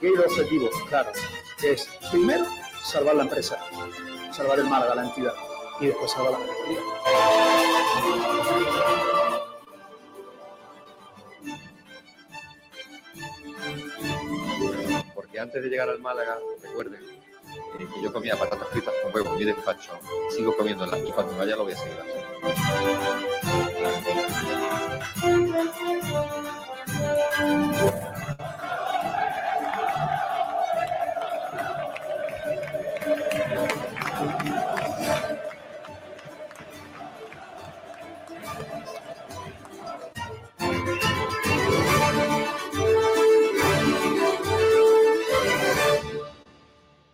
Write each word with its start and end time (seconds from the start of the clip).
Aquí 0.00 0.06
hay 0.06 0.16
dos 0.16 0.26
objetivos, 0.28 0.70
claro. 0.88 1.12
Es, 1.62 1.86
primero, 2.10 2.46
salvar 2.82 3.16
la 3.16 3.24
empresa, 3.24 3.58
salvar 4.32 4.58
el 4.58 4.64
Málaga, 4.64 4.94
la 4.94 5.04
entidad, 5.04 5.34
y 5.78 5.88
después 5.88 6.10
salvar 6.10 6.32
la 6.32 6.38
categoría. 6.38 6.80
Porque 15.14 15.38
antes 15.38 15.62
de 15.62 15.68
llegar 15.68 15.90
al 15.90 15.98
Málaga, 15.98 16.38
recuerden 16.62 17.04
eh, 17.78 17.86
que 17.94 18.02
yo 18.02 18.10
comía 18.10 18.38
patatas 18.38 18.68
fritas 18.68 18.94
con 19.02 19.14
huevo 19.14 19.32
en 19.32 19.36
mi 19.36 19.44
despacho, 19.44 20.00
sigo 20.34 20.56
comiéndolas 20.56 20.98
y 21.06 21.12
cuando 21.12 21.36
vaya 21.36 21.56
lo 21.56 21.64
voy 21.64 21.74
a 21.74 21.76
seguir. 21.76 21.98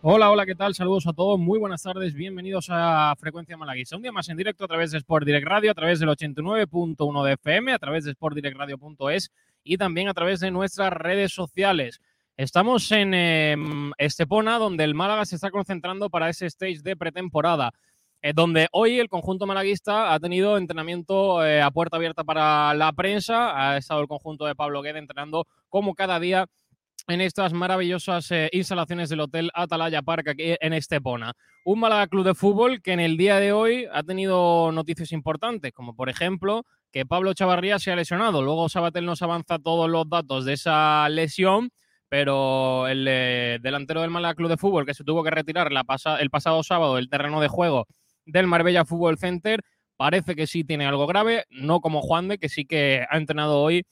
Hola, 0.08 0.30
hola, 0.30 0.46
¿qué 0.46 0.54
tal? 0.54 0.72
Saludos 0.72 1.08
a 1.08 1.12
todos, 1.12 1.36
muy 1.36 1.58
buenas 1.58 1.82
tardes, 1.82 2.14
bienvenidos 2.14 2.68
a 2.70 3.12
Frecuencia 3.18 3.56
Malaguisa. 3.56 3.96
Un 3.96 4.02
día 4.02 4.12
más 4.12 4.28
en 4.28 4.36
directo 4.36 4.64
a 4.64 4.68
través 4.68 4.92
de 4.92 4.98
Sport 4.98 5.26
Direct 5.26 5.48
Radio, 5.48 5.72
a 5.72 5.74
través 5.74 5.98
del 5.98 6.08
89.1 6.08 7.24
de 7.24 7.32
FM, 7.32 7.72
a 7.72 7.78
través 7.80 8.04
de 8.04 8.12
sportdirectradio.es 8.12 9.32
y 9.64 9.76
también 9.76 10.06
a 10.06 10.14
través 10.14 10.38
de 10.38 10.52
nuestras 10.52 10.92
redes 10.92 11.32
sociales. 11.32 12.00
Estamos 12.36 12.92
en 12.92 13.14
eh, 13.14 13.56
Estepona, 13.98 14.60
donde 14.60 14.84
el 14.84 14.94
Málaga 14.94 15.24
se 15.24 15.34
está 15.34 15.50
concentrando 15.50 16.08
para 16.08 16.28
ese 16.28 16.46
stage 16.46 16.82
de 16.84 16.94
pretemporada, 16.94 17.72
eh, 18.22 18.32
donde 18.32 18.68
hoy 18.70 19.00
el 19.00 19.08
conjunto 19.08 19.44
malaguista 19.44 20.14
ha 20.14 20.20
tenido 20.20 20.56
entrenamiento 20.56 21.44
eh, 21.44 21.60
a 21.60 21.72
puerta 21.72 21.96
abierta 21.96 22.22
para 22.22 22.72
la 22.74 22.92
prensa, 22.92 23.72
ha 23.72 23.76
estado 23.76 24.02
el 24.02 24.06
conjunto 24.06 24.46
de 24.46 24.54
Pablo 24.54 24.82
Guede 24.82 25.00
entrenando 25.00 25.48
como 25.68 25.96
cada 25.96 26.20
día 26.20 26.46
en 27.08 27.20
estas 27.20 27.52
maravillosas 27.52 28.30
eh, 28.30 28.48
instalaciones 28.52 29.08
del 29.08 29.20
Hotel 29.20 29.50
Atalaya 29.54 30.02
Park 30.02 30.28
aquí 30.28 30.54
en 30.60 30.72
Estepona. 30.72 31.34
Un 31.64 31.80
Málaga 31.80 32.06
Club 32.08 32.24
de 32.24 32.34
Fútbol 32.34 32.82
que 32.82 32.92
en 32.92 33.00
el 33.00 33.16
día 33.16 33.38
de 33.38 33.52
hoy 33.52 33.86
ha 33.92 34.02
tenido 34.02 34.72
noticias 34.72 35.12
importantes, 35.12 35.72
como 35.72 35.94
por 35.94 36.08
ejemplo 36.08 36.64
que 36.92 37.06
Pablo 37.06 37.34
Chavarría 37.34 37.78
se 37.78 37.92
ha 37.92 37.96
lesionado. 37.96 38.42
Luego 38.42 38.68
Sabatel 38.68 39.04
nos 39.04 39.22
avanza 39.22 39.58
todos 39.58 39.88
los 39.88 40.08
datos 40.08 40.44
de 40.44 40.54
esa 40.54 41.08
lesión, 41.08 41.70
pero 42.08 42.88
el 42.88 43.06
eh, 43.08 43.58
delantero 43.62 44.00
del 44.00 44.10
Málaga 44.10 44.34
Club 44.34 44.48
de 44.50 44.56
Fútbol 44.56 44.86
que 44.86 44.94
se 44.94 45.04
tuvo 45.04 45.22
que 45.22 45.30
retirar 45.30 45.70
el 46.20 46.30
pasado 46.30 46.62
sábado 46.62 46.96
del 46.96 47.08
terreno 47.08 47.40
de 47.40 47.48
juego 47.48 47.86
del 48.26 48.46
Marbella 48.46 48.84
Fútbol 48.84 49.18
Center 49.18 49.60
parece 49.96 50.34
que 50.34 50.46
sí 50.46 50.64
tiene 50.64 50.86
algo 50.86 51.06
grave, 51.06 51.44
no 51.50 51.80
como 51.80 52.02
Juan 52.02 52.28
de, 52.28 52.38
que 52.38 52.48
sí 52.48 52.66
que 52.66 53.06
ha 53.08 53.16
entrenado 53.16 53.60
hoy 53.60 53.84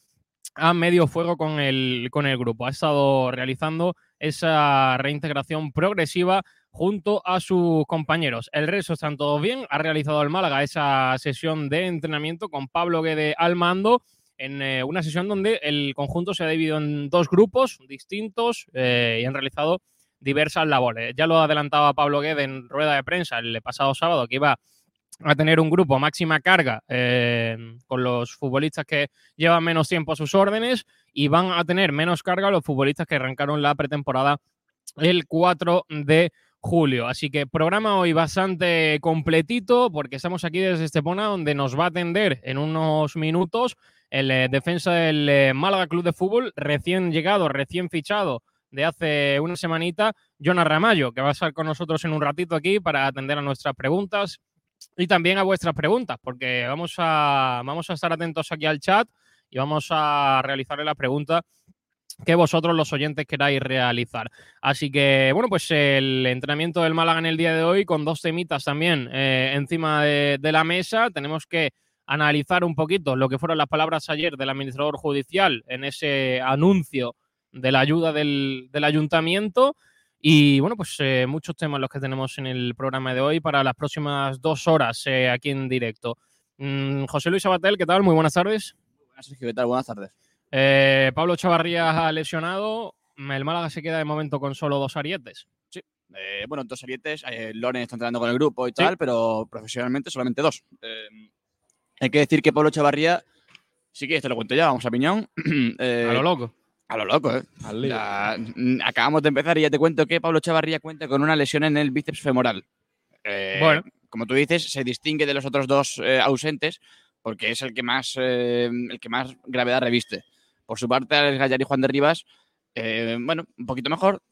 a 0.54 0.74
medio 0.74 1.06
fuego 1.06 1.36
con 1.36 1.60
el, 1.60 2.08
con 2.10 2.26
el 2.26 2.38
grupo. 2.38 2.66
Ha 2.66 2.70
estado 2.70 3.30
realizando 3.30 3.96
esa 4.18 4.96
reintegración 4.98 5.72
progresiva 5.72 6.42
junto 6.70 7.22
a 7.24 7.40
sus 7.40 7.84
compañeros. 7.86 8.50
El 8.52 8.66
resto 8.66 8.94
están 8.94 9.16
todos 9.16 9.40
bien. 9.40 9.66
Ha 9.70 9.78
realizado 9.78 10.22
el 10.22 10.30
Málaga 10.30 10.62
esa 10.62 11.14
sesión 11.18 11.68
de 11.68 11.86
entrenamiento 11.86 12.48
con 12.48 12.68
Pablo 12.68 13.02
Guede 13.02 13.34
al 13.38 13.56
mando 13.56 14.02
en 14.36 14.62
eh, 14.62 14.82
una 14.82 15.02
sesión 15.02 15.28
donde 15.28 15.60
el 15.62 15.92
conjunto 15.94 16.34
se 16.34 16.44
ha 16.44 16.48
dividido 16.48 16.78
en 16.78 17.08
dos 17.08 17.28
grupos 17.28 17.78
distintos 17.88 18.66
eh, 18.72 19.20
y 19.22 19.24
han 19.24 19.34
realizado 19.34 19.80
diversas 20.18 20.66
labores. 20.66 21.14
Ya 21.16 21.26
lo 21.26 21.38
adelantaba 21.38 21.94
Pablo 21.94 22.20
Guede 22.20 22.44
en 22.44 22.68
rueda 22.68 22.96
de 22.96 23.04
prensa 23.04 23.38
el 23.38 23.60
pasado 23.62 23.94
sábado 23.94 24.26
que 24.26 24.36
iba 24.36 24.58
a 25.22 25.34
tener 25.34 25.60
un 25.60 25.70
grupo 25.70 25.98
máxima 25.98 26.40
carga 26.40 26.82
eh, 26.88 27.56
con 27.86 28.02
los 28.02 28.34
futbolistas 28.34 28.84
que 28.84 29.08
llevan 29.36 29.64
menos 29.64 29.88
tiempo 29.88 30.12
a 30.12 30.16
sus 30.16 30.34
órdenes 30.34 30.86
y 31.12 31.28
van 31.28 31.52
a 31.52 31.64
tener 31.64 31.92
menos 31.92 32.22
carga 32.22 32.50
los 32.50 32.64
futbolistas 32.64 33.06
que 33.06 33.16
arrancaron 33.16 33.62
la 33.62 33.74
pretemporada 33.74 34.38
el 34.96 35.26
4 35.26 35.86
de 35.88 36.32
julio. 36.60 37.06
Así 37.06 37.30
que 37.30 37.46
programa 37.46 37.96
hoy 37.96 38.12
bastante 38.12 38.98
completito 39.00 39.90
porque 39.90 40.16
estamos 40.16 40.44
aquí 40.44 40.60
desde 40.60 40.84
Estepona 40.84 41.24
donde 41.24 41.54
nos 41.54 41.78
va 41.78 41.84
a 41.84 41.88
atender 41.88 42.40
en 42.42 42.58
unos 42.58 43.16
minutos 43.16 43.76
el 44.10 44.30
eh, 44.30 44.48
defensa 44.50 44.92
del 44.92 45.28
eh, 45.28 45.52
Málaga 45.54 45.86
Club 45.86 46.04
de 46.04 46.12
Fútbol 46.12 46.52
recién 46.56 47.12
llegado, 47.12 47.48
recién 47.48 47.90
fichado 47.90 48.42
de 48.70 48.84
hace 48.84 49.40
una 49.40 49.56
semanita, 49.56 50.14
Jonas 50.38 50.66
Ramallo, 50.66 51.12
que 51.12 51.20
va 51.20 51.28
a 51.28 51.32
estar 51.32 51.52
con 51.52 51.66
nosotros 51.66 52.04
en 52.04 52.12
un 52.12 52.20
ratito 52.20 52.56
aquí 52.56 52.80
para 52.80 53.06
atender 53.06 53.38
a 53.38 53.42
nuestras 53.42 53.74
preguntas 53.74 54.40
y 54.96 55.06
también 55.06 55.38
a 55.38 55.42
vuestras 55.42 55.74
preguntas, 55.74 56.18
porque 56.22 56.66
vamos 56.66 56.94
a, 56.98 57.62
vamos 57.64 57.88
a 57.90 57.94
estar 57.94 58.12
atentos 58.12 58.50
aquí 58.52 58.66
al 58.66 58.80
chat 58.80 59.08
y 59.50 59.58
vamos 59.58 59.88
a 59.90 60.40
realizarle 60.44 60.84
la 60.84 60.94
pregunta 60.94 61.42
que 62.24 62.34
vosotros 62.34 62.76
los 62.76 62.92
oyentes 62.92 63.26
queráis 63.26 63.60
realizar. 63.60 64.30
Así 64.60 64.90
que, 64.90 65.30
bueno, 65.32 65.48
pues 65.48 65.70
el 65.70 66.24
entrenamiento 66.26 66.82
del 66.82 66.94
Málaga 66.94 67.18
en 67.18 67.26
el 67.26 67.36
día 67.36 67.54
de 67.54 67.64
hoy 67.64 67.84
con 67.84 68.04
dos 68.04 68.20
temitas 68.20 68.64
también 68.64 69.08
eh, 69.12 69.52
encima 69.54 70.04
de, 70.04 70.38
de, 70.40 70.52
la 70.52 70.64
mesa. 70.64 71.10
Tenemos 71.10 71.46
que 71.46 71.72
analizar 72.06 72.64
un 72.64 72.74
poquito 72.74 73.16
lo 73.16 73.28
que 73.28 73.38
fueron 73.38 73.58
las 73.58 73.66
palabras 73.66 74.08
ayer 74.10 74.36
del 74.36 74.50
administrador 74.50 74.96
judicial 74.96 75.64
en 75.66 75.84
ese 75.84 76.40
anuncio 76.40 77.16
de 77.50 77.72
la 77.72 77.80
ayuda 77.80 78.12
del, 78.12 78.68
del 78.70 78.84
ayuntamiento 78.84 79.76
y 80.26 80.58
bueno, 80.58 80.74
pues 80.74 80.96
eh, 81.00 81.26
muchos 81.28 81.54
temas 81.54 81.78
los 81.78 81.90
que 81.90 82.00
tenemos 82.00 82.38
en 82.38 82.46
el 82.46 82.74
programa 82.74 83.12
de 83.12 83.20
hoy 83.20 83.40
para 83.40 83.62
las 83.62 83.74
próximas 83.74 84.40
dos 84.40 84.66
horas 84.66 85.02
eh, 85.04 85.28
aquí 85.28 85.50
en 85.50 85.68
directo. 85.68 86.16
Mm, 86.56 87.04
José 87.04 87.28
Luis 87.28 87.44
Abatel, 87.44 87.76
¿qué 87.76 87.84
tal? 87.84 88.02
Muy 88.02 88.14
buenas 88.14 88.32
tardes. 88.32 88.74
Buenas, 89.06 89.26
Sergio, 89.26 89.48
¿qué 89.48 89.52
tal? 89.52 89.66
Buenas 89.66 89.84
tardes. 89.84 90.12
Eh, 90.50 91.12
Pablo 91.14 91.36
Chavarría 91.36 92.06
ha 92.06 92.10
lesionado. 92.10 92.94
El 93.18 93.44
Málaga 93.44 93.68
se 93.68 93.82
queda 93.82 93.98
de 93.98 94.06
momento 94.06 94.40
con 94.40 94.54
solo 94.54 94.78
dos 94.78 94.96
arietes. 94.96 95.46
Sí, 95.68 95.82
eh, 96.14 96.46
bueno, 96.48 96.64
dos 96.64 96.82
arietes. 96.82 97.22
Loren 97.52 97.82
está 97.82 97.96
entrenando 97.96 98.18
con 98.18 98.30
el 98.30 98.34
grupo 98.36 98.66
y 98.66 98.72
tal, 98.72 98.92
sí. 98.92 98.96
pero 98.98 99.46
profesionalmente 99.50 100.10
solamente 100.10 100.40
dos. 100.40 100.64
hay 102.00 102.08
que 102.08 102.20
decir 102.20 102.40
que 102.40 102.50
Pablo 102.50 102.70
Chavarría, 102.70 103.22
sí 103.92 104.08
que 104.08 104.22
te 104.22 104.30
lo 104.30 104.36
cuento 104.36 104.54
ya, 104.54 104.68
vamos 104.68 104.86
a 104.86 104.90
piñón. 104.90 105.28
a 105.78 106.14
lo 106.14 106.22
loco. 106.22 106.63
A 106.88 106.96
lo 106.98 107.04
loco, 107.04 107.34
¿eh? 107.34 107.42
Ya, 107.88 108.36
acabamos 108.84 109.22
de 109.22 109.28
empezar 109.28 109.56
y 109.58 109.62
ya 109.62 109.70
te 109.70 109.78
cuento 109.78 110.06
que 110.06 110.20
Pablo 110.20 110.40
Chavarría 110.40 110.80
cuenta 110.80 111.08
con 111.08 111.22
una 111.22 111.34
lesión 111.34 111.64
en 111.64 111.76
el 111.76 111.90
bíceps 111.90 112.20
femoral. 112.20 112.64
Eh, 113.24 113.58
bueno. 113.60 113.82
Como 114.14 114.26
tú 114.26 114.34
dices, 114.34 114.70
se 114.70 114.84
distingue 114.84 115.26
de 115.26 115.34
los 115.34 115.44
otros 115.44 115.66
dos 115.66 115.98
eh, 115.98 116.20
ausentes 116.20 116.80
porque 117.20 117.50
es 117.50 117.62
el 117.62 117.74
que 117.74 117.82
más, 117.82 118.14
eh, 118.16 118.70
el 118.70 119.00
que 119.00 119.08
más 119.08 119.34
gravedad 119.44 119.80
reviste. 119.80 120.22
Por 120.66 120.78
su 120.78 120.88
parte, 120.88 121.16
Alex 121.16 121.36
Gallar 121.36 121.60
y 121.60 121.64
Juan 121.64 121.80
de 121.80 121.88
Rivas, 121.88 122.24
eh, 122.76 123.16
bueno, 123.20 123.44
un 123.58 123.66
poquito 123.66 123.90
mejor, 123.90 124.22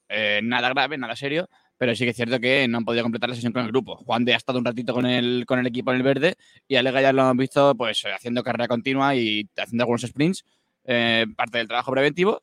nada 0.42 0.69
grave, 0.69 0.98
nada 0.98 1.16
serio, 1.16 1.48
pero 1.76 1.96
sí 1.96 2.04
que 2.04 2.10
es 2.10 2.16
cierto 2.16 2.38
que 2.38 2.69
no 2.69 2.78
han 2.78 2.84
podido 2.84 3.02
completar 3.02 3.28
la 3.28 3.34
sesión 3.34 3.52
con 3.52 3.62
el 3.64 3.72
grupo. 3.72 3.96
Juan 3.96 4.24
de 4.24 4.34
ha 4.34 4.36
estado 4.36 4.60
un 4.60 4.64
ratito 4.64 4.94
con 4.94 5.04
el, 5.04 5.46
con 5.46 5.58
el 5.58 5.66
equipo 5.66 5.90
en 5.90 5.96
el 5.96 6.02
verde 6.04 6.36
y 6.69 6.76
Alex 6.76 6.94
Gallar 6.94 7.14
lo 7.14 7.22
hemos 7.22 7.36
visto 7.38 7.74
pues 7.74 8.04
haciendo 8.04 8.44
carrera 8.44 8.69
continua 8.69 9.16
y 9.16 9.48
haciendo 9.56 9.82
algunos 9.82 10.02
sprints 10.02 10.44
eh, 10.84 11.26
parte 11.37 11.59
del 11.59 11.69
trabajo 11.69 11.93
preventivo. 11.93 12.43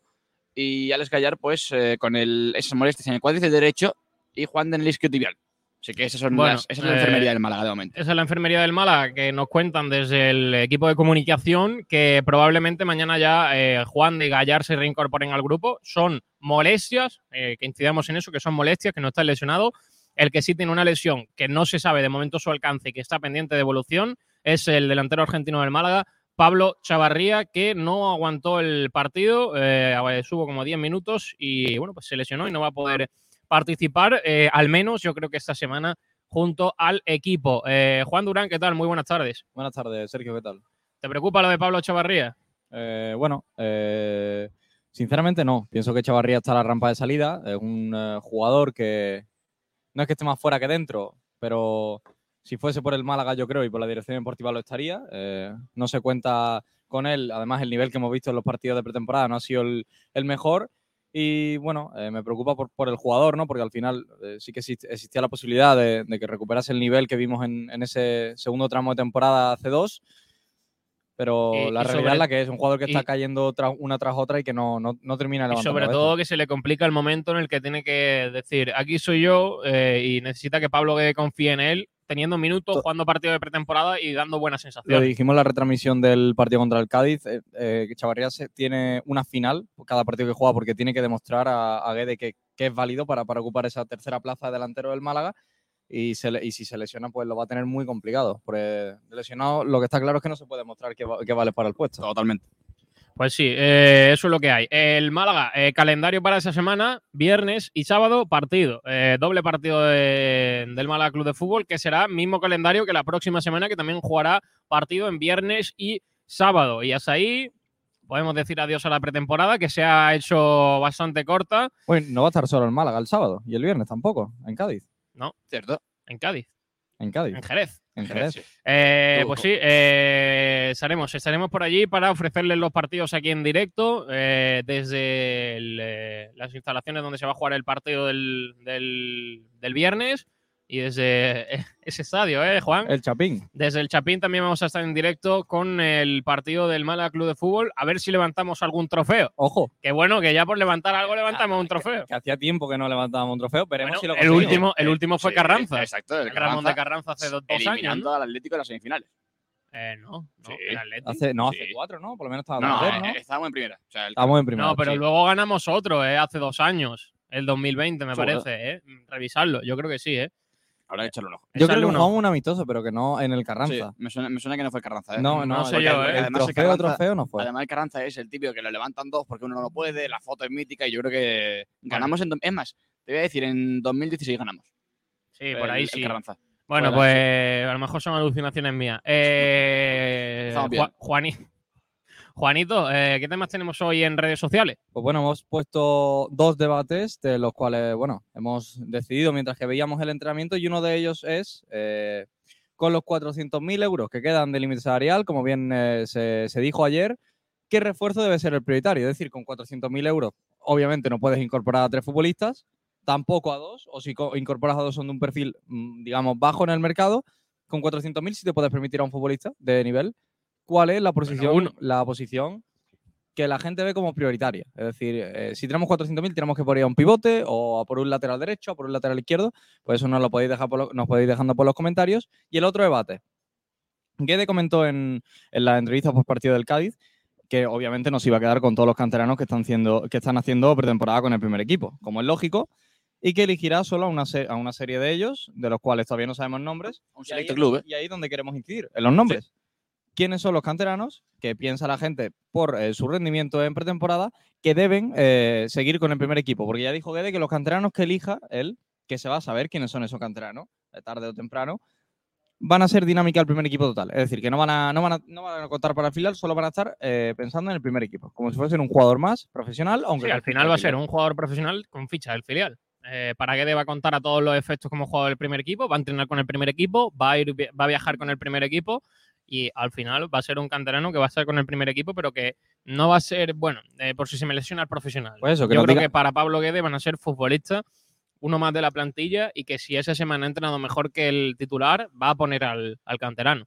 Y 0.55 0.91
Alex 0.91 1.09
Gallar, 1.09 1.37
pues, 1.37 1.69
eh, 1.71 1.97
con 1.99 2.15
el, 2.15 2.53
esas 2.57 2.73
molestias 2.75 3.07
en 3.07 3.13
el 3.13 3.19
cuádriceps 3.21 3.51
derecho 3.53 3.95
y 4.33 4.45
Juan 4.45 4.69
de 4.71 4.75
en 4.75 4.81
el 4.81 4.87
isquiotibial. 4.89 5.35
Así 5.81 5.93
que 5.93 6.03
esas 6.03 6.19
son 6.19 6.35
Bueno, 6.35 6.55
las- 6.55 6.65
esa 6.67 6.81
es 6.81 6.85
la 6.87 6.91
eh, 6.95 6.99
enfermería 6.99 7.29
del 7.29 7.39
Málaga 7.39 7.63
de 7.63 7.69
momento. 7.69 8.01
Esa 8.01 8.11
es 8.11 8.15
la 8.15 8.21
enfermería 8.23 8.61
del 8.61 8.73
Málaga 8.73 9.13
que 9.13 9.31
nos 9.31 9.47
cuentan 9.47 9.89
desde 9.89 10.31
el 10.31 10.53
equipo 10.55 10.89
de 10.89 10.95
comunicación 10.95 11.85
que 11.87 12.21
probablemente 12.25 12.83
mañana 12.83 13.17
ya 13.17 13.51
eh, 13.57 13.85
Juan 13.85 14.19
de 14.19 14.27
Gallar 14.27 14.65
se 14.65 14.75
reincorporen 14.75 15.31
al 15.31 15.41
grupo. 15.41 15.79
Son 15.81 16.19
molestias, 16.39 17.19
eh, 17.31 17.55
que 17.57 17.65
incidamos 17.65 18.09
en 18.09 18.17
eso, 18.17 18.31
que 18.31 18.41
son 18.41 18.53
molestias, 18.55 18.93
que 18.93 18.99
no 18.99 19.07
está 19.07 19.23
lesionado. 19.23 19.71
El 20.15 20.31
que 20.31 20.41
sí 20.41 20.53
tiene 20.53 20.71
una 20.73 20.83
lesión 20.83 21.27
que 21.37 21.47
no 21.47 21.65
se 21.65 21.79
sabe 21.79 22.01
de 22.01 22.09
momento 22.09 22.39
su 22.39 22.51
alcance 22.51 22.89
y 22.89 22.93
que 22.93 22.99
está 22.99 23.19
pendiente 23.19 23.55
de 23.55 23.61
evolución 23.61 24.17
es 24.43 24.67
el 24.67 24.89
delantero 24.89 25.23
argentino 25.23 25.61
del 25.61 25.71
Málaga, 25.71 26.05
Pablo 26.39 26.77
Chavarría, 26.81 27.43
que 27.43 27.75
no 27.75 28.09
aguantó 28.09 28.61
el 28.61 28.91
partido, 28.91 29.55
eh, 29.57 30.21
subo 30.23 30.45
como 30.45 30.63
10 30.63 30.77
minutos 30.77 31.35
y 31.37 31.77
bueno, 31.77 31.93
pues 31.93 32.05
se 32.05 32.15
lesionó 32.15 32.47
y 32.47 32.51
no 32.51 32.61
va 32.61 32.67
a 32.67 32.71
poder 32.71 33.09
participar, 33.49 34.21
eh, 34.23 34.49
al 34.53 34.69
menos 34.69 35.01
yo 35.01 35.13
creo 35.13 35.29
que 35.29 35.35
esta 35.35 35.53
semana 35.53 35.95
junto 36.27 36.73
al 36.77 37.01
equipo. 37.05 37.61
Eh, 37.67 38.05
Juan 38.07 38.23
Durán, 38.23 38.47
¿qué 38.47 38.57
tal? 38.57 38.73
Muy 38.73 38.87
buenas 38.87 39.03
tardes. 39.03 39.45
Buenas 39.53 39.73
tardes, 39.73 40.09
Sergio, 40.09 40.33
¿qué 40.33 40.41
tal? 40.41 40.61
¿Te 41.01 41.09
preocupa 41.09 41.41
lo 41.41 41.49
de 41.49 41.59
Pablo 41.59 41.81
Chavarría? 41.81 42.37
Eh, 42.71 43.15
bueno, 43.17 43.43
eh, 43.57 44.49
sinceramente 44.93 45.43
no. 45.43 45.67
Pienso 45.69 45.93
que 45.93 46.03
Chavarría 46.03 46.37
está 46.37 46.53
a 46.53 46.55
la 46.55 46.63
rampa 46.63 46.87
de 46.87 46.95
salida. 46.95 47.41
Es 47.45 47.57
un 47.57 47.93
eh, 47.93 48.17
jugador 48.21 48.73
que 48.73 49.25
no 49.93 50.03
es 50.03 50.07
que 50.07 50.13
esté 50.13 50.23
más 50.23 50.39
fuera 50.39 50.57
que 50.57 50.69
dentro, 50.69 51.17
pero 51.37 52.01
si 52.49 52.57
fuese 52.57 52.81
por 52.81 52.93
el 52.95 53.03
Málaga, 53.03 53.35
yo 53.35 53.47
creo, 53.47 53.63
y 53.63 53.69
por 53.69 53.79
la 53.79 53.85
dirección 53.87 54.17
deportiva 54.17 54.51
lo 54.51 54.59
estaría. 54.59 55.01
Eh, 55.11 55.53
no 55.75 55.87
se 55.87 56.01
cuenta 56.01 56.63
con 56.87 57.05
él. 57.05 57.31
Además, 57.31 57.61
el 57.61 57.69
nivel 57.69 57.91
que 57.91 57.97
hemos 57.97 58.11
visto 58.11 58.31
en 58.31 58.35
los 58.37 58.43
partidos 58.43 58.75
de 58.77 58.83
pretemporada 58.83 59.27
no 59.27 59.35
ha 59.35 59.39
sido 59.39 59.61
el, 59.61 59.85
el 60.13 60.25
mejor. 60.25 60.69
Y 61.13 61.57
bueno, 61.57 61.91
eh, 61.95 62.11
me 62.11 62.23
preocupa 62.23 62.55
por, 62.55 62.69
por 62.71 62.89
el 62.89 62.95
jugador, 62.95 63.37
¿no? 63.37 63.45
Porque 63.47 63.63
al 63.63 63.71
final 63.71 64.05
eh, 64.23 64.37
sí 64.39 64.51
que 64.51 64.61
exist- 64.61 64.87
existía 64.89 65.21
la 65.21 65.27
posibilidad 65.29 65.75
de, 65.77 66.03
de 66.07 66.19
que 66.19 66.27
recuperase 66.27 66.71
el 66.71 66.79
nivel 66.79 67.07
que 67.07 67.15
vimos 67.17 67.43
en, 67.45 67.69
en 67.71 67.83
ese 67.83 68.33
segundo 68.35 68.67
tramo 68.69 68.91
de 68.91 68.97
temporada 68.97 69.55
C2. 69.57 70.01
Pero 71.19 71.51
Y- 71.53 71.69
la 71.71 71.81
y 71.81 71.83
realidad 71.83 71.91
sobre- 71.91 72.11
es 72.13 72.17
la 72.17 72.27
que 72.29 72.41
es, 72.41 72.47
un 72.47 72.55
jugador 72.57 72.79
que 72.79 72.85
está 72.85 73.01
y- 73.01 73.03
cayendo 73.03 73.51
tras- 73.51 73.73
una 73.77 73.97
tras 73.97 74.13
otra 74.15 74.39
y 74.39 74.43
que 74.45 74.53
no, 74.53 74.79
no, 74.79 74.97
no 75.01 75.17
termina 75.17 75.49
de 75.49 75.55
Y 75.55 75.57
sobre 75.57 75.89
todo 75.89 76.15
que 76.15 76.23
se 76.23 76.37
le 76.37 76.47
complica 76.47 76.85
el 76.85 76.93
momento 76.93 77.31
en 77.33 77.37
el 77.39 77.49
que 77.49 77.59
tiene 77.59 77.83
que 77.83 78.29
decir, 78.31 78.71
aquí 78.73 78.99
soy 78.99 79.19
yo 79.21 79.59
eh, 79.65 80.01
y 80.01 80.21
necesita 80.21 80.61
que 80.61 80.69
Pablo 80.69 80.95
Guede 80.95 81.13
confíe 81.13 81.51
en 81.51 81.59
él, 81.59 81.89
teniendo 82.07 82.37
minutos, 82.37 82.75
To- 82.77 82.81
jugando 82.83 83.05
partido 83.05 83.33
de 83.33 83.39
pretemporada 83.41 83.99
y 83.99 84.13
dando 84.13 84.39
buenas 84.39 84.61
Lo 84.61 84.71
sensaciones. 84.71 85.09
dijimos 85.09 85.33
en 85.33 85.37
la 85.37 85.43
retransmisión 85.43 85.99
del 85.99 86.35
partido 86.37 86.61
contra 86.61 86.79
el 86.79 86.87
Cádiz, 86.87 87.25
eh, 87.25 87.41
eh, 87.59 87.85
que 87.89 87.95
Chavarría 87.95 88.29
se- 88.31 88.47
tiene 88.47 89.01
una 89.05 89.25
final 89.25 89.65
por 89.75 89.85
cada 89.85 90.05
partido 90.05 90.25
que 90.29 90.33
juega 90.33 90.53
porque 90.53 90.73
tiene 90.73 90.93
que 90.93 91.01
demostrar 91.01 91.49
a, 91.49 91.79
a 91.79 91.93
Guede 91.95 92.15
que, 92.15 92.35
que 92.55 92.67
es 92.67 92.73
válido 92.73 93.05
para, 93.05 93.25
para 93.25 93.41
ocupar 93.41 93.65
esa 93.65 93.83
tercera 93.83 94.21
plaza 94.21 94.47
de 94.47 94.53
delantero 94.53 94.91
del 94.91 95.01
Málaga 95.01 95.33
y, 95.89 96.15
se 96.15 96.31
le- 96.31 96.45
y 96.45 96.51
si 96.51 96.63
se 96.65 96.77
lesiona 96.77 97.09
pues 97.09 97.27
lo 97.27 97.35
va 97.35 97.43
a 97.43 97.47
tener 97.47 97.65
muy 97.65 97.85
complicado. 97.85 98.41
Porque 98.45 98.95
lesionado 99.09 99.63
lo 99.63 99.79
que 99.79 99.85
está 99.85 99.99
claro 99.99 100.17
es 100.17 100.21
que 100.23 100.29
no 100.29 100.35
se 100.35 100.45
puede 100.45 100.61
demostrar 100.61 100.95
que, 100.95 101.05
va- 101.05 101.19
que 101.25 101.33
vale 101.33 101.51
para 101.51 101.67
el 101.69 101.73
puesto. 101.75 102.01
Totalmente. 102.01 102.45
Pues 103.15 103.33
sí, 103.33 103.43
eh, 103.47 104.11
eso 104.13 104.27
es 104.27 104.31
lo 104.31 104.39
que 104.39 104.49
hay. 104.49 104.65
El 104.69 105.11
Málaga, 105.11 105.51
eh, 105.53 105.73
calendario 105.73 106.21
para 106.21 106.37
esa 106.37 106.53
semana, 106.53 107.01
viernes 107.11 107.69
y 107.73 107.83
sábado, 107.83 108.27
partido. 108.27 108.81
Eh, 108.85 109.17
doble 109.19 109.43
partido 109.43 109.81
de- 109.83 110.67
del 110.73 110.87
Málaga 110.87 111.11
Club 111.11 111.25
de 111.25 111.33
Fútbol, 111.33 111.65
que 111.65 111.77
será 111.77 112.07
mismo 112.07 112.39
calendario 112.39 112.85
que 112.85 112.93
la 112.93 113.03
próxima 113.03 113.41
semana, 113.41 113.67
que 113.67 113.75
también 113.75 113.99
jugará 113.99 114.39
partido 114.69 115.09
en 115.09 115.19
viernes 115.19 115.73
y 115.75 116.01
sábado. 116.27 116.81
Y 116.81 116.93
hasta 116.93 117.11
ahí 117.11 117.51
podemos 118.07 118.33
decir 118.35 118.59
adiós 118.61 118.85
a 118.85 118.89
la 118.89 119.01
pretemporada, 119.01 119.59
que 119.59 119.67
se 119.67 119.83
ha 119.83 120.15
hecho 120.15 120.79
bastante 120.79 121.25
corta. 121.25 121.69
Bueno, 121.87 122.07
no 122.11 122.21
va 122.21 122.27
a 122.27 122.29
estar 122.29 122.47
solo 122.47 122.65
el 122.65 122.71
Málaga 122.71 122.99
el 122.99 123.07
sábado 123.07 123.41
y 123.45 123.53
el 123.55 123.63
viernes 123.63 123.87
tampoco, 123.89 124.31
en 124.47 124.55
Cádiz. 124.55 124.87
¿Cierto? 125.49 125.81
En 126.07 126.17
Cádiz, 126.17 126.47
En 126.99 127.11
Cádiz, 127.11 127.35
en 127.35 127.43
Jerez. 127.43 127.81
en 127.95 128.07
Jerez. 128.07 128.33
Sí. 128.33 128.41
Eh, 128.65 129.23
pues 129.27 129.41
sí, 129.41 129.49
eh, 129.61 130.69
estaremos, 130.71 131.13
estaremos 131.13 131.49
por 131.49 131.63
allí 131.63 131.85
para 131.87 132.11
ofrecerles 132.11 132.57
los 132.57 132.71
partidos 132.71 133.13
aquí 133.13 133.29
en 133.29 133.43
directo 133.43 134.07
eh, 134.09 134.63
desde 134.65 135.57
el, 135.57 135.79
eh, 135.81 136.31
las 136.35 136.53
instalaciones 136.55 137.03
donde 137.03 137.17
se 137.17 137.25
va 137.25 137.33
a 137.33 137.35
jugar 137.35 137.53
el 137.53 137.63
partido 137.63 138.07
del, 138.07 138.55
del- 138.63 139.43
del 139.59 139.73
viernes 139.73 140.25
y 140.71 140.77
desde 140.81 141.47
ese 141.81 142.03
estadio, 142.03 142.43
¿eh, 142.45 142.61
Juan? 142.61 142.85
El 142.91 143.01
Chapín. 143.01 143.49
Desde 143.53 143.79
el 143.81 143.89
Chapín 143.89 144.19
también 144.19 144.43
vamos 144.43 144.61
a 144.61 144.67
estar 144.67 144.83
en 144.83 144.93
directo 144.93 145.43
con 145.45 145.81
el 145.81 146.21
partido 146.23 146.67
del 146.67 146.85
Málaga 146.85 147.09
Club 147.09 147.27
de 147.27 147.33
Fútbol, 147.35 147.71
a 147.75 147.85
ver 147.85 147.99
si 147.99 148.11
levantamos 148.11 148.61
algún 148.61 148.87
trofeo. 148.87 149.31
Ojo, 149.35 149.71
Que 149.81 149.91
bueno, 149.91 150.21
que 150.21 150.31
ya 150.31 150.45
por 150.45 150.59
levantar 150.59 150.93
algo 150.93 151.15
levantamos 151.15 151.59
un 151.59 151.67
trofeo. 151.67 152.05
que 152.05 152.13
hacía 152.13 152.37
tiempo 152.37 152.69
que 152.69 152.77
no 152.77 152.87
levantábamos 152.87 153.33
un 153.33 153.39
trofeo, 153.39 153.65
veremos 153.65 153.99
Bueno, 153.99 153.99
si 154.01 154.07
lo 154.07 154.13
el 154.13 154.19
conseguimos. 154.19 154.45
último, 154.47 154.73
el 154.77 154.87
último 154.89 155.17
fue 155.19 155.31
Sí, 155.31 155.35
Carranza. 155.35 155.81
Exacto, 155.81 156.21
el 156.21 156.27
El 156.27 156.35
Ramón 156.35 156.63
de 156.63 156.75
Carranza, 156.75 157.11
hace 157.13 157.29
dos, 157.29 157.41
dos 157.47 157.49
años. 157.57 157.73
eliminando 157.73 158.09
¿no? 158.11 158.15
al 158.15 158.21
Atlético 158.23 158.55
en 158.55 158.57
las 158.59 158.67
semifinales. 158.67 159.09
Eh, 159.71 159.95
no, 159.99 160.11
no, 160.11 160.27
Sí. 160.47 160.53
el 160.69 160.77
Atlético. 160.77 161.09
Hace, 161.11 161.33
no, 161.33 161.49
hace 161.49 161.65
Sí. 161.65 161.73
cuatro, 161.73 161.99
¿no? 161.99 162.15
Por 162.15 162.25
lo 162.27 162.29
menos 162.31 162.43
estaba 162.43 162.59
No, 162.59 162.79
tercero, 162.79 162.99
¿no? 163.01 163.05
eh, 163.07 163.13
estábamos 163.17 163.47
en 163.47 163.53
primera. 163.53 163.79
O 163.87 163.91
sea, 163.91 164.05
el 164.07 164.11
Estábamos 164.13 164.39
en 164.39 164.45
primera. 164.45 164.67
No, 164.67 164.75
pero 164.75 164.91
sí. 164.91 164.97
luego 164.99 165.25
ganamos 165.25 165.67
otro, 165.67 166.05
¿eh? 166.05 166.17
Hace 166.17 166.37
dos 166.39 166.59
años, 166.59 167.13
el 167.29 167.45
2020, 167.47 168.05
me 168.05 168.15
parece, 168.15 168.71
¿eh? 168.71 168.81
Revisarlo, 169.07 169.61
yo 169.63 169.75
creo 169.77 169.89
que 169.89 169.99
sí, 169.99 170.15
¿eh? 170.15 170.29
Habrá 170.89 171.03
que 171.03 171.07
echarle 171.09 171.27
un 171.27 171.35
ojo. 171.35 171.47
Yo 171.53 171.67
creo 171.67 171.79
que 171.79 171.85
un 171.85 171.93
jugamos 171.93 172.17
un 172.17 172.25
amistoso, 172.25 172.65
pero 172.65 172.81
que 172.83 172.91
no 172.91 173.21
en 173.21 173.31
el 173.31 173.39
Sí, 173.39 173.45
Carranza. 173.45 173.93
me, 173.97 174.09
suena, 174.09 174.27
me 174.29 174.39
suena 174.39 174.57
que 174.57 174.63
no 174.63 174.71
fue 174.71 174.79
el 174.79 174.83
Carranza. 174.83 175.15
¿eh? 175.15 175.21
No, 175.21 175.45
no, 175.45 175.57
No 175.59 175.65
sé 175.65 175.81
yo, 175.83 176.03
el- 176.03 176.09
¿eh? 176.09 176.09
El 176.11 176.17
Además, 176.23 176.25
el 176.27 176.33
trofeo, 176.33 176.53
Carranza- 176.71 176.77
trofeo 176.97 177.15
no 177.15 177.27
fue. 177.27 177.43
Además, 177.43 177.61
el 177.61 177.67
Carranza 177.67 178.03
es 178.05 178.17
el 178.17 178.27
típico 178.29 178.53
que 178.53 178.61
lo 178.63 178.71
levantan 178.71 179.09
dos 179.11 179.23
porque 179.27 179.45
uno 179.45 179.55
no 179.55 179.61
lo 179.61 179.69
puede, 179.69 180.09
la 180.09 180.19
foto 180.19 180.43
es 180.45 180.49
mítica 180.51 180.87
y 180.87 180.91
yo 180.91 180.99
creo 181.01 181.11
que 181.11 181.65
ganamos 181.83 182.19
en... 182.21 182.31
Es 182.41 182.51
más, 182.51 182.75
te 183.05 183.11
voy 183.13 183.19
a 183.19 183.21
decir, 183.21 183.43
en 183.43 183.81
2016 183.81 184.37
ganamos. 184.39 184.65
Sí, 185.31 185.53
por 185.53 185.65
el- 185.65 185.71
ahí 185.71 185.83
el 185.83 185.89
sí. 185.89 186.01
Carranza. 186.01 186.37
Bueno, 186.67 186.93
pues 186.93 187.65
a 187.67 187.73
lo 187.73 187.79
mejor 187.79 188.01
son 188.01 188.13
alucinaciones 188.15 188.73
mías. 188.73 188.99
Eh, 189.03 190.45
Estamos 190.49 190.69
bien. 190.69 190.87
Ju- 192.39 192.45
Juani- 192.45 192.65
Juanito, 192.65 192.91
eh, 192.91 193.17
¿qué 193.19 193.27
temas 193.27 193.49
tenemos 193.49 193.81
hoy 193.81 194.03
en 194.03 194.17
redes 194.17 194.39
sociales? 194.39 194.77
Pues 194.93 195.03
bueno, 195.03 195.19
hemos 195.19 195.43
puesto 195.43 196.29
dos 196.31 196.57
debates 196.57 197.19
de 197.21 197.37
los 197.37 197.53
cuales, 197.53 197.95
bueno, 197.95 198.23
hemos 198.33 198.79
decidido 198.89 199.33
mientras 199.33 199.57
que 199.57 199.65
veíamos 199.65 200.01
el 200.01 200.09
entrenamiento 200.09 200.57
y 200.57 200.67
uno 200.67 200.81
de 200.81 200.95
ellos 200.95 201.23
es 201.23 201.63
eh, 201.71 202.25
con 202.75 202.93
los 202.93 203.03
400.000 203.03 203.83
euros 203.83 204.09
que 204.09 204.21
quedan 204.21 204.51
de 204.51 204.59
límite 204.61 204.81
salarial, 204.81 205.25
como 205.25 205.43
bien 205.43 205.71
eh, 205.73 206.05
se, 206.07 206.47
dijo 206.61 206.85
ayer, 206.85 207.17
¿qué 207.69 207.79
refuerzo 207.81 208.23
debe 208.23 208.39
ser 208.39 208.53
el 208.53 208.63
prioritario? 208.63 209.03
Es 209.09 209.17
decir, 209.17 209.29
con 209.29 209.43
400.000 209.43 210.07
euros, 210.07 210.31
obviamente 210.59 211.09
no 211.09 211.19
puedes 211.19 211.39
incorporar 211.39 211.83
a 211.83 211.89
tres 211.89 212.05
futbolistas, 212.05 212.65
tampoco 213.05 213.51
a 213.53 213.57
dos, 213.57 213.87
o 213.91 213.99
si 214.01 214.13
co- 214.13 214.35
incorporas 214.37 214.77
a 214.77 214.81
dos 214.83 214.95
son 214.95 215.07
de 215.07 215.11
un 215.11 215.19
perfil, 215.19 215.55
mm, 215.67 216.03
digamos, 216.05 216.39
bajo 216.39 216.63
en 216.63 216.69
el 216.71 216.79
mercado, 216.79 217.25
con 217.67 217.81
400.000 217.81 218.33
sí 218.35 218.45
te 218.45 218.53
puedes 218.53 218.71
permitir 218.71 219.01
a 219.01 219.03
un 219.03 219.11
futbolista 219.11 219.51
de 219.59 219.83
nivel. 219.83 220.15
¿Cuál 220.69 220.91
es 220.91 221.01
la 221.01 221.11
posición, 221.13 221.71
la 221.79 222.05
posición 222.05 222.63
que 223.33 223.47
la 223.47 223.57
gente 223.57 223.83
ve 223.83 223.95
como 223.95 224.13
prioritaria? 224.13 224.65
Es 224.75 224.85
decir, 224.85 225.15
eh, 225.15 225.55
si 225.55 225.65
tenemos 225.67 225.87
400.000 225.87 226.35
tenemos 226.35 226.55
que 226.55 226.63
poner 226.63 226.83
a 226.83 226.85
un 226.87 226.93
pivote 226.93 227.43
o 227.47 227.79
a 227.79 227.85
por 227.85 227.97
un 227.97 228.07
lateral 228.09 228.39
derecho 228.39 228.73
o 228.73 228.75
por 228.75 228.85
un 228.85 228.93
lateral 228.93 229.17
izquierdo, 229.17 229.51
pues 229.83 229.99
eso 229.99 230.07
nos 230.07 230.21
lo 230.21 230.29
podéis 230.29 230.51
dejar 230.51 230.69
por 230.69 230.77
lo- 230.79 230.89
nos 230.93 231.07
podéis 231.07 231.27
dejando 231.27 231.55
por 231.55 231.65
los 231.65 231.73
comentarios. 231.73 232.29
Y 232.51 232.59
el 232.59 232.65
otro 232.65 232.83
debate. 232.83 233.21
Guede 234.19 234.45
comentó 234.45 234.85
en, 234.85 235.21
en 235.51 235.65
la 235.65 235.79
entrevista 235.79 236.11
post 236.11 236.27
partido 236.27 236.53
del 236.53 236.65
Cádiz 236.65 236.97
que 237.47 237.65
obviamente 237.65 238.11
no 238.11 238.19
se 238.19 238.29
iba 238.29 238.37
a 238.37 238.39
quedar 238.39 238.61
con 238.61 238.75
todos 238.75 238.85
los 238.85 238.95
canteranos 238.95 239.37
que 239.37 239.43
están, 239.45 239.61
haciendo, 239.61 240.03
que 240.07 240.17
están 240.17 240.37
haciendo 240.37 240.75
pretemporada 240.75 241.23
con 241.23 241.33
el 241.33 241.39
primer 241.39 241.61
equipo, 241.61 241.97
como 242.03 242.21
es 242.21 242.27
lógico, 242.27 242.69
y 243.23 243.33
que 243.33 243.43
elegirá 243.45 243.83
solo 243.83 244.05
a 244.05 244.09
una, 244.09 244.21
a 244.49 244.55
una 244.55 244.71
serie 244.71 244.99
de 244.99 245.09
ellos, 245.11 245.49
de 245.55 245.67
los 245.71 245.79
cuales 245.79 246.05
todavía 246.05 246.27
no 246.27 246.35
sabemos 246.35 246.61
nombres, 246.61 247.01
Un 247.15 247.25
selecto 247.25 247.55
club, 247.55 247.77
¿eh? 247.77 247.81
y 247.85 247.95
ahí 247.95 248.03
es 248.03 248.09
donde 248.11 248.29
queremos 248.29 248.55
incidir, 248.55 248.87
en 248.93 249.03
los 249.03 249.11
nombres. 249.13 249.51
¿Quiénes 250.19 250.41
son 250.41 250.53
los 250.53 250.63
canteranos 250.63 251.23
que 251.39 251.55
piensa 251.55 251.87
la 251.87 251.97
gente 251.97 252.31
por 252.51 252.77
eh, 252.77 252.93
su 252.93 253.07
rendimiento 253.07 253.63
en 253.63 253.73
pretemporada 253.73 254.31
que 254.61 254.75
deben 254.75 255.13
eh, 255.15 255.67
seguir 255.69 255.97
con 255.97 256.11
el 256.11 256.17
primer 256.17 256.37
equipo? 256.37 256.65
Porque 256.65 256.81
ya 256.81 256.91
dijo 256.91 257.13
Guede 257.13 257.31
que 257.31 257.39
los 257.39 257.47
canteranos 257.47 257.93
que 257.93 258.03
elija 258.03 258.37
él, 258.49 258.77
que 259.07 259.17
se 259.17 259.29
va 259.29 259.37
a 259.37 259.41
saber 259.41 259.69
quiénes 259.69 259.91
son 259.91 260.03
esos 260.03 260.19
canteranos, 260.19 260.65
de 260.91 261.01
tarde 261.01 261.25
o 261.25 261.33
temprano, 261.33 261.79
van 262.59 262.81
a 262.81 262.89
ser 262.89 263.05
dinámica 263.05 263.39
el 263.39 263.45
primer 263.45 263.65
equipo 263.65 263.85
total. 263.85 264.09
Es 264.09 264.17
decir, 264.17 264.41
que 264.41 264.51
no 264.51 264.57
van 264.57 264.69
a, 264.69 264.91
no 264.91 265.01
van 265.01 265.13
a, 265.13 265.19
no 265.25 265.43
van 265.43 265.63
a 265.63 265.69
contar 265.69 265.95
para 265.95 266.09
el 266.09 266.13
filial, 266.13 266.35
solo 266.35 266.53
van 266.53 266.65
a 266.65 266.67
estar 266.67 266.97
eh, 266.99 267.33
pensando 267.37 267.71
en 267.71 267.75
el 267.75 267.81
primer 267.81 268.03
equipo, 268.03 268.29
como 268.33 268.51
si 268.51 268.57
fuesen 268.57 268.81
un 268.81 268.89
jugador 268.89 269.19
más 269.19 269.47
profesional, 269.53 270.03
aunque 270.05 270.25
Sí, 270.25 270.31
al 270.31 270.41
final 270.41 270.69
va 270.69 270.75
a 270.75 270.79
ser 270.79 270.95
un 270.95 271.07
jugador 271.07 271.33
profesional 271.33 271.87
con 271.89 272.09
ficha 272.09 272.33
del 272.33 272.43
filial. 272.43 272.77
Eh, 273.09 273.33
para 273.37 273.55
que 273.55 273.63
deba 273.63 273.85
contar 273.85 274.13
a 274.13 274.19
todos 274.19 274.43
los 274.43 274.57
efectos 274.57 274.89
como 274.89 275.07
jugador 275.07 275.29
del 275.29 275.37
primer 275.37 275.61
equipo, 275.61 275.87
va 275.87 275.95
a 275.95 275.99
entrenar 275.99 276.27
con 276.27 276.37
el 276.39 276.45
primer 276.45 276.67
equipo, 276.67 277.13
va 277.15 277.31
a, 277.31 277.37
ir, 277.39 277.55
va 277.79 277.85
a 277.85 277.87
viajar 277.87 278.17
con 278.17 278.29
el 278.29 278.37
primer 278.37 278.63
equipo 278.63 279.01
y 279.49 279.69
al 279.75 279.91
final 279.91 280.33
va 280.33 280.39
a 280.39 280.43
ser 280.43 280.59
un 280.59 280.69
canterano 280.69 281.11
que 281.11 281.17
va 281.17 281.25
a 281.25 281.27
estar 281.27 281.45
con 281.45 281.57
el 281.57 281.65
primer 281.65 281.89
equipo, 281.89 282.13
pero 282.13 282.31
que 282.31 282.55
no 282.85 283.09
va 283.09 283.17
a 283.17 283.21
ser, 283.21 283.53
bueno, 283.53 283.81
eh, 283.97 284.13
por 284.15 284.27
si 284.27 284.37
se 284.37 284.45
me 284.45 284.53
lesiona 284.53 284.83
el 284.83 284.87
profesional. 284.87 285.35
Pues 285.39 285.53
eso, 285.53 285.67
que 285.67 285.75
Yo 285.75 285.83
creo 285.83 285.95
diga- 285.95 286.01
que 286.01 286.09
para 286.09 286.31
Pablo 286.31 286.59
Guede 286.59 286.81
van 286.81 286.93
a 286.95 286.99
ser 286.99 287.17
futbolistas, 287.17 287.81
uno 288.41 288.57
más 288.59 288.71
de 288.73 288.81
la 288.81 288.91
plantilla 288.91 289.51
y 289.53 289.65
que 289.65 289.77
si 289.79 289.97
esa 289.97 290.15
semana 290.15 290.45
ha 290.45 290.47
entrenado 290.47 290.79
mejor 290.79 291.11
que 291.11 291.27
el 291.27 291.55
titular, 291.57 292.09
va 292.21 292.29
a 292.29 292.35
poner 292.35 292.63
al, 292.63 292.99
al 293.05 293.17
canterano. 293.17 293.65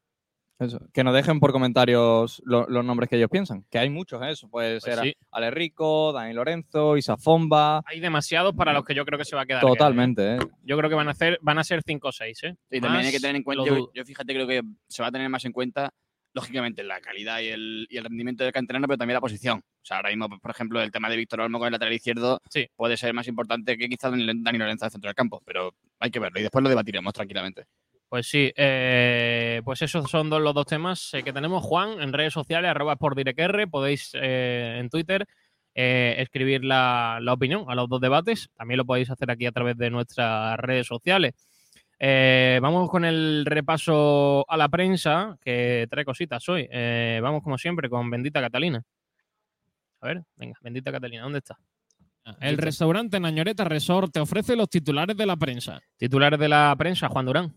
Eso, 0.63 0.79
Que 0.93 1.03
nos 1.05 1.15
dejen 1.15 1.41
por 1.41 1.53
comentarios 1.53 2.41
lo- 2.45 2.67
los 2.69 2.85
nombres 2.85 3.09
que 3.11 3.17
ellos 3.17 3.29
piensan, 3.31 3.65
que 3.71 3.79
hay 3.79 3.91
muchos, 3.91 4.23
¿eh? 4.23 4.31
eso 4.31 4.49
puede 4.49 4.81
Pues 4.81 4.85
ser 4.85 4.99
sí, 5.05 5.15
Ale 5.31 5.51
Rico, 5.51 6.13
Dani 6.13 6.33
Lorenzo, 6.35 6.97
Isa 6.97 7.17
Fomba, 7.17 7.83
hay 7.85 8.01
demasiados 8.01 8.55
para 8.55 8.73
los 8.73 8.85
que 8.85 8.95
yo 8.95 9.05
creo 9.05 9.19
que 9.19 9.25
se 9.25 9.35
va 9.37 9.43
a 9.43 9.47
quedar. 9.47 9.61
Totalmente. 9.63 10.37
¿eh? 10.37 10.39
Yo 10.63 10.77
creo 10.77 10.89
que 10.89 10.97
van 10.97 11.09
a, 11.09 11.13
hacer, 11.13 11.39
van 11.43 11.59
a 11.59 11.65
ser 11.65 11.83
5 11.87 12.09
o 12.09 12.13
6. 12.13 12.43
¿eh? 12.45 12.55
Y 12.71 12.81
también 12.81 13.07
hay 13.07 13.13
que 13.13 13.21
tener 13.21 13.37
en 13.37 13.43
cuenta, 13.43 13.65
yo, 13.67 14.05
fíjate, 14.05 14.33
creo 14.35 14.47
que 14.47 14.63
se 14.89 15.03
va 15.03 15.09
a 15.09 15.13
tener 15.13 15.29
más 15.29 15.45
en 15.45 15.53
cuenta, 15.53 15.91
lógicamente, 16.35 16.83
la 16.83 17.01
calidad 17.01 17.41
y 17.41 17.49
el, 17.49 17.87
y 17.91 17.97
el 17.99 18.05
rendimiento 18.05 18.43
del 18.45 18.53
canterano, 18.53 18.87
pero 18.87 18.97
también 18.99 19.15
la 19.15 19.21
posición. 19.21 19.59
O 19.59 19.85
sea, 19.85 19.99
ahora 19.99 20.11
mismo, 20.11 20.29
por 20.39 20.51
ejemplo, 20.51 20.81
el 20.81 20.91
tema 20.91 21.11
de 21.11 21.17
Víctor 21.17 21.41
Olmo 21.41 21.59
con 21.59 21.67
el 21.67 21.73
lateral 21.73 21.93
izquierdo 21.93 22.41
Sí. 22.49 22.67
puede 22.77 22.97
ser 22.97 23.13
más 23.13 23.27
importante 23.29 23.77
que 23.77 23.89
quizás 23.89 24.13
Dani 24.13 24.59
Lorenzo 24.59 24.85
del 24.87 24.93
centro 24.93 25.09
del 25.09 25.15
campo, 25.15 25.43
pero 25.45 25.75
hay 25.99 26.11
que 26.11 26.21
verlo 26.21 26.39
y 26.39 26.43
después 26.43 26.63
lo 26.63 26.69
debatiremos 26.71 27.13
tranquilamente. 27.13 27.65
Pues 28.13 28.27
sí, 28.29 28.53
eh, 28.57 29.63
pues 29.65 29.81
esos 29.81 30.11
son 30.11 30.29
dos- 30.29 30.43
los 30.43 30.53
dos 30.53 30.67
temas 30.67 31.15
eh, 31.15 31.23
que 31.23 31.33
tenemos. 31.33 31.65
Juan, 31.65 31.99
en 32.03 32.13
redes 32.13 32.35
sociales, 32.35 32.71
arroba 32.71 32.97
por 32.97 33.17
direcr, 33.17 33.67
podéis 33.71 34.11
eh, 34.13 34.77
en 34.81 34.91
Twitter 34.91 35.25
eh, 35.75 36.17
escribir 36.19 36.63
la, 36.63 37.21
la 37.23 37.33
opinión 37.33 37.65
a 37.69 37.75
los 37.75 37.89
dos 37.89 38.03
debates. 38.03 38.51
También 38.55 38.77
lo 38.77 38.85
podéis 38.85 39.09
hacer 39.09 39.31
aquí 39.31 39.47
a 39.47 39.51
través 39.53 39.79
de 39.79 39.89
nuestras 39.89 40.59
redes 40.59 40.87
sociales. 40.87 41.33
Vamos 42.61 42.91
con 42.91 43.07
el 43.07 43.47
repaso 43.47 44.45
a 44.47 44.59
la 44.59 44.69
prensa, 44.69 45.39
que 45.41 45.87
trae 45.89 46.05
cositas 46.05 46.47
hoy. 46.51 46.69
Vamos 47.23 47.43
como 47.43 47.57
siempre 47.57 47.89
con 47.89 48.11
Bendita 48.11 48.43
Catalina. 48.43 48.83
A 50.03 50.07
ver, 50.09 50.23
venga, 50.37 50.59
Bendita 50.61 50.93
Catalina, 50.93 51.23
¿dónde 51.23 51.39
está? 51.39 51.57
El 52.41 52.59
restaurante 52.59 53.19
Nañoreta 53.19 53.65
Resort 53.65 54.13
te 54.13 54.21
ofrece 54.21 54.55
los 54.55 54.69
titulares 54.69 55.17
de 55.17 55.25
la 55.25 55.37
prensa. 55.37 55.81
Titulares 55.97 56.39
de 56.39 56.49
la 56.51 56.75
prensa, 56.77 57.09
Juan 57.09 57.25
Durán. 57.25 57.55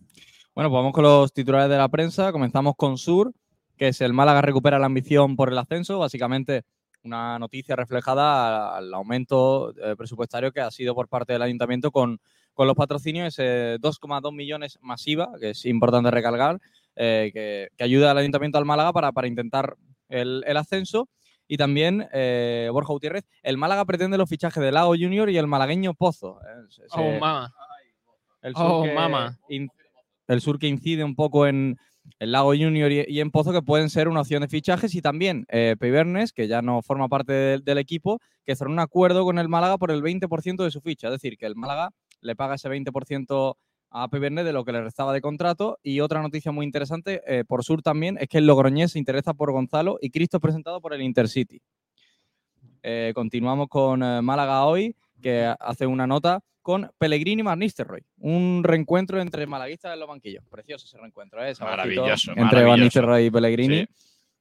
Bueno, 0.56 0.70
pues 0.70 0.80
vamos 0.80 0.94
con 0.94 1.04
los 1.04 1.34
titulares 1.34 1.70
de 1.70 1.78
la 1.78 1.90
prensa. 1.90 2.32
Comenzamos 2.32 2.76
con 2.78 2.98
Sur, 2.98 3.34
que 3.78 3.90
es 3.90 4.00
el 4.02 4.14
Málaga 4.14 4.42
recupera 4.42 4.80
la 4.80 4.86
ambición 4.86 5.36
por 5.36 5.50
el 5.50 5.58
ascenso. 5.58 6.00
Básicamente, 6.00 6.64
una 7.04 7.38
noticia 7.40 7.76
reflejada 7.76 8.76
al 8.76 8.94
aumento 8.94 9.74
eh, 9.78 9.96
presupuestario 9.98 10.52
que 10.52 10.62
ha 10.62 10.72
sido 10.72 10.96
por 10.96 11.10
parte 11.10 11.34
del 11.34 11.42
ayuntamiento 11.42 11.92
con, 11.92 12.20
con 12.54 12.68
los 12.68 12.76
patrocinios, 12.76 13.28
ese 13.38 13.78
2,2 13.82 14.34
millones 14.34 14.80
masiva, 14.82 15.30
que 15.40 15.50
es 15.52 15.66
importante 15.66 16.10
recalcar, 16.10 16.60
eh, 16.96 17.32
que, 17.34 17.68
que 17.78 17.84
ayuda 17.84 18.12
al 18.12 18.18
ayuntamiento 18.20 18.58
al 18.58 18.66
Málaga 18.66 18.94
para, 18.94 19.12
para 19.12 19.28
intentar 19.28 19.76
el, 20.08 20.44
el 20.48 20.58
ascenso. 20.58 21.10
Y 21.48 21.58
también, 21.58 22.08
eh, 22.14 22.70
Borja 22.72 22.94
Gutiérrez, 22.94 23.26
el 23.44 23.58
Málaga 23.58 23.84
pretende 23.86 24.18
los 24.18 24.28
fichajes 24.30 24.64
de 24.64 24.72
Lago 24.72 24.92
Junior 24.98 25.30
y 25.30 25.38
el 25.38 25.46
malagueño 25.48 25.94
Pozo. 25.94 26.40
eh, 26.42 26.64
ese- 26.70 26.84
Oh, 26.92 27.20
mama. 27.20 27.54
el 28.42 28.54
Oh, 28.56 28.84
que 28.84 28.94
mama. 28.94 29.38
in- 29.50 29.70
el 30.28 30.42
sur 30.42 30.60
que 30.60 30.68
incide 30.68 31.04
un 31.04 31.16
poco 31.16 31.48
en 31.48 31.78
el 32.20 32.32
Lago 32.32 32.50
Junior 32.50 32.92
y, 32.92 33.20
en 33.20 33.32
Pozo, 33.32 33.52
que 33.52 33.62
pueden 33.62 33.90
ser 33.90 34.08
una 34.08 34.22
opción 34.22 34.42
de 34.42 34.48
fichajes. 34.48 34.94
Y 34.96 35.02
también 35.02 35.46
eh, 35.50 35.76
Peibernes, 35.80 36.34
que 36.34 36.48
ya 36.48 36.62
no 36.62 36.82
forma 36.82 37.08
parte 37.08 37.60
del, 37.60 37.78
equipo, 37.78 38.20
que 38.46 38.56
cerró 38.56 38.72
un 38.72 38.80
acuerdo 38.80 39.24
con 39.24 39.40
el 39.40 39.50
Málaga 39.50 39.78
por 39.78 39.92
el 39.92 40.02
20% 40.02 40.64
de 40.64 40.72
su 40.72 40.82
ficha. 40.82 41.08
Es 41.08 41.14
decir, 41.14 41.38
que 41.38 41.46
el 41.46 41.56
Málaga 41.56 41.92
le 42.22 42.36
paga 42.36 42.56
ese 42.56 42.70
20% 42.70 43.56
a 43.92 44.10
Peibernes 44.10 44.46
de 44.46 44.54
lo 44.54 44.66
que 44.66 44.72
le 44.72 44.82
restaba 44.82 45.14
de 45.14 45.22
contrato. 45.22 45.80
Y 45.82 46.00
otra 46.02 46.22
noticia 46.22 46.52
muy 46.52 46.66
interesante, 46.66 47.22
eh, 47.28 47.44
por 47.46 47.64
sur 47.64 47.82
también, 47.82 48.18
es 48.20 48.28
que 48.28 48.40
el 48.40 48.48
Logroñés 48.48 48.92
se 48.92 49.00
interesa 49.00 49.34
por 49.34 49.52
Gonzalo 49.52 49.98
y 50.02 50.10
Cristo 50.10 50.38
es 50.38 50.42
presentado 50.42 50.82
por 50.82 50.94
el 50.94 51.02
Intercity. 51.02 51.62
Eh, 52.84 53.14
continuamos 53.16 53.68
con 53.68 54.04
eh, 54.04 54.22
Málaga 54.22 54.66
hoy, 54.66 54.96
que 55.22 55.52
hace 55.60 55.88
una 55.88 56.06
nota 56.06 56.44
con 56.66 56.92
Pellegrini 56.98 57.42
y 57.42 57.46
Van 57.46 57.60
Nistelrooy. 57.60 58.02
Un 58.22 58.64
reencuentro 58.64 59.22
entre 59.22 59.46
malaguistas 59.46 59.94
en 59.94 60.00
los 60.00 60.10
banquillos. 60.10 60.44
Precioso 60.50 60.88
ese 60.88 60.98
reencuentro, 60.98 61.46
¿eh? 61.46 61.54
Maravilloso, 61.60 62.32
Entre 62.36 62.64
Van. 62.64 62.80
Nistelrooy 62.80 63.26
y 63.28 63.30
Pellegrini. 63.30 63.82
Sí. 63.82 63.88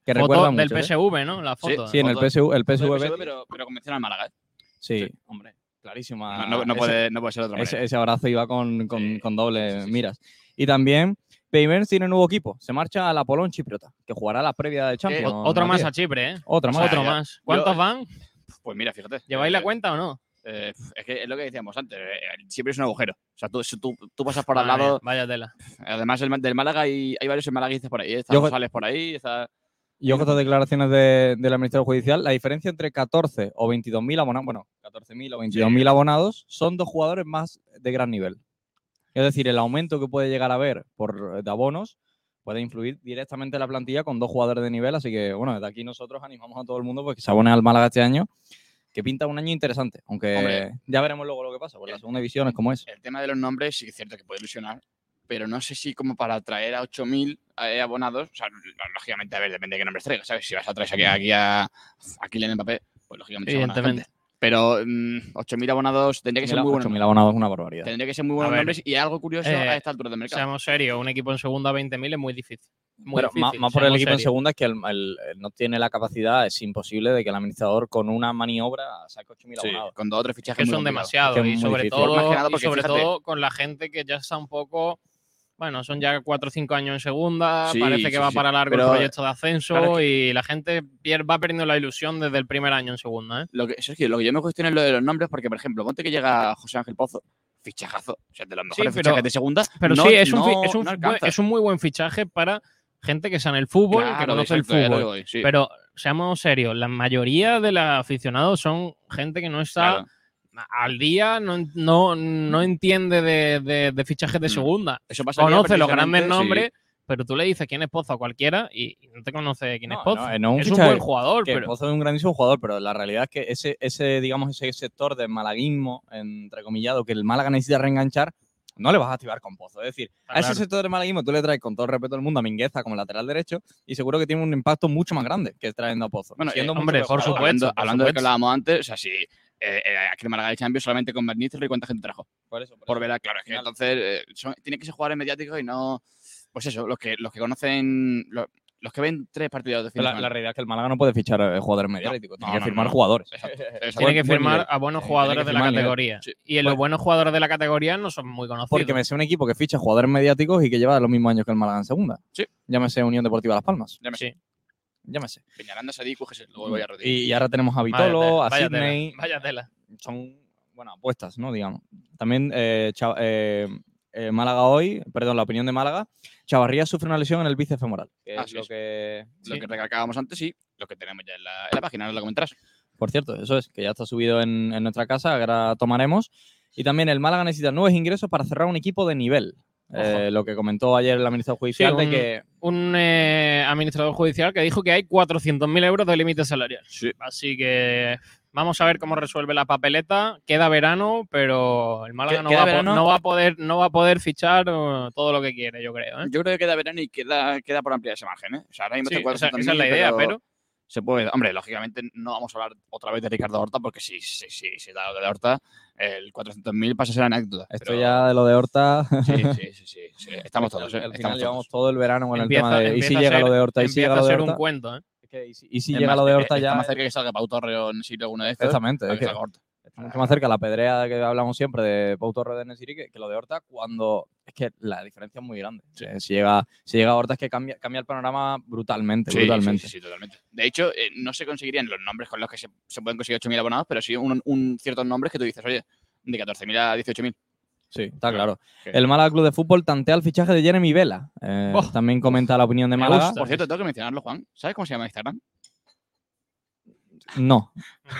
Que 0.03 0.13
Foto 0.13 0.21
recuerda 0.33 0.43
del 0.51 0.69
mucho, 0.69 0.75
¿eh? 0.75 0.83
PSV, 0.83 1.25
¿no? 1.25 1.41
La 1.43 1.55
foto. 1.55 1.87
Sí, 1.87 1.99
en 1.99 2.07
el. 2.07 2.15
PSV, 2.17 2.53
el 2.55 2.63
PSV, 2.65 3.15
pero, 3.19 3.45
pero 3.47 3.65
convencional 3.65 4.01
Málaga. 4.01 4.25
¿eh? 4.25 4.29
Sí, 4.79 5.07
hombre, 5.27 5.53
clarísima. 5.81 6.47
No, 6.47 6.57
no- 6.57 6.65
no 6.65 6.73
Ese- 6.73 6.79
puede, 6.79 7.11
no 7.11 7.19
puede 7.21 7.31
ser 7.31 7.43
de 7.43 7.47
otra 7.49 7.61
ese, 7.61 7.75
manera. 7.75 7.85
ese 7.85 7.95
abrazo 7.95 8.27
iba 8.27 8.47
con, 8.47 8.87
con, 8.87 8.99
Sí, 9.01 9.19
con 9.19 9.35
doble 9.35 9.69
sí, 9.71 9.79
sí, 9.81 9.85
sí. 9.85 9.91
miras. 9.91 10.19
Y 10.57 10.65
también 10.65 11.15
Peimers 11.51 11.87
tiene 11.87 12.07
nuevo 12.07 12.25
equipo. 12.25 12.57
Se 12.59 12.73
marcha 12.73 13.07
al 13.07 13.17
Apolón 13.19 13.51
Chipriota, 13.51 13.93
que 14.03 14.13
jugará 14.15 14.41
la 14.41 14.53
previa 14.53 14.87
de 14.87 14.97
Champions. 14.97 15.31
O- 15.31 15.43
Otro 15.43 15.67
más 15.67 15.83
a 15.83 15.91
Chipre, 15.91 16.31
¿eh? 16.31 16.35
Otra 16.45 16.71
más. 16.71 16.87
Otro 16.87 17.03
ya- 17.03 17.09
más. 17.09 17.39
¿Cuántos 17.43 17.73
yo- 17.73 17.77
van? 17.77 18.05
Pues 18.63 18.75
mira, 18.75 18.93
fíjate. 18.93 19.19
¿Lleváis 19.27 19.49
eh, 19.49 19.51
la 19.51 19.61
cuenta 19.61 19.93
o 19.93 19.97
no? 19.97 20.19
Eh, 20.45 20.73
es 20.95 21.05
que 21.05 21.23
es 21.23 21.27
lo 21.27 21.35
que 21.35 21.43
decíamos 21.43 21.75
antes. 21.75 21.97
eh, 21.99 22.45
siempre 22.47 22.71
es 22.71 22.77
un 22.77 22.85
agujero. 22.85 23.13
O 23.13 23.37
sea, 23.37 23.49
tú, 23.49 23.61
tú, 23.81 23.95
tú 24.15 24.23
pasas 24.23 24.45
por 24.45 24.57
al 24.57 24.67
lado. 24.67 24.99
Vaya 25.03 25.27
tela. 25.27 25.53
Además, 25.79 26.21
el, 26.21 26.29
del 26.41 26.55
Málaga 26.55 26.81
hay, 26.81 27.15
hay 27.19 27.27
varios 27.27 27.51
malaguistas 27.51 27.89
por 27.89 28.01
ahí. 28.01 28.13
¿eh? 28.13 28.19
Está 28.19 28.33
Yo- 28.33 28.41
González 28.41 28.69
por 28.69 28.85
ahí. 28.85 29.15
Está... 29.15 29.49
Y 29.97 30.11
ojo 30.11 30.21
a 30.21 30.23
estas 30.25 30.37
declaraciones 30.37 30.89
de, 30.89 31.35
de 31.37 31.49
la 31.49 31.57
Ministerio 31.57 31.85
Judicial, 31.85 32.21
la 32.23 32.31
diferencia 32.31 32.69
entre 32.69 32.91
14 32.91 33.53
o 33.55 33.67
22.000 33.69 34.19
abonados, 34.19 34.45
bueno, 34.45 34.67
14.000 34.83 35.33
o 35.33 35.39
22.000 35.39 35.87
abonados, 35.87 36.43
son 36.47 36.75
dos 36.77 36.87
jugadores 36.89 37.25
más 37.25 37.61
de 37.79 37.91
gran 37.91 38.11
nivel. 38.11 38.35
Es 39.13 39.23
decir, 39.23 39.47
el 39.47 39.57
aumento 39.57 39.97
que 39.99 40.07
puede 40.09 40.29
llegar 40.29 40.51
a 40.51 40.55
haber 40.55 40.85
por, 40.97 41.41
de 41.41 41.49
abonos 41.49 41.97
puede 42.43 42.59
influir 42.59 42.99
directamente 43.01 43.55
en 43.55 43.61
la 43.61 43.67
plantilla 43.69 44.03
con 44.03 44.19
dos 44.19 44.29
jugadores 44.29 44.63
de 44.65 44.69
nivel, 44.69 44.93
así 44.95 45.09
que, 45.09 45.33
bueno, 45.33 45.53
desde 45.53 45.65
aquí 45.67 45.83
nosotros 45.85 46.21
animamos 46.21 46.61
a 46.61 46.65
todo 46.65 46.77
el 46.77 46.83
mundo 46.83 47.01
pues, 47.03 47.15
que 47.15 47.21
se 47.21 47.31
abone 47.31 47.49
al 47.49 47.63
Málaga 47.63 47.85
este 47.87 48.01
año, 48.03 48.27
que 48.95 49.03
pinta 49.03 49.27
un 49.27 49.37
año 49.37 49.51
interesante, 49.51 49.99
aunque 50.07 50.37
Hombre. 50.37 50.79
ya 50.87 51.01
veremos 51.01 51.25
luego 51.25 51.43
lo 51.43 51.51
que 51.51 51.59
pasa, 51.59 51.77
porque 51.77 51.91
la 51.91 51.99
segunda 51.99 52.21
división 52.21 52.47
es 52.47 52.53
como 52.53 52.71
es. 52.71 52.87
El 52.87 53.01
tema 53.01 53.21
de 53.21 53.27
los 53.27 53.35
nombres 53.35 53.75
sí 53.75 53.83
que 53.83 53.89
es 53.89 53.95
cierto 53.95 54.15
que 54.15 54.23
puede 54.23 54.39
ilusionar, 54.39 54.81
pero 55.27 55.47
no 55.47 55.59
sé 55.59 55.75
si 55.75 55.93
como 55.93 56.15
para 56.15 56.35
atraer 56.35 56.75
a 56.75 56.81
8.000 56.81 57.37
eh, 57.57 57.81
abonados, 57.81 58.29
o 58.31 58.35
sea, 58.35 58.47
lógicamente, 58.93 59.35
a 59.35 59.39
ver, 59.39 59.51
depende 59.51 59.75
de 59.75 59.81
qué 59.81 59.85
nombres 59.85 60.05
traigas, 60.05 60.25
¿sabes? 60.25 60.47
Si 60.47 60.55
vas 60.55 60.65
a 60.65 60.73
traer 60.73 60.93
aquí, 60.93 61.03
aquí 61.03 61.31
a, 61.33 61.63
a 61.63 62.29
Kylian 62.29 62.53
Mbappé, 62.53 62.83
pues 63.05 63.19
lógicamente 63.19 63.51
Evidentemente. 63.51 64.05
Pero 64.49 64.79
mm, 64.85 65.33
8.000 65.33 65.69
abonados 65.71 66.21
tendría 66.21 66.41
que 66.43 66.47
ser 66.47 66.61
muy 66.61 66.71
buenos 66.71 66.85
8.000 66.91 67.01
abonados 67.01 67.31
es 67.33 67.37
una 67.37 67.47
barbaridad. 67.47 67.83
Tendría 67.85 68.05
que 68.07 68.13
ser 68.13 68.25
muy 68.25 68.35
buenos 68.35 68.55
nombres 68.55 68.81
y 68.85 68.95
algo 68.95 69.19
curioso 69.19 69.49
eh, 69.49 69.55
a 69.55 69.75
esta 69.77 69.89
altura 69.89 70.09
del 70.09 70.19
mercado. 70.19 70.39
Seamos 70.39 70.63
serios, 70.63 70.99
un 70.99 71.07
equipo 71.09 71.31
en 71.31 71.37
segunda 71.37 71.69
a 71.71 71.73
20.000 71.73 72.13
es 72.13 72.19
muy 72.19 72.33
difícil. 72.33 72.69
Muy 72.97 73.17
Pero 73.21 73.29
difícil, 73.33 73.59
más 73.59 73.73
por 73.73 73.83
el 73.83 73.95
equipo 73.95 74.11
en 74.11 74.19
segunda 74.19 74.51
es 74.51 74.55
que 74.55 74.63
el, 74.65 74.75
el- 74.89 75.17
el 75.31 75.39
no 75.39 75.49
tiene 75.49 75.77
la 75.79 75.89
capacidad, 75.89 76.45
es 76.45 76.61
imposible 76.61 77.11
de 77.11 77.23
que 77.23 77.29
el 77.29 77.35
administrador 77.35 77.89
con 77.89 78.07
una 78.07 78.31
maniobra 78.31 78.83
saque 79.09 79.33
8.000 79.33 79.59
Sí, 79.59 79.67
abonados. 79.67 79.93
con 79.93 80.09
dos 80.09 80.19
o 80.19 80.23
tres 80.23 80.35
fichajes 80.35 80.65
que 80.65 80.71
son 80.71 80.83
demasiados 80.83 81.35
Es 81.37 81.43
que 81.43 81.49
y 81.49 81.57
sobre 81.57 81.83
difícil. 81.83 81.89
todo, 82.05 82.15
y 82.15 82.59
sobre 82.59 82.81
fíjate- 82.81 83.01
todo 83.01 83.19
con 83.21 83.41
la 83.41 83.51
gente 83.51 83.89
que 83.91 84.05
ya 84.05 84.15
está 84.15 84.37
un 84.37 84.47
poco 84.47 84.99
bueno 85.57 85.83
son 85.83 86.01
ya 86.01 86.19
cuatro 86.21 86.49
o 86.49 86.51
cinco 86.51 86.75
años 86.75 86.93
en 86.95 86.99
segunda 86.99 87.69
Sí, 87.71 87.79
parece 87.79 88.03
que 88.03 88.11
sí, 88.11 88.17
va 88.17 88.29
sí. 88.29 88.35
para 88.35 88.51
largo 88.51 88.71
Pero, 88.71 88.83
el 88.85 88.89
proyecto 88.91 89.21
de 89.23 89.27
ascenso 89.29 89.73
claro, 89.75 89.99
es 89.99 90.05
y 90.05 90.33
la 90.33 90.43
gente 90.43 90.81
va 91.29 91.39
perdiendo 91.39 91.65
la 91.65 91.77
ilusión 91.77 92.19
desde 92.19 92.37
el 92.37 92.45
primer 92.47 92.73
año 92.73 92.91
en 92.91 92.97
segunda 92.97 93.43
¿eh? 93.43 93.45
Lo 93.51 93.67
que, 93.67 93.75
Sergio, 93.81 94.09
lo 94.09 94.17
que 94.17 94.25
yo 94.25 94.33
me 94.33 94.41
cuestiono 94.41 94.69
es 94.69 94.75
lo 94.75 94.81
de 94.81 94.91
los 94.91 95.01
nombres, 95.03 95.29
porque, 95.29 95.47
por 95.49 95.57
ejemplo, 95.57 95.83
ponte 95.85 96.03
que 96.03 96.11
llega 96.11 96.53
José 96.55 96.77
Ángel 96.77 96.95
Pozo, 96.95 97.23
fichajazo, 97.63 98.13
o 98.13 98.33
sea, 98.35 98.45
de 98.45 98.55
los 98.55 98.65
mejores 98.65 98.93
pero- 98.93 99.03
fichajes 99.03 99.23
de 99.23 99.29
segunda. 99.29 99.63
pero 99.79 99.95
no- 99.95 100.03
sí 100.03 100.13
es 100.13 100.31
un, 100.33 100.39
no- 100.39 100.63
es, 100.63 100.75
un, 100.75 100.83
no 100.85 101.15
es 101.21 101.39
un 101.39 101.45
muy 101.45 101.61
buen 101.61 101.79
fichaje 101.79 102.25
para 102.25 102.61
gente 103.01 103.29
que 103.29 103.35
está 103.37 103.49
en 103.49 103.55
el 103.55 103.67
fútbol 103.67 104.03
que 104.03 104.09
Claro, 104.09 104.33
conoce 104.33 104.55
exacto, 104.55 104.75
el 104.75 104.83
es 104.83 104.89
que 104.89 104.95
fútbol 104.95 105.23
sí. 105.27 105.39
pero 105.43 105.69
seamos 105.95 106.39
serios 106.39 106.75
la 106.75 106.87
mayoría 106.87 107.59
de 107.59 107.71
los 107.71 107.83
aficionados 107.83 108.59
son 108.59 108.93
gente 109.09 109.41
que 109.41 109.49
no 109.49 109.61
está 109.61 109.91
Claro. 109.91 110.05
Al 110.69 110.97
día 110.97 111.39
no, 111.39 111.57
no, 111.73 112.15
no 112.15 112.61
entiende 112.61 113.21
de, 113.21 113.59
de- 113.59 113.91
de 113.91 114.05
fichajes 114.05 114.39
de 114.41 114.47
Mm. 114.47 114.51
segunda 114.51 115.01
Eso 115.07 115.23
pasaría 115.23 115.49
conoce 115.57 115.77
los 115.77 115.87
grandes 115.87 116.23
sí. 116.23 116.29
nombres, 116.29 116.71
pero 117.07 117.23
tú 117.25 117.35
le 117.35 117.43
dices 117.45 117.67
quién 117.67 117.83
es 117.83 117.89
Pozo 117.89 118.13
a 118.13 118.17
cualquiera 118.17 118.69
y 118.73 118.97
y 118.99 119.07
no 119.13 119.21
te 119.23 119.31
conoce 119.31 119.77
quién 119.79 119.89
No, 119.89 119.97
es 119.99 120.03
Pozo. 120.03 120.21
no, 120.29 120.39
no 120.39 120.53
un 120.53 120.59
es 120.61 120.71
un 120.71 120.77
buen 120.77 120.99
jugador, 120.99 121.43
que 121.43 121.53
pero 121.53 121.67
Pozo 121.67 121.87
es 121.87 121.93
un 121.93 121.99
grandísimo 121.99 122.33
jugador, 122.33 122.59
pero 122.59 122.79
la 122.79 122.93
realidad 122.93 123.23
es 123.23 123.29
que 123.29 123.51
ese, 123.51 123.77
ese, 123.79 124.21
digamos, 124.21 124.49
ese 124.49 124.71
sector 124.73 125.15
de 125.15 125.27
malaguismo, 125.27 126.03
entrecomillado, 126.11 127.03
que 127.05 127.11
el 127.13 127.23
Málaga 127.23 127.49
necesita 127.49 127.77
reenganchar, 127.77 128.31
no 128.77 128.91
le 128.91 128.97
vas 128.97 129.07
a 129.07 129.13
activar 129.13 129.39
con 129.39 129.55
Pozo. 129.55 129.81
Es 129.81 129.87
decir, 129.87 130.11
a 130.27 130.33
ese 130.39 130.47
claro. 130.49 130.55
sector 130.55 130.83
de 130.83 130.89
malaguismo 130.89 131.23
tú 131.23 131.31
le 131.31 131.41
traes 131.41 131.59
con 131.61 131.75
todo 131.77 131.85
el 131.85 131.91
respeto 131.93 132.15
del 132.15 132.21
mundo 132.23 132.39
a 132.41 132.43
Mingueza 132.43 132.83
como 132.83 132.95
lateral 132.95 133.25
derecho 133.25 133.59
y 133.85 133.95
seguro 133.95 134.19
que 134.19 134.27
tiene 134.27 134.43
un 134.43 134.51
impacto 134.51 134.89
mucho 134.89 135.15
más 135.15 135.23
grande 135.23 135.55
que 135.59 135.71
trayendo 135.71 136.05
a 136.05 136.09
Pozo. 136.09 136.35
Bueno, 136.35 136.51
siendo 136.51 136.73
eh, 136.73 136.77
hombre, 136.77 136.99
mejor 136.99 137.19
por 137.19 137.23
supuesto. 137.23 137.67
Hablando, 137.67 137.73
hablando 137.77 138.03
de 138.03 138.07
que 138.13 138.19
supuesto. 138.19 138.27
hablábamos 138.27 138.53
antes, 138.53 138.79
o 138.81 138.83
sea, 138.83 138.97
si 138.97 139.09
eh, 139.59 139.81
eh, 139.85 139.95
aquí 140.11 140.25
en 140.25 140.31
Málaga 140.31 140.49
de 140.49 140.57
Champions 140.57 140.83
solamente 140.83 141.13
con 141.13 141.25
Van 141.25 141.37
Nistelrooy 141.37 141.67
cuánta 141.67 141.87
gente 141.87 142.01
trajo. 142.01 142.27
Por 142.49 142.61
eso, 142.61 142.75
por 142.77 142.85
Por 142.85 142.97
eso. 142.97 143.01
ver, 143.01 143.11
a- 143.11 143.19
claro, 143.19 143.39
es 143.39 143.45
que 143.45 143.51
Final. 143.51 143.61
entonces 143.63 143.97
eh, 143.97 144.23
son- 144.33 144.55
tienen 144.63 144.79
que 144.79 144.85
ser 144.85 144.93
jugadores 144.95 145.17
mediáticos 145.17 145.59
y 145.59 145.63
no. 145.63 146.01
Pues 146.51 146.65
eso, 146.67 146.87
los 146.87 146.97
que, 146.97 147.15
los 147.19 147.31
que 147.31 147.39
conocen. 147.39 148.25
Los, 148.29 148.47
los 148.81 148.93
que 148.93 149.01
ven 149.01 149.27
tres 149.31 149.49
partidos 149.49 149.83
de 149.85 149.89
fin 149.89 150.03
de 150.03 150.03
La, 150.21 150.29
realidad 150.29 150.51
es 150.51 150.55
que 150.55 150.61
el 150.61 150.67
Málaga 150.67 150.89
no 150.89 150.97
puede 150.97 151.11
fichar 151.13 151.41
eh, 151.41 151.59
jugadores 151.59 151.89
mediáticos, 151.89 152.37
tiene 152.37 152.53
no, 152.53 152.59
que 152.59 152.65
firmar 152.65 152.85
no. 152.85 152.91
jugadores. 152.91 153.27
Exacto, 153.33 153.63
exacto. 153.63 153.97
tiene 153.97 154.13
que 154.13 154.23
firmar 154.23 154.67
a 154.69 154.77
buenos 154.77 155.03
Eh, 155.03 155.07
jugadores 155.07 155.45
de 155.45 155.53
la 155.53 155.59
nivel. 155.61 155.75
categoría. 155.75 156.19
Sí. 156.21 156.33
Y 156.43 156.55
los 156.61 156.73
Pues- 156.73 156.77
buenos 156.77 157.01
jugadores 157.01 157.33
de 157.33 157.39
la 157.39 157.47
categoría 157.49 157.97
no 157.97 158.11
son 158.11 158.27
muy 158.27 158.47
conocidos. 158.47 158.69
Porque 158.69 158.93
me 158.93 159.03
sé 159.03 159.15
un 159.15 159.21
equipo 159.21 159.47
que 159.47 159.55
ficha 159.55 159.79
jugadores 159.79 160.09
mediáticos 160.11 160.63
y 160.63 160.69
que 160.69 160.77
lleva 160.77 160.99
los 160.99 161.09
mismos 161.09 161.31
años 161.31 161.45
que 161.45 161.51
el 161.51 161.57
Málaga 161.57 161.79
en 161.79 161.85
segunda. 161.85 162.19
Sí. 162.31 162.45
Llámese 162.67 163.03
Unión 163.03 163.23
Deportiva 163.23 163.55
Las 163.55 163.63
Palmas. 163.63 163.97
Ya 164.03 164.11
me 164.11 164.17
sé. 164.17 164.31
Sí. 164.33 164.39
Llámese. 165.07 165.41
Peñaranda, 165.57 165.93
Sadiku, 165.93 166.25
se 166.31 166.47
luego 166.47 166.69
voy 166.69 166.81
a 166.81 166.87
Rodríguez. 166.87 167.21
Y, 167.21 167.25
y 167.25 167.33
ahora 167.33 167.49
tenemos 167.49 167.75
a 167.77 167.81
Vaya 167.81 167.97
Vitolo, 167.97 168.21
tela, 168.21 168.45
a 168.45 168.49
tela, 168.49 168.67
Sidney. 168.67 169.13
Vaya 169.17 169.39
tela. 169.39 169.71
Son, 169.99 170.37
bueno, 170.73 170.93
apuestas, 170.93 171.37
¿no? 171.37 171.51
Digamos. 171.51 171.81
También 172.17 172.51
eh, 172.53 172.91
eh, 173.17 173.67
eh, 174.13 174.31
Málaga 174.31 174.63
hoy, 174.63 175.01
perdón, 175.13 175.37
la 175.37 175.43
opinión 175.43 175.65
de 175.65 175.71
Málaga. 175.71 176.07
Chavarría 176.45 176.85
sufre 176.85 177.07
una 177.07 177.17
lesión 177.17 177.41
en 177.41 177.47
el 177.47 177.55
bíceps 177.55 177.79
femoral. 177.79 178.09
Que 178.23 178.35
es 178.35 178.39
Así 178.39 178.55
lo 178.55 178.61
es. 178.61 178.67
que. 178.67 179.25
Lo 179.45 179.59
que 179.59 179.67
recalcábamos 179.67 180.17
antes, 180.17 180.37
sí. 180.37 180.55
Lo 180.77 180.87
que 180.87 180.95
tenemos 180.95 181.23
ya 181.25 181.35
en 181.35 181.43
la, 181.43 181.65
en 181.65 181.75
la 181.75 181.81
página, 181.81 182.07
no 182.07 182.13
lo 182.13 182.19
comentarás. 182.19 182.55
Por 182.97 183.11
cierto, 183.11 183.35
eso 183.35 183.57
es, 183.57 183.69
que 183.69 183.83
ya 183.83 183.91
está 183.91 184.05
subido 184.05 184.41
en, 184.41 184.73
en 184.73 184.83
nuestra 184.83 185.05
casa, 185.05 185.33
ahora 185.33 185.75
tomaremos. 185.77 186.31
Y 186.75 186.83
también 186.83 187.09
el 187.09 187.19
Málaga 187.19 187.43
necesita 187.43 187.71
nuevos 187.71 187.93
ingresos 187.93 188.29
para 188.29 188.43
cerrar 188.43 188.67
un 188.67 188.75
equipo 188.75 189.07
de 189.07 189.15
nivel. 189.15 189.55
Eh, 189.97 190.31
lo 190.31 190.43
que 190.45 190.55
comentó 190.55 190.95
ayer 190.95 191.17
el 191.17 191.25
administrador 191.25 191.59
judicial 191.59 191.91
Sí, 191.91 191.97
de 191.97 192.05
un- 192.05 192.11
que 192.11 192.43
Un 192.59 192.93
eh, 192.97 193.63
administrador 193.67 194.13
judicial 194.13 194.51
que 194.53 194.61
dijo 194.61 194.81
que 194.81 194.91
hay 194.91 195.03
400.000 195.03 195.83
euros 195.83 196.07
de 196.07 196.17
límite 196.17 196.43
salarial. 196.45 196.83
Sí. 196.87 197.11
Así 197.19 197.55
que 197.57 198.17
vamos 198.53 198.81
a 198.81 198.85
ver 198.85 198.97
cómo 198.97 199.15
resuelve 199.15 199.53
la 199.53 199.65
papeleta. 199.65 200.39
Queda 200.47 200.67
verano, 200.69 201.27
pero 201.29 202.05
el 202.07 202.13
Málaga 202.13 202.37
¿Qué- 202.37 202.43
no 202.43 202.51
va, 202.51 202.81
no 202.83 203.05
va 203.05 203.15
a 203.15 203.19
poder 203.19 203.59
no 203.59 203.77
va 203.77 203.85
a 203.85 203.89
poder 203.91 204.19
fichar 204.19 204.65
eh, 204.67 205.09
todo 205.13 205.31
lo 205.31 205.41
que 205.41 205.53
quiere, 205.53 205.83
yo 205.83 205.93
creo. 205.93 206.21
¿eh? 206.21 206.25
Yo 206.31 206.41
creo 206.41 206.55
que 206.55 206.65
queda 206.65 206.75
verano 206.75 207.01
y 207.01 207.07
queda, 207.07 207.61
queda 207.61 207.81
por 207.83 207.93
ampliar 207.93 208.13
ese 208.15 208.25
margen, 208.25 208.55
¿eh? 208.55 208.63
O 208.69 208.73
sea, 208.73 208.85
ahora 208.85 208.95
mismo 208.97 209.09
Sí, 209.09 209.15
está 209.17 209.31
esa, 209.33 209.49
400.000, 209.51 209.59
esa 209.61 209.71
es 209.73 209.77
la 209.77 209.87
idea, 209.87 210.15
pero 210.17 210.41
Se 210.87 211.01
puede. 211.01 211.29
Hombre, 211.33 211.51
lógicamente 211.51 212.01
no 212.13 212.31
vamos 212.33 212.53
a 212.55 212.57
hablar 212.59 212.77
otra 212.91 213.11
vez 213.11 213.21
de 213.21 213.29
Ricardo 213.29 213.59
Horta 213.59 213.79
porque 213.79 213.99
si 213.99 214.21
si, 214.21 214.49
si, 214.49 214.77
si 214.77 214.91
da 214.93 215.11
lo 215.11 215.19
de 215.19 215.27
Horta, 215.27 215.59
el 215.97 216.31
400.000 216.31 216.95
pasa 216.95 217.11
a 217.11 217.15
ser 217.15 217.23
anécdota. 217.23 217.65
esto 217.69 217.85
pero- 217.87 217.99
ya 217.99 218.27
de 218.27 218.33
lo 218.35 218.45
de 218.45 218.53
Horta. 218.53 219.07
Sí, 219.25 219.33
sí, 219.35 219.43
sí, 219.73 219.85
sí, 219.85 219.99
sí. 220.17 220.29
Estamos 220.43 220.71
todos, 220.71 220.93
¿eh? 220.93 220.97
Al 220.97 221.03
final 221.03 221.13
Estamos 221.15 221.37
llevamos 221.39 221.67
todos. 221.67 221.81
todo 221.83 221.89
el 221.89 221.97
verano 221.97 222.27
con 222.29 222.39
empieza, 222.39 222.67
el 222.67 222.71
tema 222.71 222.79
de. 222.91 222.97
Y 222.97 223.01
si 223.01 223.15
llega 223.15 223.29
ser- 223.37 223.41
lo 223.41 223.51
de 223.51 223.59
Horta, 223.59 223.83
y 223.83 223.87
si 223.89 223.99
llega 224.01 224.13
a 224.13 224.17
lo 224.17 224.23
de 224.25 224.29
ser 224.31 224.41
un 224.41 224.49
Horta. 224.49 224.57
cuento. 224.57 224.95
¿eh? 224.97 225.01
Y 225.49 225.53
si, 225.53 225.67
y 225.69 225.81
si 225.81 225.93
llega 225.93 226.07
más, 226.07 226.15
lo 226.17 226.25
de 226.25 226.31
eh, 226.31 226.35
Horta 226.35 226.55
Está 226.55 226.59
ya. 226.59 226.75
más 226.75 226.85
cerca 226.87 227.03
que 227.03 227.11
salga 227.11 227.31
Pau 227.33 227.45
Torre 227.47 227.75
o 227.77 227.91
Silvio 228.03 228.25
alguno 228.27 228.45
de 228.45 228.51
estos. 228.51 228.65
Exactamente. 228.67 229.11
es 229.11 229.19
que 229.19 229.25
Horta. 229.25 229.59
Mucho 229.97 230.17
más 230.19 230.29
cerca 230.29 230.47
la 230.47 230.57
pedrea 230.57 231.07
que 231.07 231.21
hablamos 231.21 231.55
siempre 231.57 231.83
de 231.83 232.17
Pau 232.17 232.33
Torres 232.33 232.57
de 232.57 232.65
Nesiri 232.65 232.95
que, 232.95 233.09
que 233.09 233.19
lo 233.19 233.29
de 233.29 233.35
Horta 233.35 233.61
cuando 233.65 234.27
es 234.45 234.53
que 234.53 234.71
la 234.79 235.03
diferencia 235.03 235.39
es 235.39 235.45
muy 235.45 235.57
grande. 235.59 235.83
Eh, 236.01 236.19
si, 236.19 236.33
llega, 236.35 236.67
si 236.83 236.97
llega 236.97 237.15
Horta 237.15 237.33
es 237.33 237.39
que 237.39 237.49
cambia, 237.49 237.77
cambia 237.79 237.99
el 237.99 238.05
panorama 238.05 238.57
brutalmente, 238.65 239.31
Sí, 239.31 239.39
brutalmente. 239.39 239.87
Sí, 239.87 239.99
totalmente. 240.01 240.37
De 240.51 240.65
hecho, 240.65 240.91
eh, 240.93 241.09
no 241.15 241.33
se 241.33 241.45
conseguirían 241.45 241.87
los 241.87 241.99
nombres 242.05 242.29
con 242.29 242.39
los 242.39 242.49
que 242.49 242.57
se, 242.57 242.67
se 242.87 243.01
pueden 243.01 243.17
conseguir 243.17 243.39
8.000 243.39 243.59
abonados, 243.59 243.85
pero 243.87 244.01
sí 244.01 244.15
un, 244.15 244.41
un 244.45 244.77
ciertos 244.79 245.05
nombres 245.05 245.31
que 245.31 245.37
tú 245.39 245.45
dices, 245.45 245.63
oye, 245.65 245.83
de 246.23 246.37
14.000 246.39 246.77
a 246.77 246.95
18.000. 246.97 247.33
Sí, 247.87 248.03
está 248.03 248.31
claro. 248.31 248.59
El 248.83 249.07
Málaga 249.07 249.29
Club 249.29 249.45
de 249.45 249.51
Fútbol 249.53 249.85
tantea 249.85 250.15
el 250.15 250.23
fichaje 250.23 250.51
de 250.53 250.61
Jeremy 250.61 250.91
Vela. 250.91 251.29
Eh, 251.41 251.71
Oh. 251.73 251.91
También 251.91 252.19
comenta 252.19 252.57
la 252.57 252.65
opinión 252.65 252.89
de 252.89 252.97
Málaga. 252.97 253.27
gusta. 253.27 253.39
Por 253.39 253.47
cierto, 253.47 253.67
tengo 253.67 253.77
que 253.77 253.83
mencionarlo, 253.85 254.21
Juan. 254.21 254.45
¿Sabes 254.53 254.75
cómo 254.75 254.85
se 254.85 254.93
llama 254.95 255.05
Instagram? 255.05 255.39
No, 257.37 257.71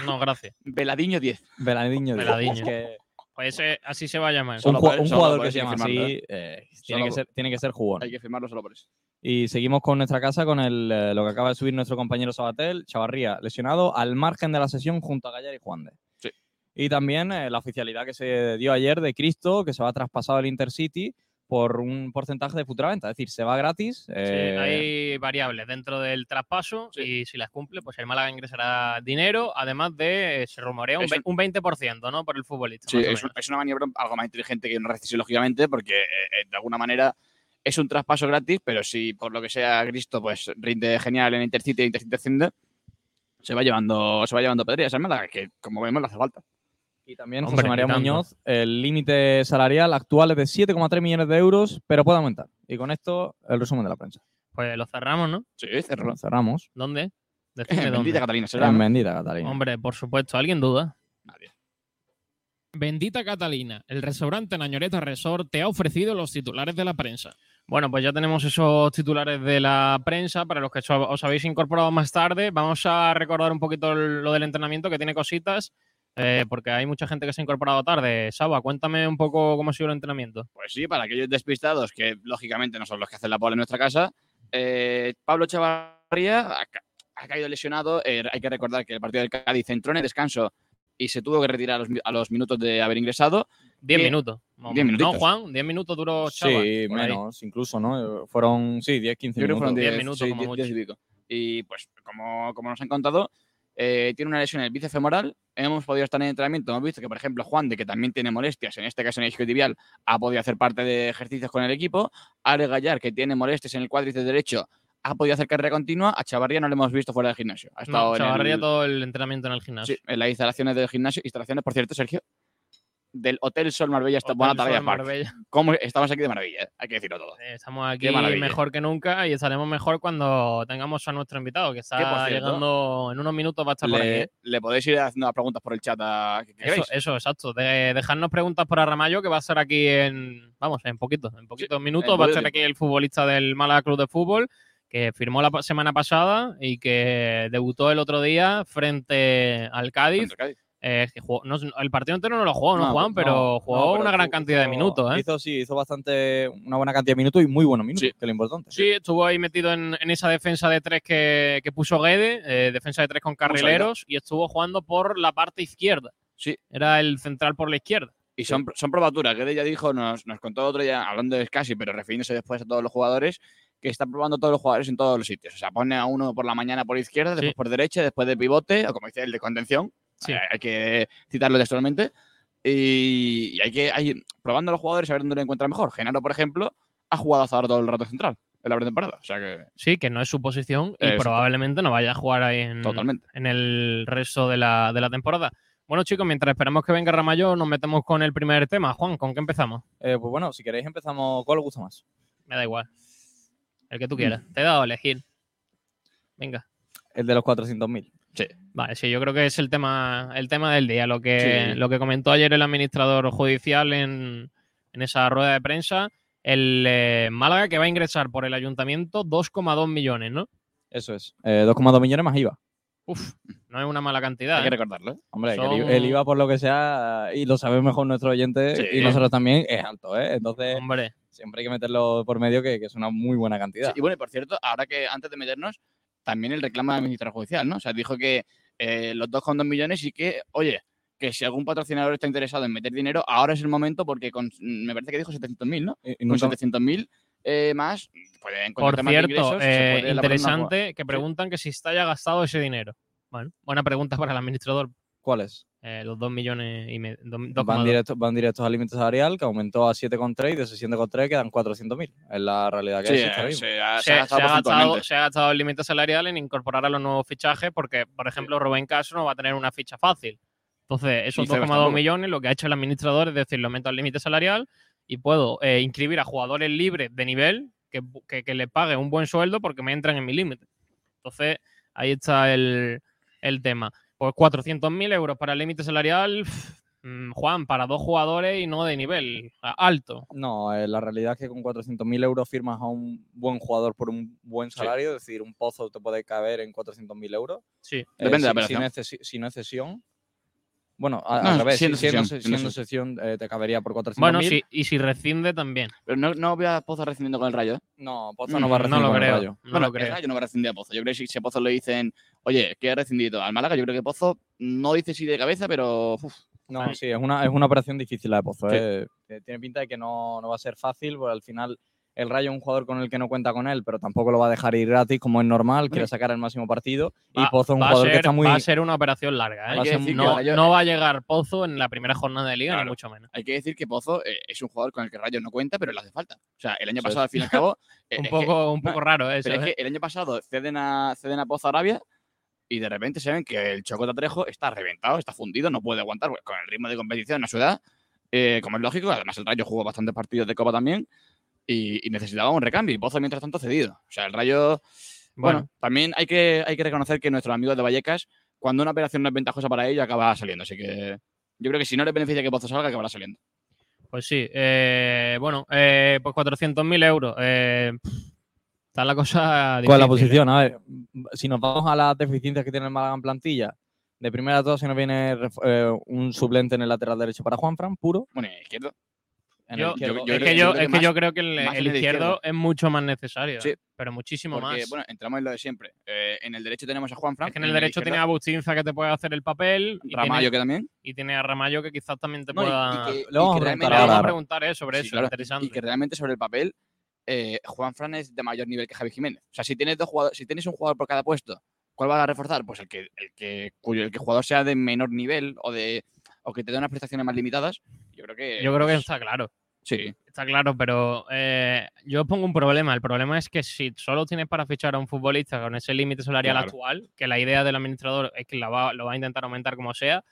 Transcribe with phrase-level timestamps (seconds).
[0.05, 0.53] No, gracias.
[0.65, 1.39] Veladiño10.
[1.57, 2.15] Veladiño.
[2.15, 2.53] Veladiño.
[2.53, 2.97] Es que
[3.33, 4.59] Pues ese- así se va a llamar.
[4.65, 7.71] un, un jugador que se llama así eh, tiene, Solo que ser, tiene que ser
[7.71, 8.01] jugón.
[8.03, 8.87] Hay que firmarlo solo por eso.
[9.21, 12.31] Y seguimos con nuestra casa con el, eh, lo que acaba de subir nuestro compañero
[12.31, 15.91] Sabatel, Chavarría, lesionado al margen de la sesión junto a Gallar y Juan de.
[16.17, 16.29] Sí.
[16.75, 20.37] Y también eh, la oficialidad que se dio ayer de Cristo, que se va traspasado
[20.39, 21.13] al Intercity
[21.47, 23.07] por un porcentaje de futura venta.
[23.09, 24.05] Es decir, se va gratis.
[24.05, 28.99] Sí, eh, hay variables dentro del traspaso y si las cumple, pues el Málaga ingresará
[29.03, 32.25] dinero, además de, eh, se rumorea un, un- ve- un 20%, ¿no?
[32.25, 32.89] Por el futbolista.
[32.89, 35.93] Sí, más o es, es una maniobra algo más inteligente que una rescisión, lógicamente, porque
[36.01, 36.05] eh,
[36.41, 37.15] eh, de alguna manera
[37.63, 41.43] es un traspaso gratis, pero si por lo que sea Cristo pues rinde genial en
[41.43, 42.49] Intercity e Intercity asciende,
[43.41, 46.41] se va llevando, se va llevando pedrillas al Málaga, que como vemos le hace falta.
[47.05, 47.87] Y también Hombre, José María.
[47.87, 52.47] Muñoz, el límite salarial actual es de 7,3 millones de euros, pero puede aumentar.
[52.67, 54.21] Y con esto, el resumen de la prensa.
[54.53, 55.43] Pues lo cerramos, ¿no?
[55.55, 56.15] Sí, cerró.
[56.17, 56.71] Cerramos.
[56.73, 57.11] ¿Dónde?
[57.55, 57.97] Decime dónde.
[57.97, 58.69] Bendita Catalina, será.
[58.69, 59.49] En bendita Catalina.
[59.49, 60.97] Hombre, por supuesto, ¿alguien duda?
[61.23, 61.53] Nadie.
[62.73, 67.33] Bendita Catalina, el restaurante Nañoreta Resort te ha ofrecido los titulares de la prensa.
[67.67, 70.45] Bueno, pues ya tenemos esos titulares de la prensa.
[70.45, 74.43] Para los que os habéis incorporado más tarde, vamos a recordar un poquito lo del
[74.43, 75.71] entrenamiento, que tiene cositas,
[76.15, 78.29] eh, porque hay mucha gente que se ha incorporado tarde.
[78.31, 80.47] Saba, cuéntame un poco cómo ha sido el entrenamiento.
[80.53, 83.57] Pues sí, para aquellos despistados que lógicamente no son los que hacen la bola en
[83.57, 84.11] nuestra casa,
[84.51, 86.83] eh, Pablo Chavarría ha, ca-
[87.15, 88.01] ha caído lesionado.
[88.05, 90.53] eh, hay que recordar que el partido del Cádiz entró en el descanso
[90.97, 93.47] y se tuvo que retirar a los, a los minutos de haber ingresado.
[93.81, 94.39] Diez Diez- minutos.
[94.73, 95.11] diez ¿No.
[95.13, 95.51] Juan?
[95.51, 96.51] Diez minutos duró Chava.
[96.63, 97.07] Sí, por ahí.
[97.09, 98.25] menos, incluso, ¿no?
[98.27, 99.59] Fueron, sí, 10, 15 Yo creo que minutos.
[99.59, 100.63] fueron 10 Diez minutos sí, como 10, mucho.
[100.63, 100.99] 10 y pico.
[101.27, 103.29] Y pues, como, como nos han contado,
[103.75, 105.35] eh, tiene una lesión en el bíceps femoral.
[105.55, 106.71] Hemos podido estar en entrenamiento.
[106.71, 109.25] Hemos visto que, por ejemplo, Juan, de que también tiene molestias, en este caso en
[109.25, 112.11] el isquiotibial, ha podido hacer parte de ejercicios con el equipo.
[112.43, 114.67] Ale Gallar, que tiene molestias en el cuádriceps derecho,
[115.03, 116.13] ha podido hacer carrera continua.
[116.17, 117.69] A Chavarría no le hemos visto fuera del gimnasio.
[117.75, 119.95] Ha estado No, en, Chavarría el- todo el entrenamiento en el gimnasio.
[119.95, 121.21] sí, en las instalaciones del gimnasio.
[121.23, 122.21] Instalaciones, por cierto, Sergio,
[123.15, 124.99] del Hotel Sol Marbella está Hotel buena Sol Tarabella Park.
[124.99, 125.33] Marbella.
[125.49, 126.63] ¿Cómo estamos aquí de maravilla?
[126.63, 126.67] eh?
[126.77, 127.37] Hay que decirlo todo.
[127.39, 131.79] Eh, Estamos aquí mejor que nunca y estaremos mejor cuando tengamos a nuestro invitado, que
[131.79, 134.07] está cierto, llegando en unos minutos, va a estar por aquí.
[134.09, 134.29] Le, ¿eh?
[134.43, 137.53] le podéis ir haciendo las preguntas por el chat a, que Eso, eso, exacto.
[137.53, 141.47] De, dejarnos preguntas por Aramayo, que va a estar aquí en, vamos, en poquito, en
[141.47, 142.13] poquitos minutos.
[142.13, 144.49] en Va a estar aquí el futbolista del Málaga Club de Fútbol,
[144.89, 150.33] que firmó la semana pasada y que debutó el otro día frente al Cádiz.
[150.87, 153.11] Eh, que jugó- no- el partido entero no lo jugó, ¿no, No, Juan?
[153.15, 155.19] Pero No, jugó no, pero una gran hizo- cantidad de minutos, ¿eh?
[155.19, 158.11] Hizo, sí, hizo bastante, una buena cantidad de minutos y muy buenos minutos, Sí.
[158.11, 158.69] que es lo importante.
[158.69, 162.71] Sí, estuvo ahí metido en, en esa defensa de tres que, que puso Guede, eh,
[162.71, 166.11] defensa de tres con carrileros, y estuvo jugando por la parte izquierda.
[166.35, 166.55] Sí.
[166.69, 168.13] Era el central por la izquierda.
[168.35, 169.33] Y son, son probaturas.
[169.35, 172.65] Que ya dijo, nos, nos contó otro ya, hablando de casi, pero refiriéndose después a
[172.65, 173.39] todos los jugadores,
[173.81, 175.55] que está probando todos los jugadores en todos los sitios.
[175.55, 177.55] O sea, pone a uno por la mañana por izquierda, después Sí.
[177.55, 179.91] por derecha, después de pivote, o como dice el de contención.
[180.17, 180.33] Sí.
[180.33, 182.11] Hay que citarlo textualmente.
[182.63, 185.91] Y, y hay que ir probando a los jugadores a ver dónde lo encuentra mejor.
[185.91, 186.73] Genaro, por ejemplo,
[187.09, 189.17] ha jugado hasta ahora todo el rato central en la pretemporada.
[189.21, 191.21] O sea que, Sí, que no es su posición y Exacto.
[191.23, 193.27] probablemente no vaya a jugar ahí en, totalmente.
[193.33, 195.51] en el resto de la, de la temporada.
[195.87, 198.93] Bueno, chicos, mientras esperamos que venga Ramallo, nos metemos con el primer tema.
[198.93, 199.83] Juan, ¿con qué empezamos?
[199.99, 202.03] Eh, pues bueno, si queréis empezamos, ¿cuál os gusta más?
[202.47, 202.89] Me da igual.
[203.89, 204.41] El que tú quieras.
[204.51, 205.23] Te he dado a elegir.
[206.37, 206.65] Venga.
[207.13, 208.11] El de los 400.000.
[208.73, 211.79] Vale, sí, yo creo que es el tema, el tema del día, lo que, Sí.
[211.79, 214.51] lo que comentó ayer el administrador judicial en,
[214.93, 216.09] en esa rueda de prensa.
[216.43, 220.47] El eh, Málaga que va a ingresar por el ayuntamiento 2,2 millones, ¿no?
[220.91, 221.35] Eso es.
[221.43, 222.57] Eh, 2,2 millones más IVA.
[223.07, 223.33] Uf,
[223.69, 224.57] no es una mala cantidad.
[224.57, 224.71] Hay que ¿eh?
[224.71, 225.11] recordarlo.
[225.13, 225.17] ¿eh?
[225.29, 228.85] Hombre, Son- el, IVA, por lo que sea, y lo sabe mejor nuestro oyente Sí.
[228.99, 230.33] y nosotros también, es alto, ¿eh?
[230.35, 233.87] Entonces, Hombre, siempre hay que meterlo por medio, que, que es una muy buena cantidad.
[233.89, 235.79] Sí, y bueno, y por cierto, ahora que antes de meternos,
[236.25, 237.77] también el reclamo del administrador judicial, ¿no?
[237.77, 238.43] O sea, dijo que
[238.77, 240.81] eh, los 2,2 millones y que, oye,
[241.17, 244.49] que si algún patrocinador está interesado en meter dinero, ahora es el momento porque con,
[244.59, 245.97] me parece que dijo 700.000, ¿no?
[246.03, 247.07] Y- Con nunca- 700.000
[247.45, 248.09] eh, más,
[248.41, 252.03] pueden por encontrar más de cierto, ingresos, eh, interesante que preguntan que si está ya
[252.05, 252.93] gastado ese dinero.
[253.29, 254.89] Bueno, buena pregunta para el administrador.
[255.25, 255.65] ¿Cuáles?
[255.81, 257.17] Eh, los 2 millones y medio.
[257.23, 261.27] Van directos, van directos al límite salarial, que aumentó a 7,3 y de ese 7,3
[261.29, 262.13] quedan 400.000.
[262.31, 263.59] Es la realidad que Sí, existe ahora eh, mismo.
[263.67, 265.03] se ha, se, se ha se gastado ha gastado, porcentualmente.
[265.07, 268.59] se ha gastado el límite salarial en incorporar a los nuevos fichajes porque, por ejemplo,
[268.59, 270.39] Rubén Castro no va a tener una ficha fácil.
[270.87, 271.91] Entonces, esos Y Febas 2,2 tampoco.
[271.91, 274.69] millones lo que ha hecho el administrador es decir, lo meto al límite salarial
[275.07, 279.09] y puedo eh, inscribir a jugadores libres de nivel que, que, que le pague un
[279.09, 280.67] buen sueldo porque me entran en mi límite.
[281.17, 281.57] Entonces,
[281.95, 283.01] ahí está el,
[283.41, 283.91] el tema.
[284.17, 286.45] Pues 400.000 euros para el límite salarial,
[287.03, 290.25] mm, Juan, para dos jugadores y no de nivel alto.
[290.33, 294.09] No, eh, la realidad es que con 400.000 euros firmas a un buen jugador por
[294.09, 294.79] un buen Sí.
[294.79, 297.61] salario, es decir, un pozo te puede caber en 400.000 euros.
[297.81, 297.97] Sí.
[297.97, 298.79] Eh, Depende de la operación.
[298.81, 300.01] no es cesi- si no es cesión.
[300.97, 303.49] Bueno, a- No, al revés, siendo si- siendo, cesión, se- siendo siendo sesión eh, te
[303.49, 304.19] cabería por 400.000.
[304.21, 305.89] Bueno, sí, y si rescinde también.
[306.05, 307.75] Pero no, no veo a Pozo rescindiendo con el Rayo.
[307.75, 307.79] ¿eh?
[307.97, 309.35] No, Pozo Mm, no va a no recibir lo con el creo.
[309.35, 309.49] Rayo.
[309.63, 310.13] No bueno, lo el creo.
[310.15, 310.93] Rayo no va a rescindir a Pozo.
[310.93, 313.75] Yo creo que si, si a Pozo le dicen, oye, que ha rescindido al Málaga,
[313.75, 316.33] yo creo que Pozo no dice sí de cabeza, pero uf,
[316.69, 316.95] No, Vale.
[316.95, 318.69] sí, es una, es una operación difícil la de Pozo.
[318.69, 318.75] Sí.
[318.79, 319.05] eh.
[319.27, 321.77] Eh, Tiene pinta de que no, no va a ser fácil, porque al final
[322.15, 324.39] el Rayo es un jugador con el que no cuenta con él, pero tampoco lo
[324.39, 327.13] va a dejar ir gratis como es normal, quiere sacar el máximo partido.
[327.33, 328.47] Y Pozo es un jugador que está muy...
[328.47, 329.75] Va a ser una operación larga.
[329.75, 329.79] ¿eh?
[329.79, 332.73] Hay que No, Rayo- no va a llegar Pozo en la primera jornada de liga,
[332.73, 332.85] Claro.
[332.85, 333.29] ni mucho menos.
[333.33, 335.77] hay que decir que Pozo eh, es un jugador con el que Rayo no cuenta,
[335.77, 336.35] pero le hace falta.
[336.35, 337.77] O sea, el año pasado, al fin y al cabo.
[338.09, 339.49] eh, Un que- poco, un poco raro eso.
[339.49, 339.73] pero es ¿eh?
[339.75, 341.99] que el año pasado ceden a, ceden a Pozo a Arabia
[342.69, 345.99] y de repente se ven que el Choco Tatrejo está reventado, está fundido, no puede
[345.99, 347.81] aguantar pues, con el ritmo de competición a su edad,
[348.31, 349.11] eh, como es lógico.
[349.11, 351.07] Además, el Rayo jugó bastantes partidos de Copa también
[351.67, 352.95] y, y necesitaba un recambio.
[352.95, 353.93] Y Pozo, mientras tanto, cedido.
[353.93, 354.81] O sea, el Rayo.
[355.37, 358.27] Bueno, Bueno, también hay que, hay que reconocer que nuestros amigos de Vallecas,
[358.59, 360.63] cuando una operación no es ventajosa para ellos, acaba saliendo.
[360.63, 361.17] Así que
[361.59, 363.37] yo creo que si no les beneficia que Pozo salga, acabará saliendo.
[364.09, 364.47] pues sí.
[364.53, 367.35] eh, bueno, eh, pues 400.000 euros.
[367.39, 367.91] eh,
[368.87, 370.07] está la cosa ¿Cuál es la difícil, ¿eh?
[370.07, 370.49] posición?
[370.49, 370.79] A ver,
[371.33, 373.75] si nos vamos a las deficiencias que tiene el Málaga en plantilla,
[374.19, 377.57] de primera a todas se nos viene eh, un suplente en el lateral derecho para
[377.57, 378.29] Juanfran, puro.
[378.33, 378.93] Bueno, izquierdo.
[379.67, 381.47] Yo- yo es que yo yo, creo que es que más- yo creo que el,
[381.59, 382.39] el izquierdo izquierdo.
[382.43, 383.61] es mucho más necesario.
[383.61, 383.73] Sí.
[383.97, 384.89] Pero muchísimo Porque, más.
[384.89, 385.93] bueno, entramos en lo de siempre.
[386.05, 387.47] Eh, en el derecho tenemos a Juan Fran.
[387.47, 389.99] es que en el derecho tiene a Bustinza que te puede hacer el papel.
[390.03, 390.89] Y Ramallo tiene, que también.
[391.01, 393.05] y tiene a Ramallo que quizás también te No, y- y pueda.
[393.07, 395.13] que- Le vamos y a que preguntar a eh, sobre Sí, eso.
[395.13, 395.25] claro.
[395.27, 395.65] Interesante.
[395.65, 396.73] Y que realmente sobre el papel,
[397.25, 399.41] eh, Juan Fran es de mayor nivel que Javi Jiménez.
[399.45, 401.59] O sea, si tienes dos jugadores, si tienes un jugador por cada puesto,
[401.95, 402.63] ¿cuál vas a reforzar?
[402.65, 406.03] Pues el que, el que, cuyo el que jugador sea de menor nivel o de
[406.43, 407.81] o que te dé unas prestaciones más limitadas.
[408.15, 408.63] Yo creo que.
[408.63, 409.51] Yo creo que está claro.
[409.83, 410.13] Sí.
[410.25, 412.93] Está claro, pero eh, yo pongo un problema.
[412.93, 416.23] El problema es que si solo tienes para fichar a un futbolista con ese límite
[416.23, 416.65] salarial Claro.
[416.67, 419.75] actual, que la idea del administrador es que la va- lo va a intentar aumentar
[419.75, 420.23] como sea,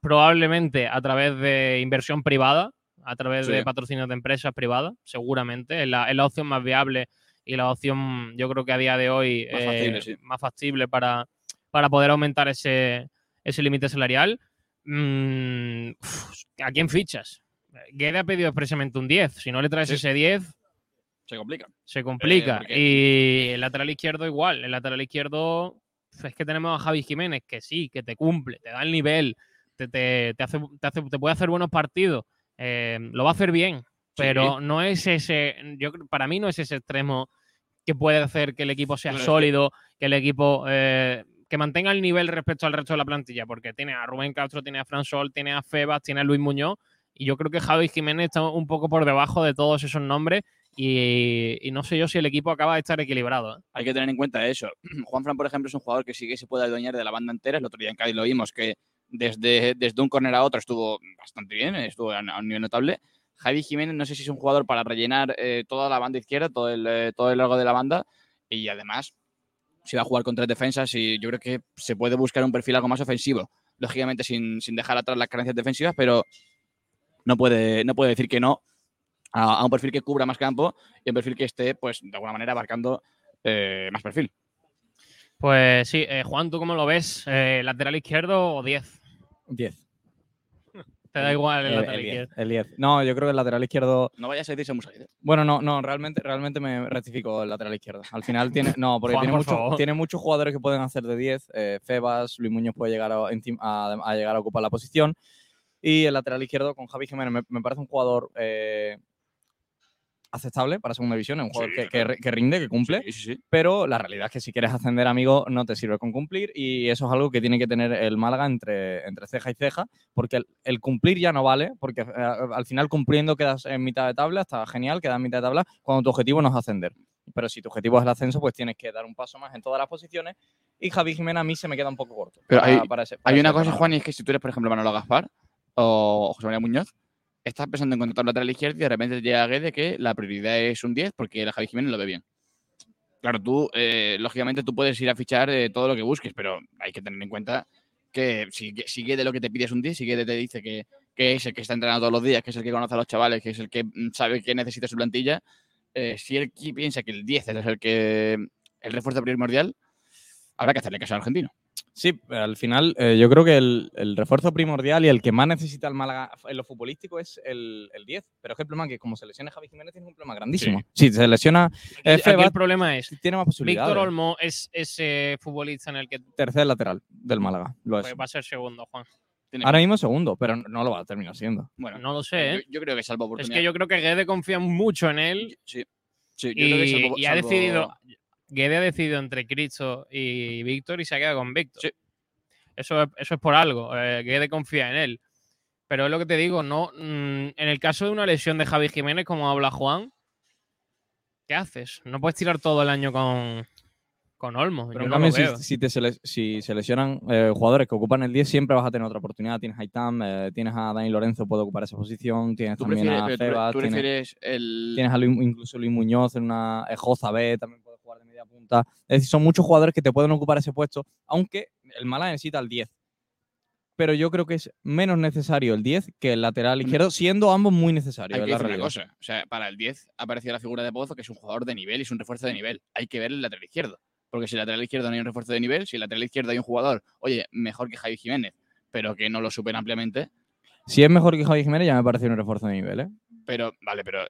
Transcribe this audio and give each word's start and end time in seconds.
probablemente 0.00 0.88
a 0.88 1.00
través 1.00 1.38
de 1.38 1.80
inversión 1.80 2.22
privada, 2.22 2.70
a 3.04 3.16
través 3.16 3.46
Sí. 3.46 3.52
de 3.52 3.62
patrocinios 3.64 4.08
de 4.08 4.14
empresas 4.14 4.52
privadas, 4.52 4.92
seguramente. 5.04 5.82
Es 5.82 5.88
la, 5.88 6.10
es 6.10 6.16
la 6.16 6.26
opción 6.26 6.46
más 6.46 6.62
viable 6.62 7.08
y 7.44 7.56
la 7.56 7.70
opción, 7.70 8.34
yo 8.36 8.48
creo 8.48 8.64
que 8.64 8.72
a 8.72 8.78
día 8.78 8.96
de 8.96 9.10
hoy, 9.10 9.48
Más 9.50 9.62
eh, 9.62 9.64
factible, 9.66 10.02
sí. 10.02 10.16
más 10.20 10.40
factible 10.40 10.88
para, 10.88 11.26
para 11.70 11.88
poder 11.88 12.10
aumentar 12.10 12.48
ese, 12.48 13.08
ese 13.44 13.62
límite 13.62 13.88
salarial. 13.88 14.38
Mm, 14.90 15.90
¿A 16.62 16.72
quién 16.72 16.88
fichas? 16.88 17.42
Guede 17.92 18.18
ha 18.18 18.24
pedido 18.24 18.48
expresamente 18.48 18.98
un 18.98 19.06
10. 19.06 19.34
Si 19.34 19.52
no 19.52 19.60
le 19.60 19.68
traes 19.68 19.88
Sí. 19.90 19.96
ese 19.96 20.14
10, 20.14 20.42
Se 21.26 21.36
complica. 21.36 21.66
se 21.84 22.02
complica. 22.02 22.58
porque- 22.58 22.78
Y 22.78 23.48
el 23.50 23.60
lateral 23.60 23.90
izquierdo 23.90 24.24
igual. 24.26 24.64
El 24.64 24.70
lateral 24.70 25.00
izquierdo 25.02 25.76
es 26.24 26.34
que 26.34 26.44
tenemos 26.46 26.80
a 26.80 26.82
Javi 26.82 27.02
Jiménez, 27.02 27.42
que 27.46 27.60
sí, 27.60 27.90
que 27.90 28.02
te 28.02 28.16
cumple, 28.16 28.58
te 28.60 28.70
da 28.70 28.82
el 28.82 28.90
nivel, 28.90 29.36
te, 29.76 29.88
te- 29.88 30.32
te 30.36 30.42
hace, 30.42 30.58
te, 30.80 30.86
hace- 30.86 31.02
te 31.02 31.18
puede 31.18 31.34
hacer 31.34 31.50
buenos 31.50 31.68
partidos, 31.68 32.24
eh, 32.56 32.98
lo 33.12 33.24
va 33.24 33.30
a 33.30 33.34
hacer 33.34 33.52
bien, 33.52 33.82
pero 34.16 34.58
no 34.60 34.82
es 34.82 35.06
ese, 35.06 35.54
yo 35.78 35.92
para 36.08 36.26
mí 36.26 36.40
no 36.40 36.48
es 36.48 36.58
ese 36.58 36.76
extremo 36.76 37.28
que 37.86 37.94
puede 37.94 38.18
hacer 38.18 38.54
que 38.54 38.64
el 38.64 38.70
equipo 38.70 38.96
sea 38.96 39.12
sólido, 39.18 39.70
que 40.00 40.06
el 40.06 40.14
equipo 40.14 40.64
eh, 40.66 41.24
que 41.48 41.58
mantenga 41.58 41.92
el 41.92 42.02
nivel 42.02 42.28
respecto 42.28 42.66
al 42.66 42.72
resto 42.72 42.92
de 42.92 42.98
la 42.98 43.04
plantilla, 43.04 43.46
porque 43.46 43.72
tiene 43.72 43.94
a 43.94 44.06
Rubén 44.06 44.32
Castro, 44.32 44.62
tiene 44.62 44.78
a 44.78 44.84
Fran 44.84 45.04
Sol, 45.04 45.32
tiene 45.32 45.52
a 45.52 45.62
Febas, 45.62 46.02
tiene 46.02 46.20
a 46.20 46.24
Luis 46.24 46.40
Muñoz, 46.40 46.78
y 47.14 47.24
yo 47.24 47.36
creo 47.36 47.50
que 47.50 47.60
Javi 47.60 47.88
Jiménez 47.88 48.26
está 48.26 48.42
un 48.42 48.66
poco 48.66 48.88
por 48.88 49.04
debajo 49.04 49.42
de 49.42 49.54
todos 49.54 49.82
esos 49.82 50.00
nombres 50.00 50.42
y, 50.76 51.58
no 51.72 51.82
sé 51.82 51.98
yo 51.98 52.06
si 52.06 52.18
el 52.18 52.26
equipo 52.26 52.52
acaba 52.52 52.74
de 52.74 52.80
estar 52.80 53.00
equilibrado. 53.00 53.58
¿eh? 53.58 53.62
Hay 53.72 53.84
que 53.84 53.92
tener 53.92 54.08
en 54.08 54.16
cuenta 54.16 54.46
eso. 54.46 54.68
Juan 55.04 55.24
Fran, 55.24 55.36
por 55.36 55.46
ejemplo, 55.46 55.66
es 55.66 55.74
un 55.74 55.80
jugador 55.80 56.04
que 56.04 56.14
sí 56.14 56.28
que 56.28 56.36
se 56.36 56.46
puede 56.46 56.66
adueñar 56.66 56.94
de 56.94 57.02
la 57.02 57.10
banda 57.10 57.32
entera. 57.32 57.58
El 57.58 57.64
otro 57.64 57.78
día 57.78 57.90
en 57.90 57.96
Cádiz 57.96 58.14
lo 58.14 58.22
vimos 58.22 58.52
que 58.52 58.74
desde, 59.08 59.74
desde 59.76 60.00
un 60.00 60.08
córner 60.08 60.34
a 60.36 60.44
otro 60.44 60.60
estuvo 60.60 61.00
bastante 61.18 61.56
bien, 61.56 61.74
estuvo 61.74 62.12
a 62.12 62.20
un 62.20 62.46
nivel 62.46 62.62
notable. 62.62 63.00
Javi 63.34 63.64
Jiménez 63.64 63.96
no 63.96 64.06
sé 64.06 64.14
si 64.14 64.22
es 64.22 64.28
un 64.28 64.36
jugador 64.36 64.66
para 64.66 64.84
rellenar 64.84 65.34
eh, 65.38 65.64
toda 65.66 65.88
la 65.88 65.98
banda 65.98 66.18
izquierda, 66.18 66.48
todo 66.48 66.68
el, 66.68 66.86
eh, 66.86 67.12
todo 67.16 67.32
el 67.32 67.38
largo 67.38 67.56
de 67.56 67.64
la 67.64 67.72
banda 67.72 68.04
y 68.48 68.68
además 68.68 69.14
si 69.88 69.96
va 69.96 70.02
a 70.02 70.04
jugar 70.04 70.22
con 70.22 70.34
tres 70.34 70.46
defensas 70.46 70.94
y 70.94 71.18
yo 71.18 71.30
creo 71.30 71.40
que 71.40 71.60
se 71.74 71.96
puede 71.96 72.14
buscar 72.14 72.44
un 72.44 72.52
perfil 72.52 72.76
algo 72.76 72.88
más 72.88 73.00
ofensivo, 73.00 73.50
lógicamente 73.78 74.22
sin, 74.22 74.60
sin 74.60 74.76
dejar 74.76 74.98
atrás 74.98 75.16
las 75.16 75.28
carencias 75.28 75.56
defensivas, 75.56 75.94
pero 75.96 76.24
no 77.24 77.36
puede, 77.38 77.84
no 77.84 77.94
puede 77.94 78.10
decir 78.10 78.28
que 78.28 78.38
no 78.38 78.60
a, 79.32 79.60
a 79.60 79.64
un 79.64 79.70
perfil 79.70 79.90
que 79.90 80.02
cubra 80.02 80.26
más 80.26 80.36
campo 80.36 80.76
y 81.02 81.08
un 81.08 81.14
perfil 81.14 81.34
que 81.34 81.44
esté, 81.44 81.74
pues, 81.74 82.00
de 82.02 82.10
alguna 82.12 82.32
manera 82.32 82.52
abarcando 82.52 83.02
eh, 83.42 83.88
más 83.90 84.02
perfil. 84.02 84.30
Pues 85.38 85.88
sí, 85.88 86.04
eh, 86.06 86.22
Juan, 86.22 86.50
¿tú 86.50 86.58
cómo 86.58 86.74
lo 86.74 86.84
ves? 86.84 87.24
Eh, 87.26 87.62
¿Lateral 87.64 87.96
izquierdo 87.96 88.56
o 88.56 88.62
10? 88.62 89.00
10. 89.46 89.87
¿Te 91.12 91.20
da 91.20 91.32
igual 91.32 91.60
el, 91.66 91.72
El, 91.72 91.74
lateral 91.76 91.94
el 91.96 92.02
10, 92.02 92.12
izquierdo? 92.14 92.42
el 92.42 92.48
10. 92.48 92.66
No, 92.78 93.02
yo 93.02 93.14
creo 93.14 93.26
que 93.26 93.30
el 93.30 93.36
lateral 93.36 93.62
izquierdo. 93.62 94.12
No 94.18 94.28
vayas 94.28 94.48
a 94.48 94.52
decirse 94.52 94.72
Musaid. 94.72 95.02
¿eh? 95.02 95.06
Bueno, 95.20 95.44
no, 95.44 95.60
no, 95.62 95.80
realmente, 95.82 96.22
realmente 96.22 96.60
me 96.60 96.88
rectifico 96.88 97.42
el 97.42 97.48
lateral 97.50 97.74
izquierdo. 97.74 98.02
Al 98.12 98.22
final 98.24 98.50
tiene. 98.52 98.74
No, 98.76 98.98
porque 99.00 99.14
Juan, 99.16 99.26
tiene, 99.26 99.44
por 99.44 99.54
mucho- 99.60 99.76
tiene 99.76 99.94
muchos 99.94 100.20
jugadores 100.20 100.54
que 100.54 100.60
pueden 100.60 100.80
hacer 100.80 101.02
de 101.04 101.16
10. 101.16 101.50
eh, 101.54 101.78
Febas, 101.82 102.36
Luis 102.38 102.52
Muñoz 102.52 102.74
puede 102.76 102.92
llegar 102.92 103.10
a, 103.12 103.30
encima- 103.32 103.58
a- 103.60 103.96
a 104.04 104.14
llegar 104.14 104.36
a 104.36 104.40
ocupar 104.40 104.62
la 104.62 104.70
posición. 104.70 105.14
Y 105.80 106.04
el 106.06 106.14
lateral 106.14 106.42
izquierdo 106.42 106.74
con 106.74 106.86
Javi 106.88 107.06
Jiménez 107.06 107.32
me, 107.32 107.42
me 107.48 107.62
parece 107.62 107.80
un 107.80 107.86
jugador 107.86 108.30
eh, 108.36 108.98
aceptable 110.30 110.78
para 110.80 110.94
segunda 110.94 111.16
división, 111.16 111.40
es 111.40 111.44
un 111.46 111.50
jugador 111.50 111.70
Sí, 111.70 111.76
que, 111.76 111.82
que 111.84 111.88
claro. 112.04 112.14
que 112.22 112.30
rinde, 112.30 112.58
que 112.60 112.68
cumple. 112.68 113.02
Sí, 113.04 113.12
sí, 113.12 113.22
sí. 113.34 113.40
Pero 113.48 113.86
la 113.86 113.98
realidad 113.98 114.26
es 114.26 114.32
que 114.32 114.40
si 114.40 114.52
quieres 114.52 114.72
ascender, 114.72 115.06
amigo, 115.06 115.44
no 115.48 115.64
te 115.64 115.74
sirve 115.76 115.98
con 115.98 116.12
cumplir 116.12 116.50
y 116.54 116.88
eso 116.90 117.06
es 117.06 117.12
algo 117.12 117.30
que 117.30 117.40
tiene 117.40 117.58
que 117.58 117.66
tener 117.66 117.92
el 117.92 118.16
Málaga 118.16 118.46
entre, 118.46 119.06
entre 119.06 119.26
ceja 119.26 119.50
y 119.50 119.54
ceja, 119.54 119.86
porque 120.14 120.36
el, 120.36 120.46
el 120.64 120.80
cumplir 120.80 121.18
ya 121.18 121.32
no 121.32 121.42
vale, 121.42 121.72
porque 121.80 122.02
eh, 122.02 122.06
al 122.54 122.66
final 122.66 122.88
cumpliendo 122.88 123.36
quedas 123.36 123.64
en 123.66 123.82
mitad 123.82 124.06
de 124.06 124.14
tabla, 124.14 124.42
está 124.42 124.66
genial, 124.66 125.00
quedas 125.00 125.16
en 125.16 125.22
mitad 125.22 125.38
de 125.38 125.42
tabla, 125.42 125.64
cuando 125.82 126.02
tu 126.02 126.10
objetivo 126.10 126.42
no 126.42 126.48
es 126.50 126.54
ascender. 126.56 126.92
Pero 127.34 127.48
si 127.50 127.60
tu 127.60 127.68
objetivo 127.68 127.98
es 127.98 128.02
el 128.04 128.08
ascenso, 128.08 128.40
pues 128.40 128.54
tienes 128.54 128.74
que 128.76 128.90
dar 128.90 129.04
un 129.04 129.14
paso 129.14 129.38
más 129.38 129.54
en 129.54 129.60
todas 129.60 129.78
las 129.78 129.86
posiciones 129.88 130.34
y 130.80 130.88
Javi 130.88 131.14
Jiménez 131.14 131.40
a 131.42 131.44
mí 131.44 131.56
se 131.56 131.68
me 131.68 131.76
queda 131.76 131.88
un 131.90 131.96
poco 131.96 132.14
corto. 132.16 132.40
Pero 132.48 132.62
para- 132.62 132.80
hay- 132.80 132.88
para 132.88 133.02
ese- 133.02 133.18
para 133.18 133.34
Hay 133.34 133.40
una 133.40 133.52
cosa. 133.52 133.70
Juan, 133.72 133.92
y 133.92 133.96
es 133.96 134.02
que 134.04 134.12
si 134.14 134.22
tú 134.22 134.32
eres, 134.32 134.40
por 134.40 134.50
ejemplo, 134.50 134.70
Manolo 134.70 134.92
Gaspar 134.92 135.28
o 135.74 136.32
José 136.34 136.46
María 136.46 136.60
Muñoz, 136.60 136.94
estás 137.44 137.66
pensando 137.68 137.94
en 137.94 138.00
contratar 138.00 138.24
lateral 138.24 138.50
izquierdo 138.50 138.76
y 138.76 138.80
de 138.80 138.88
repente 138.88 139.16
te 139.16 139.22
llega 139.22 139.46
Guede 139.46 139.72
que 139.72 139.96
la 139.98 140.14
prioridad 140.14 140.58
es 140.60 140.84
un 140.84 140.94
10 140.94 141.12
porque 141.16 141.42
el 141.42 141.52
Javi 141.52 141.66
Jiménez 141.66 141.90
lo 141.90 141.98
ve 141.98 142.06
bien. 142.06 142.24
Claro, 143.20 143.42
tú, 143.42 143.68
eh, 143.74 144.16
lógicamente, 144.20 144.62
tú 144.62 144.74
puedes 144.74 145.00
ir 145.00 145.10
a 145.10 145.16
fichar 145.16 145.50
eh, 145.50 145.70
todo 145.70 145.88
lo 145.88 145.96
que 145.96 146.02
busques, 146.02 146.32
pero 146.34 146.60
hay 146.78 146.92
que 146.92 147.02
tener 147.02 147.20
en 147.20 147.28
cuenta 147.28 147.66
que 148.12 148.46
si, 148.50 148.74
si 148.86 149.02
de 149.02 149.24
lo 149.24 149.32
que 149.32 149.40
te 149.40 149.50
pides 149.50 149.72
un 149.72 149.82
10, 149.82 149.96
si 149.96 150.06
Guede 150.06 150.24
te 150.24 150.36
dice 150.36 150.62
que, 150.62 150.86
que 151.14 151.34
es 151.34 151.46
el 151.46 151.52
que 151.52 151.62
está 151.62 151.74
entrenando 151.74 152.00
todos 152.00 152.12
los 152.12 152.22
días, 152.22 152.42
que 152.42 152.50
es 152.50 152.56
el 152.56 152.62
que 152.62 152.70
conoce 152.70 152.94
a 152.94 152.96
los 152.96 153.06
chavales, 153.06 153.42
que 153.42 153.50
es 153.50 153.58
el 153.58 153.68
que 153.68 153.84
mm, 153.84 154.10
sabe 154.12 154.40
que 154.40 154.54
necesita 154.54 154.86
su 154.86 154.96
plantilla, 154.96 155.40
eh, 155.94 156.16
si 156.16 156.36
él 156.36 156.52
piensa 156.74 157.02
que 157.02 157.10
el 157.10 157.24
10 157.24 157.48
es 157.48 157.66
el 157.66 157.78
que 157.78 158.38
el 158.80 158.92
refuerzo 158.92 159.22
primordial, 159.22 159.74
habrá 160.56 160.72
que 160.72 160.78
hacerle 160.78 160.98
caso 160.98 161.14
al 161.14 161.20
argentino. 161.20 161.50
Sí, 161.98 162.18
al 162.28 162.56
final 162.56 162.94
eh, 162.96 163.18
yo 163.18 163.28
creo 163.28 163.44
que 163.44 163.56
el, 163.56 163.90
el 163.96 164.16
refuerzo 164.16 164.52
primordial 164.52 165.04
y 165.04 165.08
el 165.08 165.20
que 165.20 165.32
más 165.32 165.48
necesita 165.48 165.88
el 165.88 165.94
Málaga 165.94 166.30
en 166.48 166.56
lo 166.56 166.62
futbolístico 166.62 167.18
es 167.18 167.40
el, 167.44 167.90
el 167.92 168.04
10. 168.06 168.24
Pero 168.40 168.52
es 168.52 168.56
que 168.56 168.62
el 168.62 168.66
problema 168.68 168.84
es 168.84 168.90
que 168.90 168.98
como 169.00 169.16
se 169.16 169.26
lesiona 169.26 169.50
Javi 169.50 169.66
Jiménez 169.68 169.92
tiene 169.92 170.06
un 170.06 170.14
problema 170.14 170.36
grandísimo. 170.36 170.80
Si 170.94 171.10
se 171.12 171.26
lesiona 171.26 171.68
eh, 172.04 172.12
Aquí 172.14 172.22
Febas, 172.22 172.46
el 172.46 172.52
problema 172.52 172.96
es, 172.96 173.08
tiene 173.20 173.36
más 173.36 173.46
posibilidades. 173.46 173.88
Víctor 173.90 174.06
Olmo 174.06 174.36
es 174.40 174.70
ese 174.72 175.36
futbolista 175.40 175.90
en 175.90 175.96
el 175.96 176.08
que 176.08 176.20
Tercer 176.36 176.66
lateral 176.68 177.02
del 177.08 177.40
Málaga. 177.40 177.74
Lo 177.84 177.98
es. 177.98 178.04
pues, 178.04 178.14
va 178.20 178.24
a 178.24 178.28
ser 178.28 178.44
segundo, 178.44 178.86
Juan. 178.90 179.04
Tiene- 179.50 179.64
Ahora 179.64 179.78
mismo 179.78 179.96
segundo, 179.96 180.36
pero 180.36 180.54
no 180.54 180.84
lo 180.84 180.90
va 180.92 181.00
a 181.00 181.04
terminar 181.04 181.34
siendo. 181.34 181.68
bueno, 181.78 181.98
No 181.98 182.12
lo 182.12 182.22
sé, 182.22 182.50
¿eh? 182.50 182.64
yo, 182.68 182.74
yo 182.74 182.80
creo 182.80 182.94
que 182.94 183.02
salvo 183.02 183.24
Es 183.24 183.26
oportunidad. 183.28 183.56
que 183.58 183.62
yo 183.64 183.72
creo 183.72 183.88
que 183.88 183.96
Guede 183.96 184.24
confía 184.24 184.60
mucho 184.60 185.10
en 185.10 185.18
él 185.18 185.58
Sí, 185.64 185.82
sí, 186.36 186.48
yo 186.50 186.54
creo 186.54 186.76
que 186.76 186.84
y, 186.86 186.92
salvo- 186.92 187.14
y 187.18 187.24
ha 187.26 187.30
salvo- 187.34 187.48
decidido, 187.48 187.92
Guede 188.48 188.76
ha 188.78 188.80
decidido 188.80 189.18
entre 189.18 189.46
Cristo 189.46 190.06
y 190.10 190.62
Víctor 190.62 191.00
y 191.00 191.04
se 191.04 191.14
ha 191.14 191.18
quedado 191.18 191.38
con 191.38 191.52
Víctor. 191.54 191.82
Sí. 191.82 191.90
Eso, 192.76 193.02
es, 193.02 193.08
eso 193.16 193.34
es 193.34 193.40
por 193.40 193.54
algo. 193.54 193.96
Eh, 193.96 194.22
Guede 194.22 194.48
confía 194.48 194.90
en 194.90 194.96
él. 194.96 195.20
Pero 195.88 196.04
es 196.04 196.10
lo 196.10 196.18
que 196.18 196.26
te 196.26 196.36
digo, 196.36 196.62
no. 196.62 196.90
mm, 196.96 197.48
en 197.56 197.68
el 197.68 197.80
caso 197.80 198.04
de 198.04 198.10
una 198.10 198.26
lesión 198.26 198.58
de 198.58 198.66
Javi 198.66 198.88
Jiménez, 198.88 199.24
como 199.24 199.50
habla 199.50 199.70
Juan, 199.70 200.12
¿qué 201.46 201.54
haces? 201.54 202.00
No 202.04 202.20
puedes 202.20 202.36
tirar 202.36 202.58
todo 202.58 202.82
el 202.82 202.88
año 202.90 203.10
con, 203.10 203.66
con 204.36 204.54
Olmo. 204.56 204.88
Pero 204.88 205.00
Yo 205.00 205.04
en 205.04 205.10
no 205.10 205.14
cambio, 205.30 205.56
si, 205.56 205.62
si 205.64 205.78
te 205.78 205.86
sele- 205.88 206.18
si 206.22 206.60
se 206.62 206.74
lesionan 206.74 207.20
eh, 207.30 207.50
jugadores 207.54 207.88
que 207.88 207.94
ocupan 207.94 208.22
el 208.22 208.32
10, 208.34 208.48
siempre 208.48 208.76
vas 208.76 208.84
a 208.86 208.90
tener 208.90 209.06
otra 209.06 209.18
oportunidad. 209.18 209.58
Tienes 209.58 209.78
a 209.78 209.84
Itam, 209.84 210.20
eh, 210.22 210.50
tienes 210.54 210.74
a 210.76 210.92
Dani 210.92 211.08
Lorenzo, 211.08 211.46
puede 211.46 211.62
ocupar 211.62 211.84
esa 211.84 211.96
posición. 211.96 212.54
Tienes 212.54 212.76
¿Tú 212.76 212.84
también 212.84 213.06
prefieres, 213.06 213.22
a 213.22 213.26
pero 213.26 213.38
tú- 213.38 213.44
Febas. 213.44 213.72
tú 213.72 213.78
tienes, 213.80 213.94
prefieres 213.94 214.36
el. 214.42 214.92
tienes 214.94 215.12
a 215.12 215.18
Luis- 215.18 215.42
incluso 215.42 215.78
Luis 215.78 215.90
Muñoz 215.90 216.36
en 216.36 216.44
una 216.44 216.84
eh, 216.90 216.96
Joza 216.96 217.30
B, 217.30 217.56
también 217.58 217.82
puede 217.82 217.87
jugar 218.08 218.18
de 218.18 218.24
media 218.24 218.44
punta. 218.44 218.84
Es 219.06 219.18
decir, 219.18 219.28
son 219.28 219.42
muchos 219.42 219.64
jugadores 219.64 219.94
que 219.94 220.02
te 220.02 220.12
pueden 220.12 220.30
ocupar 220.30 220.58
ese 220.58 220.72
puesto, 220.72 221.06
aunque 221.26 221.68
el 221.98 222.06
Málaga 222.06 222.32
necesita 222.32 222.58
el 222.58 222.68
10. 222.68 222.88
Pero 223.96 224.14
yo 224.14 224.30
creo 224.30 224.46
que 224.46 224.54
es 224.54 224.70
menos 224.84 225.18
necesario 225.18 225.74
el 225.74 225.82
10 225.82 226.12
que 226.20 226.32
el 226.32 226.40
lateral 226.40 226.80
izquierdo, 226.80 227.10
siendo 227.10 227.50
ambos 227.50 227.72
muy 227.72 227.92
necesarios. 227.92 228.38
Hay 228.38 228.46
que 228.46 228.52
decir 228.52 228.66
una 228.66 228.78
cosa. 228.78 229.14
O 229.20 229.24
sea, 229.24 229.44
para 229.46 229.68
el 229.68 229.76
10 229.76 230.08
ha 230.16 230.22
aparecido 230.22 230.52
la 230.52 230.60
figura 230.60 230.84
de 230.84 230.92
Pozo, 230.92 231.16
que 231.16 231.22
es 231.22 231.30
un 231.30 231.34
jugador 231.34 231.64
de 231.64 231.74
nivel 231.74 231.98
y 231.98 232.02
es 232.02 232.10
un 232.12 232.18
refuerzo 232.18 232.46
de 232.46 232.54
nivel. 232.54 232.80
Hay 232.94 233.08
que 233.08 233.18
ver 233.18 233.32
el 233.32 233.42
lateral 233.42 233.64
izquierdo. 233.64 233.98
Porque 234.30 234.46
si 234.46 234.54
el 234.54 234.60
lateral 234.60 234.82
izquierdo 234.82 235.08
no 235.08 235.14
hay 235.14 235.20
un 235.20 235.26
refuerzo 235.26 235.52
de 235.52 235.60
nivel, 235.60 235.86
si 235.86 235.96
el 235.96 236.00
lateral 236.00 236.22
izquierdo 236.22 236.52
hay 236.52 236.58
un 236.58 236.64
jugador, 236.64 237.02
oye, 237.18 237.46
mejor 237.50 237.88
que 237.88 237.96
Javi 237.96 238.16
Jiménez, 238.16 238.54
pero 238.90 239.16
que 239.16 239.28
no 239.28 239.40
lo 239.40 239.50
supera 239.50 239.78
ampliamente, 239.78 240.30
Si 240.86 241.02
es 241.02 241.10
mejor 241.10 241.36
que 241.36 241.44
Javi 241.44 241.64
Jiménez, 241.64 241.86
ya 241.86 241.96
me 241.96 242.04
parece 242.04 242.26
un 242.26 242.36
refuerzo 242.36 242.68
de 242.68 242.74
nivel. 242.74 243.00
¿eh? 243.00 243.08
pero 243.48 243.72
vale, 243.80 244.04
pero. 244.04 244.26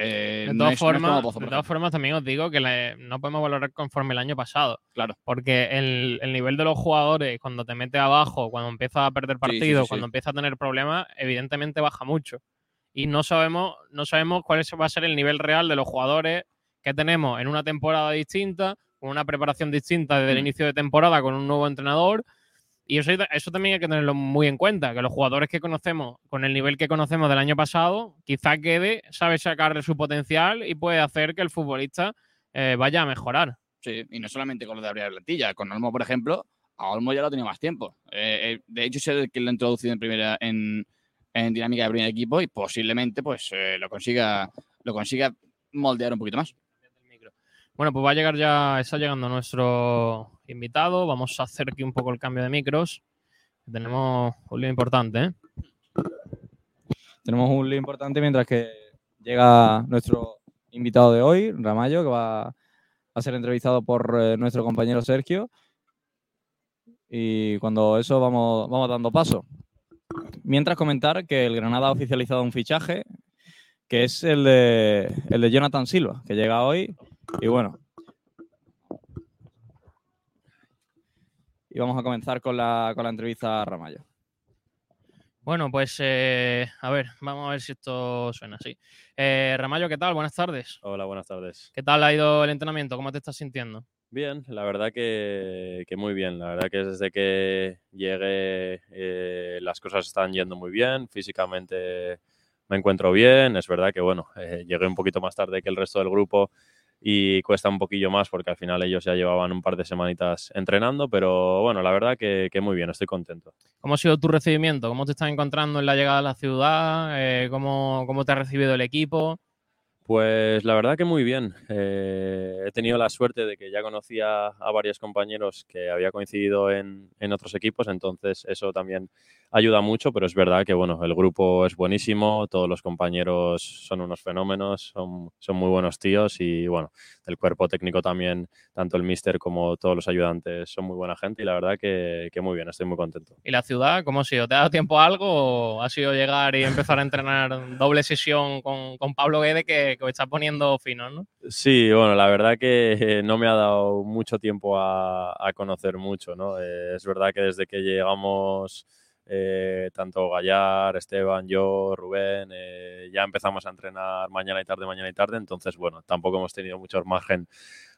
Eh, 0.00 0.46
De 0.48 0.54
todas, 0.58 0.72
no 0.72 0.76
formas, 0.76 1.22
de 1.34 1.46
todas 1.46 1.66
formas, 1.66 1.90
también 1.92 2.14
os 2.14 2.24
digo 2.24 2.50
que 2.50 2.60
le- 2.60 2.96
no 2.96 3.20
podemos 3.20 3.42
valorar 3.42 3.72
conforme 3.72 4.14
el 4.14 4.18
año 4.18 4.36
pasado. 4.36 4.80
Claro. 4.94 5.14
Porque 5.24 5.68
el, 5.78 6.18
el 6.22 6.32
nivel 6.32 6.56
de 6.56 6.64
los 6.64 6.78
jugadores, 6.78 7.38
cuando 7.40 7.64
te 7.64 7.74
metes 7.74 8.00
abajo, 8.00 8.50
cuando 8.50 8.68
empiezas 8.70 9.06
a 9.06 9.10
perder 9.10 9.36
Sí, 9.36 9.40
sí, 9.46 9.52
sí, 9.52 9.58
partidos, 9.60 9.84
sí. 9.84 9.88
cuando 9.88 10.06
empiezas 10.06 10.30
a 10.30 10.34
tener 10.34 10.56
problemas, 10.56 11.06
evidentemente 11.16 11.80
baja 11.80 12.04
mucho. 12.04 12.38
Y 12.92 13.06
no 13.06 13.22
sabemos, 13.22 13.76
no 13.90 14.06
sabemos 14.06 14.42
cuál 14.44 14.60
va 14.80 14.86
a 14.86 14.88
ser 14.88 15.04
el 15.04 15.14
nivel 15.14 15.38
real 15.38 15.68
de 15.68 15.76
los 15.76 15.86
jugadores 15.86 16.44
que 16.82 16.94
tenemos 16.94 17.40
en 17.40 17.48
una 17.48 17.62
temporada 17.62 18.10
distinta, 18.12 18.74
con 18.98 19.10
una 19.10 19.24
preparación 19.24 19.70
distinta 19.70 20.18
desde 20.18 20.32
el 20.32 20.38
Mm. 20.38 20.46
inicio 20.46 20.66
de 20.66 20.72
temporada, 20.72 21.20
con 21.22 21.34
un 21.34 21.46
nuevo 21.46 21.66
entrenador. 21.66 22.24
Y 22.90 22.98
eso, 22.98 23.12
eso 23.12 23.50
también 23.50 23.74
hay 23.74 23.80
que 23.80 23.86
tenerlo 23.86 24.14
muy 24.14 24.46
en 24.46 24.56
cuenta, 24.56 24.94
que 24.94 25.02
los 25.02 25.12
jugadores 25.12 25.50
que 25.50 25.60
conocemos, 25.60 26.16
con 26.30 26.46
el 26.46 26.54
nivel 26.54 26.78
que 26.78 26.88
conocemos 26.88 27.28
del 27.28 27.38
año 27.38 27.54
pasado, 27.54 28.16
quizá 28.24 28.56
quede, 28.56 29.02
sabe 29.10 29.36
sacarle 29.36 29.82
su 29.82 29.94
potencial 29.94 30.66
y 30.66 30.74
puede 30.74 30.98
hacer 30.98 31.34
que 31.34 31.42
el 31.42 31.50
futbolista 31.50 32.14
eh, 32.54 32.76
vaya 32.78 33.02
a 33.02 33.06
mejorar. 33.06 33.56
Sí, 33.80 34.04
y 34.10 34.18
no 34.18 34.28
solamente 34.30 34.66
con 34.66 34.76
lo 34.76 34.82
de 34.82 34.88
abrir 34.88 35.04
la 35.04 35.10
plantilla. 35.10 35.52
Con 35.52 35.70
Olmo, 35.70 35.92
por 35.92 36.00
ejemplo, 36.00 36.46
a 36.78 36.88
Olmo 36.88 37.12
ya 37.12 37.20
lo 37.20 37.30
tenido 37.30 37.46
más 37.46 37.60
tiempo. 37.60 37.94
Eh, 38.10 38.54
eh, 38.54 38.60
de 38.66 38.84
hecho, 38.84 38.98
es 38.98 39.08
el 39.08 39.30
que 39.30 39.40
lo 39.40 39.50
ha 39.50 39.52
introducido 39.52 39.92
en 39.92 39.98
primera 39.98 40.38
en, 40.40 40.86
en 41.34 41.54
dinámica 41.54 41.84
de 41.84 41.90
primer 41.90 42.08
equipo 42.08 42.40
y 42.40 42.46
posiblemente 42.46 43.22
pues 43.22 43.50
eh, 43.52 43.76
lo 43.78 43.90
consiga 43.90 44.50
lo 44.82 44.94
consiga 44.94 45.34
moldear 45.72 46.14
un 46.14 46.18
poquito 46.18 46.38
más. 46.38 46.54
Bueno, 47.78 47.92
pues 47.92 48.04
va 48.04 48.10
a 48.10 48.14
llegar 48.14 48.34
ya, 48.34 48.80
está 48.80 48.98
llegando 48.98 49.28
nuestro 49.28 50.40
invitado. 50.48 51.06
Vamos 51.06 51.38
a 51.38 51.44
hacer 51.44 51.68
aquí 51.70 51.84
un 51.84 51.92
poco 51.92 52.10
el 52.10 52.18
cambio 52.18 52.42
de 52.42 52.50
micros. 52.50 53.04
Tenemos 53.70 54.34
un 54.50 54.60
lío 54.60 54.68
importante, 54.68 55.26
¿eh? 55.26 55.32
Tenemos 57.22 57.48
un 57.48 57.70
lío 57.70 57.78
importante 57.78 58.20
mientras 58.20 58.48
que 58.48 58.68
llega 59.20 59.84
nuestro 59.86 60.38
invitado 60.72 61.12
de 61.12 61.22
hoy, 61.22 61.52
Ramallo, 61.52 62.02
que 62.02 62.08
va 62.08 62.52
a 63.14 63.22
ser 63.22 63.34
entrevistado 63.34 63.80
por 63.80 64.18
eh, 64.20 64.36
nuestro 64.36 64.64
compañero 64.64 65.00
Sergio. 65.00 65.48
Y 67.08 67.58
cuando 67.58 67.96
eso 67.96 68.18
vamos, 68.18 68.68
vamos 68.68 68.88
dando 68.88 69.12
paso. 69.12 69.44
Mientras 70.42 70.76
comentar 70.76 71.26
que 71.26 71.46
el 71.46 71.54
Granada 71.54 71.86
ha 71.86 71.92
oficializado 71.92 72.42
un 72.42 72.50
fichaje, 72.50 73.04
que 73.86 74.02
es 74.02 74.24
el 74.24 74.42
de, 74.42 75.14
el 75.30 75.40
de 75.40 75.50
Jonathan 75.52 75.86
Silva, 75.86 76.24
que 76.26 76.34
llega 76.34 76.64
hoy. 76.64 76.96
Y 77.40 77.46
bueno. 77.46 77.78
Y 81.70 81.78
vamos 81.78 81.98
a 81.98 82.02
comenzar 82.02 82.40
con 82.40 82.56
la, 82.56 82.92
con 82.94 83.04
la 83.04 83.10
entrevista 83.10 83.62
a 83.62 83.64
Ramallo. 83.64 84.04
Bueno, 85.42 85.70
pues 85.70 85.96
eh, 86.00 86.66
a 86.80 86.90
ver, 86.90 87.06
vamos 87.20 87.48
a 87.48 87.50
ver 87.52 87.60
si 87.60 87.72
esto 87.72 88.32
suena 88.32 88.56
así. 88.56 88.76
Eh, 89.16 89.56
Ramallo, 89.58 89.88
¿qué 89.88 89.96
tal? 89.96 90.12
Buenas 90.14 90.34
tardes. 90.34 90.78
Hola, 90.82 91.04
buenas 91.04 91.26
tardes. 91.26 91.70
¿Qué 91.74 91.82
tal 91.82 92.02
ha 92.02 92.12
ido 92.12 92.44
el 92.44 92.50
entrenamiento? 92.50 92.96
¿Cómo 92.96 93.12
te 93.12 93.18
estás 93.18 93.36
sintiendo? 93.36 93.84
Bien, 94.10 94.42
la 94.48 94.64
verdad 94.64 94.92
que, 94.92 95.84
que 95.86 95.96
muy 95.96 96.14
bien. 96.14 96.38
La 96.38 96.48
verdad 96.48 96.70
que 96.70 96.78
desde 96.78 97.10
que 97.10 97.78
llegué 97.92 98.82
eh, 98.90 99.58
las 99.62 99.80
cosas 99.80 100.06
están 100.06 100.32
yendo 100.32 100.56
muy 100.56 100.70
bien. 100.70 101.08
Físicamente 101.08 102.18
me 102.68 102.76
encuentro 102.76 103.12
bien. 103.12 103.56
Es 103.56 103.66
verdad 103.66 103.92
que, 103.92 104.00
bueno, 104.00 104.28
eh, 104.36 104.64
llegué 104.66 104.86
un 104.86 104.94
poquito 104.94 105.20
más 105.20 105.34
tarde 105.34 105.62
que 105.62 105.68
el 105.68 105.76
resto 105.76 105.98
del 105.98 106.10
grupo 106.10 106.50
y 107.00 107.42
cuesta 107.42 107.68
un 107.68 107.78
poquillo 107.78 108.10
más 108.10 108.28
porque 108.28 108.50
al 108.50 108.56
final 108.56 108.82
ellos 108.82 109.04
ya 109.04 109.14
llevaban 109.14 109.52
un 109.52 109.62
par 109.62 109.76
de 109.76 109.84
semanitas 109.84 110.50
entrenando, 110.54 111.08
pero 111.08 111.62
bueno, 111.62 111.82
la 111.82 111.92
verdad 111.92 112.16
que, 112.16 112.48
que 112.50 112.60
muy 112.60 112.76
bien, 112.76 112.90
estoy 112.90 113.06
contento. 113.06 113.54
¿Cómo 113.80 113.94
ha 113.94 113.98
sido 113.98 114.18
tu 114.18 114.28
recibimiento? 114.28 114.88
¿Cómo 114.88 115.04
te 115.04 115.12
estás 115.12 115.28
encontrando 115.28 115.78
en 115.78 115.86
la 115.86 115.94
llegada 115.94 116.18
a 116.18 116.22
la 116.22 116.34
ciudad? 116.34 117.10
Eh, 117.14 117.48
¿cómo, 117.50 118.04
¿Cómo 118.06 118.24
te 118.24 118.32
ha 118.32 118.36
recibido 118.36 118.74
el 118.74 118.80
equipo? 118.80 119.38
Pues 120.08 120.64
la 120.64 120.74
verdad 120.74 120.96
que 120.96 121.04
muy 121.04 121.22
bien. 121.22 121.54
Eh, 121.68 122.64
he 122.66 122.72
tenido 122.72 122.96
la 122.96 123.10
suerte 123.10 123.44
de 123.44 123.58
que 123.58 123.70
ya 123.70 123.82
conocía 123.82 124.46
a 124.46 124.72
varios 124.72 124.98
compañeros 124.98 125.66
que 125.68 125.90
había 125.90 126.10
coincidido 126.10 126.70
en, 126.70 127.10
en 127.20 127.32
otros 127.34 127.54
equipos, 127.54 127.88
entonces 127.88 128.46
eso 128.48 128.72
también 128.72 129.10
ayuda 129.50 129.80
mucho, 129.80 130.12
pero 130.12 130.26
es 130.26 130.34
verdad 130.34 130.64
que 130.64 130.74
bueno, 130.74 131.02
el 131.04 131.14
grupo 131.14 131.66
es 131.66 131.76
buenísimo, 131.76 132.46
todos 132.48 132.68
los 132.68 132.82
compañeros 132.82 133.62
son 133.62 134.00
unos 134.00 134.20
fenómenos, 134.20 134.90
son, 134.92 135.30
son 135.38 135.56
muy 135.56 135.68
buenos 135.68 135.98
tíos 135.98 136.40
y 136.40 136.66
bueno, 136.66 136.92
el 137.26 137.36
cuerpo 137.38 137.68
técnico 137.68 138.02
también, 138.02 138.48
tanto 138.74 138.96
el 138.96 139.02
míster 139.02 139.38
como 139.38 139.76
todos 139.76 139.96
los 139.96 140.08
ayudantes 140.08 140.70
son 140.70 140.84
muy 140.84 140.96
buena 140.96 141.16
gente 141.16 141.42
y 141.42 141.44
la 141.44 141.54
verdad 141.54 141.78
que, 141.80 142.28
que 142.32 142.40
muy 142.40 142.56
bien, 142.56 142.68
estoy 142.68 142.86
muy 142.86 142.96
contento. 142.96 143.34
¿Y 143.44 143.50
la 143.50 143.62
ciudad? 143.62 144.04
¿Cómo 144.04 144.20
ha 144.20 144.24
sido? 144.24 144.46
¿Te 144.46 144.54
ha 144.54 144.58
dado 144.58 144.70
tiempo 144.70 145.00
a 145.00 145.06
algo 145.06 145.76
o 145.76 145.82
ha 145.82 145.88
sido 145.88 146.12
llegar 146.12 146.54
y 146.54 146.64
empezar 146.64 146.98
a 146.98 147.02
entrenar 147.02 147.78
doble 147.78 148.02
sesión 148.02 148.60
con, 148.62 148.96
con 148.98 149.14
Pablo 149.14 149.40
Guede 149.40 149.64
que, 149.64 149.96
que 149.98 150.04
os 150.04 150.10
está 150.10 150.26
poniendo 150.26 150.78
fino, 150.78 151.10
¿no? 151.10 151.26
Sí, 151.48 151.90
bueno, 151.92 152.14
la 152.14 152.26
verdad 152.26 152.58
que 152.58 153.22
no 153.24 153.38
me 153.38 153.46
ha 153.46 153.54
dado 153.54 154.02
mucho 154.04 154.38
tiempo 154.38 154.78
a, 154.78 155.32
a 155.38 155.52
conocer 155.52 155.96
mucho, 155.96 156.36
¿no? 156.36 156.60
Eh, 156.60 156.96
es 156.96 157.04
verdad 157.04 157.32
que 157.32 157.40
desde 157.40 157.66
que 157.66 157.78
llegamos, 157.78 158.86
eh, 159.28 159.90
tanto 159.92 160.30
Gallar, 160.30 160.96
Esteban, 160.96 161.46
yo, 161.46 161.94
Rubén, 161.94 162.48
eh, 162.52 163.10
ya 163.12 163.22
empezamos 163.24 163.66
a 163.66 163.70
entrenar 163.70 164.30
mañana 164.30 164.60
y 164.60 164.64
tarde, 164.64 164.86
mañana 164.86 165.08
y 165.08 165.12
tarde, 165.12 165.36
entonces, 165.36 165.76
bueno, 165.76 166.02
tampoco 166.02 166.38
hemos 166.38 166.52
tenido 166.52 166.78
mucho 166.78 167.04
margen 167.04 167.46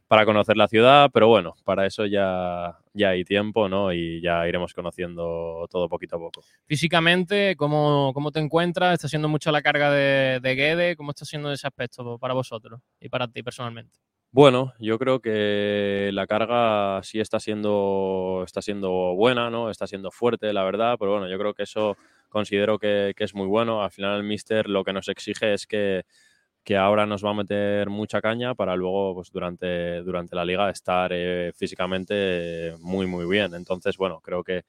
para 0.08 0.24
conocer 0.24 0.56
la 0.56 0.66
ciudad, 0.66 1.08
pero 1.12 1.28
bueno, 1.28 1.54
para 1.64 1.86
eso 1.86 2.04
ya, 2.04 2.76
ya 2.92 3.10
hay 3.10 3.22
tiempo, 3.22 3.68
¿no? 3.68 3.92
Y 3.92 4.20
ya 4.20 4.48
iremos 4.48 4.74
conociendo 4.74 5.68
todo 5.70 5.88
poquito 5.88 6.16
a 6.16 6.18
poco. 6.18 6.42
Físicamente, 6.66 7.54
¿cómo, 7.54 8.10
cómo 8.12 8.32
te 8.32 8.40
encuentras? 8.40 8.94
¿Está 8.94 9.06
siendo 9.06 9.28
mucho 9.28 9.52
la 9.52 9.62
carga 9.62 9.88
de, 9.92 10.40
de 10.40 10.54
Guede? 10.56 10.96
¿Cómo 10.96 11.12
está 11.12 11.24
siendo 11.24 11.52
ese 11.52 11.68
aspecto 11.68 12.18
para 12.18 12.34
vosotros 12.34 12.80
y 12.98 13.08
para 13.08 13.28
ti 13.28 13.44
personalmente? 13.44 14.00
Bueno, 14.32 14.74
yo 14.78 14.96
creo 14.98 15.20
que 15.20 16.10
la 16.12 16.26
carga 16.28 17.02
sí 17.02 17.18
está 17.18 17.40
siendo, 17.40 18.42
está 18.46 18.62
siendo 18.62 18.90
buena, 19.16 19.50
¿no? 19.50 19.70
Está 19.70 19.88
siendo 19.88 20.12
fuerte, 20.12 20.52
la 20.52 20.62
verdad, 20.62 20.96
pero 21.00 21.10
bueno, 21.12 21.28
yo 21.28 21.36
creo 21.36 21.52
que 21.52 21.64
eso 21.64 21.96
considero 22.28 22.78
que, 22.78 23.12
que 23.16 23.24
es 23.24 23.34
muy 23.34 23.46
bueno. 23.48 23.82
Al 23.82 23.90
final 23.90 24.18
el 24.18 24.22
míster 24.22 24.68
lo 24.68 24.84
que 24.84 24.92
nos 24.92 25.08
exige 25.08 25.52
es 25.52 25.66
que, 25.66 26.04
que 26.64 26.76
ahora 26.76 27.06
nos 27.06 27.24
va 27.24 27.30
a 27.30 27.34
meter 27.34 27.90
mucha 27.90 28.20
caña 28.20 28.54
para 28.54 28.76
luego, 28.76 29.14
pues 29.14 29.32
durante, 29.32 30.02
durante 30.02 30.36
la 30.36 30.44
liga, 30.44 30.70
estar 30.70 31.10
eh, 31.12 31.52
físicamente 31.56 32.76
muy, 32.80 33.06
muy 33.06 33.26
bien. 33.26 33.54
Entonces, 33.54 33.96
bueno, 33.96 34.20
creo 34.20 34.44
que 34.44 34.62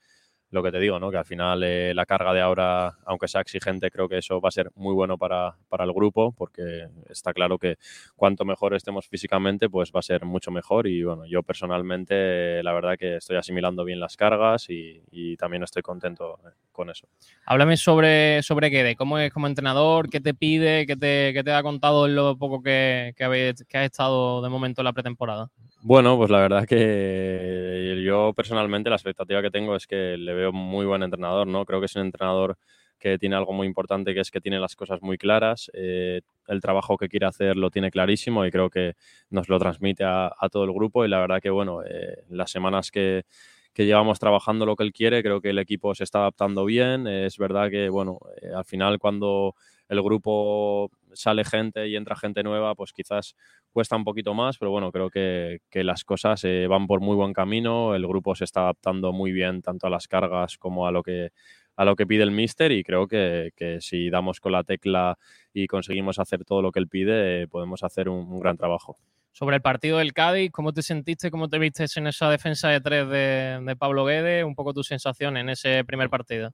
lo 0.52 0.62
que 0.62 0.72
te 0.72 0.80
digo, 0.80 1.00
¿no? 1.00 1.10
Que 1.10 1.18
al 1.18 1.26
final 1.26 1.64
eh, 1.64 1.94
la 1.96 2.06
carga 2.06 2.34
de 2.34 2.42
ahora, 2.42 2.98
aunque 3.06 3.28
sea 3.28 3.42
exigente, 3.42 3.90
creo 3.90 4.08
que 4.08 4.18
eso 4.18 4.40
va 4.42 4.50
a 4.50 4.52
ser 4.52 4.70
muy 4.76 4.94
bueno 4.94 5.18
para, 5.18 5.56
para, 5.70 5.86
el 5.86 5.94
grupo, 5.94 6.34
porque 6.34 6.88
está 7.10 7.34
claro 7.34 7.58
que 7.58 7.78
cuanto 8.16 8.44
mejor 8.44 8.76
estemos 8.76 9.08
físicamente, 9.08 9.70
pues 9.70 9.92
va 9.96 10.00
a 10.00 10.04
ser 10.04 10.26
mucho 10.26 10.52
mejor. 10.52 10.88
Y 10.88 11.04
bueno, 11.04 11.26
yo 11.26 11.42
personalmente, 11.42 12.62
la 12.64 12.74
verdad 12.74 12.98
que 12.98 13.16
estoy 13.16 13.38
asimilando 13.38 13.86
bien 13.86 14.00
las 14.00 14.18
cargas 14.18 14.68
y, 14.70 15.02
también 15.38 15.64
estoy 15.64 15.82
contento 15.82 16.40
eh, 16.46 16.52
con 16.72 16.90
eso. 16.90 17.08
Háblame 17.46 17.78
sobre, 17.78 18.44
sobre 18.44 18.70
Guede, 18.70 18.96
cómo 18.96 19.18
es 19.18 19.32
como 19.32 19.48
entrenador, 19.48 20.10
qué 20.10 20.20
te 20.20 20.34
pide, 20.34 20.86
qué 20.86 20.98
te, 20.98 21.32
qué 21.34 21.44
te 21.44 21.54
ha 21.54 21.64
contado 21.64 22.06
en 22.06 22.16
lo 22.16 22.38
poco 22.38 22.62
que, 22.62 23.14
que, 23.16 23.24
habéis, 23.24 23.66
que 23.68 23.78
has 23.78 23.86
estado 23.86 24.42
de 24.42 24.50
momento 24.50 24.82
en 24.82 24.86
la 24.86 24.94
pretemporada. 24.94 25.50
Bueno, 25.84 26.15
pues 26.17 26.30
la 26.30 26.39
verdad 26.39 26.67
que 26.67 28.04
yo 28.06 28.34
personalmente 28.34 28.89
la 28.89 28.96
expectativa 28.98 29.41
que 29.41 29.50
tengo 29.50 29.76
es 29.76 29.88
que 29.88 30.15
le 30.17 30.34
veo 30.34 30.52
muy 30.52 30.86
buen 30.86 31.02
entrenador, 31.02 31.48
¿no? 31.48 31.65
Creo 31.65 31.80
que 31.80 31.88
es 31.88 31.96
un 31.96 32.04
entrenador 32.04 32.58
que 33.00 33.17
tiene 33.17 33.36
algo 33.36 33.52
muy 33.52 33.65
importante, 33.65 34.13
que 34.13 34.20
es 34.20 34.30
que 34.30 34.39
tiene 34.41 34.60
las 34.60 34.76
cosas 34.76 35.02
muy 35.02 35.17
claras, 35.17 35.72
eh, 35.74 36.22
el 36.48 36.62
trabajo 36.62 36.98
que 36.98 37.10
quiere 37.10 37.26
hacer 37.26 37.56
lo 37.58 37.72
tiene 37.72 37.89
clarísimo 37.89 38.46
y 38.46 38.52
creo 38.52 38.70
que 38.70 38.94
nos 39.32 39.50
lo 39.50 39.58
transmite 39.58 40.04
a, 40.06 40.32
todo 40.52 40.65
el 40.65 40.72
grupo 40.74 41.04
y 41.04 41.08
la 41.08 41.20
verdad 41.20 41.41
que, 41.41 41.50
bueno, 41.50 41.82
eh, 41.84 42.24
las 42.30 42.52
semanas 42.52 42.91
que, 42.91 43.24
llevamos 43.76 44.20
trabajando 44.20 44.67
lo 44.67 44.76
que 44.76 44.84
él 44.84 44.94
quiere, 44.94 45.24
creo 45.24 45.41
que 45.41 45.50
el 45.50 45.58
equipo 45.58 45.96
se 45.96 46.04
está 46.04 46.20
adaptando 46.20 46.65
bien, 46.65 47.08
es 47.08 47.39
verdad 47.39 47.72
que, 47.72 47.89
bueno, 47.89 48.20
eh, 48.39 48.52
al 48.56 48.65
final 48.65 49.00
cuando 49.00 49.56
el 49.89 50.02
grupo 50.04 50.91
sale 51.13 51.43
gente 51.43 51.88
y 51.88 51.95
entra 51.95 52.15
gente 52.15 52.43
nueva, 52.43 52.76
pues 52.76 52.93
quizás 52.93 53.36
cuesta 53.71 53.95
un 53.95 54.04
poquito 54.04 54.34
más, 54.34 54.58
pero 54.58 54.71
bueno, 54.71 54.91
creo 54.91 55.10
que, 55.10 55.60
que 55.69 55.84
las 55.84 56.04
cosas 56.04 56.43
eh, 56.43 56.67
van 56.67 56.88
por 56.88 57.02
muy 57.02 57.15
buen 57.15 57.34
camino, 57.34 57.95
el 57.95 58.08
grupo 58.08 58.36
se 58.36 58.43
está 58.43 58.62
adaptando 58.62 59.12
muy 59.12 59.32
bien 59.32 59.62
tanto 59.62 59.88
a 59.88 59.89
las 59.89 60.08
cargas 60.08 60.58
como 60.58 60.88
a 60.88 60.91
lo 60.91 61.04
que 61.04 61.32
a 61.78 61.86
lo 61.86 61.95
que 61.95 62.06
pide 62.06 62.24
el 62.24 62.32
míster 62.32 62.71
y 62.71 62.84
creo 62.84 63.08
que, 63.08 63.52
que 63.56 63.80
si 63.82 64.10
damos 64.10 64.39
con 64.39 64.52
la 64.52 64.63
tecla 64.63 65.17
y 65.54 65.67
conseguimos 65.67 66.19
hacer 66.19 66.43
todo 66.45 66.62
lo 66.62 66.71
que 66.71 66.80
él 66.80 66.88
pide, 66.88 67.43
eh, 67.43 67.47
podemos 67.47 67.84
hacer 67.84 68.10
un, 68.10 68.39
gran 68.39 68.58
trabajo. 68.58 68.97
Sobre 69.32 69.56
el 69.56 69.62
partido 69.62 69.97
del 69.97 70.13
Cádiz, 70.13 70.52
¿cómo 70.52 70.74
te 70.74 70.82
sentiste, 70.82 71.32
cómo 71.32 71.47
te 71.47 71.58
viste 71.58 71.86
en 71.95 72.08
esa 72.08 72.30
defensa 72.30 72.69
de 72.69 72.82
tres 72.82 73.10
de, 73.10 73.62
de 73.63 73.76
Pablo 73.78 74.06
Guede? 74.06 74.43
Un 74.43 74.54
poco 74.54 74.74
tu 74.74 74.84
sensación 74.84 75.38
en 75.38 75.50
ese 75.50 75.84
primer 75.86 76.10
partido. 76.10 76.54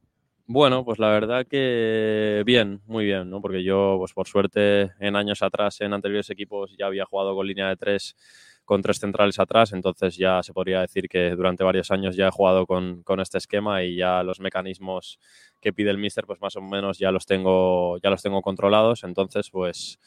Bueno, 0.49 0.85
pues 0.85 0.97
la 0.97 1.09
verdad 1.09 1.45
que 1.45 2.41
bien, 2.45 2.81
muy 2.85 3.03
bien, 3.03 3.29
¿no? 3.29 3.41
Porque 3.41 3.63
yo, 3.63 3.95
pues 3.99 4.13
por 4.13 4.27
suerte, 4.27 4.91
en 4.99 5.17
años 5.17 5.41
atrás, 5.41 5.81
en 5.81 5.91
anteriores 5.93 6.29
equipos, 6.29 6.73
ya 6.77 6.85
había 6.85 7.03
jugado 7.05 7.35
con 7.35 7.45
línea 7.45 7.67
de 7.67 7.75
tres, 7.75 8.15
con 8.63 8.81
tres 8.81 8.97
centrales 8.99 9.39
atrás, 9.39 9.73
entonces 9.73 10.15
ya 10.15 10.41
se 10.43 10.53
podría 10.53 10.79
decir 10.81 11.09
que 11.09 11.31
durante 11.31 11.65
varios 11.65 11.91
años 11.91 12.15
ya 12.15 12.27
he 12.27 12.31
jugado 12.31 12.65
con, 12.65 13.03
con 13.03 13.19
este 13.19 13.37
esquema 13.39 13.83
y 13.83 13.97
ya 13.97 14.23
los 14.23 14.39
mecanismos 14.39 15.19
que 15.59 15.73
pide 15.73 15.89
el 15.89 15.97
míster, 15.97 16.25
pues 16.25 16.39
más 16.39 16.55
o 16.55 16.61
menos 16.61 16.97
ya 16.97 17.11
los 17.11 17.25
tengo, 17.25 17.97
ya 18.01 18.09
los 18.09 18.21
tengo 18.21 18.41
controlados, 18.41 19.03
entonces, 19.03 19.49
pues, 19.49 19.99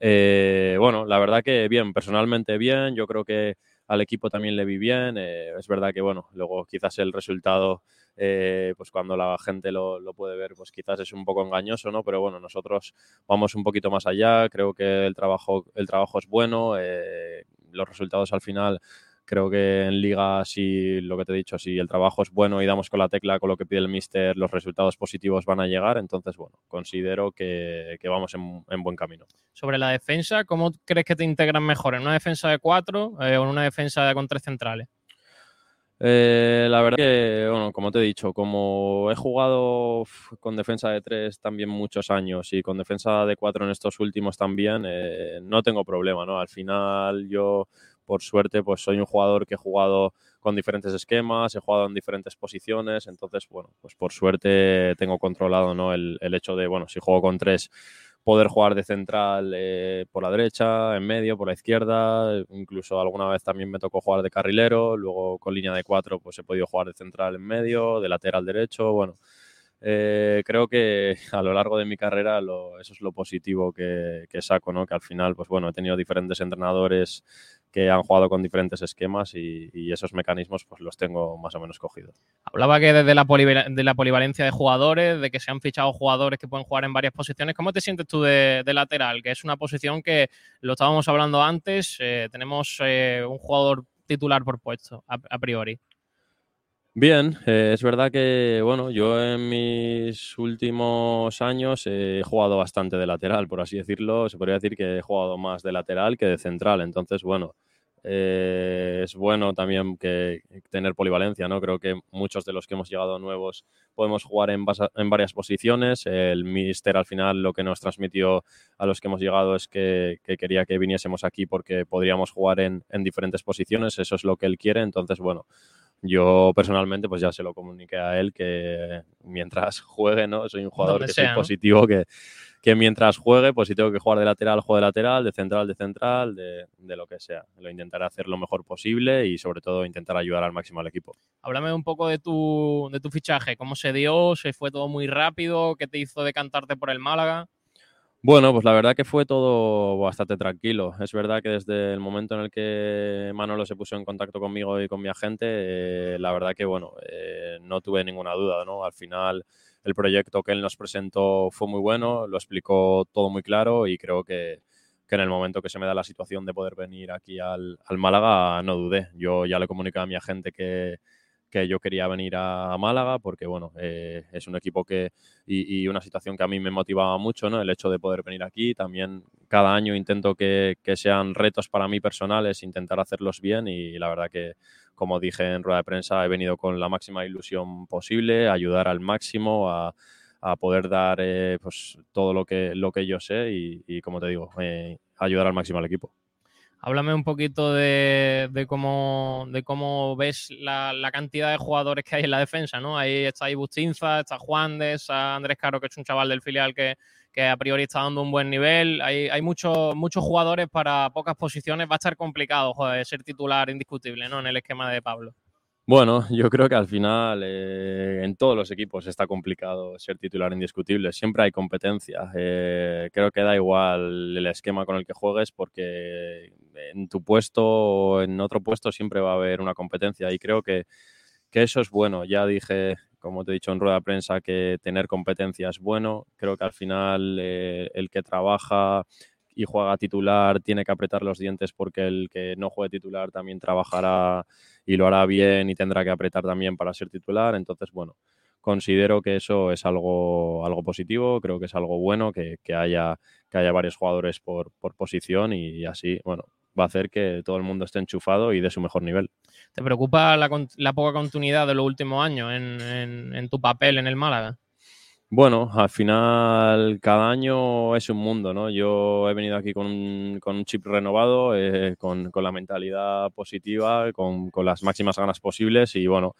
eh, 0.00 0.76
bueno, 0.78 1.06
la 1.06 1.18
verdad 1.18 1.42
que 1.42 1.66
bien, 1.68 1.92
personalmente 1.92 2.56
bien, 2.56 2.94
yo 2.94 3.08
creo 3.08 3.24
que 3.24 3.56
al 3.88 4.00
equipo 4.02 4.30
también 4.30 4.54
le 4.54 4.64
vi 4.64 4.78
bien, 4.78 5.16
eh, 5.18 5.52
es 5.58 5.66
verdad 5.66 5.92
que, 5.92 6.00
bueno, 6.00 6.28
luego 6.34 6.64
quizás 6.66 6.98
el 6.98 7.12
resultado 7.12 7.82
eh, 8.16 8.74
pues 8.76 8.90
cuando 8.90 9.16
la 9.16 9.36
gente 9.38 9.72
lo, 9.72 9.98
lo, 10.00 10.12
puede 10.12 10.36
ver, 10.36 10.54
pues 10.56 10.70
quizás 10.72 11.00
es 11.00 11.12
un 11.12 11.24
poco 11.24 11.44
engañoso, 11.44 11.90
¿no? 11.90 12.02
Pero 12.02 12.20
bueno, 12.20 12.40
nosotros 12.40 12.92
vamos 13.26 13.54
un 13.54 13.62
poquito 13.62 13.90
más 13.90 14.06
allá, 14.06 14.48
creo 14.48 14.74
que 14.74 15.06
el 15.06 15.14
trabajo, 15.14 15.66
el 15.74 15.86
trabajo 15.86 16.18
es 16.18 16.26
bueno, 16.26 16.74
eh, 16.78 17.44
los 17.70 17.88
resultados 17.88 18.32
al 18.32 18.40
final 18.40 18.80
creo 19.28 19.50
que 19.50 19.84
en 19.84 20.00
liga, 20.00 20.42
si 20.46 21.02
lo 21.02 21.18
que 21.18 21.26
te 21.26 21.32
he 21.32 21.36
dicho, 21.36 21.58
si 21.58 21.78
el 21.78 21.86
trabajo 21.86 22.22
es 22.22 22.30
bueno 22.30 22.62
y 22.62 22.66
damos 22.66 22.88
con 22.88 22.98
la 22.98 23.10
tecla 23.10 23.38
con 23.38 23.50
lo 23.50 23.58
que 23.58 23.66
pide 23.66 23.80
el 23.80 23.88
míster, 23.88 24.36
los 24.38 24.50
resultados 24.50 24.96
positivos 24.96 25.44
van 25.44 25.60
a 25.60 25.66
llegar. 25.66 25.98
Entonces, 25.98 26.34
bueno, 26.36 26.58
considero 26.66 27.30
que, 27.32 27.98
que 28.00 28.08
vamos 28.08 28.32
en, 28.34 28.64
en, 28.70 28.82
buen 28.82 28.96
camino. 28.96 29.26
Sobre 29.52 29.76
la 29.76 29.90
defensa, 29.90 30.44
¿cómo 30.44 30.72
crees 30.86 31.04
que 31.04 31.14
te 31.14 31.24
integran 31.24 31.62
mejor? 31.62 31.94
¿En 31.94 32.02
una 32.02 32.14
defensa 32.14 32.48
de 32.48 32.58
cuatro 32.58 33.18
eh, 33.20 33.36
o 33.36 33.42
en 33.42 33.50
una 33.50 33.64
defensa 33.64 34.12
con 34.14 34.26
tres 34.26 34.42
centrales? 34.42 34.88
Eh, 36.00 36.68
la 36.70 36.80
verdad 36.80 36.96
que, 36.96 37.48
bueno, 37.50 37.72
como 37.72 37.90
te 37.90 37.98
he 37.98 38.02
dicho, 38.02 38.32
como 38.32 39.10
he 39.10 39.16
jugado 39.16 40.04
con 40.38 40.56
defensa 40.56 40.90
de 40.90 41.00
tres 41.00 41.40
también 41.40 41.68
muchos 41.68 42.10
años 42.10 42.52
y 42.52 42.62
con 42.62 42.78
defensa 42.78 43.26
de 43.26 43.36
cuatro 43.36 43.64
en 43.64 43.72
estos 43.72 43.98
últimos 43.98 44.36
también, 44.36 44.84
eh, 44.86 45.40
no 45.42 45.62
tengo 45.62 45.84
problema, 45.84 46.24
¿no? 46.24 46.38
Al 46.38 46.48
final 46.48 47.28
yo, 47.28 47.66
por 48.08 48.22
suerte, 48.22 48.62
pues 48.62 48.80
soy 48.80 48.98
un 48.98 49.04
jugador 49.04 49.46
que 49.46 49.52
he 49.54 49.58
jugado 49.58 50.14
con 50.40 50.56
diferentes 50.56 50.94
esquemas, 50.94 51.54
he 51.54 51.60
jugado 51.60 51.86
en 51.86 51.92
diferentes 51.92 52.36
posiciones, 52.36 53.06
entonces, 53.06 53.46
bueno, 53.50 53.68
pues 53.82 53.94
por 53.94 54.12
suerte 54.12 54.94
tengo 54.96 55.18
controlado, 55.18 55.74
¿no? 55.74 55.92
El, 55.92 56.16
el 56.22 56.32
hecho 56.32 56.56
de, 56.56 56.66
bueno, 56.66 56.88
si 56.88 57.00
juego 57.00 57.20
con 57.20 57.36
tres 57.36 57.70
poder 58.24 58.48
jugar 58.48 58.74
de 58.74 58.82
central 58.82 59.52
eh, 59.54 60.06
por 60.10 60.22
la 60.22 60.30
derecha, 60.30 60.96
en 60.96 61.06
medio, 61.06 61.36
por 61.36 61.48
la 61.48 61.54
izquierda, 61.54 62.44
incluso 62.50 62.98
alguna 62.98 63.28
vez 63.28 63.42
también 63.42 63.70
me 63.70 63.78
tocó 63.78 64.00
jugar 64.00 64.22
de 64.22 64.30
carrilero, 64.30 64.96
luego 64.96 65.38
con 65.38 65.54
línea 65.54 65.74
de 65.74 65.84
cuatro 65.84 66.18
pues 66.18 66.38
he 66.38 66.44
podido 66.44 66.66
jugar 66.66 66.86
de 66.86 66.94
central 66.94 67.34
en 67.34 67.42
medio, 67.42 68.00
de 68.00 68.08
lateral 68.08 68.46
derecho, 68.46 68.92
bueno, 68.92 69.18
eh, 69.80 70.42
creo 70.44 70.66
que 70.66 71.16
a 71.32 71.42
lo 71.42 71.52
largo 71.52 71.78
de 71.78 71.84
mi 71.84 71.96
carrera 71.96 72.40
eso 72.40 72.92
es 72.92 73.00
lo 73.00 73.12
positivo 73.12 73.72
que, 73.72 74.24
que, 74.28 74.42
saco, 74.42 74.72
¿no? 74.72 74.86
que 74.86 74.94
al 74.94 75.00
final 75.00 75.36
pues 75.36 75.48
bueno, 75.48 75.68
he 75.68 75.72
tenido 75.72 75.96
diferentes 75.96 76.40
entrenadores 76.40 77.24
que 77.70 77.90
han 77.90 78.02
jugado 78.02 78.28
con 78.28 78.42
diferentes 78.42 78.82
esquemas 78.82 79.34
y, 79.34 79.92
esos 79.92 80.12
mecanismos 80.12 80.64
pues 80.64 80.80
los 80.80 80.96
tengo 80.96 81.38
más 81.38 81.54
o 81.54 81.60
menos 81.60 81.78
cogidos. 81.78 82.14
Hablaba 82.44 82.78
que 82.78 82.92
desde 82.92 83.14
la, 83.14 83.24
de 83.24 83.84
la 83.84 83.94
polivalencia 83.94 84.44
de 84.44 84.50
jugadores, 84.50 85.20
de 85.20 85.30
que 85.30 85.40
se 85.40 85.50
han 85.50 85.60
fichado 85.60 85.92
jugadores 85.92 86.38
que 86.38 86.46
pueden 86.46 86.64
jugar 86.64 86.84
en 86.84 86.92
varias 86.92 87.12
posiciones. 87.12 87.54
¿Cómo 87.54 87.72
te 87.72 87.80
sientes 87.80 88.06
tú 88.06 88.22
de, 88.22 88.62
lateral? 88.66 89.22
Que 89.22 89.30
es 89.30 89.44
una 89.44 89.56
posición 89.56 90.02
que 90.02 90.28
lo 90.60 90.74
estábamos 90.74 91.08
hablando 91.08 91.42
antes, 91.42 91.96
eh, 92.00 92.28
tenemos 92.30 92.78
eh, 92.80 93.24
un 93.26 93.38
jugador 93.38 93.84
titular 94.06 94.44
por 94.44 94.60
puesto, 94.60 95.04
a 95.06 95.38
priori. 95.38 95.78
Bien, 97.00 97.38
eh, 97.46 97.70
es 97.74 97.82
verdad 97.84 98.10
que, 98.10 98.60
bueno, 98.64 98.90
yo 98.90 99.22
en 99.22 99.48
mis 99.48 100.36
últimos 100.36 101.40
años 101.40 101.86
he 101.86 102.22
jugado 102.24 102.56
bastante 102.56 102.96
de 102.96 103.06
lateral, 103.06 103.46
por 103.46 103.60
así 103.60 103.76
decirlo. 103.76 104.28
Se 104.28 104.36
podría 104.36 104.54
decir 104.54 104.76
que 104.76 104.98
he 104.98 105.00
jugado 105.00 105.38
más 105.38 105.62
de 105.62 105.70
lateral 105.70 106.16
que 106.18 106.26
de 106.26 106.38
central. 106.38 106.80
Entonces, 106.80 107.22
bueno, 107.22 107.54
eh, 108.02 109.02
es 109.04 109.14
bueno 109.14 109.54
también 109.54 109.96
que 109.96 110.40
tener 110.70 110.96
polivalencia, 110.96 111.46
¿no? 111.46 111.60
Creo 111.60 111.78
que 111.78 112.00
muchos 112.10 112.44
de 112.44 112.52
los 112.52 112.66
que 112.66 112.74
hemos 112.74 112.90
llegado 112.90 113.20
nuevos 113.20 113.64
podemos 113.94 114.24
jugar 114.24 114.50
en, 114.50 114.64
en 114.96 115.08
varias 115.08 115.32
posiciones. 115.32 116.04
El 116.04 116.42
míster 116.42 116.96
al 116.96 117.06
final 117.06 117.42
lo 117.42 117.52
que 117.52 117.62
nos 117.62 117.78
transmitió 117.78 118.42
a 118.76 118.86
los 118.86 119.00
que 119.00 119.06
hemos 119.06 119.20
llegado 119.20 119.54
es 119.54 119.68
que, 119.68 120.18
que 120.24 120.36
quería 120.36 120.66
que 120.66 120.78
viniésemos 120.78 121.22
aquí 121.22 121.46
porque 121.46 121.86
podríamos 121.86 122.32
jugar 122.32 122.58
en 122.58 122.82
diferentes 123.04 123.44
posiciones. 123.44 124.00
Eso 124.00 124.16
es 124.16 124.24
lo 124.24 124.36
que 124.36 124.46
él 124.46 124.58
quiere. 124.58 124.82
Entonces, 124.82 125.20
bueno, 125.20 125.46
yo 126.02 126.52
personalmente 126.54 127.08
pues 127.08 127.20
ya 127.20 127.32
se 127.32 127.42
lo 127.42 127.54
comuniqué 127.54 127.96
a 127.96 128.18
él 128.20 128.32
que 128.32 129.02
mientras 129.24 129.80
juegue, 129.80 130.26
¿no? 130.26 130.48
Soy 130.48 130.64
un 130.64 130.70
jugador 130.70 131.04
que 131.04 131.12
sea, 131.12 131.28
soy 131.28 131.34
positivo, 131.34 131.86
que, 131.86 132.04
que 132.62 132.74
mientras 132.74 133.16
juegue, 133.16 133.52
pues 133.52 133.68
si 133.68 133.74
tengo 133.74 133.90
que 133.92 133.98
jugar 133.98 134.18
de 134.18 134.24
lateral, 134.24 134.60
juego 134.60 134.76
de 134.76 134.82
lateral, 134.82 135.24
de 135.24 135.32
central, 135.32 135.66
de 135.66 135.74
central, 135.74 136.34
de, 136.34 136.66
de, 136.78 136.96
lo 136.96 137.06
que 137.06 137.18
sea. 137.18 137.44
Lo 137.58 137.70
intentaré 137.70 138.04
hacer 138.04 138.28
lo 138.28 138.36
mejor 138.36 138.64
posible 138.64 139.26
y 139.26 139.38
sobre 139.38 139.60
todo 139.60 139.84
intentar 139.84 140.16
ayudar 140.16 140.44
al 140.44 140.52
máximo 140.52 140.80
al 140.80 140.86
equipo. 140.86 141.16
Háblame 141.42 141.72
un 141.72 141.84
poco 141.84 142.08
de 142.08 142.18
tu, 142.18 142.88
de 142.92 143.00
tu 143.00 143.10
fichaje, 143.10 143.56
cómo 143.56 143.76
se 143.76 143.92
dio, 143.92 144.36
se 144.36 144.52
fue 144.52 144.70
todo 144.70 144.88
muy 144.88 145.06
rápido, 145.06 145.76
qué 145.76 145.86
te 145.86 145.98
hizo 145.98 146.22
decantarte 146.22 146.76
por 146.76 146.90
el 146.90 146.98
Málaga. 146.98 147.48
Bueno, 148.22 148.52
pues 148.52 148.64
la 148.64 148.72
verdad 148.72 148.96
que 148.96 149.04
fue 149.04 149.24
todo 149.26 149.96
bastante 149.98 150.36
tranquilo. 150.36 150.92
Es 151.00 151.12
verdad 151.12 151.40
que 151.40 151.50
desde 151.50 151.92
el 151.92 152.00
momento 152.00 152.34
en 152.34 152.40
el 152.42 152.50
que 152.50 153.30
Manolo 153.34 153.64
se 153.64 153.76
puso 153.76 153.94
en 153.96 154.04
contacto 154.04 154.40
conmigo 154.40 154.80
y 154.80 154.88
con 154.88 155.00
mi 155.00 155.08
agente, 155.08 155.46
eh, 155.48 156.18
la 156.18 156.32
verdad 156.32 156.52
que 156.56 156.64
bueno, 156.64 156.94
eh, 157.08 157.58
no 157.62 157.80
tuve 157.80 158.02
ninguna 158.04 158.32
duda, 158.34 158.64
¿no? 158.64 158.84
Al 158.84 158.92
final 158.92 159.44
el 159.84 159.94
proyecto 159.94 160.42
que 160.42 160.50
él 160.52 160.60
nos 160.60 160.76
presentó 160.76 161.48
fue 161.52 161.68
muy 161.68 161.80
bueno, 161.80 162.26
lo 162.26 162.36
explicó 162.36 163.06
todo 163.12 163.30
muy 163.30 163.42
claro 163.42 163.86
y 163.86 163.96
creo 163.98 164.24
que, 164.24 164.62
que 165.06 165.14
en 165.14 165.20
el 165.20 165.28
momento 165.28 165.62
que 165.62 165.68
se 165.68 165.78
me 165.78 165.86
da 165.86 165.94
la 165.94 166.02
situación 166.04 166.44
de 166.44 166.52
poder 166.54 166.74
venir 166.74 167.12
aquí 167.12 167.38
al, 167.38 167.78
al 167.86 167.98
Málaga, 167.98 168.60
no 168.64 168.74
dudé. 168.76 169.08
Yo 169.14 169.46
ya 169.46 169.60
le 169.60 169.68
comuniqué 169.68 170.00
a 170.00 170.06
mi 170.06 170.16
agente 170.16 170.50
que, 170.50 170.96
que 171.50 171.66
yo 171.68 171.80
quería 171.80 172.06
venir 172.08 172.34
a, 172.36 172.76
Málaga 172.78 173.18
porque, 173.18 173.46
bueno, 173.46 173.72
eh, 173.80 174.24
es 174.32 174.46
un 174.46 174.56
equipo 174.56 174.84
que 174.84 175.10
y, 175.46 175.86
una 175.88 176.00
situación 176.00 176.36
que 176.36 176.42
a 176.42 176.48
mí 176.48 176.60
me 176.60 176.70
motivaba 176.70 177.18
mucho, 177.18 177.50
¿no? 177.50 177.60
El 177.60 177.70
hecho 177.70 177.90
de 177.90 177.98
poder 177.98 178.22
venir 178.22 178.42
aquí. 178.42 178.74
También 178.74 179.24
cada 179.48 179.74
año 179.74 179.94
intento 179.94 180.34
que, 180.34 180.76
que 180.82 180.96
sean 180.96 181.34
retos 181.34 181.68
para 181.68 181.88
mí 181.88 182.00
personales, 182.00 182.62
intentar 182.62 183.00
hacerlos 183.00 183.40
bien 183.40 183.68
y 183.68 183.98
la 183.98 184.08
verdad 184.08 184.30
que, 184.30 184.54
como 184.94 185.20
dije 185.20 185.54
en 185.54 185.62
rueda 185.62 185.78
de 185.78 185.84
prensa, 185.84 186.24
he 186.24 186.28
venido 186.28 186.56
con 186.56 186.78
la 186.80 186.88
máxima 186.88 187.24
ilusión 187.24 187.86
posible, 187.86 188.48
ayudar 188.48 188.88
al 188.88 189.00
máximo 189.00 189.70
a, 189.70 189.94
a 190.40 190.56
poder 190.56 190.88
dar 190.88 191.18
eh, 191.20 191.58
pues, 191.60 191.98
todo 192.12 192.32
lo 192.32 192.44
que, 192.44 192.74
lo 192.74 192.92
que 192.92 193.06
yo 193.06 193.20
sé 193.20 193.52
y, 193.52 193.84
y 193.86 194.00
como 194.00 194.20
te 194.20 194.28
digo, 194.28 194.50
eh, 194.60 194.98
ayudar 195.18 195.46
al 195.46 195.52
máximo 195.52 195.78
al 195.78 195.86
equipo. 195.86 196.12
Háblame 196.80 197.12
un 197.12 197.24
poquito 197.24 197.74
de, 197.74 198.66
cómo, 198.68 199.46
de 199.50 199.64
cómo 199.64 200.14
ves 200.16 200.48
la, 200.50 201.10
cantidad 201.12 201.50
de 201.50 201.56
jugadores 201.56 202.04
que 202.04 202.16
hay 202.16 202.24
en 202.24 202.30
la 202.30 202.38
defensa, 202.38 202.80
¿no? 202.80 202.96
Ahí 202.96 203.24
está 203.24 203.46
ahí 203.46 203.56
Bustinza, 203.56 204.20
está 204.20 204.38
Juan 204.38 204.78
de 204.78 204.92
está 204.92 205.34
Andrés 205.34 205.58
Caro, 205.58 205.80
que 205.80 205.88
es 205.88 205.96
un 205.96 206.04
chaval 206.04 206.28
del 206.28 206.40
filial 206.40 206.74
que, 206.74 206.94
que 207.32 207.48
a 207.48 207.56
priori 207.56 207.82
está 207.82 208.02
dando 208.02 208.22
un 208.22 208.30
buen 208.30 208.48
nivel. 208.48 209.00
Hay, 209.00 209.28
hay 209.28 209.42
muchos 209.42 209.96
muchos 209.96 210.22
jugadores 210.22 210.68
para 210.70 211.10
pocas 211.10 211.34
posiciones. 211.34 211.88
Va 211.88 211.94
a 211.94 211.96
estar 211.96 212.16
complicado 212.16 212.72
joder, 212.74 213.04
ser 213.04 213.24
titular 213.24 213.68
indiscutible 213.70 214.28
¿no? 214.28 214.38
en 214.38 214.46
el 214.46 214.56
esquema 214.56 214.90
de 214.92 215.02
Pablo. 215.02 215.34
Bueno, 215.88 216.26
yo 216.30 216.50
creo 216.50 216.68
que 216.68 216.74
al 216.74 216.86
final 216.86 217.40
eh, 217.42 218.20
en 218.22 218.36
todos 218.36 218.54
los 218.54 218.70
equipos 218.70 219.06
está 219.06 219.26
complicado 219.26 219.98
ser 219.98 220.18
titular 220.18 220.52
indiscutible. 220.52 221.14
Siempre 221.14 221.44
hay 221.44 221.50
competencia. 221.50 222.30
Eh, 222.36 223.08
creo 223.10 223.30
que 223.30 223.40
da 223.40 223.54
igual 223.56 224.36
el 224.36 224.46
esquema 224.48 224.84
con 224.84 224.96
el 224.96 225.06
que 225.06 225.14
juegues 225.14 225.50
porque 225.50 226.52
en 226.92 227.08
tu 227.08 227.22
puesto 227.22 227.64
o 227.64 228.20
en 228.22 228.38
otro 228.42 228.60
puesto 228.60 228.92
siempre 228.92 229.20
va 229.20 229.32
a 229.32 229.36
haber 229.36 229.62
una 229.62 229.72
competencia 229.72 230.30
y 230.30 230.38
creo 230.38 230.60
que, 230.62 230.84
que 231.50 231.62
eso 231.62 231.80
es 231.80 231.88
bueno. 231.90 232.26
Ya 232.26 232.44
dije, 232.46 232.96
como 233.18 233.44
te 233.44 233.52
he 233.52 233.54
dicho 233.54 233.72
en 233.72 233.80
rueda 233.80 233.96
de 233.96 234.02
prensa, 234.02 234.42
que 234.42 234.76
tener 234.82 235.06
competencia 235.06 235.70
es 235.70 235.78
bueno. 235.78 236.26
Creo 236.36 236.58
que 236.58 236.64
al 236.64 236.72
final 236.74 237.38
eh, 237.40 237.88
el 237.94 238.10
que 238.10 238.22
trabaja 238.22 239.04
y 239.58 239.64
juega 239.64 239.96
titular 239.96 240.60
tiene 240.60 240.84
que 240.84 240.92
apretar 240.92 241.24
los 241.24 241.36
dientes 241.36 241.72
porque 241.72 242.06
el 242.06 242.28
que 242.30 242.54
no 242.56 242.70
juegue 242.70 242.90
titular 242.90 243.32
también 243.32 243.58
trabajará 243.58 244.46
y 244.86 244.96
lo 244.96 245.08
hará 245.08 245.26
bien 245.26 245.68
y 245.68 245.74
tendrá 245.74 246.04
que 246.04 246.10
apretar 246.10 246.44
también 246.44 246.76
para 246.76 246.94
ser 246.94 247.10
titular. 247.10 247.56
Entonces, 247.56 247.90
bueno, 247.90 248.14
considero 248.60 249.20
que 249.20 249.34
eso 249.34 249.72
es 249.72 249.84
algo, 249.84 250.64
algo 250.64 250.84
positivo, 250.84 251.40
creo 251.40 251.58
que 251.58 251.66
es 251.66 251.74
algo 251.74 251.98
bueno 251.98 252.32
que, 252.32 252.58
que 252.62 252.72
haya, 252.72 253.18
que 253.50 253.58
haya 253.58 253.72
varios 253.72 253.96
jugadores 253.96 254.38
por, 254.38 254.70
por 254.78 254.94
posición 254.94 255.52
y, 255.52 255.84
así, 255.86 256.20
bueno, 256.24 256.44
va 256.78 256.84
a 256.84 256.86
hacer 256.86 257.10
que 257.10 257.42
todo 257.44 257.56
el 257.56 257.64
mundo 257.64 257.84
esté 257.84 257.98
enchufado 257.98 258.52
y 258.52 258.60
de 258.60 258.70
su 258.70 258.80
mejor 258.80 259.02
nivel. 259.02 259.28
¿Te 259.72 259.82
preocupa 259.82 260.36
la, 260.36 260.48
la 260.76 260.92
poca 260.92 261.12
continuidad 261.14 261.66
de 261.66 261.74
los 261.74 261.84
últimos 261.84 262.24
años 262.24 262.52
en, 262.52 262.80
en, 262.80 263.34
en 263.34 263.48
tu 263.48 263.60
papel 263.60 263.98
en 263.98 264.06
el 264.06 264.14
Málaga? 264.14 264.56
Bueno, 265.30 265.70
al 265.74 265.90
final 265.90 266.98
cada 267.02 267.30
año 267.30 267.94
es 267.96 268.08
un 268.08 268.16
mundo, 268.16 268.54
¿no? 268.54 268.70
Yo 268.70 269.28
he 269.28 269.34
venido 269.34 269.56
aquí 269.58 269.74
con 269.74 269.84
un, 269.84 270.38
con 270.40 270.56
un 270.56 270.64
chip 270.64 270.86
renovado, 270.86 271.54
eh, 271.54 271.96
con, 271.98 272.30
la 272.34 272.50
mentalidad 272.50 273.30
positiva, 273.32 274.10
con, 274.14 274.50
las 274.64 274.82
máximas 274.82 275.18
ganas 275.18 275.38
posibles 275.38 275.94
y 275.96 276.06
bueno, 276.06 276.34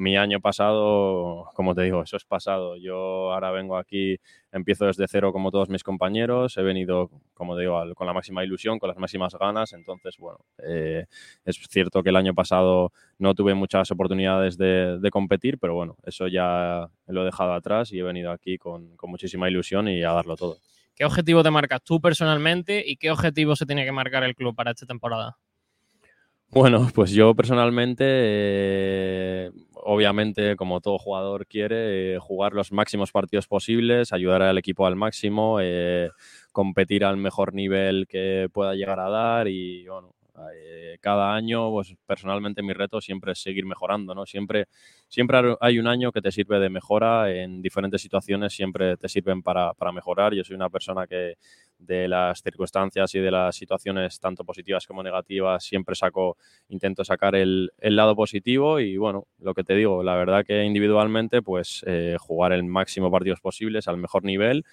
mi 0.00 0.16
año 0.16 0.40
pasado, 0.40 1.50
como 1.54 1.74
te 1.74 1.82
digo, 1.82 2.02
eso 2.02 2.16
es 2.16 2.24
pasado. 2.24 2.76
Yo 2.78 3.32
ahora 3.34 3.50
vengo 3.50 3.76
aquí, 3.76 4.16
empiezo 4.50 4.86
desde 4.86 5.06
cero 5.06 5.30
como 5.30 5.50
todos 5.50 5.68
mis 5.68 5.84
compañeros, 5.84 6.56
he 6.56 6.62
venido, 6.62 7.10
como 7.34 7.54
te 7.54 7.62
digo, 7.62 7.78
con 7.94 8.06
la 8.06 8.14
máxima 8.14 8.42
ilusión, 8.42 8.78
con 8.78 8.88
las 8.88 8.96
máximas 8.96 9.34
ganas, 9.34 9.74
entonces, 9.74 10.16
bueno, 10.18 10.38
eh, 10.66 11.04
es 11.44 11.56
cierto 11.68 12.02
que 12.02 12.08
el 12.08 12.16
año 12.16 12.32
pasado 12.32 12.92
no 13.18 13.34
tuve 13.34 13.52
muchas 13.52 13.90
oportunidades 13.90 14.56
de, 14.56 14.98
de, 14.98 15.10
competir, 15.10 15.58
pero 15.58 15.74
bueno, 15.74 15.98
eso 16.04 16.28
ya 16.28 16.88
lo 17.06 17.22
he 17.22 17.26
dejado 17.26 17.52
atrás 17.52 17.92
y 17.92 17.98
he 17.98 18.02
venido 18.02 18.32
aquí 18.32 18.56
con, 18.56 18.96
con 18.96 19.10
muchísima 19.10 19.50
ilusión 19.50 19.86
y 19.86 20.02
a 20.02 20.12
darlo 20.12 20.34
todo. 20.34 20.56
¿Qué 20.94 21.04
objetivo 21.04 21.42
te 21.42 21.50
marcas 21.50 21.82
tú 21.82 22.00
personalmente 22.00 22.82
y 22.86 22.96
qué 22.96 23.10
objetivo 23.10 23.54
se 23.54 23.66
tiene 23.66 23.84
que 23.84 23.92
marcar 23.92 24.24
el 24.24 24.34
club 24.34 24.56
para 24.56 24.70
esta 24.70 24.86
temporada? 24.86 25.36
Bueno, 26.52 26.88
pues 26.94 27.12
yo 27.12 27.34
personalmente, 27.34 28.04
eh, 28.08 29.50
obviamente, 29.74 30.56
como 30.56 30.80
todo 30.80 30.98
jugador 30.98 31.46
quiere, 31.46 32.14
eh, 32.14 32.18
jugar 32.18 32.54
los 32.54 32.72
máximos 32.72 33.12
partidos 33.12 33.46
posibles, 33.46 34.12
ayudar 34.12 34.42
al 34.42 34.58
equipo 34.58 34.84
al 34.86 34.96
máximo, 34.96 35.58
eh, 35.60 36.10
competir 36.52 37.04
al 37.04 37.16
mejor 37.18 37.54
nivel 37.54 38.06
que 38.08 38.48
pueda 38.52 38.74
llegar 38.74 38.98
a 38.98 39.08
dar 39.08 39.46
y, 39.48 39.86
bueno, 39.86 40.14
cada 41.00 41.34
año, 41.34 41.70
pues 41.70 41.94
personalmente 42.06 42.62
mi 42.62 42.72
reto 42.72 43.00
siempre 43.00 43.32
es 43.32 43.42
seguir 43.42 43.66
mejorando, 43.66 44.14
¿no? 44.14 44.24
Siempre, 44.24 44.66
siempre 45.08 45.38
hay 45.60 45.78
un 45.78 45.86
año 45.86 46.12
que 46.12 46.22
te 46.22 46.32
sirve 46.32 46.58
de 46.58 46.70
mejora 46.70 47.30
en 47.30 47.60
diferentes 47.60 48.00
situaciones, 48.00 48.54
siempre 48.54 48.96
te 48.96 49.08
sirven 49.08 49.42
para, 49.42 49.74
para 49.74 49.92
mejorar. 49.92 50.32
Yo 50.34 50.42
soy 50.44 50.56
una 50.56 50.70
persona 50.70 51.06
que 51.06 51.34
de 51.80 52.08
las 52.08 52.42
circunstancias 52.42 53.14
y 53.14 53.18
de 53.18 53.30
las 53.30 53.56
situaciones 53.56 54.20
tanto 54.20 54.44
positivas 54.44 54.86
como 54.86 55.02
negativas 55.02 55.64
siempre 55.64 55.94
saco, 55.94 56.36
intento 56.68 57.04
sacar 57.04 57.34
el, 57.34 57.72
el 57.78 57.96
lado 57.96 58.14
positivo 58.14 58.80
y 58.80 58.96
bueno, 58.96 59.26
lo 59.38 59.54
que 59.54 59.64
te 59.64 59.74
digo, 59.74 60.02
la 60.02 60.14
verdad 60.14 60.44
que 60.44 60.64
individualmente 60.64 61.42
pues 61.42 61.82
eh, 61.86 62.16
jugar 62.18 62.52
el 62.52 62.64
máximo 62.64 63.10
partidos 63.10 63.40
posibles 63.40 63.88
al 63.88 63.96
mejor 63.96 64.24
nivel 64.24 64.64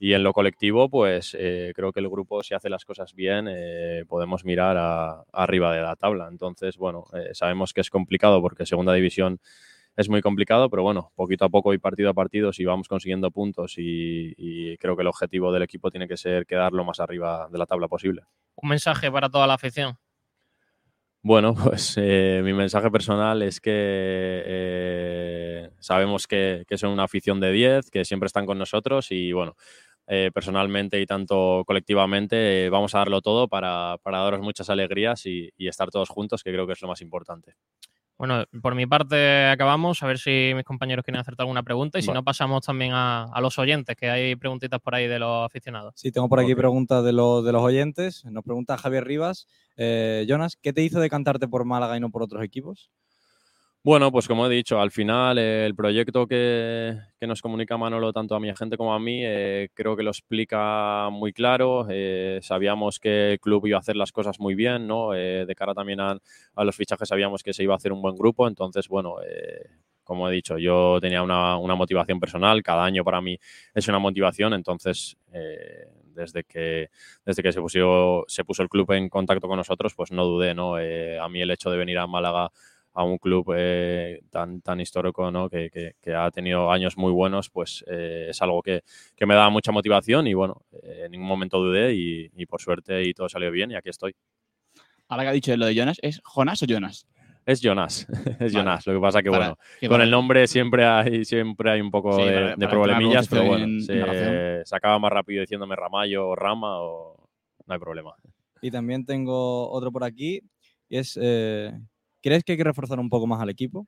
y 0.00 0.12
en 0.12 0.22
lo 0.22 0.32
colectivo, 0.32 0.88
pues 0.88 1.36
eh, 1.38 1.72
creo 1.74 1.92
que 1.92 2.00
el 2.00 2.08
grupo, 2.08 2.42
si 2.44 2.54
hace 2.54 2.70
las 2.70 2.84
cosas 2.84 3.14
bien, 3.14 3.46
eh, 3.50 4.04
podemos 4.06 4.44
mirar 4.44 5.24
arriba 5.32 5.74
de 5.74 5.82
la 5.82 5.96
tabla. 5.96 6.28
Entonces, 6.30 6.76
bueno, 6.76 7.06
sabemos 7.32 7.72
que 7.74 7.80
es 7.80 7.90
complicado 7.90 8.40
porque 8.40 8.64
segunda 8.64 8.94
división 8.94 9.40
es 9.98 10.08
muy 10.08 10.22
complicado, 10.22 10.70
pero 10.70 10.84
bueno, 10.84 11.10
poquito 11.16 11.44
a 11.44 11.48
poco 11.48 11.74
y 11.74 11.78
partido 11.78 12.08
a 12.10 12.14
partido, 12.14 12.52
si 12.52 12.64
vamos 12.64 12.86
consiguiendo 12.86 13.32
puntos 13.32 13.74
y, 13.78 14.32
y, 14.36 14.76
creo 14.78 14.94
que 14.94 15.02
el 15.02 15.08
objetivo 15.08 15.50
del 15.52 15.64
equipo 15.64 15.90
tiene 15.90 16.06
que 16.06 16.16
ser 16.16 16.46
quedar 16.46 16.72
lo 16.72 16.84
más 16.84 17.00
arriba 17.00 17.48
de 17.50 17.58
la 17.58 17.66
tabla 17.66 17.88
posible. 17.88 18.22
Un 18.54 18.68
mensaje 18.68 19.10
para 19.10 19.28
toda 19.28 19.48
la 19.48 19.54
afición. 19.54 19.98
Bueno, 21.20 21.52
pues 21.64 21.94
eh, 21.96 22.42
mi 22.44 22.52
mensaje 22.52 22.92
personal 22.92 23.42
es 23.42 23.60
que 23.60 23.72
eh, 23.74 25.70
sabemos 25.80 26.28
que, 26.28 26.64
que, 26.68 26.78
son 26.78 26.92
una 26.92 27.02
afición 27.02 27.40
de 27.40 27.50
10, 27.50 27.90
que 27.90 28.04
siempre 28.04 28.28
están 28.28 28.46
con 28.46 28.56
nosotros 28.56 29.10
y 29.10 29.32
bueno, 29.32 29.56
eh, 30.06 30.30
personalmente 30.32 31.00
y 31.00 31.06
tanto 31.06 31.64
colectivamente 31.66 32.70
vamos 32.70 32.94
a 32.94 32.98
darlo 32.98 33.20
todo 33.20 33.48
para, 33.48 33.96
para 34.04 34.18
daros 34.18 34.42
muchas 34.42 34.70
alegrías 34.70 35.26
y, 35.26 35.50
y, 35.56 35.66
estar 35.66 35.90
todos 35.90 36.08
juntos, 36.08 36.44
que 36.44 36.52
creo 36.52 36.68
que 36.68 36.74
es 36.74 36.82
lo 36.82 36.88
más 36.88 37.00
importante. 37.00 37.56
Bueno, 38.18 38.44
por 38.60 38.74
mi 38.74 38.84
parte 38.84 39.46
acabamos, 39.46 40.02
a 40.02 40.06
ver 40.08 40.18
si 40.18 40.52
mis 40.56 40.64
compañeros 40.64 41.04
quieren 41.04 41.20
hacerte 41.20 41.42
alguna 41.42 41.62
pregunta 41.62 42.00
y 42.00 42.02
si 42.02 42.08
bueno. 42.08 42.20
no 42.20 42.24
pasamos 42.24 42.66
también 42.66 42.92
a, 42.92 43.24
a, 43.24 43.40
los 43.40 43.58
oyentes, 43.60 43.94
que 43.94 44.10
hay 44.10 44.34
preguntitas 44.34 44.80
por 44.80 44.96
ahí 44.96 45.06
de 45.06 45.20
los 45.20 45.46
aficionados. 45.46 45.94
Sí, 45.96 46.10
tengo 46.10 46.28
por 46.28 46.40
aquí 46.40 46.52
okay. 46.52 46.56
preguntas 46.56 47.04
de, 47.04 47.12
lo, 47.12 47.42
de 47.42 47.52
los 47.52 47.62
oyentes. 47.62 48.24
Nos 48.24 48.42
pregunta 48.42 48.76
Javier 48.76 49.04
Rivas. 49.04 49.46
Eh, 49.76 50.26
Jonas, 50.28 50.56
¿qué 50.56 50.72
te 50.72 50.82
hizo 50.82 50.98
decantarte 50.98 51.46
por 51.46 51.64
Málaga 51.64 51.96
y 51.96 52.00
no 52.00 52.10
por 52.10 52.24
otros 52.24 52.42
equipos? 52.42 52.90
Bueno, 53.84 54.10
pues 54.10 54.26
como 54.26 54.44
he 54.46 54.50
dicho, 54.50 54.80
al 54.80 54.90
final 54.90 55.38
eh, 55.38 55.64
el 55.64 55.74
proyecto 55.76 56.26
que, 56.26 56.98
que, 57.18 57.26
nos 57.28 57.40
comunica 57.40 57.76
Manolo 57.78 58.12
tanto 58.12 58.34
a 58.34 58.40
mi 58.40 58.50
agente 58.50 58.76
como 58.76 58.92
a 58.92 58.98
mí 58.98 59.20
eh, 59.24 59.68
creo 59.72 59.96
que 59.96 60.02
lo 60.02 60.10
explica 60.10 61.08
muy 61.10 61.32
claro. 61.32 61.86
Eh, 61.88 62.40
sabíamos 62.42 62.98
que 62.98 63.32
el 63.32 63.40
club 63.40 63.66
iba 63.66 63.76
a 63.76 63.80
hacer 63.80 63.94
las 63.94 64.10
cosas 64.10 64.40
muy 64.40 64.56
bien, 64.56 64.88
¿no? 64.88 65.12
De 65.12 65.54
cara 65.56 65.74
también 65.74 66.00
a, 66.00 66.18
a, 66.56 66.64
los 66.64 66.74
fichajes 66.74 67.08
sabíamos 67.08 67.44
que 67.44 67.52
se 67.52 67.62
iba 67.62 67.72
a 67.72 67.76
hacer 67.76 67.92
un 67.92 68.02
buen 68.02 68.16
grupo, 68.16 68.48
entonces, 68.48 68.88
bueno, 68.88 69.16
como 70.02 70.28
he 70.28 70.32
dicho, 70.32 70.58
yo 70.58 70.98
tenía 71.00 71.22
una, 71.22 71.56
una, 71.56 71.74
motivación 71.76 72.18
personal, 72.18 72.62
cada 72.62 72.84
año 72.84 73.04
para 73.04 73.20
mí 73.20 73.38
es 73.74 73.88
una 73.88 74.00
motivación, 74.00 74.54
entonces 74.54 75.16
desde 76.14 76.42
que, 76.44 76.88
desde 77.24 77.42
que 77.42 77.52
se, 77.52 77.60
puso, 77.60 78.24
se 78.26 78.44
puso 78.44 78.62
el 78.62 78.68
club 78.68 78.90
en 78.92 79.08
contacto 79.08 79.46
con 79.46 79.56
nosotros, 79.56 79.94
pues 79.94 80.10
no 80.10 80.24
dudé, 80.24 80.54
¿no? 80.54 80.74
A 80.76 81.28
mí 81.28 81.40
el 81.40 81.50
hecho 81.52 81.70
de 81.70 81.78
venir 81.78 81.98
a 81.98 82.06
Málaga 82.06 82.50
a 82.98 83.04
un 83.04 83.16
club 83.18 83.54
eh, 83.56 84.22
tan, 84.28 84.60
tan 84.60 84.80
histórico 84.80 85.30
¿no? 85.30 85.48
que, 85.48 85.70
que, 85.70 85.92
que, 86.02 86.14
ha 86.16 86.28
tenido 86.32 86.72
años 86.72 86.96
muy 86.96 87.12
buenos, 87.12 87.48
pues 87.48 87.84
eh, 87.86 88.26
es 88.30 88.42
algo 88.42 88.60
que, 88.60 88.82
que, 89.14 89.24
me 89.24 89.36
da 89.36 89.48
mucha 89.50 89.70
motivación 89.70 90.26
y 90.26 90.34
bueno, 90.34 90.62
eh, 90.82 91.02
en 91.04 91.12
ningún 91.12 91.28
momento 91.28 91.58
dudé 91.58 91.94
y, 91.94 92.28
y, 92.36 92.46
por 92.46 92.60
suerte 92.60 93.04
y 93.04 93.14
todo 93.14 93.28
salió 93.28 93.52
bien 93.52 93.70
y 93.70 93.76
aquí 93.76 93.88
estoy. 93.88 94.16
Ahora 95.06 95.22
que 95.22 95.28
ha 95.28 95.32
dicho 95.32 95.56
lo 95.56 95.66
de 95.66 95.76
Jonas, 95.76 95.98
¿es 96.02 96.20
Jonas 96.24 96.60
o 96.60 96.66
Jonas? 96.66 97.06
Es 97.46 97.60
Jonas, 97.60 98.08
es 98.10 98.38
vale. 98.38 98.50
Jonas. 98.50 98.84
Lo 98.84 98.94
que 98.94 99.00
pasa 99.00 99.22
que, 99.22 99.28
bueno, 99.28 99.56
con 99.80 99.90
para... 99.90 100.02
el 100.02 100.10
nombre 100.10 100.48
siempre 100.48 100.84
hay, 100.84 101.24
siempre 101.24 101.70
hay 101.70 101.80
un 101.80 101.92
poco 101.92 102.16
sí, 102.16 102.24
de, 102.24 102.32
para, 102.32 102.56
de 102.56 102.66
problemillas, 102.68 103.28
pero 103.28 103.44
bueno, 103.44 103.80
se, 103.80 104.64
se, 104.64 104.76
acaba 104.76 104.98
más 104.98 105.12
rápido 105.12 105.42
diciéndome 105.42 105.76
Ramallo 105.76 106.30
o 106.30 106.34
Rama 106.34 106.80
o 106.80 107.28
no 107.64 107.74
hay 107.74 107.78
problema. 107.78 108.16
Y 108.60 108.72
también 108.72 109.06
tengo 109.06 109.70
otro 109.70 109.92
por 109.92 110.02
aquí 110.02 110.42
y 110.88 110.96
es 110.96 111.16
eh, 111.22 111.72
¿Crees 112.22 112.44
que 112.44 112.52
hay 112.52 112.58
que 112.58 112.64
reforzar 112.64 112.98
un 112.98 113.08
poco 113.08 113.26
más 113.26 113.40
al 113.40 113.50
equipo? 113.50 113.86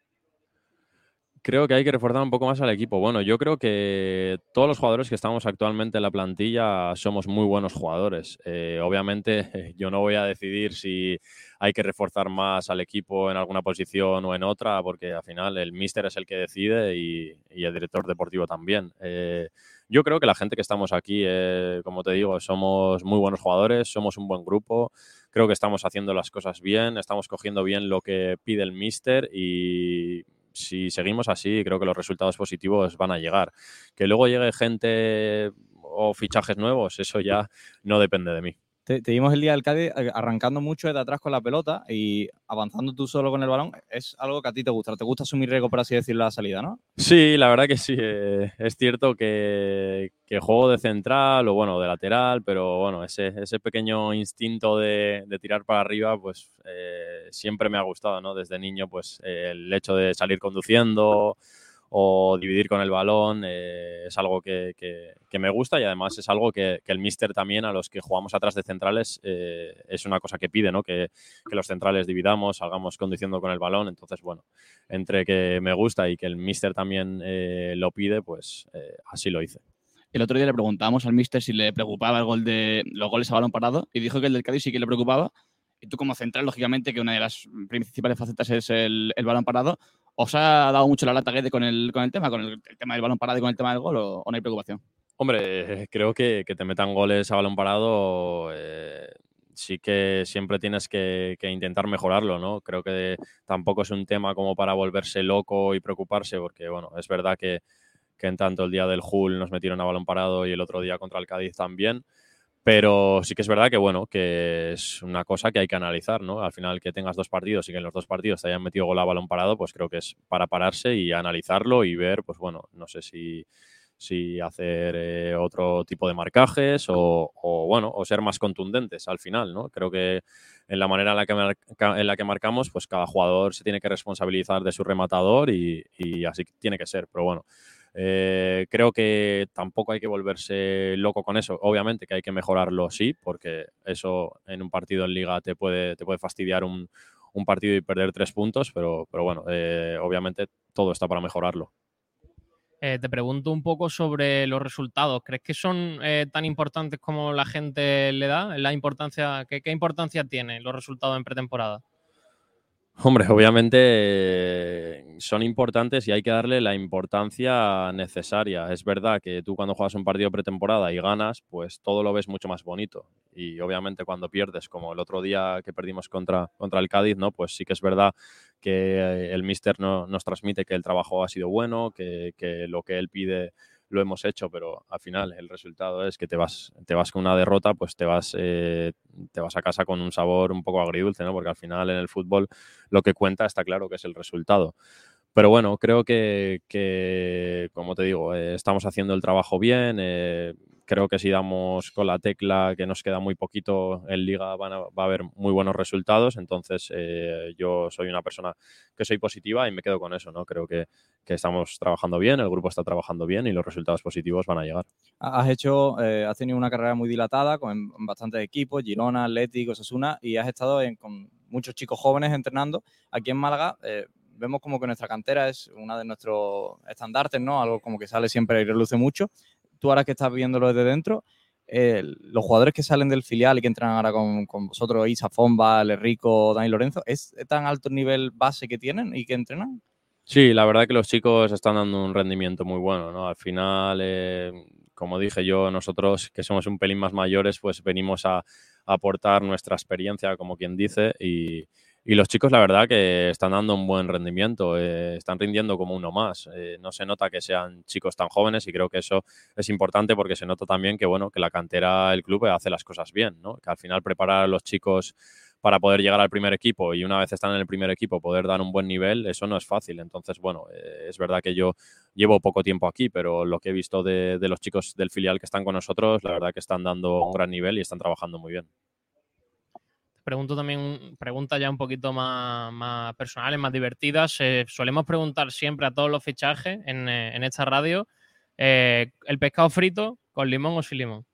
Creo 1.42 1.66
que 1.66 1.72
hay 1.72 1.84
que 1.84 1.92
reforzar 1.92 2.22
un 2.22 2.30
poco 2.30 2.46
más 2.46 2.60
al 2.60 2.68
equipo. 2.68 3.00
Bueno, 3.00 3.22
yo 3.22 3.38
creo 3.38 3.56
que 3.56 4.36
todos 4.52 4.68
los 4.68 4.78
jugadores 4.78 5.08
que 5.08 5.14
estamos 5.14 5.46
actualmente 5.46 5.96
en 5.96 6.02
la 6.02 6.10
plantilla 6.10 6.94
somos 6.96 7.26
muy 7.26 7.46
buenos 7.46 7.72
jugadores. 7.72 8.38
Eh, 8.44 8.78
obviamente, 8.82 9.74
yo 9.78 9.90
no 9.90 10.00
voy 10.00 10.16
a 10.16 10.24
decidir 10.24 10.74
si 10.74 11.18
hay 11.58 11.72
que 11.72 11.82
reforzar 11.82 12.28
más 12.28 12.68
al 12.68 12.80
equipo 12.80 13.30
en 13.30 13.38
alguna 13.38 13.62
posición 13.62 14.22
o 14.26 14.34
en 14.34 14.42
otra, 14.42 14.82
porque 14.82 15.14
al 15.14 15.22
final 15.22 15.56
el 15.56 15.72
míster 15.72 16.04
es 16.04 16.16
el 16.18 16.26
que 16.26 16.36
decide 16.36 16.94
y, 16.96 17.32
el 17.48 17.72
director 17.72 18.06
deportivo 18.06 18.46
también. 18.46 18.92
Eh, 19.00 19.48
yo 19.88 20.04
creo 20.04 20.20
que 20.20 20.26
la 20.26 20.34
gente 20.34 20.56
que 20.56 20.62
estamos 20.62 20.92
aquí, 20.92 21.22
eh, 21.24 21.80
como 21.84 22.02
te 22.02 22.12
digo, 22.12 22.38
somos 22.38 23.02
muy 23.02 23.18
buenos 23.18 23.40
jugadores, 23.40 23.90
somos 23.90 24.18
un 24.18 24.28
buen 24.28 24.44
grupo 24.44 24.92
creo 25.30 25.46
que 25.46 25.52
estamos 25.52 25.84
haciendo 25.84 26.14
las 26.14 26.30
cosas 26.30 26.60
bien, 26.60 26.98
estamos 26.98 27.28
cogiendo 27.28 27.64
bien 27.64 27.88
lo 27.88 28.00
que 28.00 28.36
pide 28.44 28.62
el 28.62 28.72
míster 28.72 29.30
y 29.32 30.24
si 30.52 30.90
seguimos 30.90 31.28
así, 31.28 31.62
creo 31.64 31.78
que 31.78 31.86
los 31.86 31.96
resultados 31.96 32.36
positivos 32.36 32.96
van 32.96 33.12
a 33.12 33.18
llegar. 33.18 33.52
Que 33.94 34.06
luego 34.06 34.28
llegue 34.28 34.52
gente 34.52 35.52
o 35.82 36.14
fichajes 36.14 36.56
nuevos, 36.56 36.98
eso 36.98 37.20
ya 37.20 37.48
no 37.82 37.98
depende 37.98 38.32
de 38.32 38.42
mí. 38.42 38.56
Te, 38.84 39.00
vimos 39.00 39.32
el 39.32 39.40
día 39.40 39.52
del 39.52 39.62
Cádiz 39.62 39.92
eh, 39.96 40.10
arrancando 40.12 40.60
mucho 40.60 40.88
desde 40.88 41.00
atrás 41.00 41.20
con 41.20 41.32
la 41.32 41.40
pelota 41.40 41.84
y 41.88 42.28
avanzando 42.48 42.92
tú 42.92 43.06
solo 43.06 43.30
con 43.30 43.42
el 43.42 43.48
balón. 43.48 43.72
Es 43.88 44.16
algo 44.18 44.42
que 44.42 44.48
a 44.48 44.52
ti 44.52 44.64
te 44.64 44.70
gusta. 44.70 44.96
Te 44.96 45.04
gusta 45.04 45.22
asumir 45.22 45.50
riesgo, 45.50 45.70
por 45.70 45.80
así 45.80 45.94
decirlo, 45.94 46.24
la 46.24 46.30
salida, 46.30 46.62
¿no? 46.62 46.80
Sí, 46.96 47.36
la 47.36 47.48
verdad 47.48 47.66
que 47.66 47.76
sí. 47.76 47.94
eh, 47.98 48.52
es 48.58 48.76
cierto 48.76 49.14
que, 49.14 50.12
juego 50.40 50.70
de 50.70 50.78
central 50.78 51.48
o 51.48 51.54
bueno, 51.54 51.80
de 51.80 51.88
lateral, 51.88 52.42
pero 52.42 52.78
bueno, 52.78 53.04
ese, 53.04 53.28
ese 53.28 53.58
pequeño 53.58 54.14
instinto 54.14 54.78
de, 54.78 55.24
de 55.26 55.38
tirar 55.38 55.64
para 55.64 55.80
arriba, 55.80 56.18
pues 56.20 56.50
eh, 56.64 57.28
siempre 57.30 57.68
me 57.68 57.78
ha 57.78 57.82
gustado, 57.82 58.20
¿no? 58.20 58.34
Desde 58.34 58.58
niño, 58.58 58.88
pues 58.88 59.20
el 59.22 59.72
hecho 59.72 59.94
de 59.96 60.14
salir 60.14 60.38
conduciendo 60.38 61.36
o 61.90 62.38
dividir 62.38 62.68
con 62.68 62.80
el 62.80 62.90
balón 62.90 63.42
eh, 63.44 64.06
es 64.06 64.16
algo 64.16 64.40
que, 64.40 64.74
que- 64.76 65.38
me 65.38 65.50
gusta 65.50 65.80
y 65.80 65.84
además 65.84 66.18
es 66.18 66.28
algo 66.28 66.52
que, 66.52 66.80
el 66.84 66.98
míster 66.98 67.32
también 67.32 67.64
a 67.64 67.72
los 67.72 67.88
que 67.88 68.00
jugamos 68.00 68.34
atrás 68.34 68.54
de 68.54 68.62
centrales 68.62 69.18
eh, 69.22 69.74
es 69.88 70.04
una 70.04 70.20
cosa 70.20 70.38
que 70.38 70.50
pide, 70.50 70.70
¿no? 70.70 70.82
Que, 70.82 71.08
los 71.50 71.66
centrales 71.66 72.06
dividamos, 72.06 72.58
salgamos 72.58 72.98
conduciendo 72.98 73.40
con 73.40 73.50
el 73.50 73.58
balón. 73.58 73.88
Entonces, 73.88 74.20
bueno, 74.20 74.44
entre 74.88 75.24
que 75.24 75.60
me 75.62 75.72
gusta 75.72 76.08
y 76.10 76.16
que 76.16 76.26
el 76.26 76.36
míster 76.36 76.74
también 76.74 77.20
eh, 77.24 77.74
lo 77.76 77.90
pide, 77.90 78.22
pues 78.22 78.66
así 79.06 79.30
lo 79.30 79.42
hice. 79.42 79.60
El 80.12 80.22
otro 80.22 80.36
día 80.36 80.46
le 80.46 80.52
preguntábamos 80.52 81.06
al 81.06 81.12
mister 81.12 81.40
si 81.42 81.52
le 81.52 81.72
preocupaba 81.72 82.18
el 82.18 82.24
gol 82.24 82.44
de 82.44 82.82
los 82.92 83.08
goles 83.08 83.30
a 83.30 83.34
balón 83.34 83.52
parado 83.52 83.88
y 83.92 84.00
dijo 84.00 84.20
que 84.20 84.26
el 84.26 84.32
del 84.32 84.42
Cádiz 84.42 84.64
sí 84.64 84.72
que 84.72 84.80
le 84.80 84.86
preocupaba. 84.86 85.32
Y 85.80 85.86
tú 85.86 85.96
como 85.96 86.14
central, 86.14 86.44
lógicamente, 86.44 86.92
que 86.92 87.00
una 87.00 87.14
de 87.14 87.20
las 87.20 87.48
principales 87.68 88.18
facetas 88.18 88.50
es 88.50 88.68
el, 88.68 89.12
el 89.16 89.24
balón 89.24 89.44
parado, 89.44 89.78
¿os 90.14 90.34
ha 90.34 90.70
dado 90.72 90.86
mucho 90.88 91.06
la 91.06 91.12
lata 91.12 91.32
con 91.50 91.62
el, 91.62 91.90
con 91.92 92.02
el 92.02 92.12
tema, 92.12 92.30
con 92.30 92.40
el, 92.42 92.62
tema 92.78 92.94
del 92.94 93.02
balón 93.02 93.18
parado 93.18 93.38
y 93.38 93.40
con 93.40 93.50
el 93.50 93.56
tema 93.56 93.72
del 93.72 93.80
gol 93.80 93.96
o, 93.96 94.22
no 94.26 94.34
hay 94.34 94.40
preocupación? 94.40 94.80
Hombre, 95.16 95.82
eh, 95.82 95.88
creo 95.90 96.14
que, 96.14 96.44
que 96.46 96.54
te 96.54 96.64
metan 96.64 96.94
goles 96.94 97.30
a 97.30 97.36
balón 97.36 97.54
parado 97.54 98.50
eh, 98.54 99.08
sí 99.54 99.78
que 99.78 100.22
siempre 100.24 100.58
tienes 100.58 100.88
que, 100.88 101.36
que 101.38 101.50
intentar 101.50 101.86
mejorarlo, 101.86 102.38
¿no? 102.38 102.60
Creo 102.62 102.82
que 102.82 103.16
tampoco 103.44 103.82
es 103.82 103.90
un 103.90 104.06
tema 104.06 104.34
como 104.34 104.56
para 104.56 104.72
volverse 104.72 105.22
loco 105.22 105.74
y 105.74 105.80
preocuparse, 105.80 106.38
porque, 106.38 106.68
bueno, 106.68 106.90
es 106.96 107.06
verdad 107.08 107.36
que, 107.38 107.60
que 108.16 108.26
en 108.26 108.36
tanto 108.36 108.64
el 108.64 108.70
día 108.70 108.86
del 108.86 109.00
Hull 109.02 109.38
nos 109.38 109.50
metieron 109.50 109.80
a 109.80 109.84
balón 109.84 110.04
parado 110.04 110.46
y 110.46 110.52
el 110.52 110.60
otro 110.60 110.80
día 110.80 110.98
contra 110.98 111.18
el 111.18 111.26
Cádiz 111.26 111.56
también, 111.56 112.04
pero 112.62 113.20
sí 113.24 113.34
que 113.34 113.42
es 113.42 113.48
verdad 113.48 113.70
que, 113.70 113.76
bueno, 113.78 114.06
que 114.06 114.72
es 114.72 115.02
una 115.02 115.24
cosa 115.24 115.50
que 115.52 115.60
hay 115.60 115.66
que 115.66 115.76
analizar, 115.76 116.20
¿no? 116.20 116.42
Al 116.42 116.52
final 116.52 116.80
que 116.80 116.92
tengas 116.92 117.16
dos 117.16 117.28
partidos 117.28 117.68
y 117.68 117.72
que 117.72 117.78
en 117.78 117.84
los 117.84 117.92
dos 117.92 118.06
partidos 118.06 118.42
te 118.42 118.48
hayan 118.48 118.62
metido 118.62 118.86
gol 118.86 118.98
a 118.98 119.04
balón 119.04 119.28
parado, 119.28 119.56
pues 119.56 119.72
creo 119.72 119.88
que 119.88 119.98
es 119.98 120.16
para 120.28 120.46
pararse 120.46 120.94
y 120.94 121.12
analizarlo 121.12 121.84
y 121.84 121.96
ver, 121.96 122.22
pues 122.24 122.38
bueno, 122.38 122.64
no 122.72 122.86
sé 122.86 123.02
si 123.02 123.46
si 123.96 124.40
hacer 124.40 124.94
eh, 124.96 125.34
otro 125.36 125.84
tipo 125.84 126.08
de 126.08 126.14
marcajes 126.14 126.86
o, 126.88 127.30
bueno, 127.68 127.92
o 127.94 128.04
ser 128.06 128.22
más 128.22 128.38
contundentes 128.38 129.06
al 129.08 129.18
final, 129.18 129.52
¿no? 129.52 129.68
Creo 129.68 129.90
que 129.90 130.22
en 130.68 130.78
la 130.78 130.88
manera 130.88 131.10
en 131.10 131.16
la 131.18 131.26
que, 131.26 131.34
marca- 131.34 132.00
en 132.00 132.06
la 132.06 132.16
que 132.16 132.24
marcamos, 132.24 132.70
pues 132.70 132.86
cada 132.86 133.06
jugador 133.06 133.54
se 133.54 133.62
tiene 133.64 133.78
que 133.80 133.88
responsabilizar 133.90 134.62
de 134.62 134.72
su 134.72 134.84
rematador 134.84 135.50
y, 135.50 135.84
y 135.98 136.24
así 136.24 136.44
tiene 136.58 136.78
que 136.78 136.86
ser, 136.86 137.08
pero 137.12 137.24
bueno. 137.24 137.44
Eh, 137.94 138.66
creo 138.70 138.92
que 138.92 139.48
tampoco 139.52 139.92
hay 139.92 140.00
que 140.00 140.06
volverse 140.06 140.94
loco 140.96 141.22
con 141.22 141.36
eso. 141.36 141.58
Obviamente 141.62 142.06
que 142.06 142.14
hay 142.14 142.22
que 142.22 142.32
mejorarlo, 142.32 142.90
sí, 142.90 143.14
porque 143.14 143.66
eso 143.84 144.40
en 144.46 144.62
un 144.62 144.70
partido 144.70 145.04
en 145.04 145.14
liga 145.14 145.40
te 145.40 145.56
puede, 145.56 145.96
te 145.96 146.04
puede 146.04 146.18
fastidiar 146.18 146.64
un, 146.64 146.88
partido 147.46 147.74
y 147.74 147.80
perder 147.80 148.12
tres 148.12 148.32
puntos, 148.32 148.70
pero, 148.72 149.08
pero 149.10 149.24
bueno, 149.24 149.44
eh, 149.48 149.98
obviamente 150.00 150.46
todo 150.72 150.92
está 150.92 151.08
para 151.08 151.20
mejorarlo. 151.20 151.72
Eh, 152.82 152.98
te 152.98 153.10
pregunto 153.10 153.50
un 153.50 153.62
poco 153.62 153.90
sobre 153.90 154.46
los 154.46 154.62
resultados. 154.62 155.22
¿Crees 155.24 155.42
que 155.42 155.54
son 155.54 156.00
tan 156.32 156.44
importantes 156.44 156.98
como 156.98 157.32
la 157.32 157.44
gente 157.44 158.12
le 158.12 158.26
da? 158.26 158.56
La 158.56 158.72
importancia, 158.72 159.44
¿qué, 159.48 159.60
qué 159.60 159.70
importancia 159.70 160.24
tienen 160.24 160.62
los 160.62 160.74
resultados 160.74 161.16
en 161.16 161.24
pretemporada? 161.24 161.82
Hombre, 162.96 163.26
obviamente 163.28 165.04
son 165.20 165.42
importantes 165.42 166.06
y 166.06 166.12
hay 166.12 166.22
que 166.22 166.30
darle 166.30 166.60
la 166.60 166.74
importancia 166.74 167.90
necesaria. 167.92 168.70
Es 168.72 168.84
verdad 168.84 169.20
que 169.22 169.42
tú 169.42 169.56
cuando 169.56 169.74
juegas 169.74 169.94
un 169.94 170.04
partido 170.04 170.30
pretemporada 170.30 170.92
y 170.92 170.96
ganas, 170.96 171.42
pues 171.48 171.80
todo 171.80 172.02
lo 172.02 172.12
ves 172.12 172.28
mucho 172.28 172.48
más 172.48 172.62
bonito. 172.62 173.06
Y 173.32 173.58
obviamente 173.60 174.04
cuando 174.04 174.28
pierdes, 174.28 174.68
como 174.68 174.92
el 174.92 174.98
otro 174.98 175.22
día 175.22 175.60
que 175.64 175.72
perdimos 175.72 176.08
contra, 176.10 176.50
contra 176.58 176.80
el 176.80 176.88
Cádiz, 176.88 177.16
¿no? 177.16 177.32
Pues 177.32 177.56
sí 177.56 177.64
que 177.64 177.72
es 177.72 177.80
verdad 177.80 178.14
que 178.60 178.98
eh, 178.98 179.32
el 179.32 179.44
míster 179.44 179.80
no, 179.80 180.06
nos 180.06 180.24
transmite 180.24 180.66
que 180.66 180.74
el 180.74 180.82
trabajo 180.82 181.24
ha 181.24 181.28
sido 181.28 181.48
bueno, 181.48 181.92
que, 181.92 182.32
que 182.36 182.66
lo 182.68 182.82
que 182.82 182.98
él 182.98 183.08
pide 183.08 183.52
lo 183.90 184.00
hemos 184.00 184.24
hecho, 184.24 184.50
pero 184.50 184.84
al 184.88 185.00
final 185.00 185.34
el 185.38 185.48
resultado 185.48 186.06
es 186.06 186.18
que 186.18 186.26
te 186.28 186.36
vas, 186.36 186.72
te 186.86 186.94
vas 186.94 187.10
con 187.12 187.20
una 187.20 187.36
derrota, 187.36 187.74
pues 187.74 187.96
te 187.96 188.04
vas, 188.06 188.34
eh, 188.38 188.92
te 189.32 189.40
vas 189.40 189.56
a 189.56 189.62
casa 189.62 189.84
con 189.84 190.00
un 190.00 190.12
sabor 190.12 190.52
un 190.52 190.62
poco 190.62 190.80
agridulce, 190.80 191.24
¿no? 191.24 191.32
Porque 191.32 191.50
al 191.50 191.56
final 191.56 191.90
en 191.90 191.96
el 191.96 192.08
fútbol 192.08 192.48
lo 192.90 193.02
que 193.02 193.14
cuenta 193.14 193.46
está 193.46 193.64
claro 193.64 193.88
que 193.88 193.96
es 193.96 194.04
el 194.04 194.14
resultado. 194.14 194.74
Pero 195.34 195.48
bueno, 195.50 195.78
creo 195.78 196.04
que, 196.04 196.60
como 197.72 197.94
te 197.94 198.02
digo, 198.04 198.34
eh, 198.34 198.54
estamos 198.54 198.84
haciendo 198.86 199.14
el 199.14 199.20
trabajo 199.22 199.58
bien. 199.58 199.96
eh, 200.00 200.54
creo 200.90 201.06
que 201.08 201.20
si 201.20 201.30
damos 201.30 201.92
con 201.92 202.08
la 202.08 202.18
tecla 202.18 202.74
que 202.76 202.84
nos 202.84 203.04
queda 203.04 203.20
muy 203.20 203.36
poquito 203.36 204.02
en 204.08 204.26
liga 204.26 204.56
van 204.56 204.72
a- 204.72 204.78
va 204.80 205.02
a 205.04 205.06
haber 205.06 205.22
muy 205.36 205.52
buenos 205.52 205.76
resultados. 205.76 206.36
Entonces 206.36 206.92
eh, 206.92 207.54
yo 207.56 207.88
soy 207.92 208.08
una 208.08 208.22
persona 208.22 208.54
que 208.96 209.04
soy 209.04 209.18
positiva 209.18 209.68
y 209.68 209.70
me 209.70 209.82
quedo 209.82 210.00
con 210.00 210.12
eso. 210.14 210.32
¿no? 210.32 210.44
Creo 210.44 210.66
que, 210.66 210.86
que 211.24 211.34
estamos 211.34 211.78
trabajando 211.78 212.18
bien, 212.18 212.40
el 212.40 212.50
grupo 212.50 212.68
está 212.68 212.82
trabajando 212.82 213.24
bien 213.24 213.46
y 213.46 213.52
los 213.52 213.64
resultados 213.64 214.02
positivos 214.02 214.46
van 214.46 214.58
a 214.58 214.64
llegar. 214.64 214.84
Has 215.20 215.48
hecho, 215.48 216.00
eh, 216.02 216.24
has 216.26 216.36
tenido 216.36 216.58
una 216.58 216.70
carrera 216.70 216.96
muy 216.96 217.08
dilatada 217.08 217.58
con 217.58 217.92
bastantes 218.04 218.42
equipos, 218.42 218.82
Girona, 218.82 219.24
Atlético, 219.26 219.70
Osasuna, 219.72 220.18
y 220.20 220.36
has 220.38 220.48
estado 220.48 220.82
en- 220.82 220.96
con 220.96 221.30
muchos 221.50 221.74
chicos 221.76 222.00
jóvenes 222.00 222.32
entrenando. 222.32 222.82
Aquí 223.12 223.30
en 223.30 223.36
Málaga 223.36 223.76
eh, 223.84 224.06
vemos 224.40 224.60
como 224.60 224.80
que 224.80 224.86
nuestra 224.86 225.06
cantera 225.06 225.48
es 225.50 225.68
una 225.76 225.98
de 225.98 226.04
nuestros 226.04 226.78
estandartes, 226.88 227.40
¿no? 227.40 227.60
Algo 227.62 227.78
como 227.78 227.98
que 227.98 228.06
sale 228.08 228.28
siempre 228.28 228.60
y 228.62 228.64
reluce 228.64 228.96
mucho. 228.96 229.26
Tú 229.80 229.88
ahora 229.88 230.04
que 230.04 230.12
estás 230.12 230.32
viéndolo 230.32 230.68
desde 230.68 230.84
dentro, 230.84 231.24
eh, 231.66 232.02
los 232.04 232.44
jugadores 232.44 232.74
que 232.74 232.82
salen 232.82 233.08
del 233.08 233.22
filial 233.22 233.58
y 233.58 233.60
que 233.60 233.68
entrenan 233.68 233.96
ahora 233.96 234.12
con, 234.12 234.46
vosotros, 234.68 235.08
Isa 235.08 235.28
Fomba, 235.28 235.82
Rico, 235.84 236.54
Dani 236.54 236.68
Lorenzo, 236.68 237.02
¿es 237.06 237.34
tan 237.48 237.66
alto 237.66 237.88
el 237.88 237.94
nivel 237.94 238.30
base 238.32 238.68
que 238.68 238.78
tienen 238.78 239.14
y 239.14 239.24
que 239.24 239.34
entrenan? 239.34 239.80
Sí, 240.24 240.52
la 240.52 240.64
verdad 240.64 240.86
que 240.86 240.92
los 240.92 241.08
chicos 241.08 241.50
están 241.50 241.76
dando 241.76 242.04
un 242.04 242.14
rendimiento 242.14 242.64
muy 242.64 242.78
bueno, 242.78 243.10
¿no? 243.12 243.26
Al 243.26 243.36
final, 243.36 243.98
eh, 244.02 244.52
como 244.94 245.18
dije 245.18 245.44
yo, 245.44 245.70
nosotros 245.70 246.30
que 246.30 246.42
somos 246.42 246.66
un 246.66 246.78
pelín 246.78 246.98
más 246.98 247.12
mayores, 247.12 247.58
pues 247.58 247.82
venimos 247.82 248.26
a 248.26 248.44
aportar 248.84 249.42
nuestra 249.42 249.76
experiencia, 249.76 250.36
como 250.36 250.56
quien 250.56 250.76
dice, 250.76 251.14
y, 251.18 251.64
y 252.04 252.14
los 252.14 252.28
chicos, 252.28 252.50
la 252.50 252.60
verdad, 252.60 252.88
que 252.88 253.28
están 253.30 253.52
dando 253.52 253.74
un 253.74 253.86
buen 253.86 254.08
rendimiento, 254.08 254.78
eh, 254.78 255.16
están 255.16 255.38
rindiendo 255.38 255.76
como 255.76 255.94
uno 255.94 256.10
más. 256.10 256.48
Eh, 256.54 256.78
no 256.80 256.92
se 256.92 257.04
nota 257.06 257.28
que 257.30 257.40
sean 257.42 257.84
chicos 257.84 258.16
tan 258.16 258.28
jóvenes 258.28 258.66
y 258.66 258.72
creo 258.72 258.88
que 258.88 258.98
eso 258.98 259.24
es 259.54 259.68
importante 259.68 260.16
porque 260.16 260.34
se 260.36 260.46
nota 260.46 260.64
también 260.66 260.96
que, 260.98 261.06
bueno, 261.06 261.30
que 261.30 261.40
la 261.40 261.50
cantera, 261.50 262.12
el 262.14 262.22
club 262.22 262.46
hace 262.46 262.70
las 262.70 262.84
cosas 262.84 263.12
bien, 263.12 263.36
¿no? 263.42 263.56
Que 263.58 263.70
al 263.70 263.76
final 263.76 264.02
preparar 264.02 264.44
a 264.44 264.46
los 264.48 264.62
chicos 264.62 265.14
para 265.60 265.78
poder 265.78 266.00
llegar 266.00 266.20
al 266.20 266.30
primer 266.30 266.54
equipo 266.54 266.94
y 266.94 267.04
una 267.04 267.18
vez 267.18 267.32
están 267.32 267.50
en 267.52 267.58
el 267.58 267.66
primer 267.66 267.90
equipo 267.90 268.18
poder 268.20 268.46
dar 268.46 268.62
un 268.62 268.72
buen 268.72 268.88
nivel, 268.88 269.26
eso 269.26 269.46
no 269.46 269.58
es 269.58 269.66
fácil. 269.66 270.00
Entonces, 270.00 270.38
bueno, 270.38 270.64
eh, 270.72 271.06
es 271.10 271.18
verdad 271.18 271.42
que 271.42 271.54
yo 271.54 271.74
llevo 272.14 272.40
poco 272.40 272.62
tiempo 272.62 272.86
aquí, 272.88 273.10
pero 273.10 273.44
lo 273.44 273.60
que 273.60 273.68
he 273.68 273.72
visto 273.72 274.02
de, 274.02 274.38
de 274.38 274.48
los 274.48 274.58
chicos 274.60 274.94
del 274.96 275.10
filial 275.10 275.38
que 275.38 275.44
están 275.46 275.64
con 275.64 275.74
nosotros, 275.74 276.24
la 276.24 276.30
verdad 276.32 276.52
que 276.54 276.60
están 276.60 276.82
dando 276.82 277.22
un 277.24 277.32
gran 277.32 277.50
nivel 277.50 277.76
y 277.78 277.82
están 277.82 277.98
trabajando 277.98 278.38
muy 278.38 278.52
bien. 278.52 278.66
Pregunto 280.30 280.54
también 280.54 281.16
preguntas 281.18 281.58
ya 281.58 281.68
un 281.68 281.76
poquito 281.76 282.12
más, 282.12 282.72
más 282.72 283.16
personales, 283.16 283.58
más 283.58 283.72
divertidas. 283.72 284.36
Eh, 284.38 284.64
solemos 284.68 285.04
preguntar 285.04 285.50
siempre 285.50 285.86
a 285.88 285.90
todos 285.90 286.08
los 286.08 286.22
fichajes 286.22 286.78
en, 286.86 287.08
eh, 287.08 287.34
en 287.34 287.42
esta 287.42 287.64
radio 287.64 288.06
eh, 288.56 289.10
el 289.26 289.40
pescado 289.40 289.68
frito 289.70 290.20
con 290.32 290.48
limón 290.48 290.78
o 290.78 290.82
sin 290.84 290.98
limón. 290.98 291.24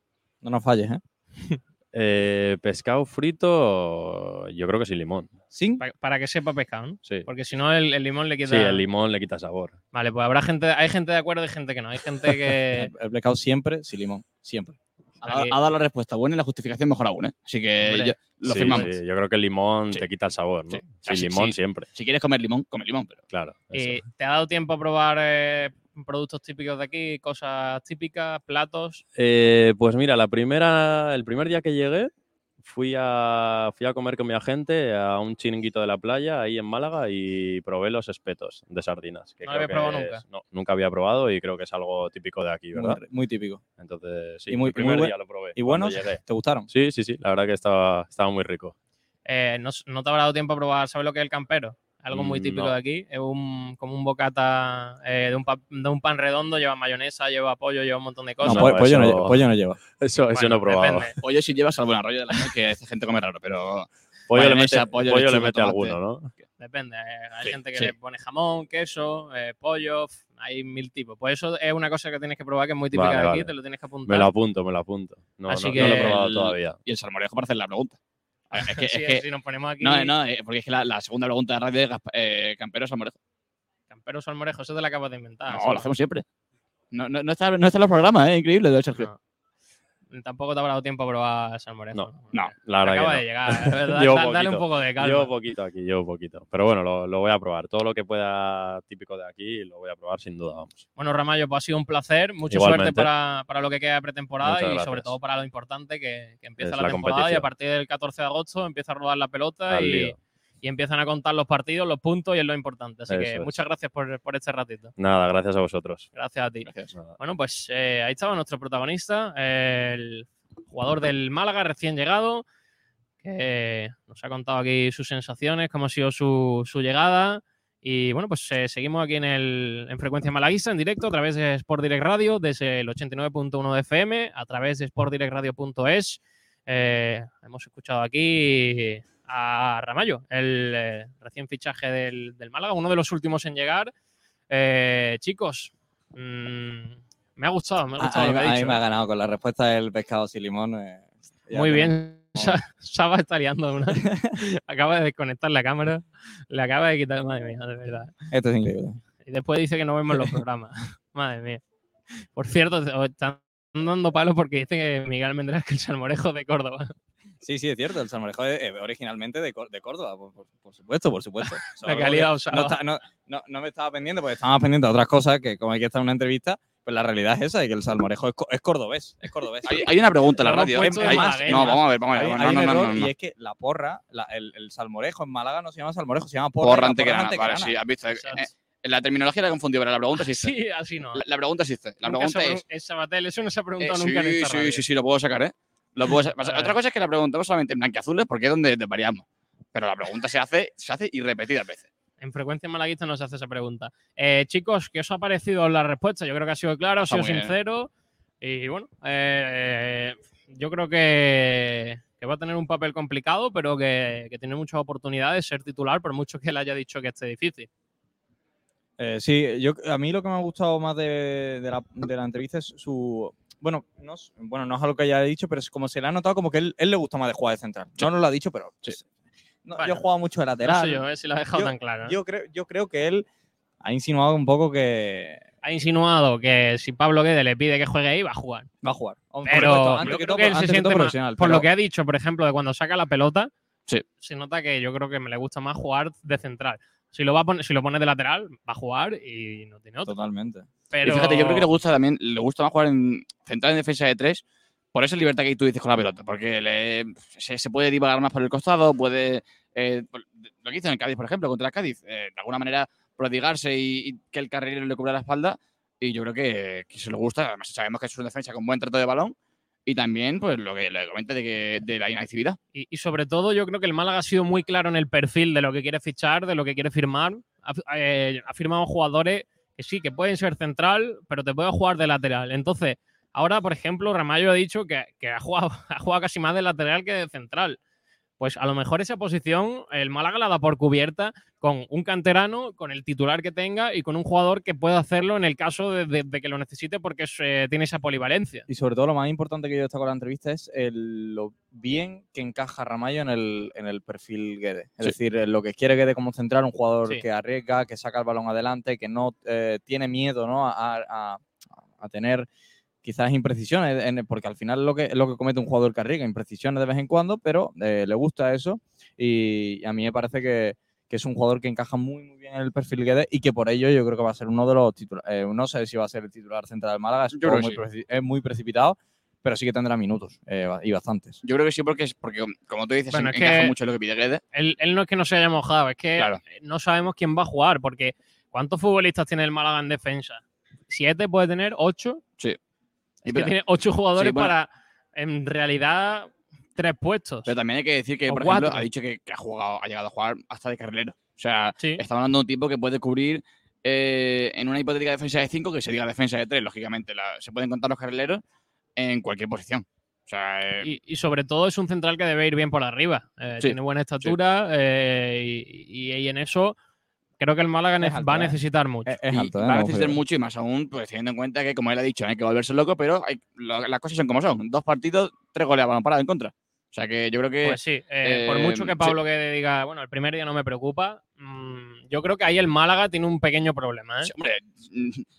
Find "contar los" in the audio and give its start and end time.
111.05-111.47, 357.70-357.99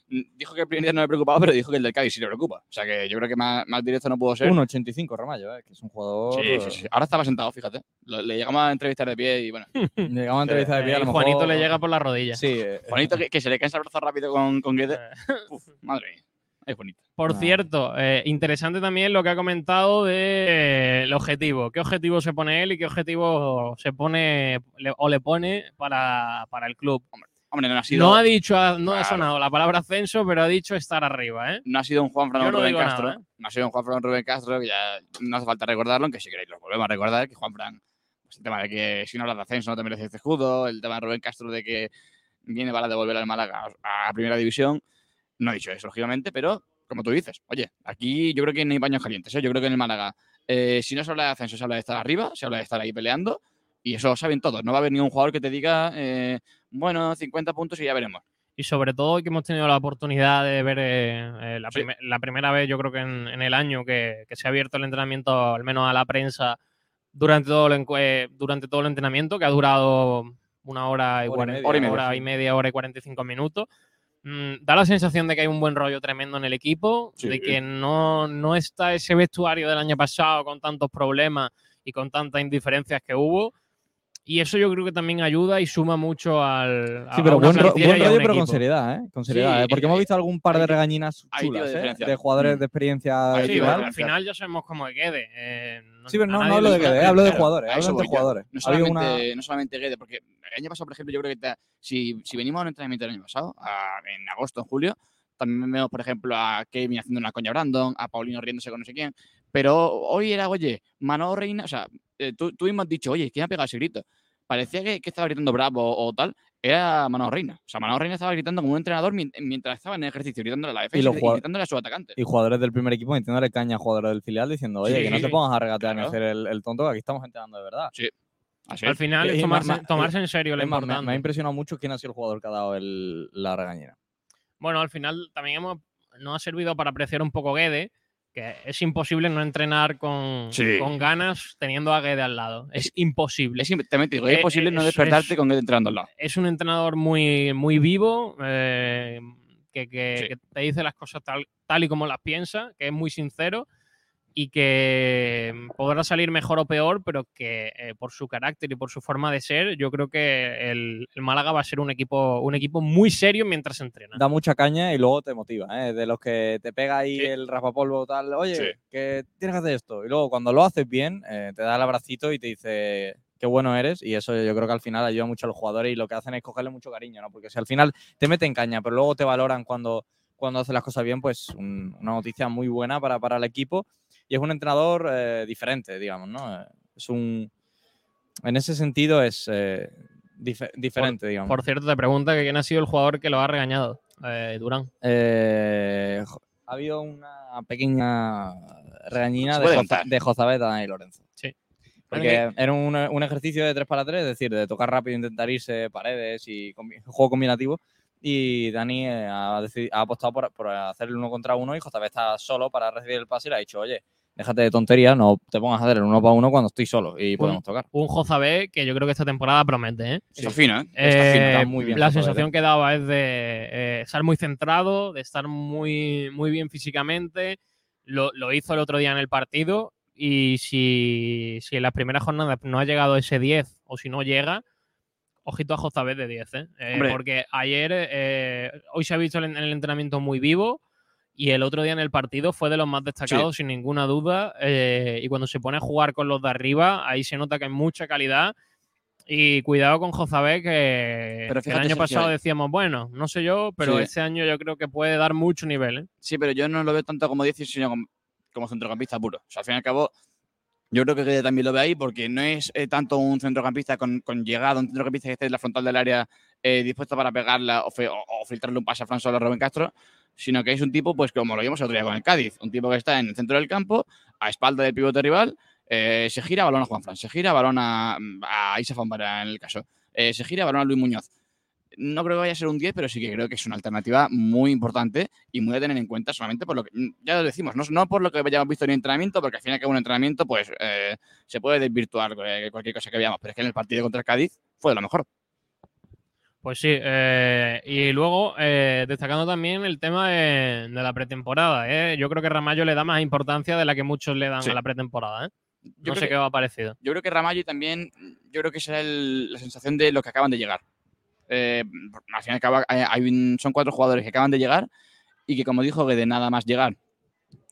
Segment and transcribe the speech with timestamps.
[0.10, 2.14] mm, dijo que el primer día no me preocupaba, pero dijo que el del Cádiz
[2.14, 2.58] sí le preocupa.
[2.58, 4.50] O sea que yo creo que más, más directo no pudo ser.
[4.52, 5.64] 1,85 Ramallo, ¿eh?
[5.66, 6.44] que es un jugador.
[6.44, 6.88] Sí, sí, sí.
[6.92, 7.82] Ahora estaba sentado, fíjate.
[8.06, 9.66] Le llegamos a entrevistar de pie y bueno.
[9.96, 12.36] Llegamos a entrevista de pie, a Eh, lo Juanito mejor- le llega por la rodilla.
[12.36, 15.00] Sí, eh, Juanito, que, que se le cansa el brazo rápido con, con Guedes.
[15.30, 16.24] Eh, Uf, madre mía.
[16.68, 17.00] Es bonito.
[17.16, 17.36] Por Ah.
[17.40, 21.72] cierto, eh, interesante también lo que ha comentado del objetivo.
[21.72, 26.46] ¿Qué objetivo se pone él y qué objetivo se pone le- o le pone para,
[26.50, 27.02] para el club?
[27.50, 30.48] Hombre, no ha sido, No ha dicho, no ha sonado la palabra ascenso, pero ha
[30.50, 31.62] dicho estar arriba, ¿eh?
[31.64, 33.08] no ha sido un Juan no Rubén Castro.
[33.08, 33.24] nada, ¿eh?
[33.38, 36.20] No ha sido un Juan Fran Rubén Castro, que ya no hace falta recordarlo, aunque
[36.20, 37.82] si queréis lo volvemos a recordar, que Juan Fran,
[38.24, 40.68] pues el tema de que si no hablas de ascenso no te mereces este escudo,
[40.68, 41.90] el tema de Rubén Castro de que
[42.44, 44.82] viene para devolver al Málaga a, a primera división.
[45.40, 48.72] No he dicho eso, lógicamente, pero como tú dices, oye, aquí yo creo que no
[48.74, 49.42] hay baños calientes, ¿eh?
[49.42, 50.16] yo creo que en el Málaga,
[50.48, 52.64] eh, si no se habla de ascenso, se habla de estar arriba, se habla de
[52.64, 53.42] estar ahí peleando,
[53.84, 54.64] y eso lo saben todos.
[54.64, 56.40] No va a haber ningún jugador que te diga, eh,
[56.72, 58.22] bueno, 50 puntos y ya veremos.
[58.56, 61.80] Y sobre todo que hemos tenido la oportunidad de ver eh, eh, la, Sí.
[61.80, 64.50] prime- la primera vez, yo creo que en, en el año, que, que se ha
[64.50, 66.58] abierto el entrenamiento, al menos a la prensa,
[67.12, 70.24] durante todo el, encue- eh, durante todo el entrenamiento, que ha durado
[70.64, 72.18] una hora y, Hora y media, hora y media, hora sí.
[72.18, 73.68] y media, hora y 45 minutos.
[74.24, 77.30] Mm, da la sensación de que hay un buen rollo tremendo en el equipo, Sí.
[77.30, 81.52] de que no, no está ese vestuario del año pasado con tantos problemas
[81.84, 83.54] y con tantas indiferencias que hubo.
[84.30, 87.08] Y eso yo creo que también ayuda y suma mucho al.
[87.16, 87.74] Sí, pero buen, rollo,
[88.18, 89.08] pero con seriedad, ¿eh?
[89.14, 89.68] Con seriedad, Sí, ¿eh?
[89.70, 91.94] Porque hemos visto algún par de regañinas chulas, ¿eh?
[91.98, 92.60] De jugadores Mm.
[92.60, 95.30] de experiencia Sí, al final ya sabemos cómo quede.
[95.34, 98.46] eh, Sí, pero no, no hablo de Guede, hablo de jugadores, hablo de jugadores.
[98.52, 99.36] No solamente, una...
[99.36, 102.36] no solamente Guede, porque el año pasado, por ejemplo, yo creo que te- si, si
[102.36, 104.98] venimos a un entrenamiento del año pasado, a- en agosto, en julio,
[105.38, 108.80] también vemos, por ejemplo, a Kevin haciendo una coña a Brandon, a Paulino riéndose con
[108.82, 109.14] no sé quién.
[109.54, 111.88] Pero hoy era, oye, Manolo Reina, o sea,
[112.20, 114.04] eh, tú, tú mismo has dicho, oye, ¿quién ha pegado ese grito?
[114.46, 117.54] Parecía que, que estaba gritando bravo o, tal, era Manolo Reina.
[117.56, 120.42] O sea, Manolo Reina estaba gritando como un entrenador mien- mientras estaba en el ejercicio,
[120.42, 122.14] gritándole a la defensa y, los y gritándole a su atacante.
[122.16, 125.10] Y jugadores del primer equipo metiéndole caña a jugadores del filial diciendo, oye, Sí, que
[125.10, 125.32] no sí, te sí.
[125.32, 126.08] pongas a regatear ni Claro.
[126.10, 127.90] hacer el, el tonto, que aquí estamos entrenando de verdad.
[128.70, 131.06] Así Al final es tomarse, ma- ma- tomarse en serio lo Es más, me, importante.
[131.06, 133.98] me ha impresionado mucho quién ha sido el jugador que ha dado el- la regañera.
[134.60, 135.80] Bueno, al final también hemos,
[136.20, 137.92] nos ha servido para apreciar un poco Guede,
[138.38, 140.78] que es imposible no entrenar con, Sí.
[140.78, 142.68] con ganas teniendo a Guede al lado.
[142.72, 143.64] Es imposible.
[143.64, 145.96] Es, también te digo, Eh, es posible no es- despertarte es- con él entrando al
[145.96, 146.08] lado.
[146.18, 149.20] es un entrenador muy, muy vivo, eh,
[149.74, 150.28] que, que- Sí.
[150.28, 153.68] que te dice las cosas tal, tal y como las piensa, que es muy sincero
[154.40, 158.76] y que mm, podrá salir mejor o peor, pero que eh, por su carácter y
[158.76, 161.90] por su forma de ser, yo creo que el, el Málaga va a ser un
[161.90, 164.16] equipo, un equipo muy serio mientras entrena.
[164.20, 165.94] Da mucha caña y luego te motiva, ¿eh?
[165.94, 167.26] De los que te pega ahí Sí.
[167.26, 168.64] el raspapolvo tal, oye, Sí.
[168.92, 170.06] que tienes que hacer esto.
[170.06, 173.48] Y luego cuando lo haces bien, eh, te da el abracito y te dice qué
[173.48, 174.04] bueno eres.
[174.04, 176.14] Y eso yo creo que al final ayuda mucho a los jugadores y lo que
[176.14, 177.32] hacen es cogerle mucho cariño, ¿no?
[177.32, 180.84] Porque si al final te meten caña, pero luego te valoran cuando, cuando haces las
[180.84, 183.88] cosas bien, pues un- una noticia muy buena para, para el equipo.
[184.28, 186.62] Y es un entrenador eh, diferente, digamos, ¿no?
[186.62, 186.66] Eh,
[186.96, 187.50] Es un...
[188.44, 189.90] En ese sentido es eh,
[190.38, 191.48] dife- diferente, digamos.
[191.50, 194.02] Por cierto, te pregunta que quién ha sido el jugador que lo ha regañado.
[194.24, 194.92] Eh, Durán.
[195.02, 196.24] Eh,
[196.68, 198.54] ha habido una pequeña
[199.10, 201.24] regañina de, Joza- de Jozabeta y Lorenzo.
[201.34, 201.56] Sí.
[202.10, 205.50] Porque era un, un ejercicio de 3 para 3, es decir, de tocar rápido, intentar
[205.50, 207.82] irse paredes y combi- juego combinativo.
[208.22, 209.58] Y Dani ha,
[209.94, 213.28] apostado por, por hacer el uno contra uno y Jozabeta está solo para recibir el
[213.28, 214.04] pase y le ha dicho, oye,
[214.38, 217.20] déjate de tonterías, no te pongas a hacer el uno para uno cuando estoy solo
[217.20, 217.86] y podemos tocar.
[217.92, 220.14] Un Jozabé que yo creo que esta temporada promete.
[220.16, 220.20] ¿eh?
[220.36, 220.86] Eso fino, ¿eh?
[220.94, 221.46] Está Eh, fino.
[221.48, 222.24] está muy bien la Jozabé.
[222.24, 223.16] sensación que daba es de
[223.72, 227.60] eh, estar muy centrado, de estar muy, muy bien físicamente.
[228.06, 232.24] Lo, lo hizo el otro día en el partido y si, si en las primeras
[232.24, 234.64] jornadas no ha llegado ese 10 o si no llega,
[235.44, 236.54] ojito a Jozabé de 10.
[236.54, 236.68] ¿eh?
[236.80, 240.82] Eh, porque ayer, eh, hoy se ha visto en el entrenamiento muy vivo
[241.38, 244.54] y el otro día en el partido fue de los más destacados, sin ninguna duda.
[244.60, 247.66] eh, y cuando se pone a jugar con los de arriba, ahí se nota que
[247.66, 248.56] hay mucha calidad.
[249.30, 252.32] Y cuidado con Jozabé, que Pero el fíjate, año Sergio, pasado eh.
[252.34, 254.04] decíamos, bueno, no sé yo, pero Sí.
[254.04, 255.98] este año yo creo que puede dar mucho nivel.
[255.98, 256.06] ¿eh?
[256.20, 258.06] Sí, pero yo no lo veo tanto como 10, sino como,
[258.54, 259.38] como centrocampista puro.
[259.40, 260.12] O sea, al fin y al cabo,
[260.92, 264.22] yo creo que también lo ve ahí porque no es eh, tanto un centrocampista con,
[264.22, 266.30] con llegada, un centrocampista que esté en la frontal del área
[266.64, 269.40] eh, dispuesto para pegarla o, fe- o- o filtrarle un pase a Fran Solo a
[269.42, 269.94] Rubén Castro,
[270.38, 272.56] sino que es un tipo, pues como lo vimos el otro día con el Cádiz,
[272.62, 274.06] un tipo que está en el centro del campo,
[274.40, 275.58] a espalda del pivote rival,
[275.90, 279.50] eh, se gira, balón a Juan Fran, se gira, balón a, a Isa Fombara en
[279.50, 281.30] el caso, eh, se gira, balón a Luis Muñoz.
[281.98, 283.76] No creo que vaya a ser un 10, pero sí que creo que es una
[283.76, 286.92] alternativa muy importante y muy a tener en cuenta solamente por lo que,
[287.24, 289.64] ya lo decimos, no, no por lo que hayamos visto en el entrenamiento, porque al
[289.64, 291.16] final que un entrenamiento pues eh,
[291.48, 292.36] se puede desvirtuar
[292.72, 294.96] cualquier cosa que veamos, pero es que en el partido contra el Cádiz fue de
[294.96, 295.26] lo mejor.
[296.62, 301.88] Pues sí, eh, y luego eh, destacando también el tema de, de la pretemporada.
[301.90, 302.18] ¿eh?
[302.18, 304.72] Yo creo que Ramallo le da más importancia de la que muchos le dan Sí.
[304.72, 305.46] a la pretemporada.
[305.46, 305.50] ¿eh?
[305.84, 306.98] Yo, No creo sé que, qué va parecido.
[307.00, 308.12] yo creo que Ramallo y también,
[308.52, 310.82] yo creo que será el- la sensación de los que acaban de llegar.
[311.48, 311.84] Eh,
[312.36, 314.88] al final y al cabo, hay- un- son cuatro jugadores que acaban de llegar
[315.46, 316.98] y que como dijo de nada más llegar,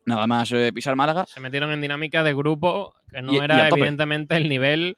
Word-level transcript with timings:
nada 0.05 0.27
más 0.27 0.49
eh, 0.53 0.71
pisar 0.73 0.95
Málaga, 0.95 1.25
Se 1.27 1.41
metieron 1.41 1.71
en 1.71 1.81
dinámica 1.81 2.23
de 2.23 2.33
grupo 2.33 2.93
que 3.11 3.21
no 3.21 3.33
Y- 3.33 3.37
era 3.39 3.67
evidentemente 3.67 4.37
el 4.37 4.47
nivel 4.47 4.95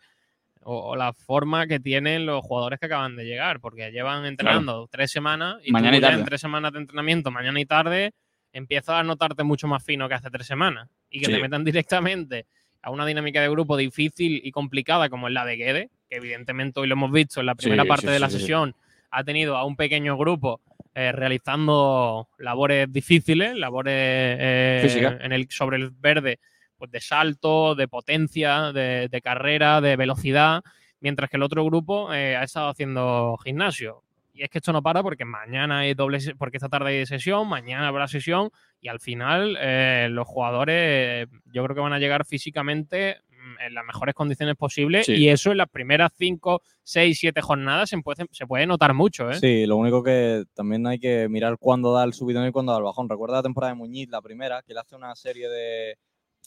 o, 0.70 0.90
o 0.92 0.96
la 0.98 1.14
forma 1.14 1.66
que 1.66 1.80
tienen 1.80 2.26
los 2.26 2.42
jugadores 2.44 2.78
que 2.80 2.88
acaban 2.88 3.16
de 3.16 3.24
llegar, 3.24 3.62
porque 3.62 3.90
llevan 3.92 4.26
entrenando 4.26 4.88
tres 4.92 5.10
semanas 5.12 5.56
y 5.64 5.72
Mañana 5.72 5.92
tú 5.94 5.98
y 5.98 6.02
ya 6.02 6.08
tarde. 6.10 6.20
en 6.20 6.26
tres 6.26 6.42
semanas 6.42 6.74
de 6.74 6.80
entrenamiento, 6.80 7.32
mañana 7.32 7.60
y 7.62 7.66
tarde, 7.66 8.12
empiezas 8.52 8.96
a 8.96 9.04
notarte 9.04 9.44
mucho 9.44 9.68
más 9.68 9.84
fino 9.84 10.10
que 10.10 10.16
hace 10.16 10.30
tres 10.30 10.46
semanas 10.48 10.90
y 11.10 11.20
que 11.20 11.28
Sí. 11.28 11.32
te 11.32 11.40
metan 11.40 11.64
directamente 11.66 12.46
a 12.82 12.92
una 12.92 13.06
dinámica 13.06 13.42
de 13.42 13.50
grupo 13.50 13.78
difícil 13.78 14.42
y 14.44 14.52
complicada 14.52 15.08
como 15.10 15.28
es 15.30 15.34
la 15.34 15.46
de 15.46 15.56
Guede, 15.56 15.90
que 16.10 16.18
evidentemente 16.18 16.80
hoy 16.80 16.88
lo 16.88 16.94
hemos 16.94 17.12
visto 17.12 17.40
en 17.40 17.46
la 17.46 17.56
primera 17.56 17.84
Sí, 17.84 17.90
parte 17.90 18.08
sí, 18.08 18.14
de 18.14 18.20
la 18.20 18.30
sesión, 18.30 18.76
ha 19.12 19.24
tenido 19.24 19.56
a 19.58 19.64
un 19.66 19.76
pequeño 19.78 20.18
grupo 20.18 20.60
eh, 20.96 21.12
realizando 21.14 22.28
labores 22.40 22.92
difíciles, 22.92 23.56
labores 23.56 23.94
eh, 23.94 25.18
en 25.22 25.32
el, 25.32 25.48
sobre 25.50 25.78
el 25.78 25.92
verde, 25.92 26.40
pues 26.78 26.92
de 26.92 27.02
salto, 27.02 27.76
de 27.76 27.88
potencia, 27.88 28.72
de, 28.72 29.08
de 29.10 29.22
carrera, 29.22 29.82
de 29.82 29.96
velocidad, 29.96 30.62
mientras 31.00 31.30
que 31.30 31.38
el 31.38 31.44
otro 31.44 31.64
grupo 31.66 32.14
eh, 32.14 32.36
ha 32.36 32.44
estado 32.44 32.70
haciendo 32.70 33.38
gimnasio. 33.44 34.04
Y 34.34 34.44
es 34.44 34.50
que 34.52 34.60
esto 34.60 34.72
no 34.72 34.84
para 34.84 35.02
porque 35.02 35.26
mañana 35.26 35.80
hay 35.80 35.96
doble, 35.96 36.20
porque 36.38 36.58
esta 36.58 36.70
tarde 36.70 37.00
hay 37.00 37.06
sesión, 37.08 37.48
mañana 37.50 37.88
habrá 37.88 38.08
sesión 38.08 38.52
y 38.80 38.88
al 38.88 39.00
final 39.00 39.58
eh, 39.60 40.10
los 40.12 40.28
jugadores 40.28 41.28
yo 41.52 41.64
creo 41.64 41.76
que 41.76 41.82
van 41.82 41.94
a 41.94 41.98
llegar 41.98 42.24
físicamente 42.24 43.18
mm, 43.32 43.62
en 43.66 43.74
las 43.74 43.84
mejores 43.84 44.14
condiciones 44.14 44.56
posibles 44.56 45.08
Sí. 45.08 45.14
y 45.16 45.30
eso 45.30 45.50
en 45.52 45.58
las 45.58 45.70
primeras 45.70 46.12
5, 46.16 46.62
6, 46.84 47.18
7 47.20 47.42
jornadas 47.42 47.90
se 47.90 47.98
puede, 47.98 48.28
se 48.30 48.46
puede 48.46 48.68
notar 48.68 48.94
mucho. 48.94 49.28
¿eh? 49.32 49.40
Sí, 49.40 49.66
lo 49.66 49.76
único 49.76 50.04
que 50.04 50.44
también 50.54 50.86
hay 50.86 51.00
que 51.00 51.28
mirar 51.30 51.58
cuándo 51.58 51.92
da 51.92 52.04
el 52.04 52.14
subidón 52.14 52.48
y 52.48 52.52
cuándo 52.52 52.74
da 52.74 52.78
el 52.78 52.84
bajón. 52.84 53.10
Recuerda 53.10 53.38
la 53.38 53.44
temporada 53.44 53.74
de 53.74 53.80
Muñiz, 53.80 54.08
la 54.10 54.22
primera, 54.22 54.62
que 54.62 54.74
él 54.74 54.78
hace 54.78 54.96
una 54.96 55.16
serie 55.16 55.50
de, 55.50 55.98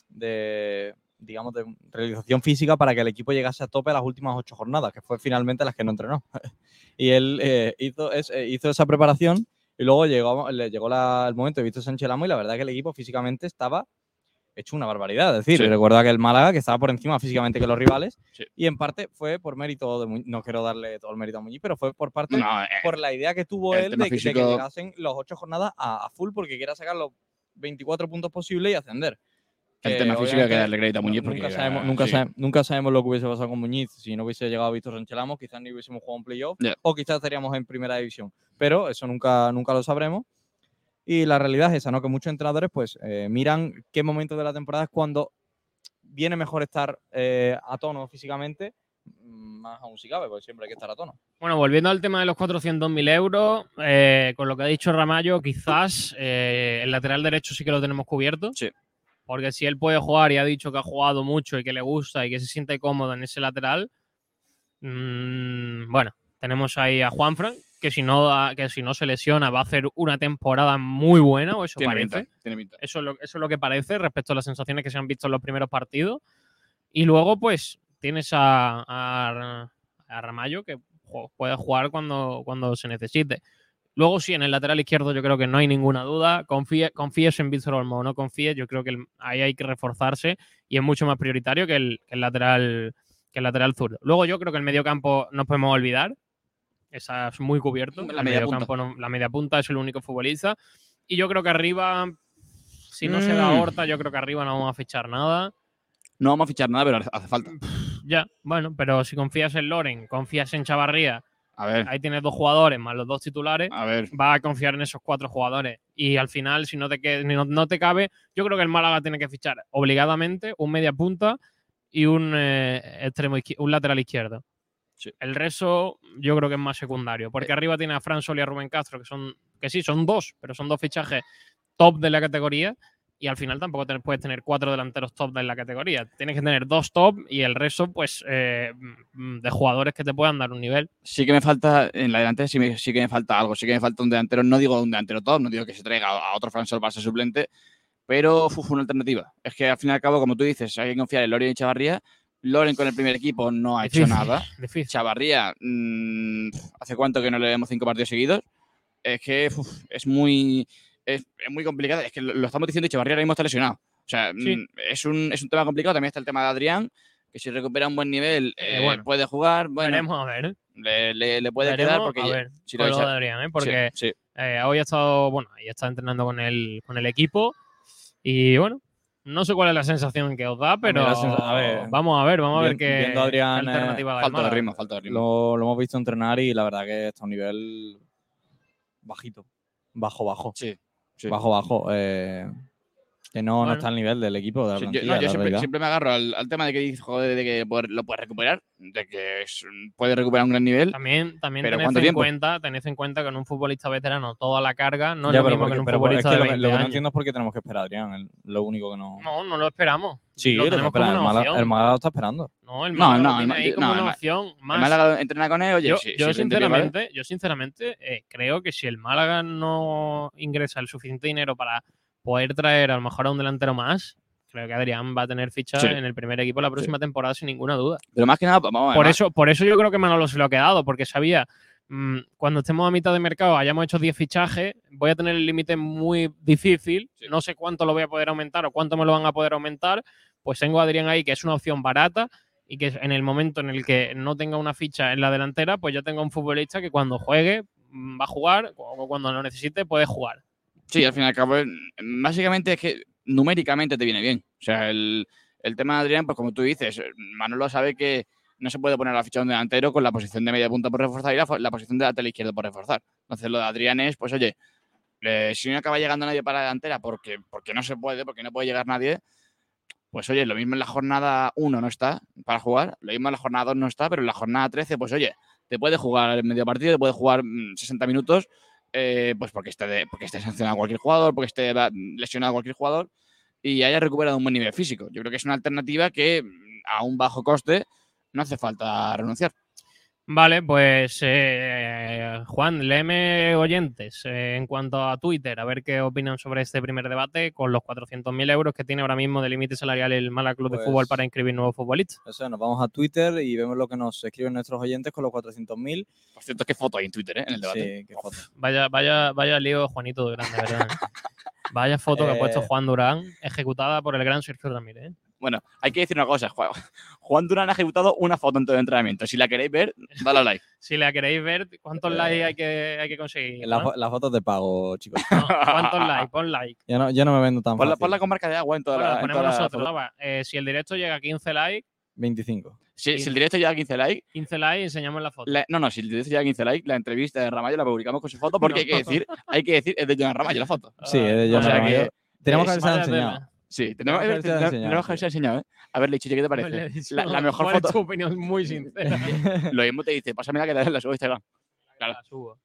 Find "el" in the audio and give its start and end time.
3.03-3.09, 11.28-11.34, 12.62-12.68, 16.11-16.18, 21.12-21.16, 29.82-29.98, 56.84-56.90, 84.43-84.51, 88.91-89.07, 91.76-92.01, 92.14-92.20, 93.38-93.45, 94.59-94.64, 98.20-98.24, 99.70-99.76, 118.62-118.68, 125.18-125.34, 137.42-137.54, 152.88-152.94, 166.20-166.26, 176.40-176.82, 176.98-177.06, 184.20-184.24, 208.14-208.28, 211.04-211.10, 211.58-211.66, 212.86-212.92, 213.44-213.52, 214.02-214.08, 214.58-214.64, 218.88-218.98, 220.80-220.88, 226.04-226.14, 235.36-235.46, 243.12-243.22, 243.70-243.84, 254.91-255.26, 276.36-276.45, 300.12-300.30, 307.54-307.60, 314.16-314.24, 318.76-318.80, 330.57-330.64, 333.28-333.34, 336.01-336.09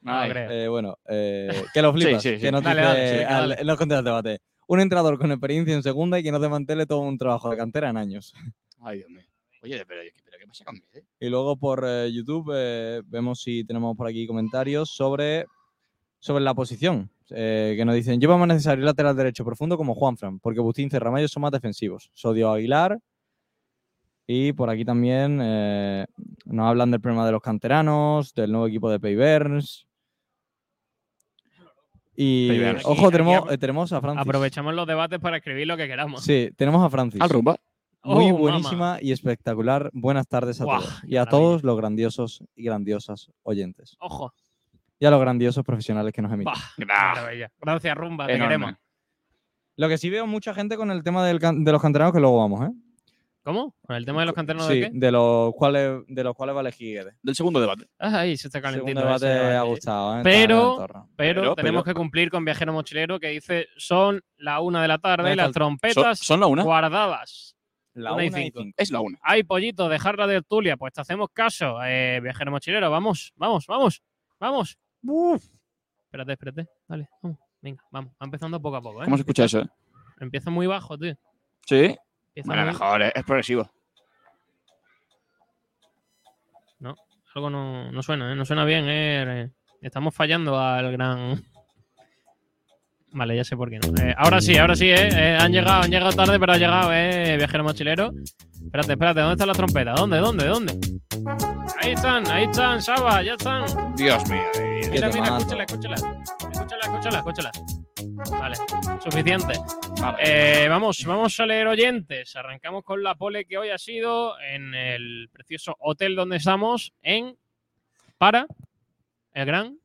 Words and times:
No 0.00 0.22
creo. 0.28 0.50
Eh, 0.50 0.68
bueno, 0.68 0.96
eh, 1.06 1.62
que 1.74 1.82
lo 1.82 1.92
flipas. 1.94 2.22
Sí, 2.22 2.30
sí, 2.30 2.34
sí. 2.36 2.40
Que 2.42 2.50
nos 2.50 2.62
Dale, 2.62 2.80
dice 2.80 3.24
dale, 3.24 3.24
al- 3.26 3.66
dale. 3.66 3.96
el 3.98 4.04
debate. 4.04 4.38
Un 4.68 4.80
entrenador 4.80 5.18
con 5.18 5.30
experiencia 5.32 5.74
en 5.74 5.82
segunda 5.82 6.18
y 6.18 6.22
que 6.22 6.32
no 6.32 6.38
desmantele 6.40 6.86
todo 6.86 7.00
un 7.00 7.18
trabajo 7.18 7.50
de 7.50 7.56
cantera 7.58 7.90
en 7.90 7.98
años. 7.98 8.32
Ay, 8.80 8.98
Dios 8.98 9.10
mío. 9.10 9.22
Oye, 9.62 9.84
pero, 9.86 10.00
pero 10.24 10.38
¿qué 10.40 10.46
pasa 10.46 10.64
conmigo? 10.64 10.86
eh? 10.94 11.04
Y 11.20 11.28
luego 11.28 11.56
por 11.58 11.84
eh, 11.86 12.10
YouTube 12.12 12.50
eh, 12.56 13.02
vemos 13.04 13.42
si 13.42 13.64
tenemos 13.64 13.94
por 13.96 14.08
aquí 14.08 14.26
comentarios 14.26 14.90
sobre, 14.90 15.44
sobre 16.18 16.42
la 16.42 16.54
posición. 16.54 17.10
Eh, 17.34 17.74
que 17.76 17.84
nos 17.84 17.94
dicen, 17.94 18.20
lleva 18.20 18.36
más 18.36 18.48
necesario 18.48 18.84
lateral 18.84 19.16
derecho 19.16 19.44
profundo 19.44 19.76
como 19.76 19.94
Juanfran, 19.94 20.38
porque 20.40 20.60
Bustín 20.60 20.88
y 20.92 20.98
Ramallo 20.98 21.28
son 21.28 21.42
más 21.42 21.52
defensivos. 21.52 22.10
Sodio 22.12 22.50
Aguilar. 22.52 22.98
Y 24.26 24.52
por 24.52 24.70
aquí 24.70 24.84
también 24.84 25.40
eh, 25.42 26.06
nos 26.44 26.66
hablan 26.68 26.90
del 26.90 27.00
problema 27.00 27.26
de 27.26 27.32
los 27.32 27.42
canteranos, 27.42 28.32
del 28.34 28.52
nuevo 28.52 28.66
equipo 28.68 28.88
de 28.90 29.00
Payverns. 29.00 29.86
Y 32.14 32.48
Payverns. 32.48 32.84
ojo, 32.84 33.10
tenemos, 33.10 33.38
aquí 33.44 33.54
eh, 33.54 33.58
tenemos 33.58 33.92
a 33.92 34.00
Francis. 34.00 34.22
Aprovechamos 34.22 34.74
los 34.74 34.86
debates 34.86 35.18
para 35.18 35.38
escribir 35.38 35.66
lo 35.66 35.76
que 35.76 35.86
queramos. 35.88 36.22
Sí, 36.22 36.50
tenemos 36.56 36.84
a 36.84 36.90
Francis. 36.90 37.20
Al 37.20 37.30
rumba. 37.30 37.56
Muy 38.04 38.30
Oh, 38.30 38.36
buenísima 38.36 38.98
y 39.00 39.12
espectacular. 39.12 39.90
Buenas 39.92 40.26
tardes 40.26 40.60
a 40.60 40.64
todos. 40.64 40.84
Y 41.04 41.16
a 41.16 41.20
maravilla. 41.20 41.26
todos 41.26 41.62
los 41.64 41.76
grandiosos 41.76 42.42
y 42.56 42.64
grandiosas 42.64 43.30
oyentes. 43.42 43.96
Ojo. 44.00 44.32
Y 45.02 45.04
a 45.06 45.10
los 45.10 45.20
grandiosos 45.20 45.64
profesionales 45.64 46.12
que 46.12 46.22
nos 46.22 46.32
emiten. 46.32 46.52
Bah, 46.54 46.86
Ah. 46.88 47.50
Gracias, 47.60 47.96
Rumba. 47.96 48.26
Te 48.28 48.34
enorme. 48.34 48.54
queremos. 48.54 48.74
Lo 49.74 49.88
que 49.88 49.98
sí 49.98 50.08
veo 50.10 50.28
mucha 50.28 50.54
gente 50.54 50.76
con 50.76 50.92
el 50.92 51.02
tema 51.02 51.26
del 51.26 51.40
can- 51.40 51.64
de 51.64 51.72
los 51.72 51.82
canteranos, 51.82 52.14
que 52.14 52.20
luego 52.20 52.38
vamos, 52.38 52.68
¿eh? 52.68 52.72
¿Cómo? 53.42 53.74
¿Con 53.84 53.96
el 53.96 54.04
tema 54.04 54.20
de 54.20 54.26
los 54.26 54.34
canteranos 54.36 54.68
sí, 54.68 54.78
de 54.78 54.90
qué? 54.92 54.96
de 54.96 55.10
los 55.10 55.52
cuales, 55.54 56.02
de 56.06 56.22
los 56.22 56.36
cuales 56.36 56.54
va 56.54 56.60
a 56.60 56.62
elegir 56.62 56.98
Guedes. 57.00 57.16
Del 57.20 57.34
segundo 57.34 57.60
debate. 57.60 57.88
Ah, 57.98 58.20
ahí 58.20 58.36
se 58.36 58.46
está 58.46 58.58
El 58.58 58.62
calentito. 58.62 59.00
segundo 59.00 59.16
ese 59.16 59.26
debate 59.26 59.56
ha 59.56 59.62
gustado, 59.62 60.18
¿eh? 60.18 60.20
Pero- 60.22 60.80
el. 60.84 60.86
Pero, 61.16 61.40
Pero- 61.40 61.54
tenemos 61.56 61.82
pero- 61.82 61.94
que 61.94 61.98
cumplir 61.98 62.30
con 62.30 62.44
Viajero 62.44 62.72
Mochilero 62.72 63.18
que 63.18 63.28
dice 63.30 63.66
son 63.76 64.22
la 64.36 64.60
una 64.60 64.82
de 64.82 64.86
la 64.86 64.98
tarde 64.98 65.24
¿Dónde 65.24 65.32
y 65.32 65.36
las 65.36 65.46
el- 65.48 65.52
Son, 65.54 65.60
trompetas 65.80 66.18
son 66.20 66.38
la 66.38 66.46
una. 66.46 66.62
guardadas. 66.62 67.56
La 67.94 68.12
una 68.12 68.24
y 68.24 68.28
una 68.28 68.38
y 68.40 68.44
cinco. 68.44 68.60
cinco. 68.62 68.74
Es 68.78 68.92
la 68.92 69.00
una. 69.00 69.18
Ay, 69.20 69.42
pollito, 69.42 69.88
dejar 69.88 70.16
la 70.16 70.28
tertulia. 70.28 70.76
Pues 70.76 70.92
te 70.92 71.00
hacemos 71.00 71.28
caso, 71.32 71.78
eh, 71.84 72.20
Viajero 72.22 72.52
Mochilero. 72.52 72.88
Vamos, 72.88 73.32
vamos, 73.34 73.66
vamos, 73.66 74.00
vamos. 74.38 74.78
Espérate, 76.04 76.32
espérate. 76.32 76.68
Dale, 76.88 77.08
vamos. 77.22 77.38
Venga, 77.60 77.82
vamos. 77.90 78.12
Va 78.20 78.24
empezando 78.26 78.60
poco 78.60 78.76
a 78.76 78.82
poco, 78.82 79.02
¿eh? 79.02 79.04
¿Cómo 79.04 79.16
se 79.16 79.22
escucha 79.22 79.44
eso? 79.44 79.60
eh? 79.60 79.66
Empieza 80.20 80.50
muy 80.50 80.66
bajo, 80.66 80.96
tío. 80.98 81.14
Sí. 81.66 81.96
Empieza 82.34 82.46
Bueno, 82.46 82.62
muy- 82.62 82.72
mejor, 82.72 83.02
es 83.02 83.24
progresivo. 83.24 83.70
Algo 87.34 87.48
no, 87.48 87.90
no 87.90 88.02
suena, 88.02 88.30
¿eh? 88.30 88.36
No 88.36 88.44
suena 88.44 88.64
bien, 88.66 88.84
¿eh? 88.88 89.50
Estamos 89.80 90.14
fallando 90.14 90.58
al 90.60 90.92
gran... 90.92 91.42
Vale, 93.12 93.36
ya 93.36 93.42
sé 93.44 93.56
por 93.56 93.70
qué 93.70 93.78
no. 93.78 93.88
Eh, 94.02 94.14
ahora 94.18 94.40
sí, 94.42 94.56
ahora 94.58 94.76
sí, 94.76 94.90
¿eh? 94.90 95.08
Eh, 95.10 95.38
Han 95.40 95.50
llegado, 95.50 95.82
han 95.82 95.90
llegado 95.90 96.12
tarde, 96.12 96.38
pero 96.38 96.52
ha 96.52 96.58
llegado, 96.58 96.92
¿eh? 96.92 97.36
Viajero 97.38 97.64
mochilero. 97.64 98.10
Espérate, 98.62 98.92
espérate, 98.92 99.20
¿dónde 99.20 99.32
está 99.32 99.46
la 99.46 99.54
trompeta? 99.54 99.92
¿Dónde, 99.94 100.18
dónde, 100.18 100.46
dónde? 100.46 100.78
Ahí 101.80 101.92
están, 101.92 102.26
ahí 102.28 102.44
están, 102.44 102.82
Saba, 102.82 103.22
ya 103.22 103.34
están. 103.34 103.94
Dios 103.96 104.28
mío. 104.28 104.42
Mira, 104.90 105.08
mira, 105.08 105.38
escúchala, 105.38 105.64
escúchala. 105.64 105.94
Escúchala. 105.94 106.82
escúchala, 106.82 107.18
escúchala, 107.18 107.18
escúchala. 107.18 107.50
Vale, 108.30 108.56
suficiente. 109.02 109.54
Vale. 110.00 110.18
Eh, 110.20 110.68
vamos, 110.68 111.04
vamos 111.04 111.38
a 111.40 111.46
leer 111.46 111.66
oyentes. 111.66 112.36
Arrancamos 112.36 112.84
con 112.84 113.02
la 113.02 113.14
pole 113.14 113.44
que 113.46 113.58
hoy 113.58 113.70
ha 113.70 113.78
sido 113.78 114.38
en 114.40 114.74
el 114.74 115.28
precioso 115.32 115.76
hotel 115.80 116.14
donde 116.14 116.36
estamos 116.36 116.92
en 117.02 117.36
para 118.18 118.46
el 119.34 119.46
gran 119.46 119.78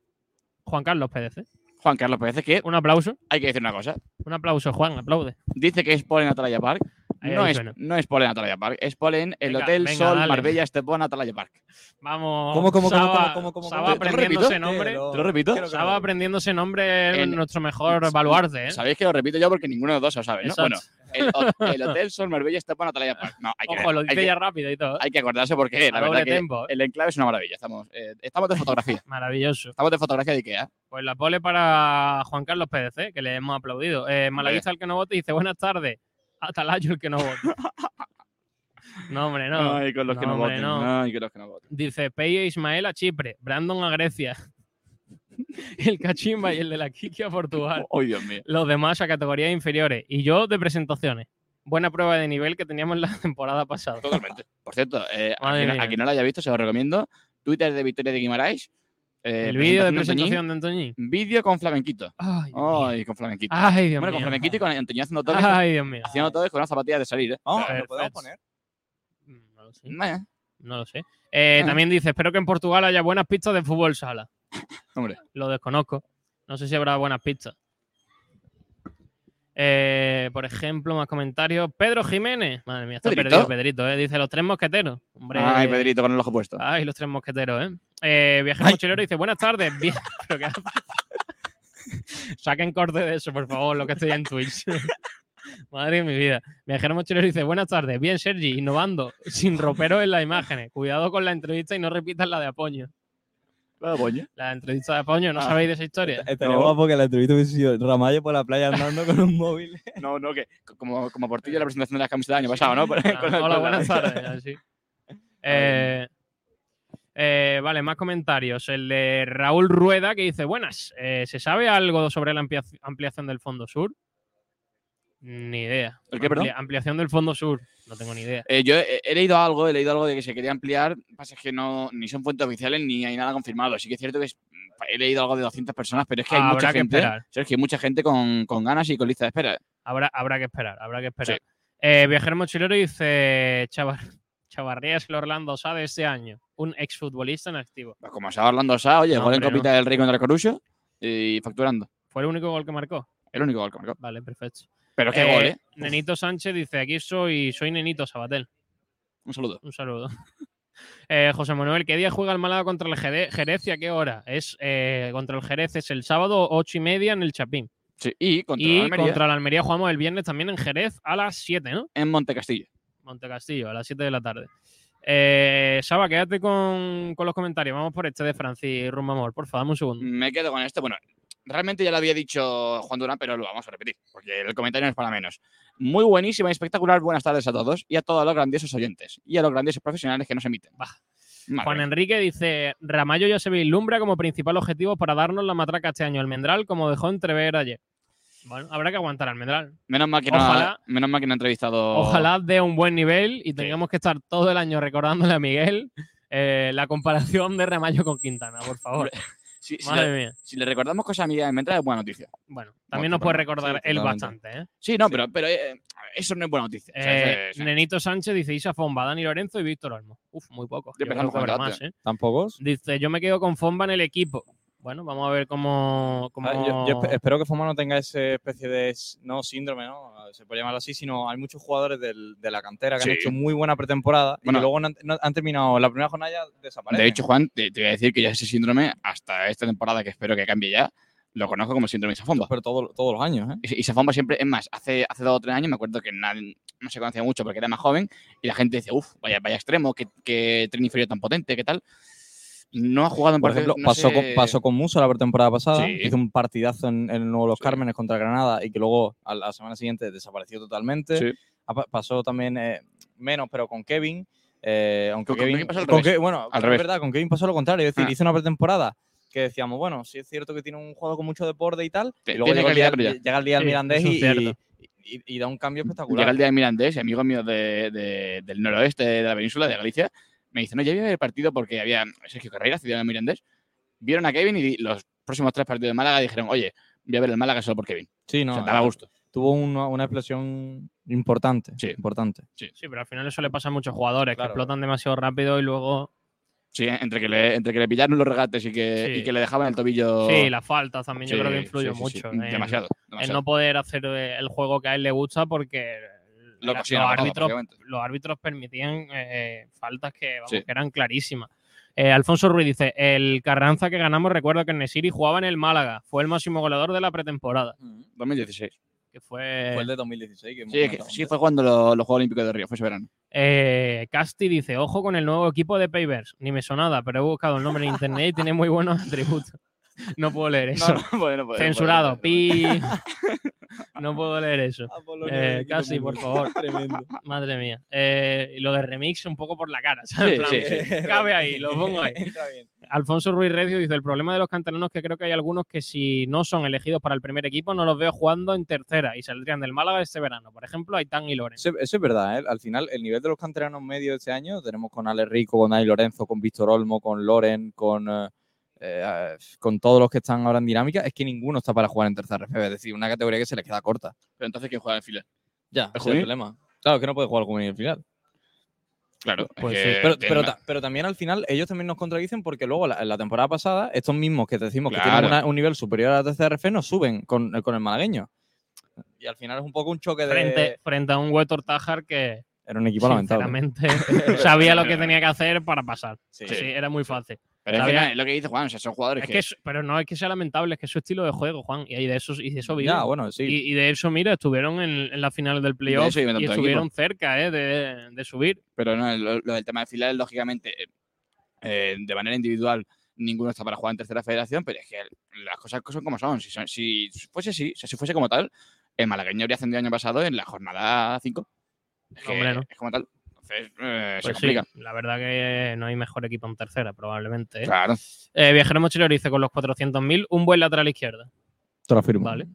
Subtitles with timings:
[0.64, 1.38] Juan Carlos Pérez.
[1.38, 1.44] ¿eh?
[1.80, 3.96] Juan Carlos Pérez, que Un aplauso, hay que decir una cosa.
[4.24, 5.36] un aplauso, Juan, aplaude.
[5.46, 6.80] Dice que es pole en Atalaya Park.
[7.22, 7.96] No es, no.
[7.96, 10.28] es pole en Atalaya Park, es pole en el Venga, Hotel venga, Sol dale.
[10.28, 11.52] Marbella Estepona Atalaya Park.
[12.00, 12.54] Vamos.
[12.54, 13.68] ¿Cómo, cómo, Saba- cómo, cómo, cómo,
[14.46, 14.90] ese nombre.
[14.92, 15.66] ¿Te lo repito?
[15.66, 16.00] Saba
[16.36, 18.70] ese nombre En- nuestro mejor baluarte, ¿eh?
[18.70, 20.54] Sabéis que lo repito yo porque ninguno de los dos lo sabe, ¿no?
[20.56, 20.76] Bueno,
[21.12, 23.36] el, ho- el Hotel Sol Marbella Estepona Atalaya Park.
[23.40, 24.96] No, hay que, Ojo, lo dice ya rápido y todo.
[24.96, 24.98] ¿eh?
[25.02, 26.64] hay que acordarse porque la A verdad doble que tempo.
[26.64, 26.72] ¿eh?
[26.72, 27.54] el enclave es una maravilla.
[27.54, 29.02] Estamos, eh, estamos de fotografía.
[29.06, 29.70] Maravilloso.
[29.70, 30.68] Estamos de fotografía de Ikea.
[30.88, 33.12] Pues la pole para Juan Carlos Pérez, ¿eh?
[33.12, 34.08] que le hemos aplaudido.
[34.08, 35.98] Eh, Malaguista el que no vote dice buenas tardes.
[36.40, 37.54] Atalayo el que no vote.
[39.10, 39.76] no, hombre, no.
[39.76, 40.62] Ay, con los que No, no, hombre, voten.
[40.62, 41.00] no.
[41.02, 41.68] Ay, con los que no voten.
[41.70, 44.36] Dice Peyo Ismael a Chipre, Brandon a Grecia,
[45.78, 47.86] el Cachimba y el de la Kiki a Portugal.
[47.92, 48.42] Ay, Dios mío.
[48.44, 50.04] Los demás a categorías inferiores.
[50.08, 51.26] Y yo de presentaciones.
[51.64, 54.00] Buena prueba de nivel que teníamos la temporada pasada.
[54.00, 54.44] Totalmente.
[54.62, 57.08] Por cierto, eh, a, quien, a quien no lo haya visto, se lo recomiendo.
[57.42, 58.70] Twitter de Victoria de Guimaraes.
[59.28, 60.88] Eh, el vídeo de presentación de Antoñín.
[60.88, 61.10] Antoñín.
[61.10, 62.12] Vídeo con flamenquito.
[62.16, 63.06] Ay, mío.
[63.06, 63.54] Con flamenquito.
[63.56, 64.26] Ay, Dios bueno, con mío.
[64.26, 66.02] flamenquito y con Antoñín haciendo todo, Ay, Dios mío.
[66.04, 67.36] haciendo todo con unas zapatillas de salir, ¿eh?
[67.44, 67.82] Vamos, Perfecto.
[67.84, 68.38] ¿lo podemos poner?
[69.26, 69.88] Mm, No lo sé.
[70.60, 71.02] No lo sé.
[71.30, 71.66] Eh, Ah.
[71.66, 74.28] También dice, espero que en Portugal haya buenas pistas de fútbol sala.
[74.94, 75.16] hombre.
[75.34, 76.02] Lo desconozco.
[76.46, 77.54] No sé si habrá buenas pistas.
[79.60, 81.68] Eh, por ejemplo, más comentarios.
[81.76, 82.62] Pedro Jiménez.
[82.64, 83.28] Madre mía, está ¿Pedrito?
[83.28, 83.96] perdido Pedrito, ¿eh?
[83.96, 85.00] Dice los tres mosqueteros.
[85.14, 86.56] Hombre, Ay, Pedrito con el ojo puesto.
[86.60, 87.76] Ay, los tres mosqueteros, ¿eh?
[88.02, 89.76] eh viajero mochilero dice, buenas tardes.
[89.80, 89.94] Bien.
[92.38, 94.62] Saquen corte de eso, por favor, lo que estoy en Twitch.
[95.72, 96.40] Madre de mi vida.
[96.64, 97.98] Viajero mochilero dice, buenas tardes.
[97.98, 100.70] Bien, Sergi, innovando, sin ropero en las imágenes.
[100.72, 102.90] Cuidado con la entrevista y no repitas la de Apoño.
[103.80, 105.44] La entrevista de Apoño, ¿no Ah.
[105.44, 106.22] sabéis de esa historia?
[106.26, 106.62] Estaría No.
[106.62, 109.80] guapo que la entrevista hubiese sido Ramallo por la playa andando con un móvil.
[110.02, 112.74] No, no, que como, como Portillo en la presentación de las camisetas del año pasado,
[112.74, 112.82] ¿no?
[112.82, 112.86] Ah,
[113.20, 114.44] con Hola, con la- buenas tardes.
[115.42, 116.06] Eh,
[117.14, 118.68] eh, vale, más comentarios.
[118.68, 123.26] El de Raúl Rueda que dice, buenas, eh, ¿se sabe algo sobre la amplia- ampliación
[123.26, 123.92] del Fondo Sur?
[125.20, 126.00] Ni idea.
[126.10, 126.46] ¿El qué, perdón?
[126.46, 127.60] Amplia- ampliación del Fondo Sur.
[127.86, 128.44] No tengo ni idea.
[128.48, 131.34] Eh, yo he, he leído algo, he leído algo de que se quería ampliar, pasa
[131.34, 133.78] es que no, ni son fuentes oficiales ni hay nada confirmado.
[133.78, 134.36] Sí que es cierto que es-
[134.88, 137.26] he leído algo de 200 personas, pero es que hay Habrá mucha que gente, esperar.
[137.30, 139.58] Sergio, hay mucha gente con, con ganas y con lista de espera.
[139.84, 141.40] Habrá, habrá que esperar, habrá que esperar.
[141.80, 143.98] Eh, Viajero Mochilero dice, Chavar,
[144.48, 146.38] Chavarría es el Orlando Sá de este año.
[146.56, 147.96] Un exfutbolista en activo.
[147.98, 150.60] Pues como estaba hablando Sa, oye, No, gol en hombre, Copita del Rey contra Corucho
[151.00, 151.88] y facturando.
[152.08, 153.08] ¿Fue el único gol que marcó?
[153.32, 153.94] El único gol que marcó.
[153.98, 154.60] Vale, perfecto.
[154.98, 155.56] Pero qué Eh, gol, ¿eh?
[155.76, 158.48] Nenito Sánchez dice, aquí soy, soy Nenito Sabatel.
[159.24, 159.60] Un saludo.
[159.62, 160.08] Un saludo.
[161.08, 163.90] Eh, José Manuel, ¿qué día juega el Málaga contra el Jere- Jerez y a qué
[163.90, 164.22] hora?
[164.26, 167.68] Es eh, contra el Jerez, es el sábado ocho y media en el Chapín.
[167.96, 171.00] Sí, y contra y el Almería contra el Almería jugamos el viernes también en Jerez
[171.02, 171.88] a las 7, ¿no?
[171.94, 172.66] en Montecastillo.
[173.02, 174.46] Montecastillo, a las 7 de la tarde.
[175.04, 177.74] Eh, Saba, quédate con, con los comentarios.
[177.74, 179.32] Vamos por este de Francis Rumamor.
[179.34, 180.04] Por favor, dame un segundo.
[180.04, 180.80] Me quedo con este.
[180.80, 180.96] Bueno,
[181.48, 184.86] realmente ya lo había dicho Juan Durán, pero lo vamos a repetir, porque el comentario
[184.86, 185.40] no es para menos.
[185.78, 187.00] Muy buenísima y espectacular.
[187.00, 190.26] Buenas tardes a todos y a todos los grandiosos oyentes y a los grandiosos profesionales
[190.28, 190.72] que nos emiten.
[190.76, 190.88] Bah.
[191.48, 191.80] Madre Juan.
[191.80, 196.20] Enrique dice: Ramallo ya se vislumbra como principal objetivo para darnos la matraca este año.
[196.20, 197.80] Almendral, como dejó entrever ayer.
[198.44, 199.72] Bueno, habrá que aguantar al Almendral.
[199.88, 201.96] Menos mal que no, Ojalá- ha, menos mal que no ha entrevistado.
[201.96, 205.90] Ojalá dé un buen nivel y tengamos que estar todo el año recordándole a Miguel
[206.30, 209.10] eh, la comparación de Ramallo con Quintana, por favor.
[209.68, 210.32] Si, si Madre le, mía.
[210.42, 211.26] si le recordamos cosas
[211.78, 212.28] es buena noticia.
[212.46, 214.26] Bueno, también nos puede recordar sí, él totalmente.
[214.26, 214.60] bastante.
[214.62, 214.66] ¿eh?
[214.78, 215.82] Sí, no, pero, pero eh,
[216.14, 216.94] eso no es buena noticia.
[216.96, 220.18] O sea, Eh, es- es- Nenito Sánchez dice Isa Fomba, Dani Lorenzo y Víctor Olmo.
[220.30, 220.92] Uf, muy poco.
[220.98, 221.04] Yo
[221.54, 221.70] debate.
[221.70, 221.92] más, ¿eh?
[222.02, 222.48] ¿Tampoco?
[222.60, 224.42] Dice, yo me quedo con Fomba en el equipo.
[224.88, 226.30] Bueno, vamos a ver cómo...
[226.32, 226.48] cómo...
[226.48, 230.14] Ah, yo, yo espe- espero que Foma no tenga esa especie de, no síndrome, ¿no?
[230.32, 233.10] Se puede llamarlo así, sino hay muchos jugadores del- de la cantera que Sí.
[233.10, 234.60] han hecho muy buena pretemporada Bueno.
[234.60, 237.04] y luego no han, no han terminado la primera jornada ya desaparecen.
[237.04, 240.02] de hecho, Juan, te, te voy a decir que ya ese síndrome, hasta esta temporada,
[240.02, 240.90] que espero que cambie ya,
[241.34, 242.46] lo conozco como síndrome Isafomba.
[242.48, 243.58] pero todo- todos los años, ¿eh?
[243.64, 246.56] Y Isafomba siempre, es más, hace, hace dos o tres años me acuerdo que nadie-
[246.80, 248.08] no se conocía mucho porque era más joven
[248.40, 251.64] y la gente dice, uff, vaya, vaya extremo, qué, qué tren inferior tan potente, qué
[251.64, 251.82] tal.
[252.72, 255.50] No ha jugado en Por ejemplo, no pasó, sé- con, pasó con Musa la pretemporada
[255.50, 255.98] pasada, Sí.
[256.02, 257.62] hizo un partidazo en, en el Nuevo Los Sí.
[257.64, 261.16] Cármenes contra Granada y que luego a la semana siguiente desapareció totalmente.
[261.16, 261.32] Sí.
[261.90, 262.80] Pasó también eh,
[263.16, 264.26] menos, pero con Kevin.
[264.60, 266.16] eh, aunque Con- Kevin, pasó al con revés.
[266.18, 266.78] Ke- bueno, Al es revés.
[266.78, 267.86] verdad, con Kevin pasó lo contrario.
[267.88, 268.12] Es decir, Ah.
[268.12, 268.96] hizo una pretemporada
[269.30, 272.12] que decíamos, bueno, sí es cierto que tiene un juego con mucho deporte y tal.
[272.24, 273.22] Te- Y luego llega el, día, calidad, pero ya.
[273.22, 274.54] llega el día del Mirandés y, cierto.
[275.04, 276.28] y- y da un cambio Llega espectacular.
[276.30, 279.76] el día de Mirandés y amigo mío de, de- del noroeste de la península, de
[279.76, 280.10] Galicia,
[280.50, 283.42] me dice, no, ya había el partido porque había Sergio Carreira, ciudadano de Mirandés,
[283.98, 286.72] vieron a Kevin y los próximos tres partidos de Málaga dijeron, oye,
[287.04, 288.08] voy a ver el Málaga solo por Kevin.
[288.26, 288.54] Sí, O no.
[288.54, 289.10] sea, daba gusto.
[289.30, 291.72] Tuvo una, una explosión importante.
[291.76, 291.90] Sí.
[291.90, 292.44] Importante.
[292.54, 294.48] Sí, pero al final eso le pasa a muchos jugadores Claro.
[294.48, 296.12] que explotan demasiado rápido y luego.
[296.70, 299.20] Sí, entre que le, entre que le pillaron los regates y que, Sí.
[299.20, 300.28] y que le dejaban el tobillo.
[300.28, 302.16] Sí, las faltas también yo Sí, creo que influyó sí, sí, sí.
[302.26, 302.32] mucho.
[302.32, 302.86] en- Demasiado.
[303.06, 303.38] En demasiado.
[303.38, 305.98] no poder hacer eh, el juego que a él le gusta porque
[306.60, 307.50] Lo los, árbitros,
[307.86, 310.58] los árbitros permitían eh, faltas que, vamos, Sí.
[310.62, 311.50] que eran clarísimas.
[311.96, 316.02] Eh, Alfonso Ruiz dice: El Carranza que ganamos, recuerdo que Nesiri jugaba en el Málaga.
[316.06, 317.74] Fue el máximo goleador de la pretemporada.
[318.16, 318.70] 2016.
[319.10, 319.70] Que fue.
[319.74, 320.56] Fue el de 2016.
[320.56, 322.84] Que Sí, es que- sí, fue cuando lo- los Juegos Olímpicos de Río, fue ese
[322.84, 323.06] verano.
[323.30, 326.34] Eh, Casti dice: Ojo con el nuevo equipo de Payverse.
[326.38, 329.54] Ni me sonaba, pero he buscado el nombre en internet y tiene muy buenos atributos.
[330.16, 330.94] No puedo leer eso.
[331.18, 332.10] bueno, pues, Censurado.
[332.10, 332.62] pues, Pi.
[334.00, 334.86] No puedo leer eso.
[335.30, 336.52] Eh, casi, por favor.
[336.54, 336.98] Tremendo.
[337.24, 337.80] Madre mía.
[337.90, 340.02] Eh, y lo de remix un poco por la cara.
[340.04, 342.12] Sí, plan, sí, Cabe ahí, lo pongo ahí.
[342.14, 342.68] Está bien.
[342.88, 345.64] Alfonso Ruiz Recio dice: El problema de los canteranos es que creo que hay algunos
[345.66, 349.16] que, si no son elegidos para el primer equipo, no los veo jugando en tercera
[349.16, 350.52] y saldrían del Málaga este verano.
[350.52, 351.56] Por ejemplo, Aitán y Loren.
[351.56, 352.44] Eso, eso es verdad, ¿eh?
[352.48, 355.58] Al final, el nivel de los canteranos medios de este año, tenemos con Ale Rico,
[355.58, 358.28] con Dani Lorenzo, con Víctor Olmo, con Loren, con, eh,
[358.80, 362.08] eh, con todos los que están ahora en dinámica, es que ninguno está para jugar
[362.08, 362.56] en tercera RFB.
[362.64, 364.14] Es decir, una categoría que se les queda corta.
[364.36, 365.24] Pero entonces, ¿quién juega en fila?
[365.70, 366.56] Ya, ¿El ese es el problema.
[366.80, 368.04] Claro, es que no puede jugar juvenil al final.
[369.20, 369.42] Claro.
[369.44, 369.98] es Pues que sí.
[370.00, 372.86] Pero, tiene pero, una- ta- pero también al final ellos también nos contradicen porque luego
[372.86, 376.12] la, la temporada pasada estos mismos que te decimos que tienen una- un nivel superior
[376.12, 378.30] a la tercera RF nos suben con, con el malagueño.
[379.18, 380.30] Y al final es un poco un choque de...
[380.32, 383.44] Frente, frente a un Huetor Tajar que, Era un equipo lamentable.
[383.44, 386.16] sinceramente, sabía lo que tenía que hacer para pasar.
[386.30, 386.46] Sí.
[386.46, 387.38] Sí, era muy fácil.
[387.70, 389.82] Pero es, que, es lo que dice Juan, o sea, son jugadores Es que, pero
[389.82, 391.84] no es que sea lamentable, es que es su estilo de juego, Juan.
[391.88, 392.94] Y de eso, y de eso viven.
[392.94, 393.44] Ya, bueno, sí.
[393.44, 397.40] Y, y de eso, mira, estuvieron en, en la final del playoff y estuvieron cerca
[397.44, 398.62] eh, de, de subir.
[398.74, 400.86] Pero no, lo, lo del tema de filiales, lógicamente, eh,
[401.62, 402.86] eh, de manera individual,
[403.16, 404.96] ninguno está para jugar en tercera federación, pero es que
[405.44, 406.40] las cosas son como son.
[406.40, 408.50] Si, son- si fuese así, o sea, si fuese como tal,
[408.96, 411.48] el malagueño habría ascendido el año pasado en la jornada 5.
[412.16, 412.60] Es, que Hombre, no.
[412.68, 413.08] es como tal.
[413.50, 414.64] Entonces, eh, se Pues sí, complica.
[414.74, 417.62] la verdad que no hay mejor equipo en tercera, probablemente.
[417.62, 417.66] ¿eh?
[417.66, 417.94] Claro.
[418.34, 421.28] Eh, Viajero Mochilero dice con los 400.000, un buen lateral izquierda.
[421.86, 422.24] Te lo afirmo.
[422.24, 422.46] Vale.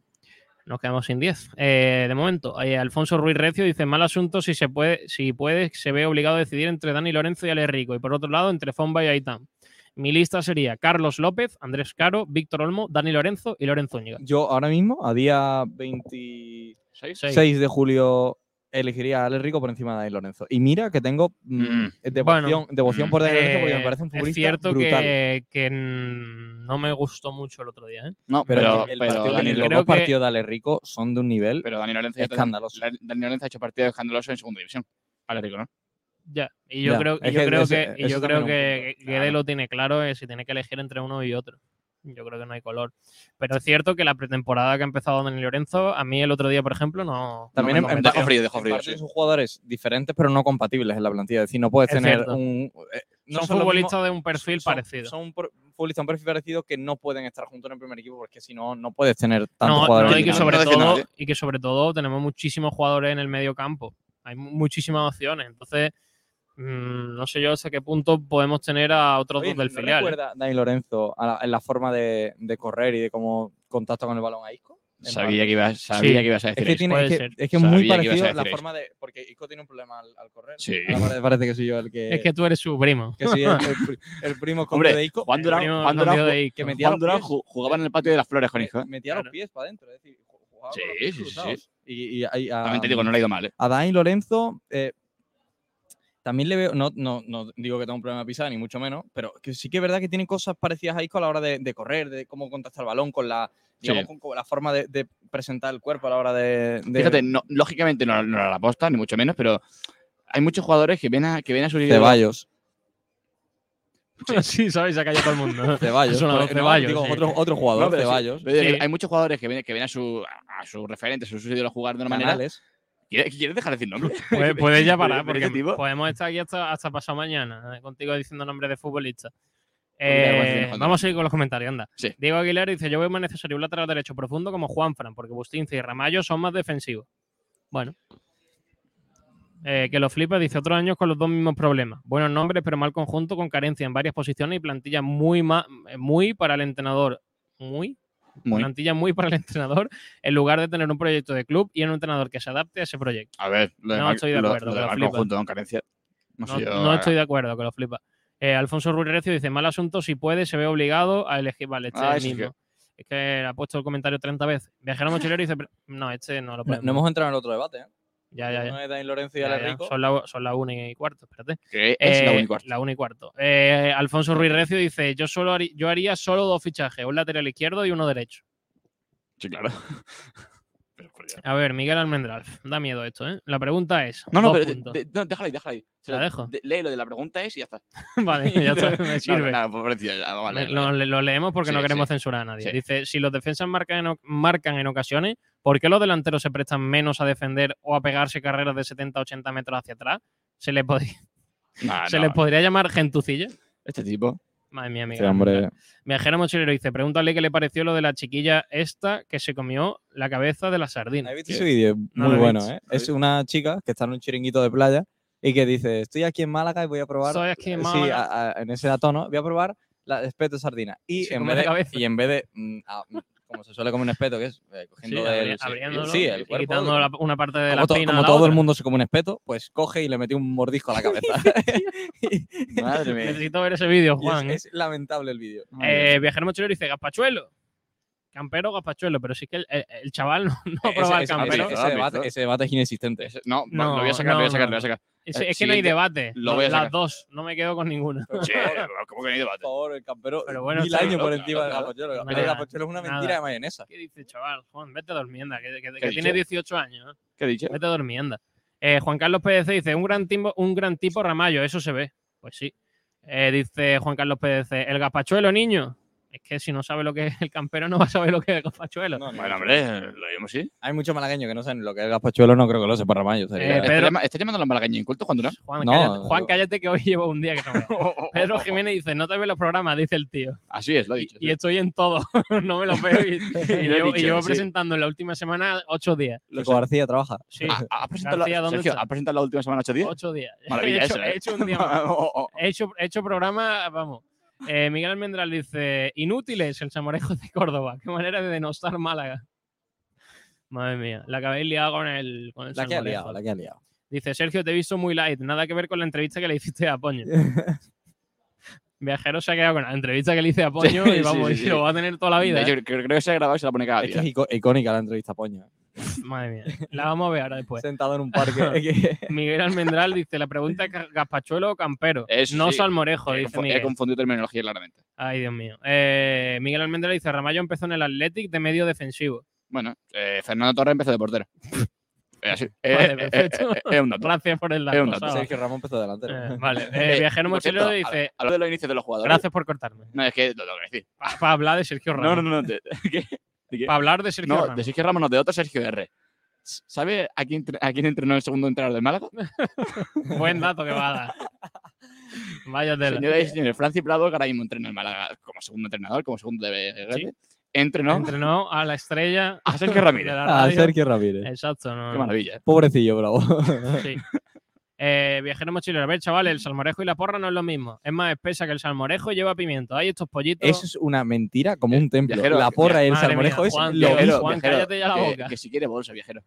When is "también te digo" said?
92.62-93.04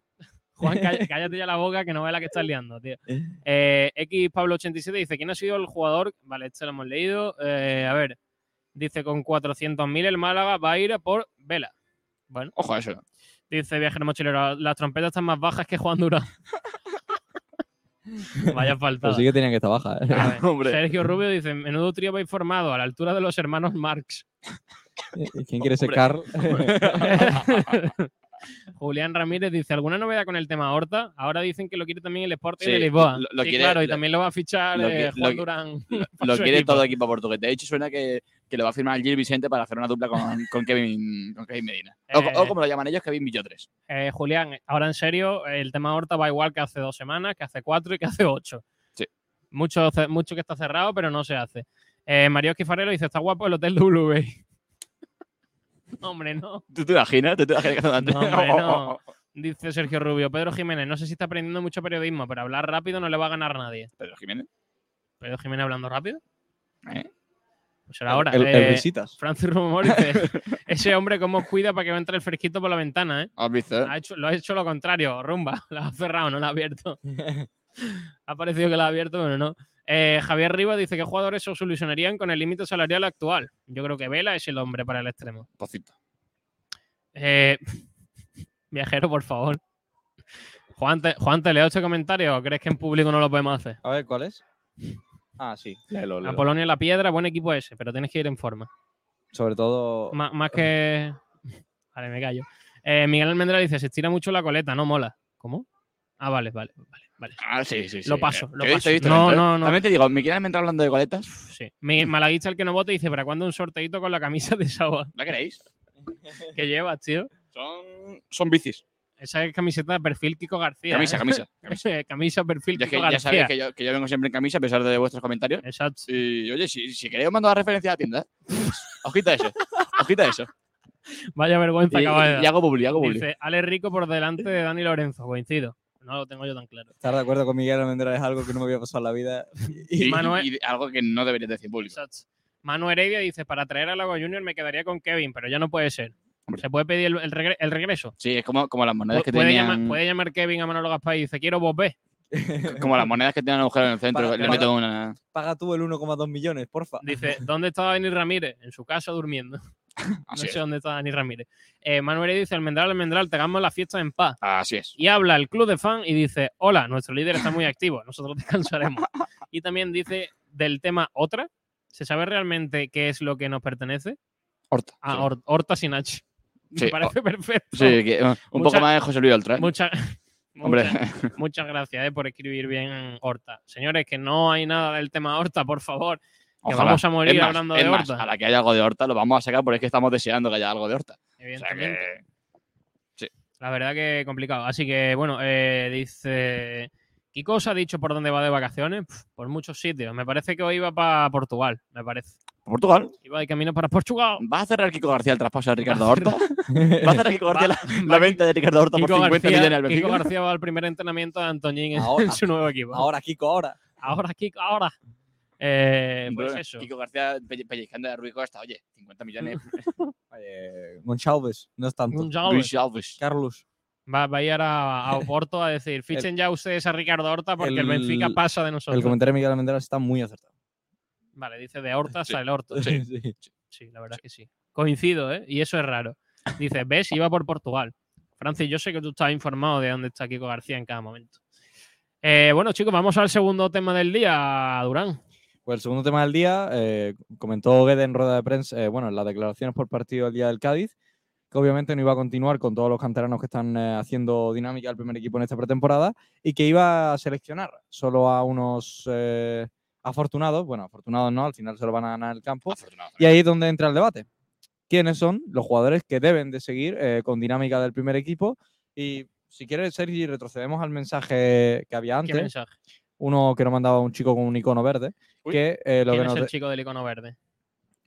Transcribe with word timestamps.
Juan, 0.54 0.78
cáll- 0.78 1.06
cállate 1.08 1.36
ya 1.36 1.46
la 1.46 1.56
boca 1.56 1.84
que 1.84 1.92
no 1.92 2.02
ve 2.02 2.10
la 2.10 2.18
que 2.20 2.26
estás 2.26 2.44
liando, 2.44 2.80
tío. 2.80 2.96
Eh, 3.44 3.92
X 3.94 4.30
Pablo 4.32 4.54
87 4.56 4.96
dice, 4.98 5.16
¿quién 5.16 5.30
ha 5.30 5.34
sido 5.34 5.56
el 5.56 5.66
jugador? 5.66 6.14
Vale, 6.22 6.46
este 6.46 6.64
lo 6.64 6.70
hemos 6.70 6.86
leído. 6.86 7.36
Eh, 7.40 7.86
a 7.88 7.92
ver, 7.92 8.18
dice, 8.72 9.04
con 9.04 9.22
400.000 9.22 10.04
el 10.06 10.18
Málaga 10.18 10.56
va 10.56 10.72
a 10.72 10.78
ir 10.78 10.98
por 11.00 11.28
Vela. 11.36 11.72
Bueno, 12.28 12.50
Ojo 12.54 12.74
a 12.74 12.78
eso. 12.78 13.00
dice 13.48 13.78
Viajero 13.78 14.04
Mochilero, 14.04 14.54
las 14.56 14.74
trompetas 14.76 15.08
están 15.08 15.24
más 15.24 15.38
bajas 15.38 15.66
que 15.66 15.76
Juan 15.78 15.98
Durán. 15.98 16.22
Vaya 18.54 18.70
Pero 18.76 18.78
faltada. 18.78 19.14
sí 19.14 19.22
que 19.22 19.32
tenían 19.32 19.50
que 19.52 19.56
estar 19.56 19.70
bajas. 19.70 19.98
¿eh? 20.02 20.14
A 20.14 20.28
ver, 20.28 20.44
Hombre. 20.44 20.70
Sergio 20.70 21.02
Rubio 21.04 21.28
dice, 21.28 21.54
menudo 21.54 21.92
trío 21.92 22.10
habéis 22.10 22.28
formado 22.28 22.72
a 22.72 22.78
la 22.78 22.84
altura 22.84 23.14
de 23.14 23.20
los 23.20 23.36
hermanos 23.38 23.74
Marx. 23.74 24.26
¿Quién 25.46 25.60
quiere 25.60 25.76
ser. 25.76 25.90
Carl? 25.90 26.22
Julián 28.78 29.12
Ramírez 29.14 29.52
dice, 29.52 29.74
¿alguna 29.74 29.98
novedad 29.98 30.24
con 30.24 30.36
el 30.36 30.48
tema 30.48 30.72
Horta? 30.72 31.12
Ahora 31.16 31.40
dicen 31.42 31.68
que 31.68 31.76
lo 31.76 31.84
quiere 31.84 32.00
también 32.00 32.24
el 32.26 32.32
Sporting 32.32 32.66
Sí, 32.66 32.72
de 32.72 32.78
Lisboa. 32.78 33.18
lo- 33.18 33.28
lo 33.30 33.42
sí, 33.42 33.50
quiere- 33.50 33.64
claro, 33.64 33.82
y 33.82 33.86
lo- 33.86 33.92
también 33.92 34.12
lo 34.12 34.18
va 34.20 34.28
a 34.28 34.32
fichar 34.32 34.78
lo 34.78 34.88
eh, 34.88 35.10
Juan 35.18 35.36
Durán. 35.36 35.72
Lo 35.88 36.36
quiere 36.50 36.58
equipo. 36.58 36.72
todo 36.72 36.84
equipo 36.84 37.06
portugués. 37.06 37.40
De 37.40 37.50
hecho, 37.50 37.66
suena 37.66 37.90
que, 37.90 38.22
que 38.48 38.56
lo 38.56 38.64
va 38.64 38.70
a 38.70 38.72
firmar 38.72 39.00
Gil 39.02 39.16
Vicente 39.16 39.50
para 39.50 39.64
hacer 39.64 39.76
una 39.78 39.86
dupla 39.86 40.08
con, 40.08 40.20
con, 40.50 40.64
Kevin, 40.64 41.34
con 41.34 41.44
Kevin 41.46 41.64
Medina. 41.64 41.96
O, 42.14 42.20
Eh. 42.20 42.32
o 42.36 42.46
como 42.48 42.60
lo 42.60 42.66
llaman 42.66 42.86
ellos, 42.86 43.02
Kevin 43.02 43.24
Villotres. 43.24 43.68
Eh, 43.88 44.10
Julián, 44.12 44.56
ahora 44.66 44.86
en 44.86 44.94
serio, 44.94 45.46
el 45.46 45.72
tema 45.72 45.94
Horta 45.94 46.16
va 46.16 46.28
igual 46.28 46.52
que 46.52 46.60
hace 46.60 46.80
dos 46.80 46.96
semanas, 46.96 47.34
que 47.36 47.44
hace 47.44 47.62
cuatro 47.62 47.94
y 47.94 47.98
que 47.98 48.06
hace 48.06 48.24
ocho. 48.24 48.62
Sí. 48.94 49.04
Mucho, 49.50 49.90
mucho 50.08 50.34
que 50.34 50.40
está 50.42 50.56
cerrado, 50.56 50.92
pero 50.94 51.10
no 51.10 51.24
se 51.24 51.34
hace. 51.36 51.64
Eh, 52.06 52.28
Mario 52.30 52.52
Esquifarelo 52.52 52.90
dice, 52.90 53.04
está 53.06 53.18
guapo 53.18 53.46
el 53.46 53.52
Hotel 53.54 53.74
W. 53.74 54.46
Hombre, 56.00 56.34
no. 56.34 56.64
¿Tú 56.74 56.84
te 56.84 56.92
imaginas? 56.92 57.36
¿Tú 57.36 57.46
te 57.46 57.52
imaginas 57.54 57.76
que 57.76 58.12
No, 58.12 58.20
hombre, 58.20 58.48
no. 58.48 58.98
Dice 59.34 59.72
Sergio 59.72 60.00
Rubio. 60.00 60.30
Pedro 60.30 60.52
Jiménez, 60.52 60.86
no 60.86 60.96
sé 60.96 61.06
si 61.06 61.12
está 61.12 61.26
aprendiendo 61.26 61.62
mucho 61.62 61.80
periodismo, 61.82 62.26
pero 62.26 62.42
hablar 62.42 62.68
rápido 62.68 62.98
no 62.98 63.08
le 63.08 63.16
va 63.16 63.26
a 63.26 63.30
ganar 63.30 63.56
nadie. 63.56 63.90
Pedro 63.96 64.16
Jiménez. 64.16 64.46
¿Pedro 65.18 65.38
Jiménez 65.38 65.64
hablando 65.64 65.88
rápido? 65.88 66.18
¿eh? 66.92 67.08
Pues 67.84 67.96
será 67.96 68.12
ahora. 68.12 68.32
El, 68.32 68.46
el 68.46 68.74
Eh. 68.74 68.80
Francis 69.18 69.48
Rumor 69.48 69.84
dice, 69.84 70.12
ese 70.66 70.94
hombre 70.94 71.18
cómo 71.18 71.44
cuida 71.46 71.72
para 71.72 71.84
que 71.84 71.96
entre 71.96 72.16
el 72.16 72.22
fresquito 72.22 72.60
por 72.60 72.68
la 72.68 72.76
ventana, 72.76 73.22
¿eh? 73.22 73.30
¿Has 73.36 73.50
visto? 73.50 73.86
Ha 73.88 73.96
hecho, 73.96 74.16
lo 74.16 74.26
ha 74.28 74.34
hecho 74.34 74.54
lo 74.54 74.64
contrario, 74.64 75.22
rumba. 75.22 75.64
La 75.70 75.86
ha 75.86 75.92
cerrado, 75.92 76.30
no 76.30 76.38
la 76.40 76.48
ha 76.48 76.50
abierto. 76.50 76.98
ha 78.26 78.36
parecido 78.36 78.68
que 78.68 78.76
la 78.76 78.84
ha 78.84 78.88
abierto, 78.88 79.22
pero 79.22 79.38
no. 79.38 79.54
Eh, 79.90 80.20
Javier 80.22 80.52
Rivas 80.54 80.76
dice 80.76 80.98
que 80.98 81.02
jugadores 81.02 81.42
se 81.42 81.54
solucionarían 81.54 82.18
con 82.18 82.30
el 82.30 82.38
límite 82.38 82.66
salarial 82.66 83.04
actual. 83.04 83.50
Yo 83.66 83.82
creo 83.82 83.96
que 83.96 84.08
Vela 84.08 84.34
es 84.34 84.46
el 84.46 84.58
hombre 84.58 84.84
para 84.84 85.00
el 85.00 85.06
extremo. 85.06 85.48
Pocito. 85.56 85.94
Eh, 87.14 87.56
viajero, 88.70 89.08
por 89.08 89.22
favor. 89.22 89.56
Juan, 90.76 91.00
te, 91.00 91.14
Juan, 91.14 91.42
¿te 91.42 91.54
leo 91.54 91.66
este 91.66 91.80
comentario 91.80 92.36
o 92.36 92.42
crees 92.42 92.60
que 92.60 92.68
en 92.68 92.76
público 92.76 93.10
no 93.10 93.18
lo 93.18 93.30
podemos 93.30 93.58
hacer? 93.58 93.78
A 93.82 93.90
ver, 93.90 94.04
¿cuál 94.04 94.24
es? 94.24 94.44
Ah, 95.38 95.56
sí, 95.56 95.74
léelo, 95.88 96.20
léelo. 96.20 96.32
Apolonia 96.32 96.66
La 96.66 96.76
Piedra, 96.76 97.08
buen 97.10 97.24
equipo 97.26 97.52
ese, 97.54 97.74
pero 97.76 97.90
tienes 97.90 98.10
que 98.10 98.18
ir 98.20 98.26
en 98.26 98.36
forma. 98.36 98.68
Sobre 99.32 99.56
todo. 99.56 100.12
Má- 100.12 100.32
más 100.32 100.50
que. 100.50 101.12
Vale, 101.94 102.08
me 102.10 102.20
callo. 102.20 102.42
Eh, 102.84 103.06
Miguel 103.08 103.28
Almendra 103.28 103.58
dice: 103.58 103.78
se 103.78 103.86
estira 103.86 104.10
mucho 104.10 104.30
la 104.30 104.42
coleta, 104.42 104.74
no 104.74 104.84
mola. 104.84 105.16
¿Cómo? 105.38 105.66
Ah, 106.18 106.30
vale, 106.30 106.50
vale, 106.50 106.72
vale. 106.76 107.04
Vale. 107.18 107.34
Ah, 107.46 107.64
sí, 107.64 107.88
sí, 107.88 108.02
sí. 108.02 108.08
Lo 108.08 108.18
paso, 108.18 108.50
lo 108.54 108.64
visto, 108.64 108.90
No, 109.08 109.32
no, 109.32 109.58
no. 109.58 109.66
También 109.66 109.82
te 109.82 109.90
digo, 109.90 110.08
me 110.08 110.22
quieren 110.22 110.46
entrar 110.46 110.62
hablando 110.62 110.82
de 110.82 110.88
coletas. 110.90 111.26
Sí. 111.26 111.70
Mi 111.80 112.06
malaguista, 112.06 112.48
el 112.48 112.56
que 112.56 112.64
no 112.64 112.72
vote, 112.72 112.92
dice: 112.92 113.10
¿para 113.10 113.24
cuándo 113.24 113.44
un 113.44 113.52
sorteito 113.52 114.00
con 114.00 114.10
la 114.10 114.20
camisa 114.20 114.56
de 114.56 114.68
Sawa? 114.68 115.06
¿La 115.14 115.24
queréis? 115.24 115.60
que 116.54 116.66
llevas, 116.66 117.00
tío? 117.00 117.28
Son, 117.52 118.22
son 118.30 118.50
bicis. 118.50 118.84
Esa 119.16 119.44
es 119.44 119.52
camiseta 119.52 119.94
de 119.94 120.00
perfil 120.00 120.36
Kiko 120.38 120.58
García. 120.60 120.94
Camisa, 120.94 121.16
¿eh? 121.16 121.18
camisa. 121.60 122.04
camisa 122.08 122.44
perfil 122.44 122.78
Ya, 122.78 122.86
Kiko 122.86 122.90
que, 122.90 122.96
ya 122.98 123.10
García. 123.10 123.18
sabéis 123.20 123.46
que 123.48 123.56
yo, 123.58 123.72
que 123.72 123.84
yo 123.84 123.92
vengo 123.92 124.06
siempre 124.06 124.28
en 124.28 124.32
camisa 124.32 124.58
a 124.58 124.60
pesar 124.60 124.84
de 124.84 124.96
vuestros 124.96 125.20
comentarios. 125.20 125.60
Exacto. 125.64 126.02
Y 126.06 126.48
oye, 126.52 126.68
si, 126.68 126.88
si 126.90 127.10
queréis 127.10 127.26
os 127.26 127.32
mando 127.32 127.48
la 127.48 127.54
referencia 127.56 127.90
a 127.90 127.94
la 127.94 127.96
tienda. 127.96 128.20
¿eh? 128.20 128.24
Ojita 129.04 129.34
eso. 129.34 129.52
Ojita 130.00 130.24
eso. 130.24 130.46
Vaya 131.34 131.58
vergüenza 131.58 132.00
Y, 132.00 132.04
acaba 132.06 132.26
de 132.26 132.32
dar. 132.34 132.44
y 132.44 132.46
hago 132.46 132.60
publi, 132.60 132.86
hago 132.86 133.00
publi. 133.00 133.14
Dice, 133.14 133.36
Ale 133.40 133.62
Rico 133.62 133.90
por 133.90 134.06
delante 134.06 134.44
de 134.48 134.62
Dani 134.62 134.82
Lorenzo. 134.84 135.24
Coincido. 135.24 135.76
No 136.08 136.16
lo 136.16 136.26
tengo 136.26 136.46
yo 136.46 136.54
tan 136.54 136.66
claro. 136.66 136.90
Estar 136.92 137.14
de 137.14 137.20
acuerdo 137.20 137.44
con 137.44 137.54
Miguel 137.54 137.80
Almendra 137.80 138.16
es 138.16 138.22
algo 138.22 138.46
que 138.46 138.54
no 138.54 138.60
me 138.60 138.64
había 138.64 138.80
pasado 138.80 139.00
en 139.00 139.04
la 139.04 139.12
vida. 139.12 139.46
Y, 139.90 140.08
Manuel- 140.10 140.46
y 140.46 140.58
algo 140.64 140.88
que 140.90 141.02
no 141.02 141.24
deberías 141.26 141.50
decir 141.50 141.70
público. 141.70 141.92
Exacto. 142.00 142.28
Manu 142.62 142.88
Heredia 142.90 143.18
dice, 143.18 143.44
para 143.44 143.66
traer 143.66 143.90
a 143.90 143.96
Lago 143.96 144.12
Junior 144.14 144.42
me 144.42 144.54
quedaría 144.54 144.84
con 144.84 145.00
Kevin, 145.00 145.32
pero 145.34 145.48
ya 145.48 145.58
no 145.58 145.68
puede 145.68 145.90
ser. 145.90 146.14
Hombre. 146.46 146.62
¿Se 146.62 146.70
puede 146.70 146.86
pedir 146.86 147.06
el, 147.08 147.18
el 147.18 147.30
regre- 147.30 147.56
el 147.58 147.70
regreso? 147.70 148.14
Sí, 148.16 148.38
es 148.38 148.44
como, 148.44 148.68
como 148.68 148.86
las 148.86 148.94
monedas 148.94 149.22
que 149.22 149.32
¿Puede, 149.32 149.48
tenían. 149.48 149.68
llamar, 149.68 149.86
puede 149.88 150.06
llamar 150.06 150.32
Kevin 150.32 150.62
a 150.62 150.66
Manolo 150.66 150.88
Gaspar 150.88 151.16
y 151.16 151.20
dice, 151.20 151.38
quiero 151.38 151.60
vos 151.60 151.76
B. 151.76 151.94
Como 152.80 152.96
las 152.96 153.06
monedas 153.06 153.32
que 153.34 153.42
tenían 153.42 153.60
agujero 153.60 153.86
en 153.86 153.92
el 153.92 154.00
centro. 154.00 154.36
Le 154.36 154.48
meto 154.48 154.74
una. 154.74 155.14
Paga 155.32 155.56
tú 155.56 155.74
el 155.74 155.82
1,2 155.82 156.28
millones, 156.28 156.66
porfa. 156.68 156.98
Dice, 157.02 157.36
¿dónde 157.40 157.68
está 157.68 157.84
Dani 157.84 158.08
Ramírez? 158.10 158.56
En 158.60 158.72
su 158.72 158.84
casa 158.84 159.12
durmiendo. 159.12 159.58
Así 160.26 160.42
no 160.42 160.46
es. 160.46 160.52
sé 160.52 160.58
dónde 160.58 160.76
está 160.78 160.90
Dani 160.90 161.10
Ramírez. 161.10 161.48
Eh, 161.80 162.00
Manu 162.02 162.22
Heredia 162.24 162.40
dice, 162.40 162.54
Almendral, 162.54 162.90
Almendral, 162.90 163.28
te 163.30 163.36
hagamos 163.36 163.60
la 163.62 163.70
fiesta 163.70 164.00
en 164.00 164.12
paz. 164.12 164.36
Así 164.40 164.76
es. 164.76 164.94
Y 164.96 165.08
habla 165.08 165.36
el 165.36 165.48
club 165.48 165.68
de 165.68 165.78
fan 165.78 166.02
y 166.04 166.14
dice, 166.14 166.50
hola, 166.58 166.88
nuestro 166.88 167.14
líder 167.14 167.36
está 167.36 167.50
muy 167.50 167.64
activo, 167.64 168.02
nosotros 168.06 168.36
descansaremos. 168.36 169.04
y 169.50 169.60
también 169.60 169.92
dice 169.92 170.30
del 170.50 170.80
tema 170.80 171.08
otra, 171.12 171.48
¿se 171.86 172.04
sabe 172.04 172.26
realmente 172.26 172.88
qué 172.88 173.08
es 173.08 173.20
lo 173.20 173.36
que 173.36 173.48
nos 173.48 173.62
pertenece? 173.62 174.16
Horta. 174.68 174.92
Ah, 175.00 175.28
sí. 175.30 175.40
Horta 175.44 175.76
sin 175.76 175.94
H. 175.94 176.20
Me 176.70 176.78
Sí, 176.80 176.86
parece 176.88 177.22
perfecto. 177.22 177.68
Sí, 177.76 178.04
que, 178.04 178.18
un 178.22 178.60
Mucha- 178.60 178.70
poco 178.70 178.80
más 178.80 178.94
de 178.94 179.00
José 179.00 179.20
Luis 179.20 179.32
Oltra. 179.32 179.56
¿eh? 179.56 179.60
Muchas, 179.60 179.90
Hombre, 180.60 180.84
muchas, 180.84 181.38
muchas 181.38 181.66
gracias 181.66 182.06
eh, 182.06 182.12
por 182.12 182.26
escribir 182.26 182.66
bien 182.66 183.16
Horta. 183.22 183.60
Señores, 183.64 184.04
que 184.04 184.18
no 184.18 184.52
hay 184.52 184.66
nada 184.66 184.96
del 184.96 185.10
tema 185.10 185.38
Horta, 185.38 185.64
por 185.64 185.80
favor. 185.80 186.20
Que 186.68 186.74
ojalá. 186.74 186.90
vamos 186.90 187.04
a 187.04 187.10
morir 187.10 187.36
más, 187.38 187.46
hablando 187.48 187.74
de 187.74 187.84
más, 187.84 188.08
Horta. 188.10 188.22
A 188.22 188.26
la 188.26 188.38
que 188.38 188.44
haya 188.46 188.58
algo 188.58 188.72
de 188.74 188.80
Horta 188.80 189.06
lo 189.06 189.14
vamos 189.14 189.38
a 189.38 189.40
sacar 189.40 189.64
porque 189.64 189.76
es 189.76 189.80
que 189.80 189.86
estamos 189.86 190.10
deseando 190.10 190.48
que 190.50 190.56
haya 190.56 190.70
algo 190.70 190.88
de 190.88 190.94
Horta. 190.94 191.14
O 191.14 191.36
sea 191.36 191.46
Evidentemente. 191.46 191.98
que. 193.16 193.28
La 193.60 193.70
verdad 193.70 193.92
que 193.92 194.22
complicado. 194.24 194.64
Así 194.66 194.86
que, 194.86 195.14
bueno, 195.16 195.38
eh, 195.42 195.90
dice. 195.92 196.90
Kiko 197.32 197.54
os 197.54 197.66
ha 197.66 197.74
dicho 197.74 197.98
por 197.98 198.14
dónde 198.14 198.30
va 198.30 198.42
de 198.42 198.50
vacaciones? 198.50 199.04
Por 199.34 199.48
muchos 199.48 199.78
sitios. 199.80 200.14
Me 200.14 200.24
parece 200.24 200.56
que 200.56 200.62
hoy 200.62 200.76
iba 200.76 200.90
para 200.92 201.28
Portugal, 201.30 201.80
me 201.92 202.02
parece. 202.02 202.38
Portugal. 202.64 203.10
Iba 203.22 203.38
de 203.40 203.46
camino 203.46 203.72
para 203.72 203.88
Portugal. 203.88 204.38
¿Va 204.52 204.60
a 204.62 204.66
cerrar 204.66 204.90
Kiko 204.90 205.08
García 205.08 205.32
el 205.34 205.38
traspaso 205.38 205.70
de 205.70 205.76
Ricardo 205.76 206.08
Horta? 206.08 206.30
¿Va 206.30 207.12
a 207.12 207.14
cerrar 207.14 207.32
Kiko 207.32 207.46
García 207.46 207.68
la, 207.68 207.78
la 208.06 208.18
venta 208.18 208.44
de 208.44 208.52
Ricardo 208.52 208.80
Horta 208.82 208.98
por 208.98 209.06
Kiko 209.08 209.16
50 209.24 209.30
García, 209.30 209.50
millones 209.58 209.78
al 209.78 209.82
Kiko 209.88 209.88
Benfica? 210.08 210.18
García 210.18 210.40
va 210.40 210.50
al 210.50 210.60
primer 210.60 210.84
entrenamiento 210.84 211.40
de 211.40 211.46
Antoñín 211.46 211.92
en, 211.92 212.00
Ahora. 212.00 212.24
en 212.24 212.32
su 212.32 212.46
nuevo 212.46 212.68
equipo. 212.68 212.94
Ahora, 212.94 213.20
Kiko, 213.20 213.48
ahora. 213.50 213.74
ahora 214.00 214.34
Kiko, 214.34 214.60
ahora. 214.60 214.92
Eh, 215.60 216.30
pues 216.34 216.46
Bueno, 216.48 216.60
eso. 216.60 216.78
Kiko 216.78 216.96
García 216.96 217.36
pellizcando 217.68 218.08
de 218.08 218.16
Rui 218.16 218.30
Costa. 218.32 218.60
Oye, 218.60 218.82
50 218.94 219.24
millones. 219.24 219.58
Gonçalves, 221.02 221.68
no 221.76 221.88
es 221.88 221.94
tanto. 221.94 222.16
Un 222.16 222.22
Gonzalo 222.24 222.52
Luis 222.52 222.74
Alves. 222.74 223.16
Carlos. 223.18 223.66
Va, 224.12 224.26
va 224.26 224.38
a 224.38 224.42
ir 224.42 224.52
a, 224.52 225.08
a 225.10 225.16
Oporto 225.18 225.62
a 225.62 225.70
decir, 225.70 226.02
fichen 226.02 226.36
ya 226.36 226.50
ustedes 226.50 226.86
a 226.86 226.92
Ricardo 226.92 227.30
Horta 227.30 227.56
porque 227.56 227.72
el, 227.74 227.78
el- 227.80 227.86
Benfica 227.86 228.30
pasa 228.30 228.62
de 228.62 228.68
El 228.68 228.74
nosotros. 228.74 229.02
comentario 229.02 229.32
de 229.32 229.34
Miguel 229.34 229.50
Almendra 229.50 229.76
está 229.76 229.98
muy 229.98 230.22
acertado. 230.22 230.54
Vale, 231.34 231.58
dice 231.58 231.80
de 231.82 231.94
Horta 231.94 232.20
hasta 232.20 232.38
Sí. 232.38 232.42
el 232.42 232.48
Horto. 232.48 232.74
Sí. 232.82 233.02
Sí, 233.70 233.90
la 233.90 234.00
verdad 234.00 234.18
es 234.18 234.22
que 234.22 234.28
sí. 234.30 234.48
Coincido, 234.72 235.32
¿eh? 235.32 235.44
Y 235.46 235.60
eso 235.60 235.78
es 235.78 235.84
raro. 235.84 236.16
Dice, 236.58 236.84
ves, 236.84 237.12
iba 237.12 237.28
por 237.28 237.44
Portugal. 237.44 237.92
Francis, 238.38 238.70
yo 238.70 238.78
sé 238.78 238.92
que 238.92 239.00
tú 239.02 239.10
estás 239.10 239.30
informado 239.30 239.80
de 239.80 239.90
dónde 239.90 240.08
está 240.08 240.26
Kiko 240.26 240.46
García 240.46 240.78
en 240.78 240.86
cada 240.86 241.02
momento. 241.02 241.38
Eh, 242.22 242.50
bueno, 242.54 242.72
chicos, 242.72 242.92
vamos 242.92 243.16
al 243.18 243.28
segundo 243.28 243.70
tema 243.70 243.92
del 243.92 244.10
día, 244.12 244.80
Durán. 244.84 245.20
Pues 245.68 245.80
el 245.80 245.82
segundo 245.82 246.02
tema 246.02 246.22
del 246.22 246.32
día, 246.32 246.70
eh, 246.72 247.14
comentó 247.36 247.84
Guede 247.84 248.02
en 248.02 248.14
rueda 248.14 248.36
de 248.36 248.42
prensa, 248.42 248.82
eh, 248.82 248.88
bueno, 248.88 249.08
en 249.08 249.14
las 249.14 249.26
declaraciones 249.26 249.74
por 249.74 249.86
partido 249.86 250.24
del 250.24 250.32
día 250.32 250.46
del 250.46 250.60
Cádiz, 250.60 250.96
que 251.50 251.58
obviamente 251.58 251.94
no 251.94 252.00
iba 252.00 252.12
a 252.12 252.14
continuar 252.14 252.58
con 252.58 252.74
todos 252.74 252.88
los 252.88 252.98
canteranos 252.98 253.38
que 253.38 253.44
están 253.44 253.76
eh, 253.76 253.96
haciendo 253.96 254.54
dinámica 254.54 254.88
al 254.88 254.96
primer 254.96 255.18
equipo 255.18 255.36
en 255.36 255.42
esta 255.42 255.58
pretemporada 255.58 256.14
y 256.42 256.54
que 256.54 256.66
iba 256.66 257.12
a 257.12 257.18
seleccionar 257.18 257.70
solo 257.90 258.30
a 258.30 258.44
unos 258.44 259.06
eh, 259.12 259.66
afortunados, 260.02 260.64
bueno, 260.64 260.84
afortunados 260.84 261.30
no, 261.34 261.44
al 261.44 261.52
final 261.52 261.76
se 261.76 261.84
lo 261.84 261.92
van 261.92 262.06
a 262.06 262.10
ganar 262.12 262.34
el 262.34 262.40
campo, 262.40 262.72
y 263.18 263.26
ahí 263.26 263.40
es 263.40 263.44
donde 263.44 263.68
entra 263.68 263.88
el 263.88 263.94
debate. 263.94 264.24
¿Quiénes 264.88 265.18
son 265.18 265.42
los 265.50 265.66
jugadores 265.66 266.00
que 266.02 266.18
deben 266.18 266.50
de 266.50 266.60
seguir 266.60 266.96
eh, 266.98 267.20
con 267.22 267.40
dinámica 267.40 267.78
del 267.78 267.92
primer 267.92 268.16
equipo? 268.16 268.56
Y 268.94 269.26
si 269.48 269.66
quieres, 269.66 269.94
Sergi, 269.94 270.24
retrocedemos 270.26 270.82
al 270.82 270.88
mensaje 270.88 271.84
que 271.90 271.94
había 271.96 272.14
¿Qué 272.14 272.20
antes, 272.20 272.36
mensaje? 272.36 272.72
Uno 273.18 273.54
que 273.56 273.64
nos 273.64 273.72
mandaba 273.72 274.00
un 274.00 274.12
chico 274.12 274.34
con 274.34 274.44
un 274.44 274.56
icono 274.56 274.82
verde, 274.82 275.12
Uy, 275.42 275.52
que 275.52 275.78
eh, 275.84 276.04
lo 276.04 276.12
¿Quién 276.12 276.22
que 276.24 276.26
es 276.28 276.34
nos 276.34 276.42
el 276.42 276.46
chico 276.48 276.68
del 276.68 276.80
icono 276.80 277.04
verde? 277.04 277.36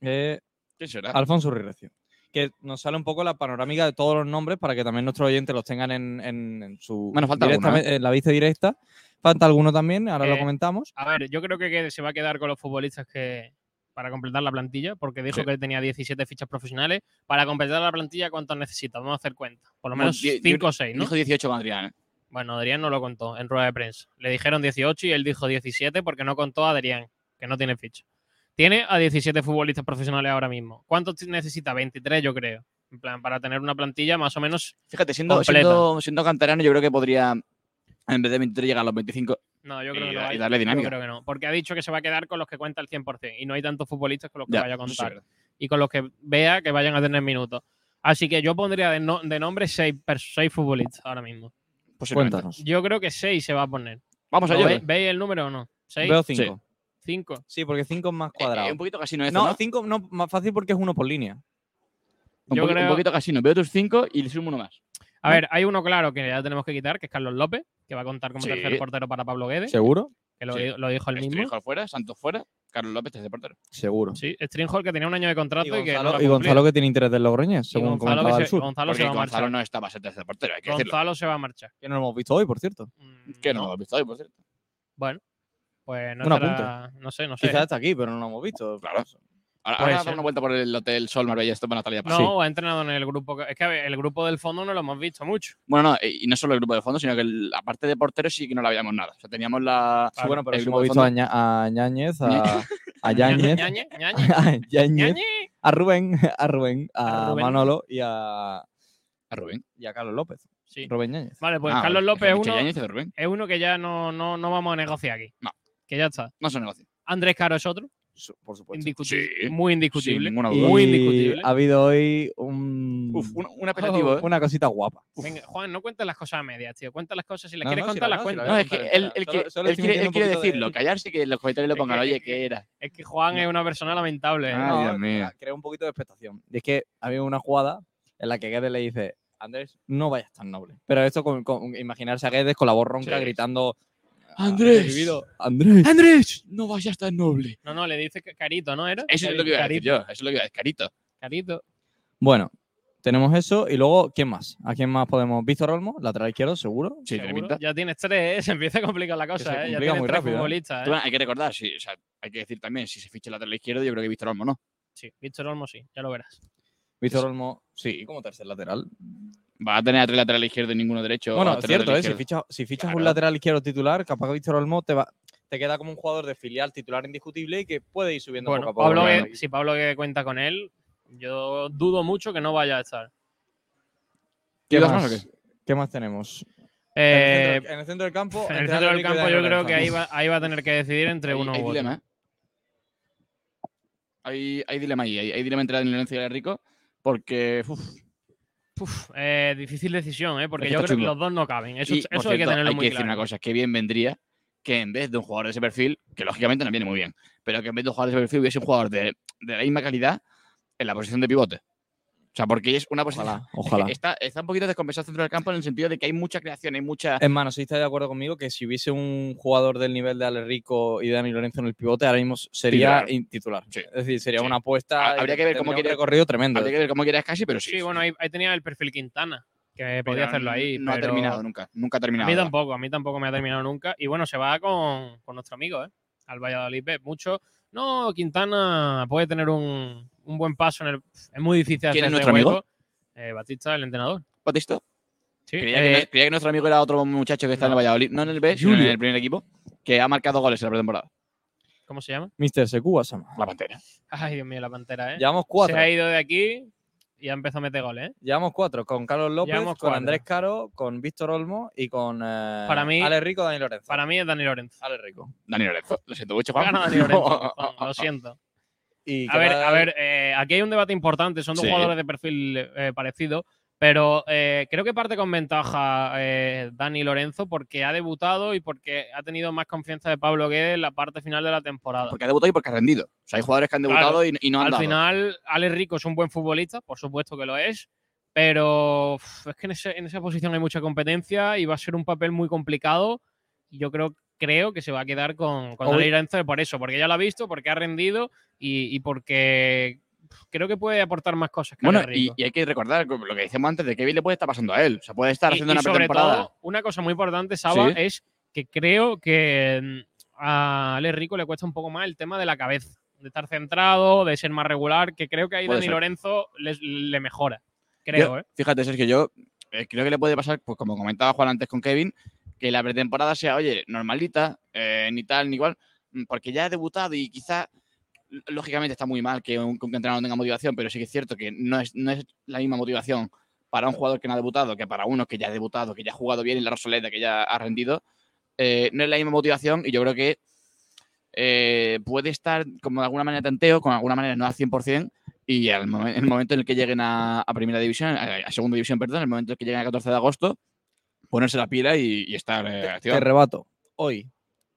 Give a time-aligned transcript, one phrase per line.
[0.00, 0.40] eh,
[0.78, 1.10] ¿Quién será?
[1.12, 1.90] Alfonso Ruiz Recio,
[2.32, 5.28] que nos sale un poco la panorámica de todos los nombres para que también nuestros
[5.28, 8.76] oyentes los tengan en, en- en su Bueno, falta alguno, directamente- en la vista directa.
[9.20, 10.92] Falta alguno también, ahora lo Eh, comentamos.
[10.96, 13.52] A ver, yo creo que se va a quedar con los futbolistas que
[13.94, 15.44] para completar la plantilla, porque dijo Sí.
[15.46, 17.00] que tenía 17 fichas profesionales.
[17.26, 18.98] Para completar la plantilla, ¿cuántos necesita?
[18.98, 19.70] Vamos a hacer cuenta.
[19.80, 21.02] Por lo menos die- 5 o 6, ¿no?
[21.04, 21.92] Dijo 18 con Adrián.
[22.32, 24.06] Bueno, Adrián no lo contó en rueda de prensa.
[24.18, 27.06] Le dijeron 18 y él dijo 17 porque no contó a Adrián,
[27.38, 28.02] que no tiene ficha.
[28.56, 30.82] Tiene a 17 futbolistas profesionales ahora mismo.
[30.86, 31.72] ¿Cuántos necesita?
[31.74, 32.64] 23, yo creo.
[32.90, 34.74] En plan, para tener una plantilla más o menos.
[34.88, 37.32] Fíjate, siendo, siendo, siendo canterano, yo creo que podría,
[38.08, 39.38] en vez de 23, llegar a los 25.
[39.62, 40.32] No, yo creo Y que no.
[40.32, 40.88] y darle Yo dinámica.
[40.88, 41.22] creo que no.
[41.24, 43.36] Porque ha dicho que se va a quedar con los que cuenta el 100%.
[43.38, 45.22] Y no hay tantos futbolistas con los que Ya, vaya a sí contar.
[45.58, 47.62] y con los que vea que vayan a tener minutos.
[48.02, 51.52] Así que yo pondría de, no- de nombre 6 seis futbolistas ahora mismo.
[52.02, 52.34] Posiblemente.
[52.34, 52.58] Cuéntanos.
[52.64, 54.00] Yo creo que 6 se va a poner.
[54.30, 54.66] Vamos ¿Lo allá.
[54.66, 55.68] ve- ¿Veis el número o no?
[55.88, 56.08] ¿6?
[56.08, 56.60] Veo cinco.
[57.06, 57.44] ¿5?
[57.46, 58.68] Sí, porque cinco es más Eh, cuadrado.
[58.68, 59.54] eh, un poquito casino esto, no, ¿no?
[59.54, 61.34] cinco no, más fácil porque es uno por línea.
[62.48, 63.40] Un, Yo un creo- poquito casino.
[63.40, 64.80] Veo tus 5 y le sumo uno más.
[65.22, 67.94] A ver, hay uno claro que ya tenemos que quitar, que es Carlos López, que
[67.94, 68.48] va a contar como Sí.
[68.50, 70.10] tercer portero para Pablo Guedes, ¿Seguro?
[70.42, 70.58] Que lo, Sí.
[70.64, 71.30] di- lo dijo él mismo.
[71.30, 72.42] Stringhold fuera, Santos fuera,
[72.72, 73.54] Carlos López tercer portero.
[73.70, 74.14] Seguro.
[74.16, 76.26] Sí, Stringhold que tenía un año de contrato y, Y que no Gonzalo, lo y.
[76.26, 78.60] Gonzalo que tiene interés del Logroñés, según Gonzalo, comentaba el se, sur.
[78.60, 79.50] Gonzalo Porque se va a Gonzalo marchar.
[79.52, 80.90] no está ser tercer portero, hay que decirlo.
[80.90, 81.70] Gonzalo se va a marchar.
[81.80, 82.86] Que no lo hemos visto hoy, por cierto.
[82.96, 84.34] Mm, Que no lo hemos visto hoy, por cierto.
[84.96, 85.20] Bueno,
[85.84, 87.46] pues no estará- no sé, no sé.
[87.46, 88.78] Quizás está aquí, pero no lo hemos visto.
[88.80, 89.04] Claro.
[89.64, 90.12] Ahora, Puede ahora dar ser.
[90.14, 92.18] una vuelta por el Hotel Sol Marbella, esto para Natalia Paz.
[92.18, 93.40] No, ha entrenado en el grupo.
[93.42, 95.54] Es que a ver, el grupo del fondo no lo hemos visto mucho.
[95.66, 97.96] Bueno, no, y no solo el grupo de fondo, sino que el- la parte de
[97.96, 99.12] porteros sí que no la veíamos nada.
[99.16, 100.10] O sea, teníamos la.
[100.14, 101.20] Sí, bueno, pero el sí grupo hemos visto a, fondo.
[101.22, 102.64] Ña- a Ñáñez, a,
[103.02, 105.22] a Yáñez, a Yáñez, Ñañe.
[105.62, 107.44] a Rubén, a Rubén, a, A Rubén.
[107.44, 108.66] Manolo y a, A
[109.36, 109.64] Rubén.
[109.76, 110.48] y a Carlos López.
[110.64, 110.88] Sí.
[110.88, 111.38] Rubén Ñáñez.
[111.38, 113.12] Vale, pues Ah, Carlos López es uno, Yáñez y de Rubén.
[113.14, 115.32] es uno que ya no, no, no vamos a negociar aquí.
[115.40, 115.50] No.
[115.86, 116.32] Que ya está.
[116.40, 116.88] No son negocios.
[117.04, 117.88] Andrés Caro es otro.
[118.44, 118.74] Por supuesto.
[118.74, 119.28] Indiscutible.
[119.42, 119.48] Sí.
[119.50, 120.30] Muy Sin indiscutible.
[120.30, 120.50] duda.
[120.50, 121.40] Muy indiscutible.
[121.44, 124.20] ha habido hoy un, Uf, un, un apelativo, ¿eh?
[124.22, 125.02] una cosita guapa.
[125.16, 126.92] Venga, Juan, no cuentes las cosas a medias, tío.
[126.92, 127.50] Cuenta las cosas.
[127.50, 128.68] Si las No, quieres no, si contar, la- las no, si la cuentas.
[128.70, 129.12] No, es que él, entera.
[129.16, 131.08] él Solo- quiere, solo él estoy quiere- él metiendo un quiere poquito de- decirlo, callarse
[131.08, 132.66] y que en los comentarios le Es pongan, que- oye, ¿qué era?
[132.78, 134.50] Es que Juan es una persona lamentable.
[134.50, 134.54] ¿eh?
[134.54, 135.30] Ah, No, Dios mío.
[135.38, 136.42] Crea un poquito de expectación.
[136.50, 137.80] Y es que había una jugada
[138.18, 140.74] en la que Guedes le dice, Andrés, no vayas tan noble.
[140.86, 143.24] Pero esto con, con- imaginarse a Guedes con la voz ronca Sí.
[143.24, 143.76] gritando
[144.36, 145.08] Andrés.
[145.38, 145.86] Andrés.
[145.86, 147.58] Andrés, no vayas tan noble.
[147.62, 149.04] No, no, le dice que Carito, ¿no era?
[149.08, 149.96] Eso es lo que iba a decir yo.
[149.96, 150.92] Eso es lo que iba a decir, carito.
[151.18, 151.64] Carito.
[152.18, 152.50] Bueno,
[153.02, 154.56] tenemos eso y luego, ¿quién más?
[154.64, 155.44] ¿A quién más podemos?
[155.44, 156.98] Víctor Olmo, lateral izquierdo, seguro.
[157.04, 157.34] Sí, seguro.
[157.34, 157.58] pinta.
[157.60, 158.42] Ya tienes tres, ¿eh?
[158.42, 159.72] Se empieza a complicar la se cosa, ¿eh?
[159.72, 160.38] Ya complica tienes muy tres rápido, ¿eh?
[160.38, 160.90] futbolistas, ¿eh?
[160.90, 163.32] Bueno, hay que recordar, sí, o sea, hay que decir también, si se ficha el
[163.32, 164.60] lateral izquierdo, yo creo que Víctor Olmo no.
[164.94, 166.40] Sí, Víctor Olmo sí, ya lo verás.
[167.00, 168.86] Víctor Olmo, sí, como tercer lateral.
[169.66, 171.36] Va a tener a tres laterales izquierdos y ninguno derecho.
[171.36, 172.02] Bueno, es cierto, ¿eh?
[172.02, 175.06] si, fichas, si fichas un lateral izquierdo titular, capaz que Víctor Olmo te, va,
[175.48, 178.66] te queda como un jugador de filial titular indiscutible y que puede ir subiendo Bueno,
[178.66, 178.84] poco a poco.
[178.96, 179.26] Pablo, claro.
[179.26, 180.70] que- si Pablo que cuenta con él,
[181.10, 183.10] yo dudo mucho que no vaya a estar.
[184.68, 185.22] ¿Qué ¿Dudas más?
[185.24, 185.30] qué?
[185.66, 186.44] ¿Qué más tenemos?
[186.94, 188.46] Eh, en, el centro, en el centro del campo.
[188.50, 190.72] en el centro del campo yo creo que ahí va, ahí va a tener que
[190.72, 191.72] decidir entre Hay- uno hay u otro.
[191.74, 192.00] dilema, ¿eh?
[194.24, 196.60] Hay, hay dilema ahí, hay, hay dilema entre Dani Lorenzo y el Rico,
[197.02, 197.80] porque uf,
[198.82, 200.48] Uf, eh, difícil decisión, ¿eh?
[200.48, 201.76] porque Es que yo creo que los dos no caben.
[201.76, 203.72] Eso, y, eso por hay que tenerlo hay muy que decir una cosa, que bien
[203.72, 204.18] vendría
[204.64, 207.14] que en vez de un jugador de ese perfil, que lógicamente no viene muy bien,
[207.44, 209.56] pero que en vez de un jugador de ese perfil hubiese un jugador de, de
[209.56, 210.20] la misma calidad
[210.78, 211.60] en la posición de pivote.
[212.32, 213.26] O sea, porque es una posición...
[213.28, 213.86] Ojalá, ojalá.
[213.90, 216.14] está, está un poquito descompensado el centro del campo en el sentido de que hay
[216.14, 217.18] mucha creación, hay mucha...
[217.18, 219.92] Es más, no sé si estáis de acuerdo conmigo que si hubiese un jugador del
[219.92, 223.64] nivel de Ale Rico y Dani Lorenzo en el pivote, ahora mismo sería Titular.
[223.68, 223.80] Sí.
[223.80, 224.46] Es decir, sería Sí.
[224.46, 225.04] una apuesta.
[225.08, 226.58] Ha- habría que ver cómo quiere- recorrido tremendo.
[226.60, 227.70] Habría que ver cómo quieras casi, pero sí.
[227.70, 229.44] Sí, bueno, ahí, ahí tenía el perfil Quintana,
[229.74, 230.78] que podía hacerlo ahí.
[230.78, 232.30] No ha terminado nunca, nunca ha A terminado.
[232.30, 233.94] mí tampoco, a mí tampoco me ha terminado nunca.
[233.98, 235.88] Y bueno, se va con, con nuestro amigo, ¿eh?
[236.26, 236.98] Al Valladolid B.
[237.00, 237.42] Mucho.
[237.72, 241.02] No, Quintana puede tener un, un buen paso en el.
[241.12, 242.64] Es muy difícil hacer ¿Quién es nuestro amigo?
[243.14, 244.22] Eh, Batista, el entrenador.
[244.44, 244.78] ¿Batista?
[245.44, 247.74] Sí, Creía, eh, que, creía que nuestro amigo era otro muchacho que está en el
[247.74, 247.76] no.
[247.76, 249.44] Valladolid, no en el B, sino en el primer equipo,
[249.84, 251.10] que ha marcado goles en la pretemporada.
[251.84, 252.30] ¿Cómo se llama?
[252.38, 252.62] Mr.
[253.00, 253.26] Asama.
[253.36, 253.78] La pantera.
[254.08, 255.18] Ay, Dios mío, la pantera, ¿eh?
[255.18, 255.76] Llevamos cuatro.
[255.76, 256.64] Se ha ido de aquí
[257.18, 258.14] y ha empezado a meter goles, ¿eh?
[258.20, 258.86] Llevamos cuatro.
[258.86, 259.98] Con Carlos López, Llevamos con cuatro.
[259.98, 263.86] Andrés Caro, con Víctor Olmo y con eh, Para mí- Ale Rico, Dani Lorenzo.
[263.86, 264.78] Para mí es Dani Lorenzo.
[264.82, 265.34] Ale Rico.
[265.46, 266.00] Dani Lorenzo.
[266.06, 266.66] Lo siento mucho, Juan.
[266.66, 267.22] ganado Dani Lorenzo.
[267.56, 268.38] Juan, lo siento.
[269.04, 271.42] Y A ver, a ver, eh, aquí hay un debate importante.
[271.42, 271.68] Son dos Sí.
[271.70, 273.44] jugadores de perfil eh, parecido,
[273.78, 279.06] pero eh, creo que parte con ventaja eh, Dani Lorenzo porque ha debutado y porque
[279.12, 282.10] ha tenido más confianza de Pablo Guedes en la parte final de la temporada.
[282.10, 283.06] Porque ha debutado y porque ha rendido.
[283.06, 283.96] O sea, hay jugadores que han Claro.
[283.98, 284.82] debutado y, y no han Al dado.
[284.82, 287.88] final, Ale Rico es un buen futbolista, por supuesto que lo es,
[288.32, 291.94] pero es que en, ese- en esa posición hay mucha competencia y va a ser
[291.96, 293.20] un papel muy complicado.
[293.70, 294.14] Yo creo,
[294.44, 297.14] creo que se va a quedar con, con Dani Lorenzo por eso, porque ya lo
[297.14, 300.00] ha visto, porque ha rendido y, y porque
[300.50, 303.68] creo que puede aportar más cosas que Bueno, y, hay que recordar lo que decíamos
[303.68, 304.98] antes de que Kevin le puede estar pasando a él.
[305.00, 306.36] O sea, puede estar haciendo y una sobre pretemporada.
[306.36, 307.94] todo, una cosa muy importante, Saba, Sí.
[307.96, 312.36] es que creo que mm, a Ale Rico le cuesta un poco más el tema
[312.38, 315.76] de la cabeza, de estar centrado, de ser más regular, que creo que ahí Puede
[315.78, 315.92] Dani ser.
[315.94, 317.62] Lorenzo le mejora.
[318.04, 318.44] Creo, Yo- ¿eh?
[318.56, 319.30] Fíjate, Sergio, yo
[319.70, 322.12] eh, creo que le puede pasar, pues como comentaba Juan antes con Kevin,
[322.62, 325.76] que la pretemporada sea, oye, normalita, eh, ni tal, ni igual,
[326.12, 327.68] mm, porque ya ha debutado y quizá,
[328.46, 331.04] lógicamente está muy mal que un, que un entrenador no tenga motivación, pero sí que
[331.06, 333.28] es cierto que no es, no es la misma motivación
[333.68, 336.04] para un jugador que no ha debutado que para uno que ya ha debutado, que
[336.04, 338.04] ya ha jugado bien en la Rosaleda, que ya ha rendido.
[338.56, 340.38] Eh, no es la misma motivación y yo creo que
[341.32, 345.10] eh, puede estar como de alguna manera tanteo, con alguna manera no al 100%,
[345.46, 348.76] y al el momento en el que lleguen a, a primera división, a, a segunda
[348.76, 350.58] división, perdón, el momento en el que lleguen a 14 de agosto,
[351.32, 353.20] ponerse la pila y, y estar eh, Te activado.
[353.20, 353.66] rebato.
[353.96, 354.30] Hoy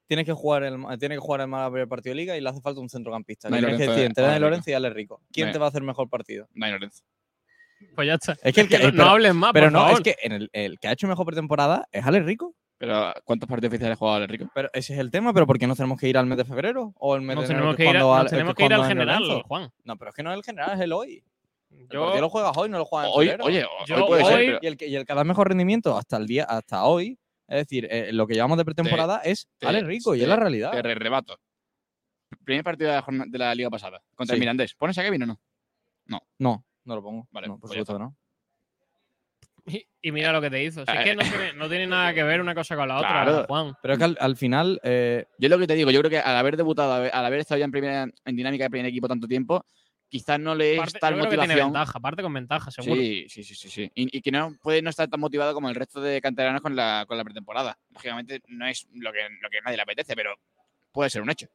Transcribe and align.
tienes 0.07 0.26
que 0.26 0.32
jugar 0.32 0.64
el, 0.64 0.77
tiene 0.99 1.15
que 1.15 1.19
jugar 1.19 1.41
el 1.41 1.48
Málaga 1.48 1.72
primer 1.72 1.88
partido 1.90 2.11
de 2.11 2.15
liga 2.15 2.38
y 2.38 2.41
le 2.41 2.48
hace 2.49 2.61
falta 2.61 2.80
un 2.80 2.90
centrocampista. 2.90 3.49
Que 3.49 3.60
decir 3.61 3.90
entre 4.06 4.23
Ale 4.23 4.34
Dani. 4.34 4.40
Lorenzo 4.40 4.69
y 4.69 4.73
Ale 4.73 4.90
Rico. 4.90 5.22
¿Quién 5.34 5.48
Dani- 5.49 5.52
te 5.53 5.60
va 5.60 5.65
a 5.65 5.69
hacer 5.69 5.82
mejor 5.84 6.10
partido? 6.10 6.48
Dani 6.56 6.72
Lorenzo. 6.72 7.03
Pues 7.94 8.07
ya 8.07 8.14
está. 8.14 8.38
Es 8.41 8.53
que 8.56 8.61
el 8.61 8.69
que- 8.69 8.77
no, 8.80 8.84
pero- 8.86 9.03
no 9.03 9.10
hables 9.10 9.36
más, 9.36 9.52
Pero 9.52 9.65
por 9.65 9.73
no, 9.73 9.80
favor. 9.80 9.94
es 9.95 10.02
que 10.02 10.15
en 10.23 10.32
el, 10.32 10.49
el 10.53 10.80
que 10.80 10.88
ha 10.88 10.91
hecho 10.94 11.07
mejor 11.07 11.26
pretemporada 11.26 11.88
es 11.91 12.06
Ale 12.06 12.22
Rico. 12.22 12.56
Pero 12.77 13.14
¿cuántos 13.26 13.48
partidos 13.49 13.72
oficiales 13.73 13.95
ha 13.95 13.99
jugado 13.99 14.23
el 14.23 14.30
Rico? 14.30 14.49
Pero 14.53 14.69
ese 14.73 14.94
es 14.94 14.99
el 14.99 15.11
tema, 15.11 15.34
pero 15.34 15.45
¿por 15.45 15.57
qué 15.60 15.68
no 15.68 15.76
tenemos 15.76 15.99
que 15.99 16.07
ir 16.07 16.18
al 16.18 16.26
mes 16.26 16.38
de 16.38 16.45
febrero? 16.45 16.94
¿O 16.99 17.15
el 17.15 17.22
mes 17.22 17.36
Nos 17.36 17.48
de 17.49 17.53
enero 17.53 17.76
tenemos 17.76 17.76
que 17.77 17.84
ir, 17.84 17.90
cuando 17.90 18.07
nos 18.11 18.19
Ale- 18.22 18.30
tenemos 18.30 18.53
que 18.56 18.57
que 18.61 18.65
ir 18.65 18.73
al 18.73 18.88
general? 18.88 19.41
Juan. 19.44 19.69
No, 19.84 19.98
pero 19.98 20.10
es 20.10 20.15
que 20.15 20.23
no 20.23 20.32
es 20.32 20.38
el 20.38 20.44
general, 20.44 20.72
es 20.76 20.80
el 20.82 20.94
hoy. 20.94 21.23
Yo, 21.91 22.02
partido 22.02 22.22
lo 22.22 22.30
juegas 22.30 22.57
hoy, 22.57 22.70
no 22.70 22.78
lo 22.78 22.86
juegas 22.86 23.10
en 23.10 23.14
Hoy, 23.20 23.26
febrero. 23.28 23.45
oye, 23.45 23.64
o- 23.66 23.86
Yo 23.86 23.95
hoy 23.95 24.03
puede 24.07 24.26
ser, 24.26 24.38
hoy- 24.40 24.45
pero 24.48 24.60
y, 24.62 24.68
el 24.68 24.78
que, 24.78 24.88
y 24.88 24.95
el 24.95 25.06
que 25.06 25.14
da 25.14 25.24
mejor 25.24 25.48
rendimiento 25.49 25.98
hasta 25.98 26.18
el 26.18 26.28
día, 26.28 26.44
hasta 26.45 26.84
hoy, 26.86 27.18
es 27.48 27.57
decir, 27.57 27.88
eh, 27.91 28.12
lo 28.12 28.26
que 28.28 28.34
llevamos 28.34 28.57
de 28.57 28.66
pretemporada 28.66 29.22
es 29.24 29.48
te- 29.57 29.68
Ale 29.68 29.82
Rico 29.84 30.16
y 30.16 30.22
es 30.22 30.28
la 30.28 30.36
realidad. 30.36 30.72
te 30.72 30.82
re- 30.82 30.95
rebato. 30.95 31.38
Primer 32.44 32.64
partido 32.64 32.90
de 32.90 32.95
la, 32.95 33.02
jorna- 33.02 33.26
de 33.28 33.38
la 33.38 33.53
liga 33.56 33.70
pasada. 33.70 34.02
Contra 34.16 34.34
el. 34.36 34.40
Mirandés. 34.40 34.74
¿Pones 34.76 34.98
a 34.98 35.03
Kevin 35.03 35.24
o 35.24 35.26
no? 35.28 35.40
No, 36.38 36.66
no 36.84 36.95
lo 36.95 37.02
pongo. 37.02 37.28
Vale, 37.32 37.48
no, 37.48 37.53
por 37.53 37.62
pues 37.70 37.72
supuesto 37.74 37.94
que 37.94 37.99
no. 37.99 38.16
Y, 39.68 39.84
y 40.03 40.12
mira 40.12 40.32
lo 40.32 40.41
que 40.41 40.49
te 40.52 40.64
hizo. 40.64 40.86
Si 40.86 40.91
es 40.95 41.03
que 41.03 41.16
no 41.16 41.24
tiene, 41.24 41.53
no 41.53 41.68
tiene 41.70 41.88
nada 41.88 42.14
que 42.14 42.22
ver 42.24 42.40
una 42.40 42.53
cosa 42.53 42.76
con 42.76 42.88
la 42.88 42.98
otra, 42.98 43.10
Claro. 43.24 43.45
Juan. 43.48 43.74
Pero 43.82 43.94
es 43.94 43.98
que 43.98 44.03
al, 44.06 44.18
al 44.20 44.38
final, 44.38 44.80
eh, 44.84 45.26
Yo 45.40 45.49
lo 45.49 45.57
que 45.57 45.66
te 45.66 45.74
digo, 45.74 45.90
yo 45.90 45.99
creo 46.02 46.12
que 46.12 46.20
al 46.20 46.36
haber 46.36 46.56
debutado, 46.56 46.94
al 46.94 46.99
haber- 46.99 47.16
al 47.16 47.26
haber 47.26 47.40
estado 47.40 47.57
ya 47.57 47.66
en, 47.66 47.72
primera, 47.72 48.03
en 48.26 48.36
dinámica 48.36 48.66
de 48.66 48.70
primer 48.70 48.86
equipo 48.88 49.07
tanto 49.07 49.28
tiempo, 49.28 49.66
quizás 50.10 50.40
no 50.40 50.56
le 50.56 50.76
es 50.77 50.94
tal 50.94 51.14
tiene 51.14 51.23
motivación. 51.26 51.68
ventaja, 51.73 51.99
parte 51.99 52.22
con 52.23 52.34
ventaja, 52.34 52.72
seguro. 52.72 52.99
Sí, 53.02 53.26
sí, 53.30 53.44
sí, 53.44 53.56
sí, 53.56 53.69
sí. 53.69 53.91
Y, 53.95 54.18
y 54.18 54.22
que 54.22 54.32
no 54.32 54.56
puede 54.61 54.82
no 54.82 54.90
estar 54.90 55.07
tan 55.07 55.19
motivado 55.19 55.53
como 55.53 55.69
el 55.69 55.76
resto 55.76 56.02
de 56.02 56.22
canteranos 56.22 56.61
con 56.61 56.76
la, 56.76 57.06
con 57.07 57.18
la 57.18 57.23
pretemporada. 57.23 57.77
Lógicamente 57.91 58.41
no 58.48 58.65
es 58.68 58.88
lo 58.94 59.11
que, 59.11 59.19
lo 59.41 59.49
que 59.49 59.57
a 59.60 59.61
nadie 59.61 59.77
le 59.77 59.84
apetece, 59.84 60.15
pero 60.15 60.36
puede 60.91 61.10
ser 61.10 61.22
un 61.22 61.30
hecho. 61.30 61.48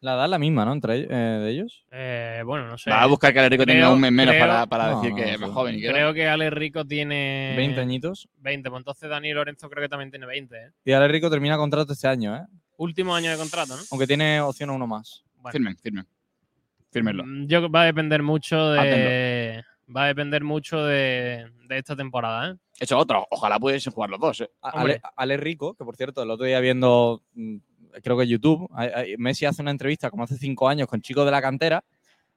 la 0.00 0.14
edad 0.14 0.24
es 0.24 0.30
la 0.30 0.38
misma, 0.38 0.64
¿no? 0.66 0.72
Entre 0.74 0.96
ellos- 0.96 1.08
eh, 1.10 1.14
de 1.14 1.50
ellos. 1.50 1.84
Eh, 1.90 2.42
bueno, 2.44 2.66
no 2.68 2.76
sé. 2.76 2.90
Va 2.90 3.02
a 3.02 3.06
buscar 3.06 3.32
que 3.32 3.38
Alerico 3.38 3.64
tenga 3.64 3.82
Creo- 3.86 3.94
un 3.94 4.00
mes 4.00 4.12
menos 4.12 4.34
creo- 4.34 4.46
para, 4.46 4.66
para 4.66 4.90
No, 4.90 5.00
decir 5.00 5.14
que 5.14 5.22
no, 5.22 5.28
es 5.32 5.40
más 5.40 5.48
sí. 5.48 5.54
joven. 5.54 5.80
Creo 5.80 6.12
que 6.12 6.26
Ale 6.28 6.50
Rico 6.50 6.84
tiene 6.84 7.54
20 7.56 7.80
añitos. 7.80 8.28
20, 8.36 8.68
pues 8.68 8.80
entonces 8.80 9.08
Dani 9.08 9.32
Lorenzo 9.32 9.70
creo 9.70 9.82
que 9.82 9.88
también 9.88 10.10
tiene 10.10 10.26
20. 10.26 10.56
¿eh? 10.56 10.70
Y 10.84 10.92
Ale 10.92 11.08
Rico 11.08 11.30
termina 11.30 11.56
contrato 11.56 11.92
este 11.94 12.06
año, 12.08 12.36
¿eh? 12.36 12.42
Último 12.76 13.14
año 13.14 13.30
de 13.30 13.36
contrato, 13.38 13.76
¿no? 13.76 13.82
Aunque 13.92 14.06
tiene 14.06 14.40
opción 14.42 14.68
a 14.70 14.72
uno 14.74 14.86
más. 14.86 15.22
Bueno, 15.36 15.52
Firmen, 15.52 15.76
firmen. 15.78 16.06
Fírmenlo. 16.94 17.24
mm, 17.26 17.46
yo 17.46 17.70
va 17.70 17.82
a 17.82 17.84
depender 17.86 18.22
mucho 18.22 18.70
de 18.70 19.62
va 19.94 20.04
a 20.04 20.06
depender 20.06 20.42
mucho 20.44 20.82
de, 20.84 21.46
de 21.68 21.78
esta 21.78 21.94
temporada, 21.94 22.52
¿eh? 22.52 22.54
Hecho 22.80 22.96
otro. 22.98 23.26
Ojalá 23.30 23.58
pudiesen 23.60 23.92
jugar 23.92 24.08
los 24.10 24.18
dos. 24.18 24.40
¿eh? 24.40 24.50
Ale, 24.62 25.00
Ale 25.16 25.36
Rico, 25.36 25.74
que 25.74 25.84
por 25.84 25.94
cierto, 25.96 26.22
el 26.22 26.30
otro 26.30 26.46
día 26.46 26.58
viendo, 26.60 27.22
mm, 27.34 27.56
creo 28.02 28.16
que 28.18 28.26
YouTube, 28.26 28.68
Messi 29.18 29.44
hace 29.44 29.60
una 29.60 29.70
entrevista 29.70 30.10
como 30.10 30.24
hace 30.24 30.38
cinco 30.38 30.68
años 30.68 30.88
con 30.88 31.02
chicos 31.02 31.24
de 31.26 31.30
la 31.30 31.42
cantera 31.42 31.84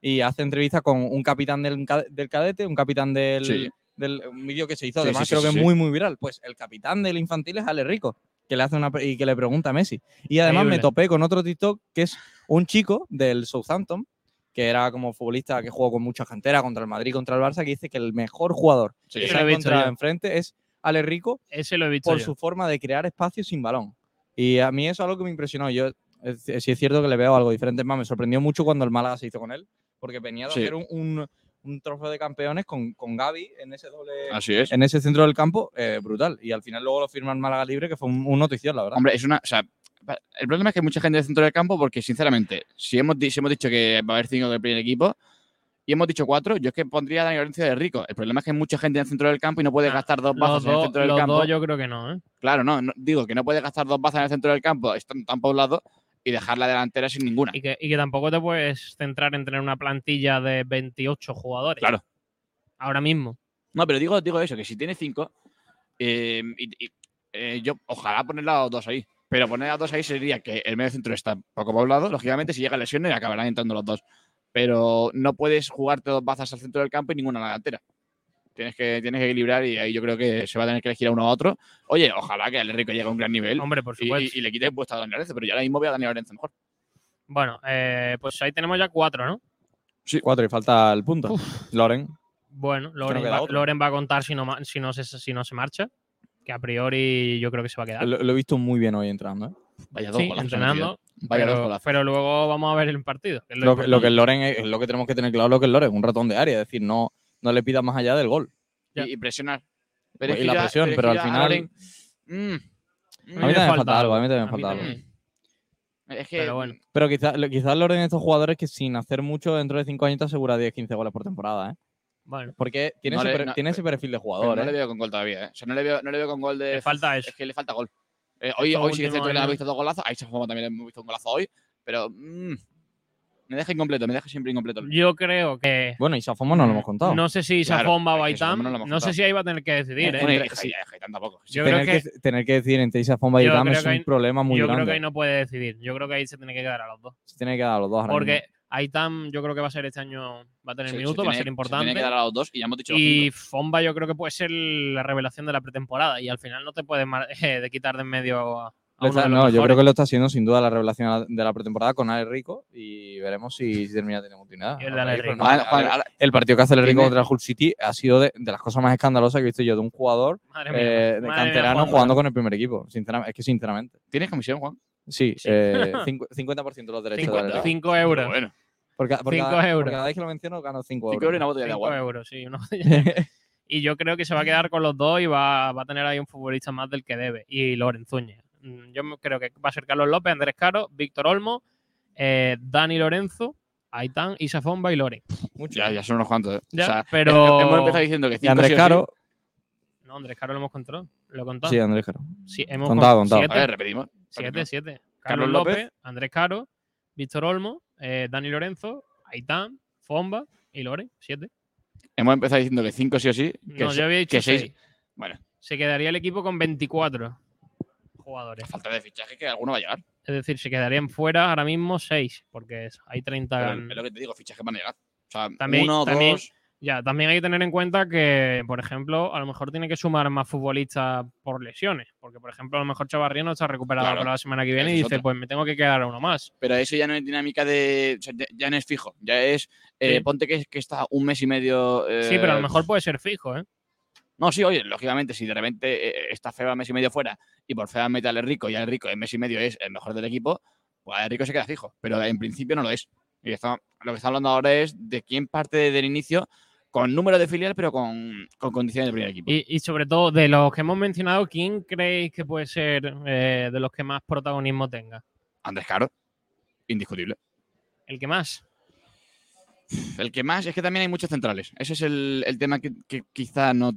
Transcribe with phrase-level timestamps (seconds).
[0.02, 3.70] y hace entrevista con un capitán del, del cadete, un capitán del, Sí.
[3.96, 5.58] del un vídeo que se hizo, Sí, además sí, creo sí, que sí.
[5.60, 6.18] es muy, muy viral.
[6.18, 8.18] Pues el capitán del infantil es Ale Rico,
[8.50, 10.02] que le hace una pre- y que le pregunta a Messi.
[10.28, 12.18] Y además me topé con otro TikTok que es
[12.50, 14.06] un chico del Southampton,
[14.58, 17.58] que era como futbolista que jugó con muchas canteras contra el Madrid, contra el Barça,
[17.64, 19.20] que dice que el mejor jugador Sí.
[19.20, 22.26] que se ha encontrado enfrente es Ale Rico Ese lo he visto por yo.
[22.26, 23.94] su forma de crear espacios sin balón.
[24.36, 25.70] Y a mí eso es algo que me impresionó.
[25.70, 25.92] Yo
[26.24, 27.84] es, sí es cierto que le veo algo diferente.
[27.84, 29.68] Es más, me sorprendió mucho cuando el Málaga se hizo con él,
[30.00, 30.62] porque venía de Sí.
[30.62, 31.28] hacer un, un,
[31.64, 34.12] un trofeo de campeones con, con Gaby en ese doble.
[34.32, 34.72] Así es.
[34.72, 36.40] En ese centro del campo, eh, brutal.
[36.42, 38.82] Y al final luego lo firma el Málaga Libre, que fue un, un notición, la
[38.84, 38.98] verdad.
[38.98, 39.38] Hombre, es una.
[39.44, 39.70] O sea, pa-
[40.40, 43.16] el problema es que hay mucha gente del centro del campo porque, sinceramente, si hemos,
[43.20, 45.16] si hemos dicho que va a haber cinco del primer equipo
[45.86, 48.06] y hemos dicho cuatro, yo es que pondría a Dani Lorenzo de Rico.
[48.08, 49.88] El problema es que hay mucha gente en el centro del campo y no puede
[49.90, 51.34] Ah, gastar dos bazas en el centro del los campo.
[51.34, 52.20] dos yo creo que no, ¿eh?
[52.40, 54.94] Claro, no, no, Digo que no puede gastar dos bazas en el centro del campo,
[54.94, 55.80] están tan poblados,
[56.24, 57.52] y dejar la delantera sin ninguna.
[57.56, 61.80] Y que, y que tampoco te puedes centrar en tener una plantilla de 28 jugadores.
[61.82, 62.04] Claro.
[62.78, 63.38] Ahora mismo.
[63.72, 65.32] No, pero digo, digo eso, que si tiene cinco,
[65.98, 66.44] eh,
[67.32, 69.06] eh, yo ojalá poner a los dos ahí.
[69.30, 72.10] Pero poner a dos ahí sería que el medio centro está poco poblado.
[72.10, 74.02] Lógicamente, si llega lesiones, acabarán entrando los dos.
[74.54, 77.82] Pero no puedes jugarte dos bazas al centro del campo y ninguna a la delantera.
[78.54, 80.88] Tienes que, tienes que equilibrar y ahí yo creo que se va a tener que
[80.90, 81.58] elegir a uno a otro.
[81.90, 84.36] Oye, ojalá que el Rico llegue a un gran nivel Hombre, por y, supuesto.
[84.36, 85.92] y- y le quite el puesto a Dani Lorenzo, pero yo ahora mismo veo a
[85.92, 86.52] Dani Lorenzo mejor.
[87.28, 89.42] Bueno, eh, pues ahí tenemos ya cuatro, ¿no?
[90.24, 91.36] Cuatro y falta el punto.
[91.74, 92.08] Loren.
[92.50, 93.42] Bueno, Loren, va.
[93.48, 95.88] Loren va a contar si no, si, no se, si no se marcha.
[96.48, 98.08] Que a priori yo creo que se va a quedar.
[98.08, 99.48] Lo, lo he visto muy bien hoy entrando.
[99.48, 99.52] ¿eh?
[99.92, 101.00] Vaya dos Sí, golazos, entrenando.
[101.24, 101.84] Vaya dos Pero, golazos.
[101.84, 103.42] pero luego vamos a ver el partido.
[103.46, 104.08] que es lo Lo, que- lo que importante.
[104.08, 106.02] el Loren es, es lo que tenemos que tener claro, lo que el Loren, un
[106.04, 106.54] ratón de área.
[106.62, 107.12] Es decir, no,
[107.42, 108.50] no le pidas más allá del gol.
[108.96, 109.06] Ya.
[109.06, 109.62] Y, y presionar.
[110.22, 111.70] Y la ya- presión, es pero al final- Loren-
[112.28, 112.62] Mm, mm, A mí
[113.26, 114.84] me también me falta algo, a mí también me falta algo.
[116.08, 116.74] Es que Pero bueno.
[116.94, 120.24] Pero quizás quizás Loren estos jugadores que sin hacer mucho dentro de 5 años te
[120.26, 121.76] asegura 10-15 goles por temporada, ¿eh?
[122.28, 124.64] Bueno, Porque tiene, No ese, le- per- no, tiene ese perfil de pero jugador, no
[124.64, 124.66] ¿eh?
[124.68, 125.50] le veo con gol todavía, ¿eh?
[125.52, 126.74] O sea, no le veo, no le veo con gol de.
[126.76, 127.30] le falta eso.
[127.30, 127.90] Es que le falta gol.
[128.40, 130.04] Eh, hoy hoy sí que le hemos visto dos golazos.
[130.06, 131.50] Ahí se también hemos visto un golazo hoy.
[131.84, 132.54] Pero mm,
[133.48, 134.82] me deja incompleto, me deja siempre incompleto.
[134.90, 135.96] Yo creo que.
[135.98, 137.16] Bueno, y Safomo no lo hemos contado.
[137.16, 138.74] No sé si Claro, Safón va o es que eso Baitam.
[138.74, 140.14] no No sé si ahí va a tener que decidir.
[140.14, 140.50] Eh, ¿eh?
[140.50, 141.40] Jaime tampoco.
[141.46, 143.92] Sí, Yo tener, creo que, tener que decir entre Isafón y Yo creo es un
[143.92, 144.84] ahí- problema muy Yo grande.
[144.84, 145.78] creo que ahí no puede decidir.
[145.80, 147.16] Yo creo que ahí se tiene que quedar a los dos.
[147.24, 148.57] Se tiene que dar a los dos Porque mismo.
[148.70, 151.32] Aitam yo creo que va a ser este año, va a tener se minutos, va
[151.32, 151.86] a ser Se importante.
[151.86, 153.32] tiene que dar a los dos y ya hemos dicho Y.
[153.32, 156.74] Fomba yo creo que puede ser la revelación de la pretemporada y al final no
[156.74, 157.06] te puedes
[157.42, 159.78] eh, de quitar de en medio a, a uno está- de los no, yo creo
[159.78, 163.20] que lo está haciendo sin duda la revelación de la pretemporada con Ale Rico y
[163.20, 164.80] veremos si, si termina teniendo oportunidad.
[164.82, 165.38] Y el Ale Rico.
[166.32, 168.82] partido que hace el Rico contra el Hull City ha sido de, de las cosas
[168.84, 172.16] más escandalosas que he visto yo de un jugador mía, eh, de mía, canterano jugando
[172.16, 172.86] con el primer equipo.
[172.90, 174.00] Sinceramente, es que sinceramente.
[174.10, 174.78] ¿Tienes comisión, Juan?
[175.08, 175.48] Sí, Sí.
[175.52, 177.64] eh, cincu- 50% de los derechos de Ale Cinco, Rico.
[177.64, 178.26] cinco euros.
[178.26, 178.54] Pero bueno.
[178.96, 179.92] Por, ca- por cinco cada, por euros.
[179.92, 181.38] cada vez que lo menciono gano 5 5 euros y euros.
[181.38, 181.98] una botella de Cinco agua.
[181.98, 182.46] euros, sí.
[182.46, 183.04] una botella.
[183.68, 185.86] y yo creo que se va a quedar con los dos y va, va a
[185.86, 187.46] tener ahí un futbolista más del que debe.
[187.48, 188.40] Y Loren Zúñez.
[188.62, 191.62] Mm, Yo creo que va a ser Carlos López, Andrés Caro, Víctor Olmo,
[192.16, 193.56] eh, Dani Lorenzo,
[193.92, 195.22] Aitán, Isa Fomba y Loren.
[195.54, 195.78] Mucho.
[195.80, 196.56] Ya, ya son unos cuantos.
[196.56, 196.62] ¿eh?
[196.72, 199.08] Ya, o sea, pero- Hemos empezado diciendo que Y 5 Andrés Caro,
[200.06, 201.08] No, Andrés Caro lo hemos contado.
[201.30, 201.72] Lo he contado.
[201.72, 202.20] sí, Andrés Caro.
[202.48, 203.42] Sí, hemos Contado, contado.
[203.42, 203.60] contado.
[203.60, 204.08] A ver, repetimos.
[204.30, 205.02] Siete, siete.
[205.20, 205.78] Carlos Carlos López.
[205.86, 206.70] López, Andrés Caro,
[207.16, 211.12] Víctor Olmo, eh, Dani Lorenzo, Aitán, Fomba y Loren.
[211.20, 211.48] Siete.
[212.16, 213.52] Hemos empezado diciendo que 5 sí o sí.
[213.76, 214.74] Que No, yo había dicho que seis- seis.
[215.16, 217.38] Bueno, Se quedaría el equipo con 24
[218.18, 218.64] jugadores.
[218.64, 220.00] a falta de fichaje que alguno va a llegar.
[220.24, 223.58] Es decir, se quedarían fuera ahora mismo 6, porque hay 30.
[223.76, 224.96] Pero es lo que te digo, fichajes van a llegar.
[224.96, 226.52] O sea, También- uno, también- dos.
[226.80, 229.98] Ya, también hay que tener en cuenta que, por ejemplo, a lo mejor tiene que
[229.98, 232.08] sumar más futbolistas por lesiones.
[232.20, 234.20] Porque, por ejemplo, a lo mejor Chavarría no está recuperado Claro.
[234.20, 235.22] para la semana que viene y dice, otra.
[235.24, 236.54] pues me tengo que quedar a uno más.
[236.60, 238.18] Pero eso ya no es dinámica de.
[238.20, 239.16] o sea, ya- no es fijo.
[239.22, 239.68] Ya es.
[240.00, 240.24] eh, Sí.
[240.24, 242.06] Ponte que, que está un mes y medio.
[242.22, 243.64] Sí, pero a lo eh, mejor puede ser fijo, ¿eh?
[244.38, 247.74] No, sí, oye, lógicamente, si de repente eh, está Feba mes y medio fuera y
[247.74, 250.14] por Feba mete al Rico y al Rico en mes y medio es el mejor
[250.14, 250.62] del equipo,
[251.04, 251.96] pues el Rico se queda fijo.
[252.02, 253.10] Pero en principio no lo es.
[253.42, 256.48] Y está- lo que está hablando ahora es de quién parte desde el inicio
[256.92, 259.52] con número de filial, pero con, con condiciones de primer equipo.
[259.52, 263.70] Y, y sobre todo, de los que hemos mencionado, ¿quién creéis que puede ser eh,
[263.72, 265.24] de los que más protagonismo tenga?
[265.64, 266.10] Andrés Caro,
[266.88, 267.36] indiscutible.
[268.08, 268.64] ¿El que más?
[270.18, 271.72] El que más es que también hay muchos centrales.
[271.78, 273.92] Ese es el, el tema que, que quizá no,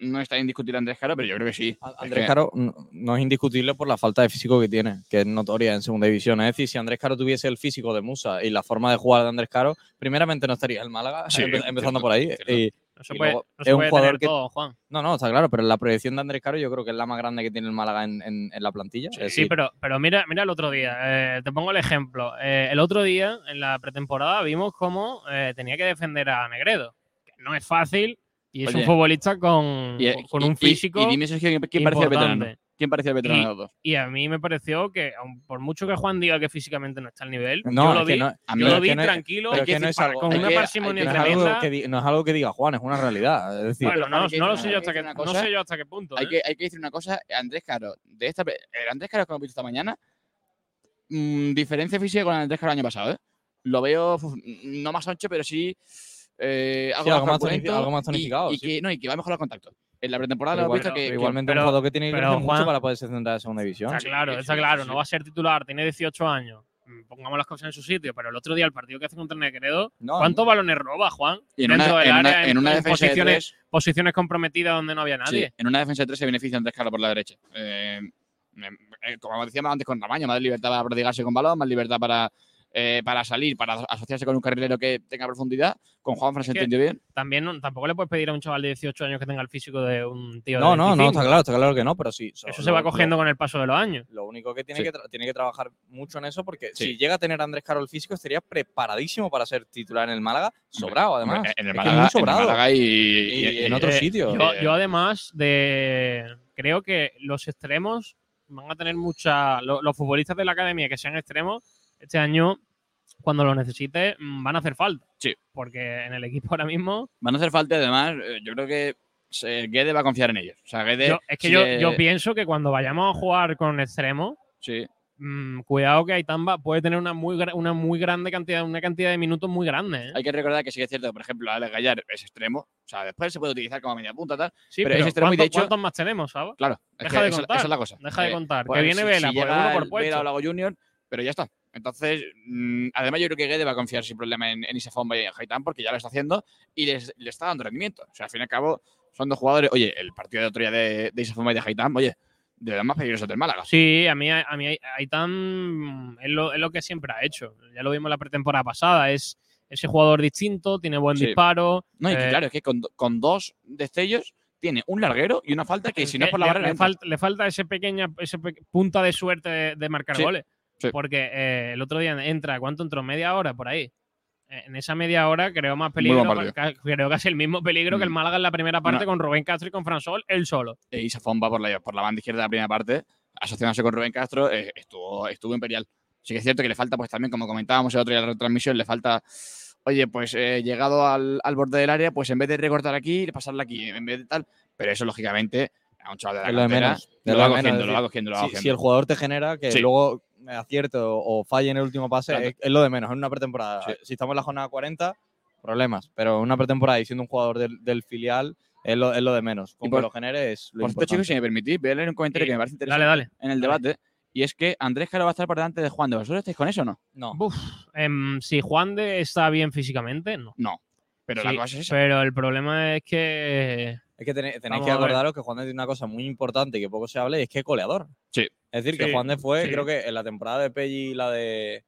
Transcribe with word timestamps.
no 0.00 0.20
está 0.20 0.38
indiscutible 0.38 0.78
Andrés 0.78 0.98
Caro, 0.98 1.16
pero 1.16 1.26
yo 1.28 1.34
creo 1.36 1.46
que 1.46 1.52
sí. 1.52 1.68
Es 1.70 1.92
Andrés 1.98 2.22
que- 2.24 2.26
Caro 2.26 2.50
no 2.92 3.16
es 3.16 3.22
indiscutible 3.22 3.74
por 3.74 3.88
la 3.88 3.96
falta 3.96 4.22
de 4.22 4.28
físico 4.28 4.60
que 4.60 4.68
tiene, 4.68 5.02
que 5.08 5.20
es 5.20 5.26
notoria 5.26 5.74
en 5.74 5.82
segunda 5.82 6.06
división. 6.06 6.40
Es 6.40 6.48
decir, 6.48 6.68
si 6.68 6.78
Andrés 6.78 6.98
Caro 6.98 7.16
tuviese 7.16 7.48
el 7.48 7.56
físico 7.58 7.94
de 7.94 8.00
Musa 8.02 8.42
y 8.44 8.50
la 8.50 8.62
forma 8.62 8.90
de 8.90 8.96
jugar 8.98 9.22
de 9.22 9.28
Andrés 9.30 9.48
Caro, 9.48 9.74
primeramente 9.98 10.46
no 10.46 10.52
estaría 10.54 10.82
en 10.82 10.90
Málaga, 10.90 11.30
Sí, 11.30 11.42
empe- 11.42 11.62
empezando 11.66 11.98
cierto, 11.98 12.00
por 12.00 12.12
ahí. 12.12 12.26
cierto. 12.26 12.52
Y- 12.52 12.72
No 12.98 13.04
se 13.04 13.14
puede, 13.14 13.32
luego 13.32 13.46
no 13.58 13.64
se 13.64 13.70
es 13.70 13.74
un 13.74 13.78
puede 13.78 13.90
jugador 13.90 14.08
tener 14.08 14.20
que- 14.20 14.26
todo, 14.26 14.48
Juan. 14.48 14.74
no, 14.88 15.02
no, 15.02 15.14
está 15.16 15.28
claro, 15.28 15.50
pero 15.50 15.62
la 15.62 15.76
proyección 15.76 16.14
de 16.14 16.20
Andrés 16.22 16.40
Caro 16.40 16.56
yo 16.56 16.70
creo 16.70 16.82
que 16.82 16.92
es 16.92 16.96
la 16.96 17.04
más 17.04 17.18
grande 17.18 17.42
que 17.42 17.50
tiene 17.50 17.66
el 17.68 17.74
Málaga 17.74 18.04
en, 18.04 18.22
en- 18.22 18.50
en 18.54 18.62
la 18.62 18.72
plantilla. 18.72 19.10
Sí, 19.28 19.44
pero, 19.44 19.70
pero 19.80 19.98
mira, 20.00 20.24
mira 20.28 20.44
el 20.44 20.48
otro 20.50 20.70
día. 20.70 20.96
eh, 21.38 21.42
te 21.44 21.52
pongo 21.52 21.72
el 21.72 21.76
ejemplo. 21.76 22.32
Eh, 22.40 22.68
el 22.72 22.78
otro 22.78 23.02
día, 23.02 23.38
en 23.48 23.60
la 23.60 23.78
pretemporada, 23.80 24.40
vimos 24.42 24.72
cómo 24.72 25.20
eh, 25.30 25.52
tenía 25.54 25.76
que 25.76 25.84
defender 25.84 26.30
a 26.30 26.48
Negredo. 26.48 26.94
Que 27.26 27.32
no 27.38 27.54
es 27.54 27.66
fácil 27.66 28.18
y 28.60 28.64
es 28.64 28.74
un 28.74 28.84
futbolista 28.84 29.38
con, 29.38 29.96
Y, 29.98 30.12
con 30.28 30.42
y- 30.42 30.46
un 30.46 30.56
físico. 30.56 31.00
Y, 31.02 31.06
dime, 31.06 31.26
Sergio, 31.26 31.58
¿quién, 31.70 31.84
parecía 31.84 32.04
el 32.04 32.10
veterano? 32.10 32.46
¿Quién 32.78 32.90
parecía 32.90 33.10
el 33.10 33.14
veterano 33.14 33.40
Y- 33.40 33.42
de 33.44 33.48
los 33.48 33.56
dos? 33.58 33.70
Y 33.82 33.94
a 33.94 34.06
mí 34.08 34.28
me 34.28 34.38
pareció 34.38 34.90
que, 34.92 35.12
aun 35.18 35.40
por 35.46 35.60
mucho 35.60 35.86
que 35.86 35.94
Juan 35.96 36.20
diga 36.20 36.38
que 36.38 36.48
físicamente 36.50 37.00
no 37.00 37.08
está 37.08 37.24
al 37.24 37.30
nivel, 37.30 37.62
no, 37.64 37.94
yo 37.94 38.00
lo 38.00 38.04
vi, 38.04 38.18
no- 38.18 38.26
A 38.26 38.36
yo 38.50 38.56
mí 38.56 38.64
lo 38.64 38.80
vi 38.80 38.88
que 38.90 38.94
no 38.96 39.02
es- 39.02 39.06
tranquilo, 39.08 39.50
que 39.64 39.78
no 39.78 39.88
es 39.88 39.98
algo- 39.98 40.20
con 40.20 40.32
hay 40.32 40.38
una 40.38 40.48
que- 40.48 40.54
parsimonia 40.54 41.02
hay 41.02 41.06
no 41.06 41.12
que- 41.12 41.18
es, 41.18 41.24
algo 41.24 41.42
tremenda. 41.44 41.60
que, 41.60 41.70
di- 41.70 41.88
no 41.88 41.98
es 41.98 42.04
algo 42.04 42.24
que 42.24 42.32
diga 42.34 42.52
Juan, 42.52 42.74
es 42.74 42.80
una 42.82 42.96
realidad. 43.00 43.58
Es 43.60 43.64
decir, 43.64 43.88
Bueno, 43.88 44.08
no, 44.08 44.20
no 44.28 44.46
lo 44.48 44.56
sé 44.58 44.70
yo 44.70 44.78
hasta 44.78 44.92
que 44.92 45.02
no 45.02 45.26
sé 45.34 45.50
yo 45.50 45.60
hasta 45.60 45.76
qué 45.76 45.86
punto. 45.86 46.18
Hay 46.18 46.26
¿eh? 46.26 46.28
que, 46.28 46.42
hay 46.44 46.54
que 46.56 46.64
decir 46.64 46.78
una 46.78 46.90
cosa, 46.90 47.18
Andrés 47.34 47.62
Caro, 47.64 47.94
de 48.04 48.26
esta, 48.26 48.42
el 48.42 48.88
Andrés 48.90 49.10
Caro 49.10 49.24
que 49.26 49.32
hemos 49.32 49.40
visto 49.40 49.52
esta 49.52 49.62
mañana, 49.62 49.96
mm, 51.08 51.52
diferencia 51.54 51.98
física 52.00 52.24
con 52.24 52.34
el 52.34 52.42
Andrés 52.42 52.60
Caro 52.60 52.72
el 52.72 52.78
año 52.78 52.84
pasado, 52.84 53.12
¿eh? 53.12 53.16
Lo 53.64 53.80
veo 53.82 54.18
no 54.64 54.92
más 54.92 55.08
ancho, 55.08 55.28
pero 55.28 55.42
sí, 55.42 55.76
eh, 56.38 56.92
algo, 56.94 57.04
Sí, 57.04 57.10
algo 57.10 57.26
más 57.26 57.34
algo 57.42 58.02
tonificado, 58.02 58.52
Y, 58.52 58.58
sí. 58.58 58.66
que, 58.66 58.82
no, 58.82 58.90
y 58.90 58.98
que 58.98 59.08
va 59.08 59.14
a 59.14 59.16
mejorar 59.16 59.34
el 59.36 59.38
contacto. 59.38 59.70
En 60.00 60.10
la 60.10 60.18
pretemporada 60.18 60.62
igual- 60.62 60.78
visto 60.80 60.92
que, 60.94 61.08
que- 61.08 61.14
igualmente 61.14 61.50
pero- 61.50 61.62
un 61.62 61.66
jugador 61.66 61.82
que 61.84 61.90
tiene 61.90 62.10
que 62.12 62.16
mucho 62.20 62.40
Juan- 62.40 62.66
para 62.66 62.80
poderse 62.80 63.08
centrar 63.08 63.34
en 63.36 63.40
segunda 63.40 63.62
división. 63.62 63.94
Está 63.94 64.08
claro, 64.08 64.38
está 64.38 64.54
claro, 64.56 64.84
no 64.84 64.94
va 64.96 65.02
a 65.02 65.06
ser 65.06 65.24
titular, 65.24 65.64
tiene 65.64 65.82
18 65.84 66.28
años. 66.28 66.62
Mm, 66.84 67.04
Pongamos 67.08 67.36
las 67.38 67.46
cosas 67.46 67.66
en 67.66 67.72
su 67.72 67.82
sitio, 67.82 68.14
pero 68.14 68.28
el 68.28 68.36
otro 68.36 68.54
día 68.54 68.64
el 68.64 68.72
partido 68.72 69.00
que 69.00 69.06
hace 69.06 69.16
contra 69.16 69.36
Negredo, 69.36 69.92
No, 69.98 70.18
¿cuántos 70.18 70.44
no. 70.44 70.46
balones 70.48 70.76
roba, 70.78 71.10
Juan? 71.10 71.40
y 71.56 71.64
en 71.64 71.70
Dentro 71.70 71.92
una, 71.94 71.98
del 72.00 72.08
en 72.10 72.16
una- 72.16 72.28
área, 72.28 72.46
en 72.50 72.58
una 72.58 72.70
en 72.70 72.76
defensa 72.76 73.06
de 73.06 73.08
posiciones, 73.10 73.48
tres, 73.50 73.64
posiciones 73.70 74.12
comprometidas 74.12 74.74
donde 74.76 74.94
no 74.94 75.00
había 75.00 75.16
nadie. 75.18 75.46
sí, 75.48 75.54
en 75.58 75.66
una 75.66 75.78
defensa 75.80 76.02
de 76.02 76.06
tres 76.06 76.18
se 76.20 76.26
beneficia 76.26 76.58
Andrés 76.58 76.74
Caro 76.76 76.90
por 76.92 77.00
la 77.00 77.08
derecha. 77.08 77.34
Eh, 77.54 78.00
eh, 79.02 79.18
como 79.20 79.44
decíamos 79.44 79.72
antes 79.72 79.84
con 79.84 80.00
Ramaño, 80.00 80.26
más 80.28 80.40
libertad 80.40 80.68
para 80.70 80.84
prodigarse 80.84 81.22
con 81.24 81.34
balón, 81.34 81.58
más 81.58 81.66
libertad 81.68 81.98
para, 81.98 82.30
eh, 82.78 83.00
para 83.02 83.24
salir, 83.24 83.56
para 83.56 83.72
asociarse 83.88 84.26
con 84.26 84.36
un 84.36 84.42
carrilero 84.42 84.76
que 84.76 85.00
tenga 85.08 85.24
profundidad. 85.26 85.76
Con 86.02 86.14
Juan 86.14 86.34
Fran 86.34 86.44
se 86.44 86.50
entendió 86.50 86.78
bien. 86.78 87.00
También 87.14 87.42
no- 87.42 87.58
tampoco 87.58 87.86
le 87.86 87.94
puedes 87.94 88.10
pedir 88.10 88.28
a 88.28 88.34
un 88.34 88.40
chaval 88.40 88.60
de 88.60 88.68
18 88.68 89.06
años 89.06 89.18
que 89.18 89.24
tenga 89.24 89.40
el 89.40 89.48
físico 89.48 89.80
de 89.80 90.04
un 90.04 90.42
tío 90.42 90.58
de 90.58 90.64
No, 90.64 90.76
no, 90.76 90.88
no, 90.94 90.96
25. 91.04 91.10
está 91.10 91.22
claro, 91.26 91.40
está 91.40 91.54
claro 91.56 91.74
que 91.74 91.82
no, 91.82 91.96
pero 91.96 92.12
sí. 92.12 92.32
so- 92.34 92.46
Eso 92.48 92.62
se 92.62 92.70
va 92.70 92.82
cogiendo 92.82 93.16
lo- 93.16 93.20
con 93.20 93.28
el 93.28 93.36
paso 93.38 93.58
de 93.58 93.66
los 93.66 93.76
años. 93.76 94.06
Lo 94.10 94.26
único 94.26 94.54
que 94.54 94.62
tiene, 94.62 94.76
Sí. 94.78 94.84
que 94.84 94.92
tra- 94.92 95.08
tiene 95.10 95.24
que 95.24 95.32
trabajar 95.32 95.70
mucho 95.88 96.18
en 96.18 96.26
eso, 96.26 96.44
porque 96.44 96.70
Sí. 96.74 96.84
si 96.84 96.96
llega 96.98 97.14
a 97.14 97.18
tener 97.18 97.40
a 97.40 97.44
Andrés 97.44 97.64
Caro 97.64 97.80
el 97.80 97.88
físico, 97.88 98.12
estaría 98.12 98.42
preparadísimo 98.42 99.30
para 99.30 99.46
ser 99.46 99.64
titular 99.64 100.06
en 100.08 100.14
el 100.14 100.20
Málaga, 100.20 100.52
sobrado 100.68 101.16
además. 101.16 101.36
Hombre, 101.38 101.54
En 101.56 101.66
el 101.68 101.70
Es 101.70 101.72
que 101.72 101.78
es 101.80 101.84
Málaga, 101.86 101.92
muy 101.92 101.98
en 102.00 102.04
el 102.04 102.10
sobrado. 102.10 102.40
Málaga 102.40 102.70
y, 102.70 102.76
Y 102.78 103.48
y- 103.48 103.64
en 103.64 103.72
otros 103.72 103.94
Eh, 103.94 103.98
sitios. 103.98 104.34
Yo, 104.34 104.54
yo 104.62 104.72
además 104.74 105.30
de 105.34 106.26
creo 106.54 106.82
que 106.82 107.12
los 107.20 107.48
extremos 107.48 108.16
van 108.48 108.70
a 108.70 108.76
tener 108.76 108.94
mucha. 108.94 109.60
lo- 109.62 109.82
los 109.82 109.96
futbolistas 109.96 110.36
de 110.36 110.44
la 110.44 110.52
academia 110.52 110.88
que 110.88 110.96
sean 110.96 111.16
extremos, 111.16 111.62
este 112.06 112.18
año, 112.18 112.58
cuando 113.22 113.44
lo 113.44 113.54
necesite, 113.54 114.16
mm, 114.18 114.44
van 114.44 114.56
a 114.56 114.58
hacer 114.60 114.74
falta. 114.74 115.06
Sí. 115.18 115.34
Porque 115.52 116.04
en 116.04 116.14
el 116.14 116.24
equipo 116.24 116.48
ahora 116.50 116.64
mismo. 116.64 117.10
Van 117.20 117.34
a 117.34 117.38
hacer 117.38 117.50
falta, 117.50 117.76
además, 117.76 118.14
eh, 118.24 118.38
yo 118.42 118.52
creo 118.54 118.66
que 118.66 118.94
Guede 119.68 119.92
va 119.92 120.00
a 120.00 120.04
confiar 120.04 120.30
en 120.30 120.36
ellos. 120.38 120.56
O 120.64 120.68
sea, 120.68 120.84
Guede. 120.84 121.08
yo- 121.08 121.20
es 121.28 121.38
que 121.38 121.48
si 121.48 121.52
yo, 121.80 121.96
pienso 121.96 122.34
que 122.34 122.46
cuando 122.46 122.70
vayamos 122.70 123.14
a 123.14 123.18
jugar 123.18 123.56
con 123.56 123.80
extremos, 123.80 124.36
Sí, 124.60 124.86
mm, 125.18 125.60
cuidado 125.60 126.04
que 126.06 126.12
Aitamba 126.14 126.58
puede 126.58 126.80
tener 126.82 126.98
una 126.98 127.12
muy, 127.12 127.36
una 127.54 127.72
muy 127.72 127.98
grande 127.98 128.30
cantidad, 128.30 128.64
una 128.64 128.80
cantidad 128.80 129.10
de 129.10 129.18
minutos 129.18 129.48
muy 129.50 129.66
grande. 129.66 130.08
¿eh? 130.08 130.12
hay 130.14 130.22
que 130.22 130.32
recordar 130.32 130.62
que 130.64 130.70
sí 130.70 130.78
que 130.80 130.84
es 130.84 130.88
cierto, 130.88 131.12
por 131.12 131.22
ejemplo, 131.22 131.50
Alex 131.50 131.72
Gallar 131.72 132.04
es 132.08 132.22
extremo. 132.22 132.60
O 132.60 132.68
sea, 132.88 133.04
después 133.04 133.32
se 133.32 133.38
puede 133.38 133.52
utilizar 133.52 133.80
como 133.80 133.96
media 133.96 134.14
punta, 134.14 134.36
tal. 134.36 134.52
Sí, 134.68 134.82
pero 134.82 134.94
pero, 134.94 135.00
es 135.04 135.06
extremo 135.08 135.32
y 135.32 135.36
de 135.36 135.42
¿cuántos, 135.42 135.56
hecho- 135.56 135.60
cuántos 135.68 135.78
más 135.82 135.92
tenemos, 135.92 136.30
sabes? 136.30 136.54
Claro, 136.56 136.80
es 136.92 136.98
Deja 137.04 137.16
que 137.18 137.22
de 137.22 137.28
esa, 137.30 137.36
contar. 137.38 137.56
esa 137.56 137.66
es 137.66 137.70
la 137.70 137.76
cosa. 137.78 137.96
Deja 138.00 138.22
de 138.22 138.32
contar. 138.32 138.66
pues, 138.66 138.78
que 138.78 138.84
viene 138.84 139.00
si- 139.00 139.06
Vela, 139.06 139.28
si 139.28 139.34
pues 139.34 139.46
llega 139.46 139.76
uno 139.76 139.88
por. 139.90 140.00
Vela 140.00 140.20
o 140.20 140.24
Lago 140.24 140.40
Junior, 140.42 140.74
pero 141.08 141.22
ya 141.22 141.30
está. 141.30 141.48
Entonces, 141.76 142.24
mm, 142.46 142.88
además 142.94 143.20
yo 143.20 143.26
creo 143.26 143.36
que 143.36 143.46
Guede 143.46 143.64
va 143.64 143.72
a 143.72 143.74
confiar 143.76 144.02
sin 144.02 144.16
problema 144.16 144.50
en, 144.50 144.64
en 144.64 144.76
Isafomba 144.76 145.16
y 145.16 145.20
en 145.24 145.32
Haitán 145.36 145.62
porque 145.62 145.82
ya 145.82 145.90
lo 145.90 145.96
está 145.98 146.08
haciendo 146.08 146.44
y 146.74 146.86
les, 146.86 147.12
le 147.18 147.30
está 147.30 147.46
dando 147.46 147.64
rendimiento. 147.64 148.02
O 148.10 148.14
sea, 148.14 148.24
al 148.24 148.30
fin 148.30 148.40
y 148.40 148.42
al 148.42 148.48
cabo, 148.48 148.82
son 149.12 149.28
dos 149.28 149.38
jugadores. 149.38 149.70
Oye, 149.72 149.94
el 149.98 150.12
partido 150.12 150.42
de 150.42 150.48
otro 150.48 150.60
día 150.60 150.70
de, 150.70 151.10
de 151.12 151.22
Isafomba 151.22 151.52
y 151.52 151.54
de 151.54 151.62
Haitán, 151.64 151.94
oye, 151.96 152.14
de 152.56 152.74
los 152.76 152.84
más 152.84 152.96
peligrosos 152.96 153.28
del 153.28 153.36
Málaga. 153.36 153.64
Sí, 153.66 154.06
a 154.06 154.14
mí, 154.14 154.30
a 154.30 154.44
mí 154.56 154.76
Aitán 154.96 156.16
es 156.22 156.30
lo, 156.30 156.52
es 156.52 156.58
lo 156.58 156.70
que 156.70 156.82
siempre 156.82 157.12
ha 157.12 157.24
hecho. 157.24 157.54
Ya 157.74 157.82
lo 157.82 157.90
vimos 157.90 158.08
la 158.10 158.18
pretemporada 158.18 158.64
pasada. 158.64 159.10
Es 159.10 159.36
ese 159.68 159.86
jugador 159.88 160.22
distinto, 160.22 160.78
tiene 160.78 160.96
buen 160.98 161.16
Sí. 161.16 161.26
disparo. 161.26 161.84
No, 161.98 162.10
y 162.10 162.16
que 162.16 162.24
eh, 162.26 162.28
claro, 162.28 162.46
es 162.46 162.52
que 162.52 162.62
con, 162.62 162.80
con 162.94 163.20
dos 163.20 163.54
destellos 163.64 164.34
tiene 164.60 164.82
un 164.86 165.00
larguero 165.00 165.42
y 165.44 165.52
una 165.52 165.64
falta 165.64 165.92
que 165.92 166.06
si 166.06 166.18
no 166.18 166.24
es 166.24 166.30
por 166.30 166.40
la 166.40 166.46
le, 166.46 166.52
barrera. 166.52 166.68
le 166.68 166.74
falta, 166.76 167.06
le 167.06 167.18
falta 167.18 167.46
ese 167.46 167.64
pequeña 167.66 168.08
ese 168.18 168.38
pe- 168.38 168.54
punta 168.70 169.02
de 169.02 169.12
suerte 169.12 169.48
de, 169.50 169.76
de 169.76 169.88
marcar 169.88 170.16
Sí, 170.16 170.22
goles. 170.22 170.44
Sí. 170.78 170.88
Porque 170.90 171.30
eh, 171.32 171.72
el 171.74 171.82
otro 171.82 171.98
día 171.98 172.12
entra, 172.26 172.58
¿cuánto 172.60 172.82
entró? 172.82 173.02
Media 173.02 173.34
hora 173.34 173.54
por 173.54 173.68
ahí. 173.68 173.90
Eh, 174.48 174.62
En 174.66 174.76
esa 174.76 174.94
media 174.94 175.28
hora 175.28 175.52
creo 175.52 175.74
más 175.76 175.92
peligro, 175.92 176.22
creo 176.82 177.08
casi 177.10 177.28
el 177.28 177.34
mismo 177.36 177.62
peligro 177.62 177.98
que 177.98 178.04
el 178.04 178.10
Mm. 178.10 178.14
Málaga 178.14 178.36
en 178.36 178.42
la 178.42 178.50
primera 178.52 178.80
parte 178.80 179.04
con 179.04 179.18
Rubén 179.18 179.42
Castro 179.44 179.68
y 179.68 179.72
con 179.72 179.84
Fransol, 179.84 180.24
él 180.28 180.46
solo. 180.46 180.78
e 180.90 181.00
Isafón 181.00 181.40
va 181.42 181.48
por 181.50 181.60
la, 181.60 181.80
por 181.80 181.94
la 181.94 182.02
banda 182.02 182.20
izquierda 182.20 182.42
de 182.42 182.44
la 182.44 182.48
primera 182.48 182.68
parte, 182.68 183.02
asociándose 183.40 183.82
con 183.82 183.92
Rubén 183.92 184.12
Castro, 184.12 184.50
eh, 184.50 184.72
estuvo, 184.74 185.26
estuvo 185.28 185.54
imperial. 185.54 185.86
Sí 186.22 186.34
que 186.34 186.38
es 186.38 186.44
cierto 186.44 186.62
que 186.62 186.68
le 186.68 186.74
falta, 186.74 186.96
pues 186.96 187.08
también, 187.10 187.30
como 187.30 187.46
comentábamos 187.46 187.94
el 187.94 188.00
otro 188.00 188.10
día 188.10 188.18
en 188.20 188.26
la 188.26 188.32
retransmisión, 188.32 188.76
le 188.76 188.84
falta, 188.84 189.22
oye, 189.84 190.06
pues 190.08 190.34
eh, 190.34 190.62
llegado 190.64 191.06
al, 191.06 191.40
al 191.44 191.54
borde 191.56 191.78
del 191.78 191.90
área, 191.90 192.10
pues 192.10 192.30
en 192.30 192.38
vez 192.38 192.48
de 192.48 192.56
recortar 192.56 192.94
aquí, 192.94 193.26
pasarla 193.32 193.62
aquí, 193.64 193.88
en 193.90 194.04
vez 194.04 194.18
de 194.20 194.24
tal. 194.26 194.46
Pero 194.76 194.90
eso, 194.92 195.04
lógicamente, 195.04 195.70
a 196.04 196.10
un 196.12 196.18
chaval 196.18 196.36
de 196.36 196.42
la 196.42 196.48
Es 196.48 196.54
lo 196.54 196.60
de 196.62 196.66
cantera, 196.68 196.88
menos, 196.88 197.08
lo 197.24 197.32
lo 197.32 197.38
va 197.38 197.44
de 197.44 197.48
menos, 197.50 197.62
cogiendo, 197.62 197.86
lo 197.86 197.92
va 197.92 198.02
cogiendo, 198.02 198.30
lo 198.30 198.36
va 198.36 198.40
si, 198.40 198.46
cogiendo. 198.46 198.62
si 198.62 198.68
el 198.68 198.76
jugador 198.76 199.06
te 199.06 199.16
genera 199.16 199.58
que 199.58 199.70
Sí. 199.72 199.78
luego 199.80 200.22
acierte 200.48 200.98
o, 200.98 201.18
o 201.18 201.44
falle 201.44 201.70
en 201.70 201.76
el 201.78 201.82
último 201.84 202.08
pase, 202.08 202.32
Claro. 202.32 202.46
es, 202.48 202.54
es 202.60 202.70
lo 202.70 202.82
de 202.82 202.90
menos, 202.90 203.10
en 203.10 203.18
una 203.18 203.30
pretemporada. 203.30 203.82
Sí. 203.86 203.92
Si 204.02 204.12
estamos 204.14 204.32
en 204.32 204.36
la 204.36 204.42
jornada 204.42 204.68
40, 204.68 205.14
problemas. 205.62 206.10
Pero 206.14 206.36
en 206.38 206.42
una 206.42 206.56
pretemporada 206.56 207.00
y 207.00 207.04
siendo 207.04 207.22
un 207.22 207.28
jugador 207.28 207.58
del, 207.58 207.82
del 207.82 208.02
filial, 208.02 208.56
es 208.84 208.96
lo, 208.96 209.12
es 209.12 209.22
lo 209.22 209.34
de 209.34 209.42
menos. 209.42 209.74
Con 209.76 209.90
por- 209.90 209.98
que 209.98 210.02
lo 210.02 210.10
genere 210.10 210.52
es 210.52 210.70
lo 210.72 210.82
Por 210.82 210.90
cierto, 210.92 211.06
chicos, 211.06 211.26
si 211.26 211.34
me 211.34 211.40
permitís, 211.42 211.80
voy 211.80 211.90
a 211.90 211.94
leer 211.96 212.08
un 212.08 212.14
comentario 212.14 212.44
Sí. 212.44 212.48
que 212.50 212.54
me 212.54 212.58
parece 212.58 212.74
interesante 212.74 213.04
Dale, 213.04 213.22
dale. 213.24 213.30
en 213.40 213.50
el 213.50 213.60
debate, 213.60 213.96
y 214.32 214.42
es 214.42 214.54
que 214.54 214.76
Andrés 214.78 215.08
Caro 215.10 215.24
va 215.24 215.30
a 215.30 215.32
estar 215.32 215.46
por 215.46 215.56
delante 215.56 215.80
de 215.80 215.88
Juan 215.88 216.10
de 216.10 216.16
¿Vosotros 216.18 216.38
estáis 216.40 216.56
con 216.56 216.68
eso 216.68 216.82
o 216.82 216.84
no? 216.84 217.00
No. 217.14 217.34
Buf, 217.34 217.56
em, 217.94 218.40
si 218.40 218.60
Juan 218.60 218.94
de 218.94 219.20
está 219.20 219.48
bien 219.50 219.72
físicamente, 219.72 220.36
no. 220.36 220.54
No. 220.56 220.80
Pero 221.24 221.42
Sí, 221.42 221.48
la 221.48 221.54
cosa 221.62 221.76
es 221.78 221.82
esa. 221.82 221.94
Pero 221.96 222.22
el 222.22 222.32
problema 222.32 222.94
es 222.96 223.02
que 223.02 223.96
Es 224.18 224.24
que 224.24 224.32
tenéis, 224.34 224.60
tenéis 224.60 224.84
que 224.84 224.90
acordaros 224.92 225.32
que 225.32 225.40
Juan 225.40 225.56
de 225.58 225.64
tiene 225.64 225.72
una 225.74 225.86
cosa 225.86 226.06
muy 226.06 226.24
importante 226.24 226.78
y 226.78 226.80
que 226.82 226.88
poco 226.88 227.08
se 227.08 227.18
habla 227.18 227.38
y 227.40 227.42
es 227.42 227.48
que 227.48 227.58
es 227.58 227.64
goleador. 227.64 228.06
Sí. 228.30 228.46
Es 228.78 228.84
decir, 228.84 228.98
que 228.98 229.12
Juan 229.12 229.26
de 229.26 229.36
fue, 229.38 229.64
sí. 229.64 229.70
creo 229.70 229.84
que 229.86 230.00
en 230.00 230.14
la 230.14 230.22
temporada 230.24 230.58
de 230.58 230.70
Pelli 230.70 231.10
y 231.10 231.14
la 231.14 231.30
de. 231.30 231.84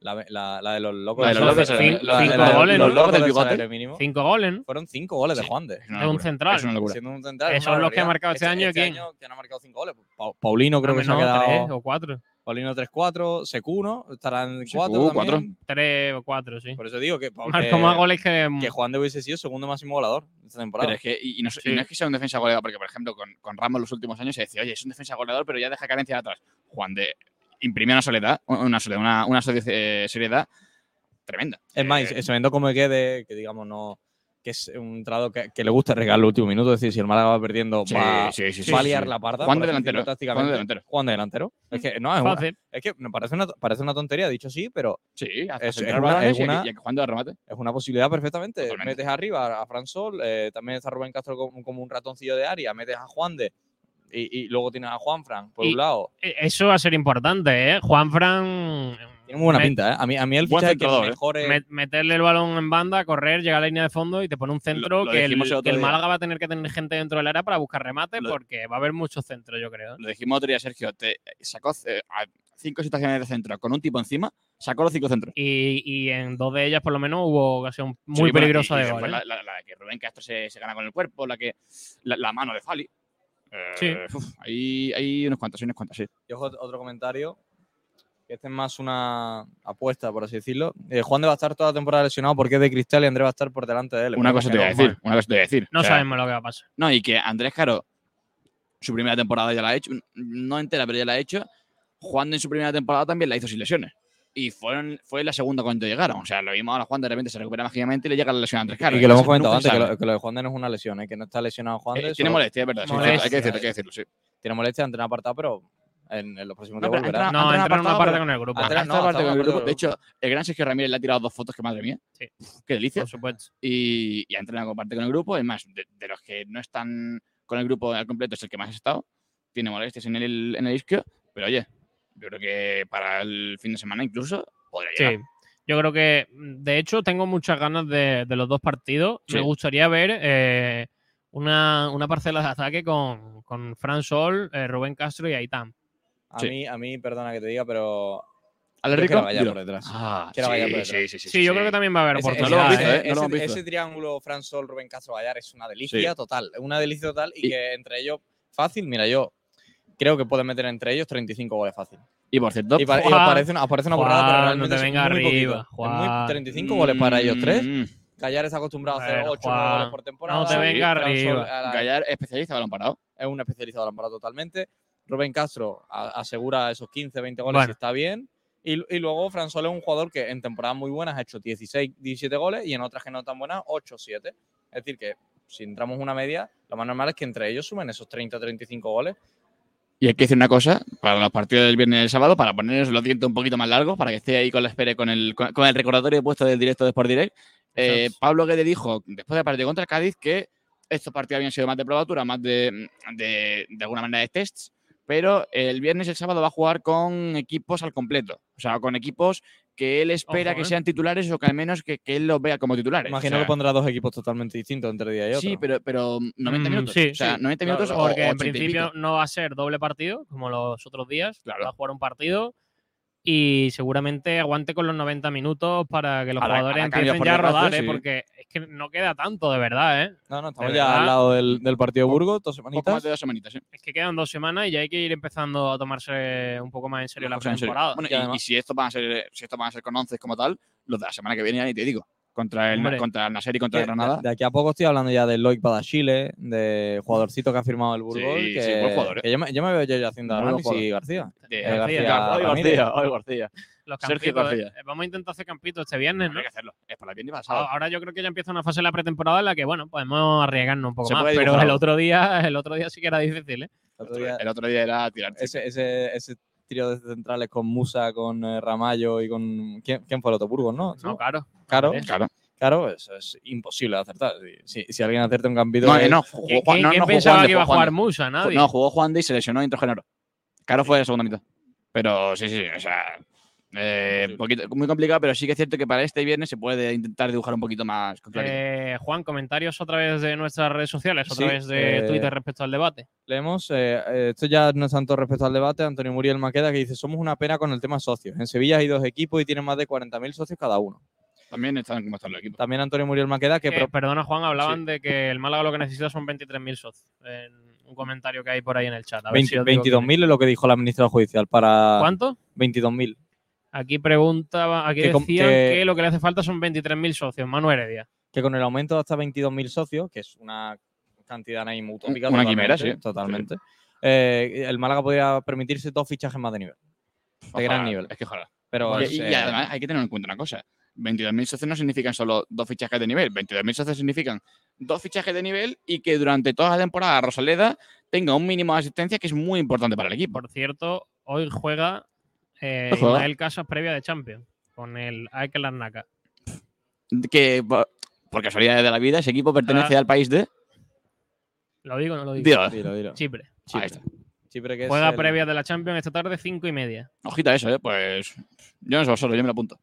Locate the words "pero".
20.88-20.96, 25.46-25.58, 44.70-44.98, 100.86-100.96, 115.34-115.62, 131.34-131.46, 147.64-148.24, 164.26-164.38, 205.12-205.46, 215.60-215.80, 215.82-216.18, 261.36-261.60, 281.92-282.36, 285.20-285.34, 328.68-329.00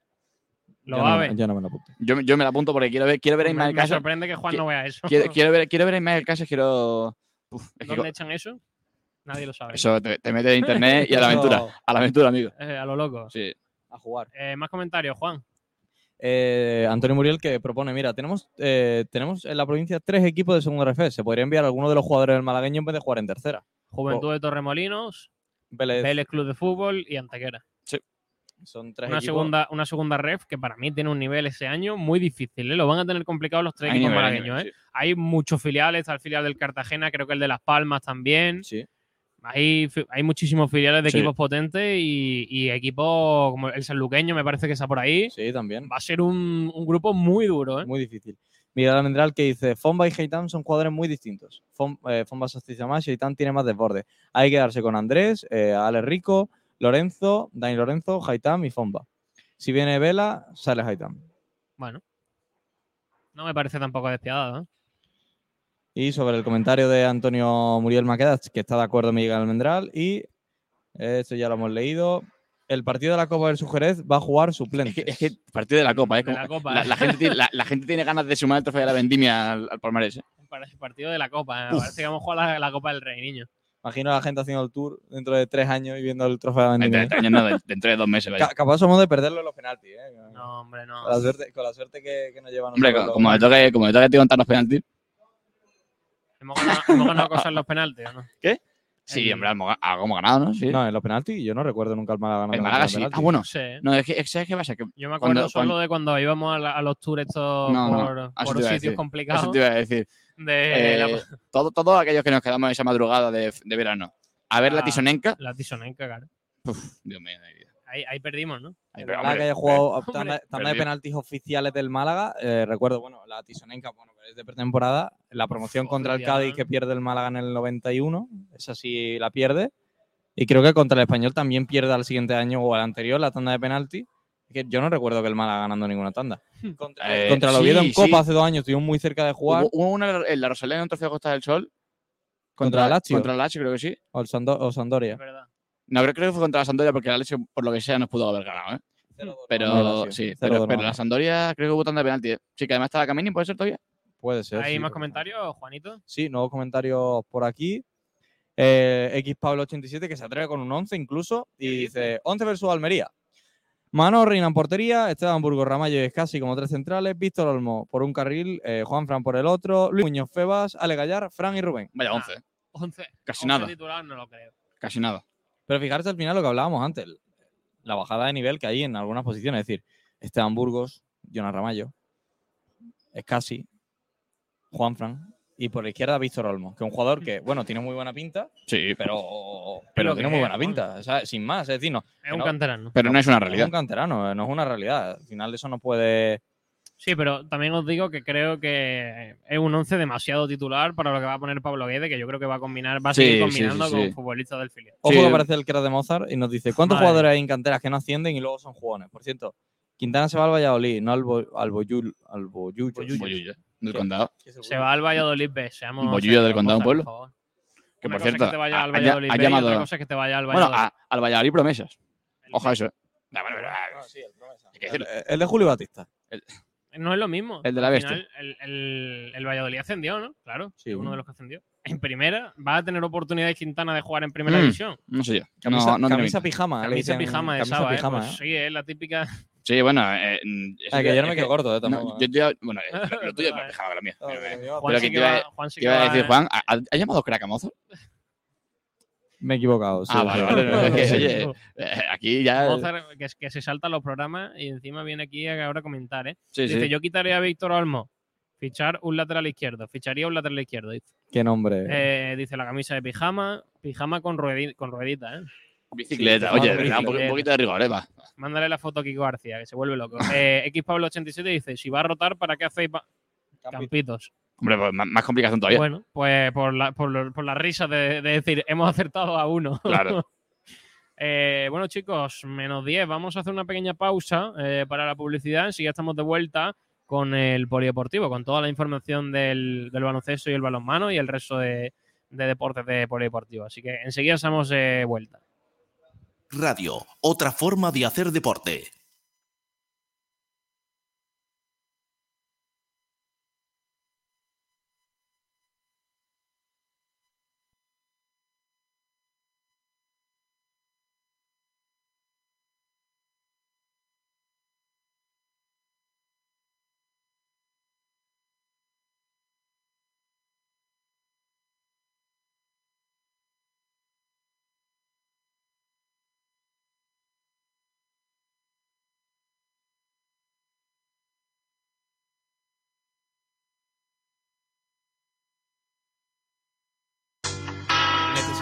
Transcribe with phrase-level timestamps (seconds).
[0.85, 1.35] Lo yo va no- a ver.
[1.35, 1.91] Yo no me lo apunto.
[1.99, 3.89] Yo, yo me lo apunto porque quiero ver, quiero ver a Me, Ismael me Casas.
[3.97, 5.01] sorprende que Juan no vea eso.
[5.07, 7.15] Quiero, quiero ver, quiero ver a Ismael Casas, quiero.
[7.51, 8.59] Uf, ¿Dónde echan eso?
[9.33, 9.75] Nadie lo sabe.
[9.75, 11.67] eso te, te mete de internet y a la aventura.
[11.85, 12.51] A la aventura, amigo.
[12.59, 13.29] Eh, a lo loco.
[13.29, 13.53] Sí.
[13.89, 14.27] A jugar.
[14.33, 15.43] Eh, más comentarios, Juan.
[16.21, 20.61] Eh, Antonio Muriel que propone, mira, tenemos, eh, tenemos en la provincia tres equipos de
[20.61, 21.11] segunda RF.
[21.11, 23.27] Se podría enviar a alguno de los jugadores del malagueño en vez de jugar en
[23.27, 23.63] tercera.
[23.89, 25.31] Juventud de Torremolinos,
[25.69, 27.63] Vélez, Vélez Club de Fútbol y Antequera.
[28.65, 29.33] son tres Una equipos.
[29.33, 32.69] segunda, una segunda ref que para mí tiene un nivel ese año muy difícil.
[32.69, 32.75] ¿eh?
[32.75, 34.57] Lo van a tener complicado los tres Hay equipos nivel, malagueños.
[34.57, 34.73] nivel, ¿eh?
[34.91, 38.61] Hay muchos filiales, está el filial del Cartagena, creo que el de Las Palmas también.
[38.65, 38.85] Sí.
[39.43, 39.89] Hay,
[40.23, 41.17] muchísimos filiales de Sí.
[41.17, 45.29] equipos potentes y, y equipos como el sanluqueño me parece que está por ahí.
[45.29, 45.89] Sí, también.
[45.91, 47.81] Va a ser un, un grupo muy duro.
[47.81, 47.85] ¿eh?
[47.85, 48.37] Muy difícil.
[48.75, 51.63] Miguel Almendral que dice, Fomba y Heitam son jugadores muy distintos.
[51.77, 54.05] Fom- eh, Fomba se más y Heitam tiene más desborde.
[54.33, 59.05] Hay que darse con Andrés, eh, Ale Rico, Lorenzo, Dani Lorenzo, Heitam y Fomba.
[59.57, 61.19] Si viene Vela, sale Heitam.
[61.77, 62.01] Bueno,
[63.33, 64.61] no me parece tampoco despiadado.
[64.61, 64.65] ¿eh?
[66.01, 69.91] Y sobre el comentario de Antonio Muriel Maquedas, que está de acuerdo Miguel Almendral.
[69.93, 70.23] Y
[70.93, 72.23] esto ya lo hemos leído.
[72.69, 75.03] El partido de la Copa del Sujerez va a jugar Es suplente.
[75.03, 76.23] que, es que partido de la Copa, ¿eh?
[76.23, 76.87] De la Como- Copa, la, ¿eh?
[76.87, 79.51] la gente tiene, la, la gente tiene ganas de sumar el trofeo de la vendimia
[79.51, 80.15] al, al palmarés.
[80.17, 80.21] ¿eh?
[80.79, 81.65] Partido de la Copa.
[81.65, 81.71] ¿eh?
[81.77, 83.45] Parece que vamos a jugar la, la Copa del Rey, niño.
[83.83, 86.63] Imagino a la gente haciendo el tour dentro de tres años y viendo el trofeo
[86.63, 87.01] de la Dentro Vendimia.
[87.01, 88.47] de tres años, no, de- dentro de dos meses, vaya.
[88.55, 89.89] Capaz somos de perderlo en los penaltis.
[89.91, 90.13] ¿eh?
[90.33, 91.03] No, hombre, no.
[91.03, 92.73] Con la suerte, con la suerte que, que nos llevan.
[92.73, 94.81] Hombre, co- como me toque, como me toque ti contar los penaltis.
[96.41, 98.23] ¿Hemos ganado, hemos ganado cosas en los penaltis o no?
[99.05, 100.53] Sí, El- hombre, hemos, algo hemos ganado, ¿no?
[100.53, 100.67] Sí.
[100.67, 102.43] No, en los penaltis yo no recuerdo nunca el Málaga.
[102.45, 103.03] el ganando Málaga en sí.
[103.11, 103.41] Ah, bueno.
[103.81, 104.75] No es que, es que ¿sabes qué pasa?
[104.75, 107.23] Que Yo me acuerdo Cuando- solo cuando- de cuando íbamos a, la- a los tours
[107.23, 108.95] estos No, por, sitios decir.
[108.95, 109.41] complicados.
[109.43, 110.07] eso te iba a decir.
[110.37, 111.07] De Eh, la,
[111.51, 114.13] todo- Todos aquellos que nos quedamos esa madrugada de, de verano
[114.49, 114.85] a ver la Ah.
[114.85, 115.35] Tisonenca.
[115.39, 116.27] la Tisonenca, claro.
[117.03, 117.37] Dios mío.
[117.91, 118.69] Ahí, ahí perdimos, ¿no?
[118.93, 122.65] El pero, que hombre, haya jugado hombre, tanda, tanda de penaltis oficiales del Málaga, eh,
[122.67, 126.23] recuerdo, bueno, la Tisonenca, bueno, que es de pretemporada, la promoción contra el.
[126.23, 129.71] Cádiz que pierde el Málaga en el 91, esa sí la pierde,
[130.35, 133.31] y creo que contra el Español también pierde al siguiente año o al anterior la
[133.31, 134.05] tanda de penaltis,
[134.53, 136.41] que yo no recuerdo que el Málaga ganando ninguna tanda.
[136.77, 138.15] Contra, Eh, contra el sí, Oviedo en Copa sí.
[138.15, 140.83] hace dos años estuvimos muy cerca de jugar, Hubo, hubo una en la Rosalía en
[140.83, 141.71] un trofeo Costa del Sol.
[142.55, 143.15] Contra el Lazio.
[143.15, 143.97] Contra el Lazio, creo que sí.
[144.11, 145.13] o, el Sando- o Sandoria.
[145.13, 145.45] Es verdad.
[145.89, 147.97] No, creo, creo que fue contra la Sandoria porque la Lazio, por lo que sea,
[147.99, 148.79] nos pudo haber ganado, ¿eh?
[149.49, 150.81] Pero, No, sí, pero, no.
[150.81, 152.31] la Sandoria creo que hubo tanda de penalti.
[152.31, 152.37] ¿eh?
[152.55, 153.77] Sí, que además estaba Camini, ¿puede ser todavía?
[154.19, 154.61] Puede ser.
[154.61, 156.01] ¿Hay sí, más comentarios, Juanito?
[156.05, 157.83] Sí, nuevos comentarios por aquí.
[158.55, 162.69] Eh, X Pablo 87 que se atreve con un 11 incluso y dice 11 versus
[162.69, 163.09] Almería.
[163.91, 168.03] Mano Reina en portería, Esteban Burgos Ramallo y Escasi como tres centrales, Víctor Olmo por
[168.03, 171.61] un carril, eh, Juan Fran por el otro, Luis Muñoz Febas, Ale Gallar, Fran y
[171.61, 171.89] Rubén.
[171.93, 172.15] Vaya, Ah.
[172.15, 172.33] 11.
[172.33, 172.41] ¿eh?
[172.71, 173.07] 11.
[173.23, 173.67] Casi 11 nada.
[173.67, 174.51] titular no lo creo.
[174.79, 175.25] Casi nada.
[175.69, 177.05] Pero fijarse al final lo que hablábamos antes,
[177.83, 179.83] la bajada de nivel que hay en algunas posiciones, es decir,
[180.19, 181.93] Esteban Burgos, Jonas Ramallo,
[183.13, 183.67] Escasi,
[184.71, 187.81] Juan Fran y por la izquierda Víctor Olmo, que es un jugador que, bueno, tiene
[187.81, 191.69] muy buena pinta, Sí, pero, Pero tiene muy es, buena pinta, o sea, sin más,
[191.69, 192.91] es decir, no, Es un no- canterano.
[192.91, 193.65] pero no es una Es realidad.
[193.67, 195.11] un canterano, no es una realidad.
[195.19, 196.41] Al final eso no puede.
[197.01, 201.19] Sí, pero también os digo que creo que es un 11 demasiado titular para lo
[201.21, 203.13] que va a poner Pablo Guede, que yo creo que va a combinar, va a
[203.13, 204.11] Sí, seguir sí, combinando sí, con sí.
[204.11, 204.95] futbolistas del filial.
[204.99, 205.19] Ojo Sí.
[205.21, 207.47] que aparece el que era de Mozart y nos dice: ¿Cuántos Madre jugadores hay en
[207.47, 209.07] canteras que no ascienden y luego son jugones?
[209.09, 209.55] Por cierto,
[209.95, 212.91] Quintana se va al Valladolid, no al, Bo- al Boyul, al Boyullo.
[213.17, 213.97] Boyullo, del ¿Qué?
[213.97, 214.33] condado.
[214.61, 217.03] Se va al Valladolid B, seamos Bollullo del condado, Mozart, pueblo.
[217.05, 217.31] por favor.
[218.01, 219.43] Que Una por cosa es cierto, que te vaya ha- al Valladolid ha B y
[219.45, 220.83] llamado- otra cosa es que te vaya al Bueno, Valladolid.
[220.83, 221.97] a- al Valladolid promesas.
[222.45, 222.85] El Ojo a eso.
[222.87, 222.91] ¿eh?
[223.31, 224.01] Bueno, ah,
[224.73, 225.05] que decirlo.
[225.07, 226.07] El, el de Julio Batista.
[226.99, 227.61] No es lo mismo.
[227.63, 228.09] El de la Al bestia.
[228.09, 230.33] final, el, el- el Valladolid ascendió, ¿no?
[230.43, 230.89] Claro, Sí.
[230.91, 231.61] es uno de los que ascendió.
[231.83, 234.61] En primera, va a tener oportunidades Quintana de jugar en primera Mm.
[234.61, 234.97] división.
[235.07, 235.45] No sé yo.
[235.61, 236.81] Camisa, No, no camisa pijama.
[236.81, 237.95] Camisa dicen- pijama de camisa Saba, ¿eh?
[237.95, 238.35] pijama, Pues ¿eh?
[238.43, 239.27] sí, es la típica.
[239.63, 240.01] Sí, bueno.
[240.13, 242.17] eh, mm, eso Ah, que ya- yo no me quedo corto, eh, no, tampoco.
[242.19, 244.15] yo- yo- bueno, eh, lo, lo tuyo es más que la mía.
[244.19, 246.03] Pero, eh, Juan Pero sí que te iba- va- Juan sí ¿Qué que iba a
[246.05, 246.27] decir, eh.
[246.27, 246.47] Juan?
[246.51, 247.73] ¿Ha, ha llamado cracamozo?
[249.39, 250.05] Me he equivocado.
[250.05, 250.63] sí, ah, vale, vale.
[250.65, 251.15] no, es que, Sí.
[251.45, 251.51] oye,
[252.11, 252.65] aquí ya.
[252.69, 256.27] Mozart, que, es- que se salta los programas y encima viene aquí ahora a comentar,
[256.27, 256.35] ¿eh?
[256.51, 256.89] Sí, Dice, sí.
[256.89, 258.09] yo quitaría a Víctor Olmo,
[258.59, 260.91] fichar un lateral izquierdo, ficharía un lateral izquierdo.
[260.91, 261.85] Dice, Qué nombre.
[261.89, 265.41] Eh, dice la camisa de pijama, pijama con, ruedi- con ruedita, ¿eh?
[265.91, 267.87] Bicicleta, Sí, oye, un, poquito de rigor, ¿eh?
[267.87, 268.05] Va.
[268.35, 270.17] Mándale la foto a Kiko García, que se vuelve loco.
[270.33, 272.89] Eh, X Pablo 87 dice, si va a rotar, ¿para qué hacéis
[273.63, 274.31] campitos?
[274.59, 275.77] Hombre, pues más, más complicación todavía.
[275.79, 279.47] Bueno, pues por la, por, lo- por la risa de, de decir, hemos acertado a
[279.47, 279.79] uno.
[279.83, 280.25] Claro.
[281.21, 283.05] Eh, bueno, chicos, menos 10.
[283.05, 285.65] Vamos a hacer una pequeña pausa eh, para la publicidad.
[285.65, 290.49] Enseguida ya estamos de vuelta con el polideportivo, con toda la información del, del baloncesto
[290.49, 291.93] y el balonmano y el resto de,
[292.29, 293.65] de deportes de polideportivo.
[293.65, 295.39] Así que enseguida estamos de vuelta.
[296.51, 298.85] Radio, otra forma de hacer deporte.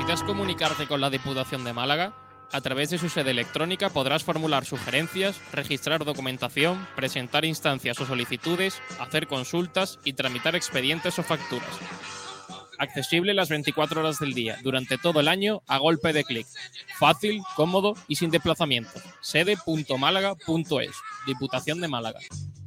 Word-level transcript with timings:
¿Necesitas 0.07 0.25
comunicarte 0.25 0.87
con 0.87 1.01
la 1.01 1.09
Diputación 1.09 1.65
de 1.65 1.73
Málaga? 1.73 2.13
A 2.53 2.61
través 2.61 2.89
de 2.89 2.97
su 2.97 3.09
sede 3.09 3.31
electrónica 3.31 3.89
podrás 3.89 4.23
formular 4.23 4.63
sugerencias, 4.63 5.37
registrar 5.51 6.05
documentación, 6.05 6.87
presentar 6.95 7.43
instancias 7.43 7.99
o 7.99 8.05
solicitudes, 8.05 8.81
hacer 9.01 9.27
consultas 9.27 9.99
y 10.05 10.13
tramitar 10.13 10.55
expedientes 10.55 11.19
o 11.19 11.23
facturas. 11.23 11.67
Accesible 12.79 13.33
las 13.33 13.49
24 13.49 13.99
horas 13.99 14.19
del 14.19 14.33
día, 14.33 14.57
durante 14.63 14.97
todo 14.97 15.19
el 15.19 15.27
año, 15.27 15.61
a 15.67 15.77
golpe 15.77 16.13
de 16.13 16.23
clic. 16.23 16.47
Fácil, 16.97 17.41
cómodo 17.57 17.93
y 18.07 18.15
sin 18.15 18.31
desplazamiento. 18.31 19.01
Sede.málaga.es. 19.19 20.95
Diputación 21.25 21.81
de 21.81 21.87
Málaga. 21.89 22.19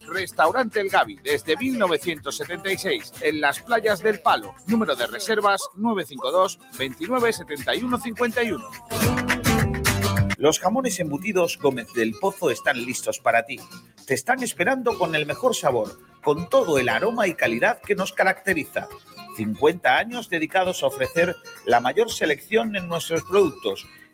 Restaurante 0.00 0.80
El 0.80 0.88
Gavi, 0.88 1.16
desde 1.22 1.56
1976, 1.56 3.12
en 3.20 3.40
las 3.40 3.60
playas 3.60 4.02
del 4.02 4.20
Palo. 4.20 4.54
Número 4.66 4.94
de 4.96 5.06
reservas 5.06 5.60
952 5.76 6.58
29 6.78 7.32
71 7.32 7.98
51. 7.98 8.70
Los 10.38 10.60
jamones 10.60 11.00
embutidos 11.00 11.58
Gómez 11.58 11.92
del 11.94 12.14
Pozo 12.14 12.50
están 12.50 12.84
listos 12.84 13.18
para 13.18 13.44
ti. 13.44 13.58
Te 14.06 14.14
están 14.14 14.42
esperando 14.42 14.96
con 14.96 15.14
el 15.14 15.26
mejor 15.26 15.56
sabor, 15.56 15.98
con 16.22 16.48
todo 16.48 16.78
el 16.78 16.88
aroma 16.88 17.26
y 17.26 17.34
calidad 17.34 17.80
que 17.80 17.96
nos 17.96 18.12
caracteriza. 18.12 18.88
50 19.36 19.96
años 19.96 20.28
dedicados 20.28 20.82
a 20.82 20.86
ofrecer 20.86 21.34
la 21.66 21.80
mayor 21.80 22.10
selección 22.10 22.76
en 22.76 22.88
nuestros 22.88 23.24
productos. 23.24 23.86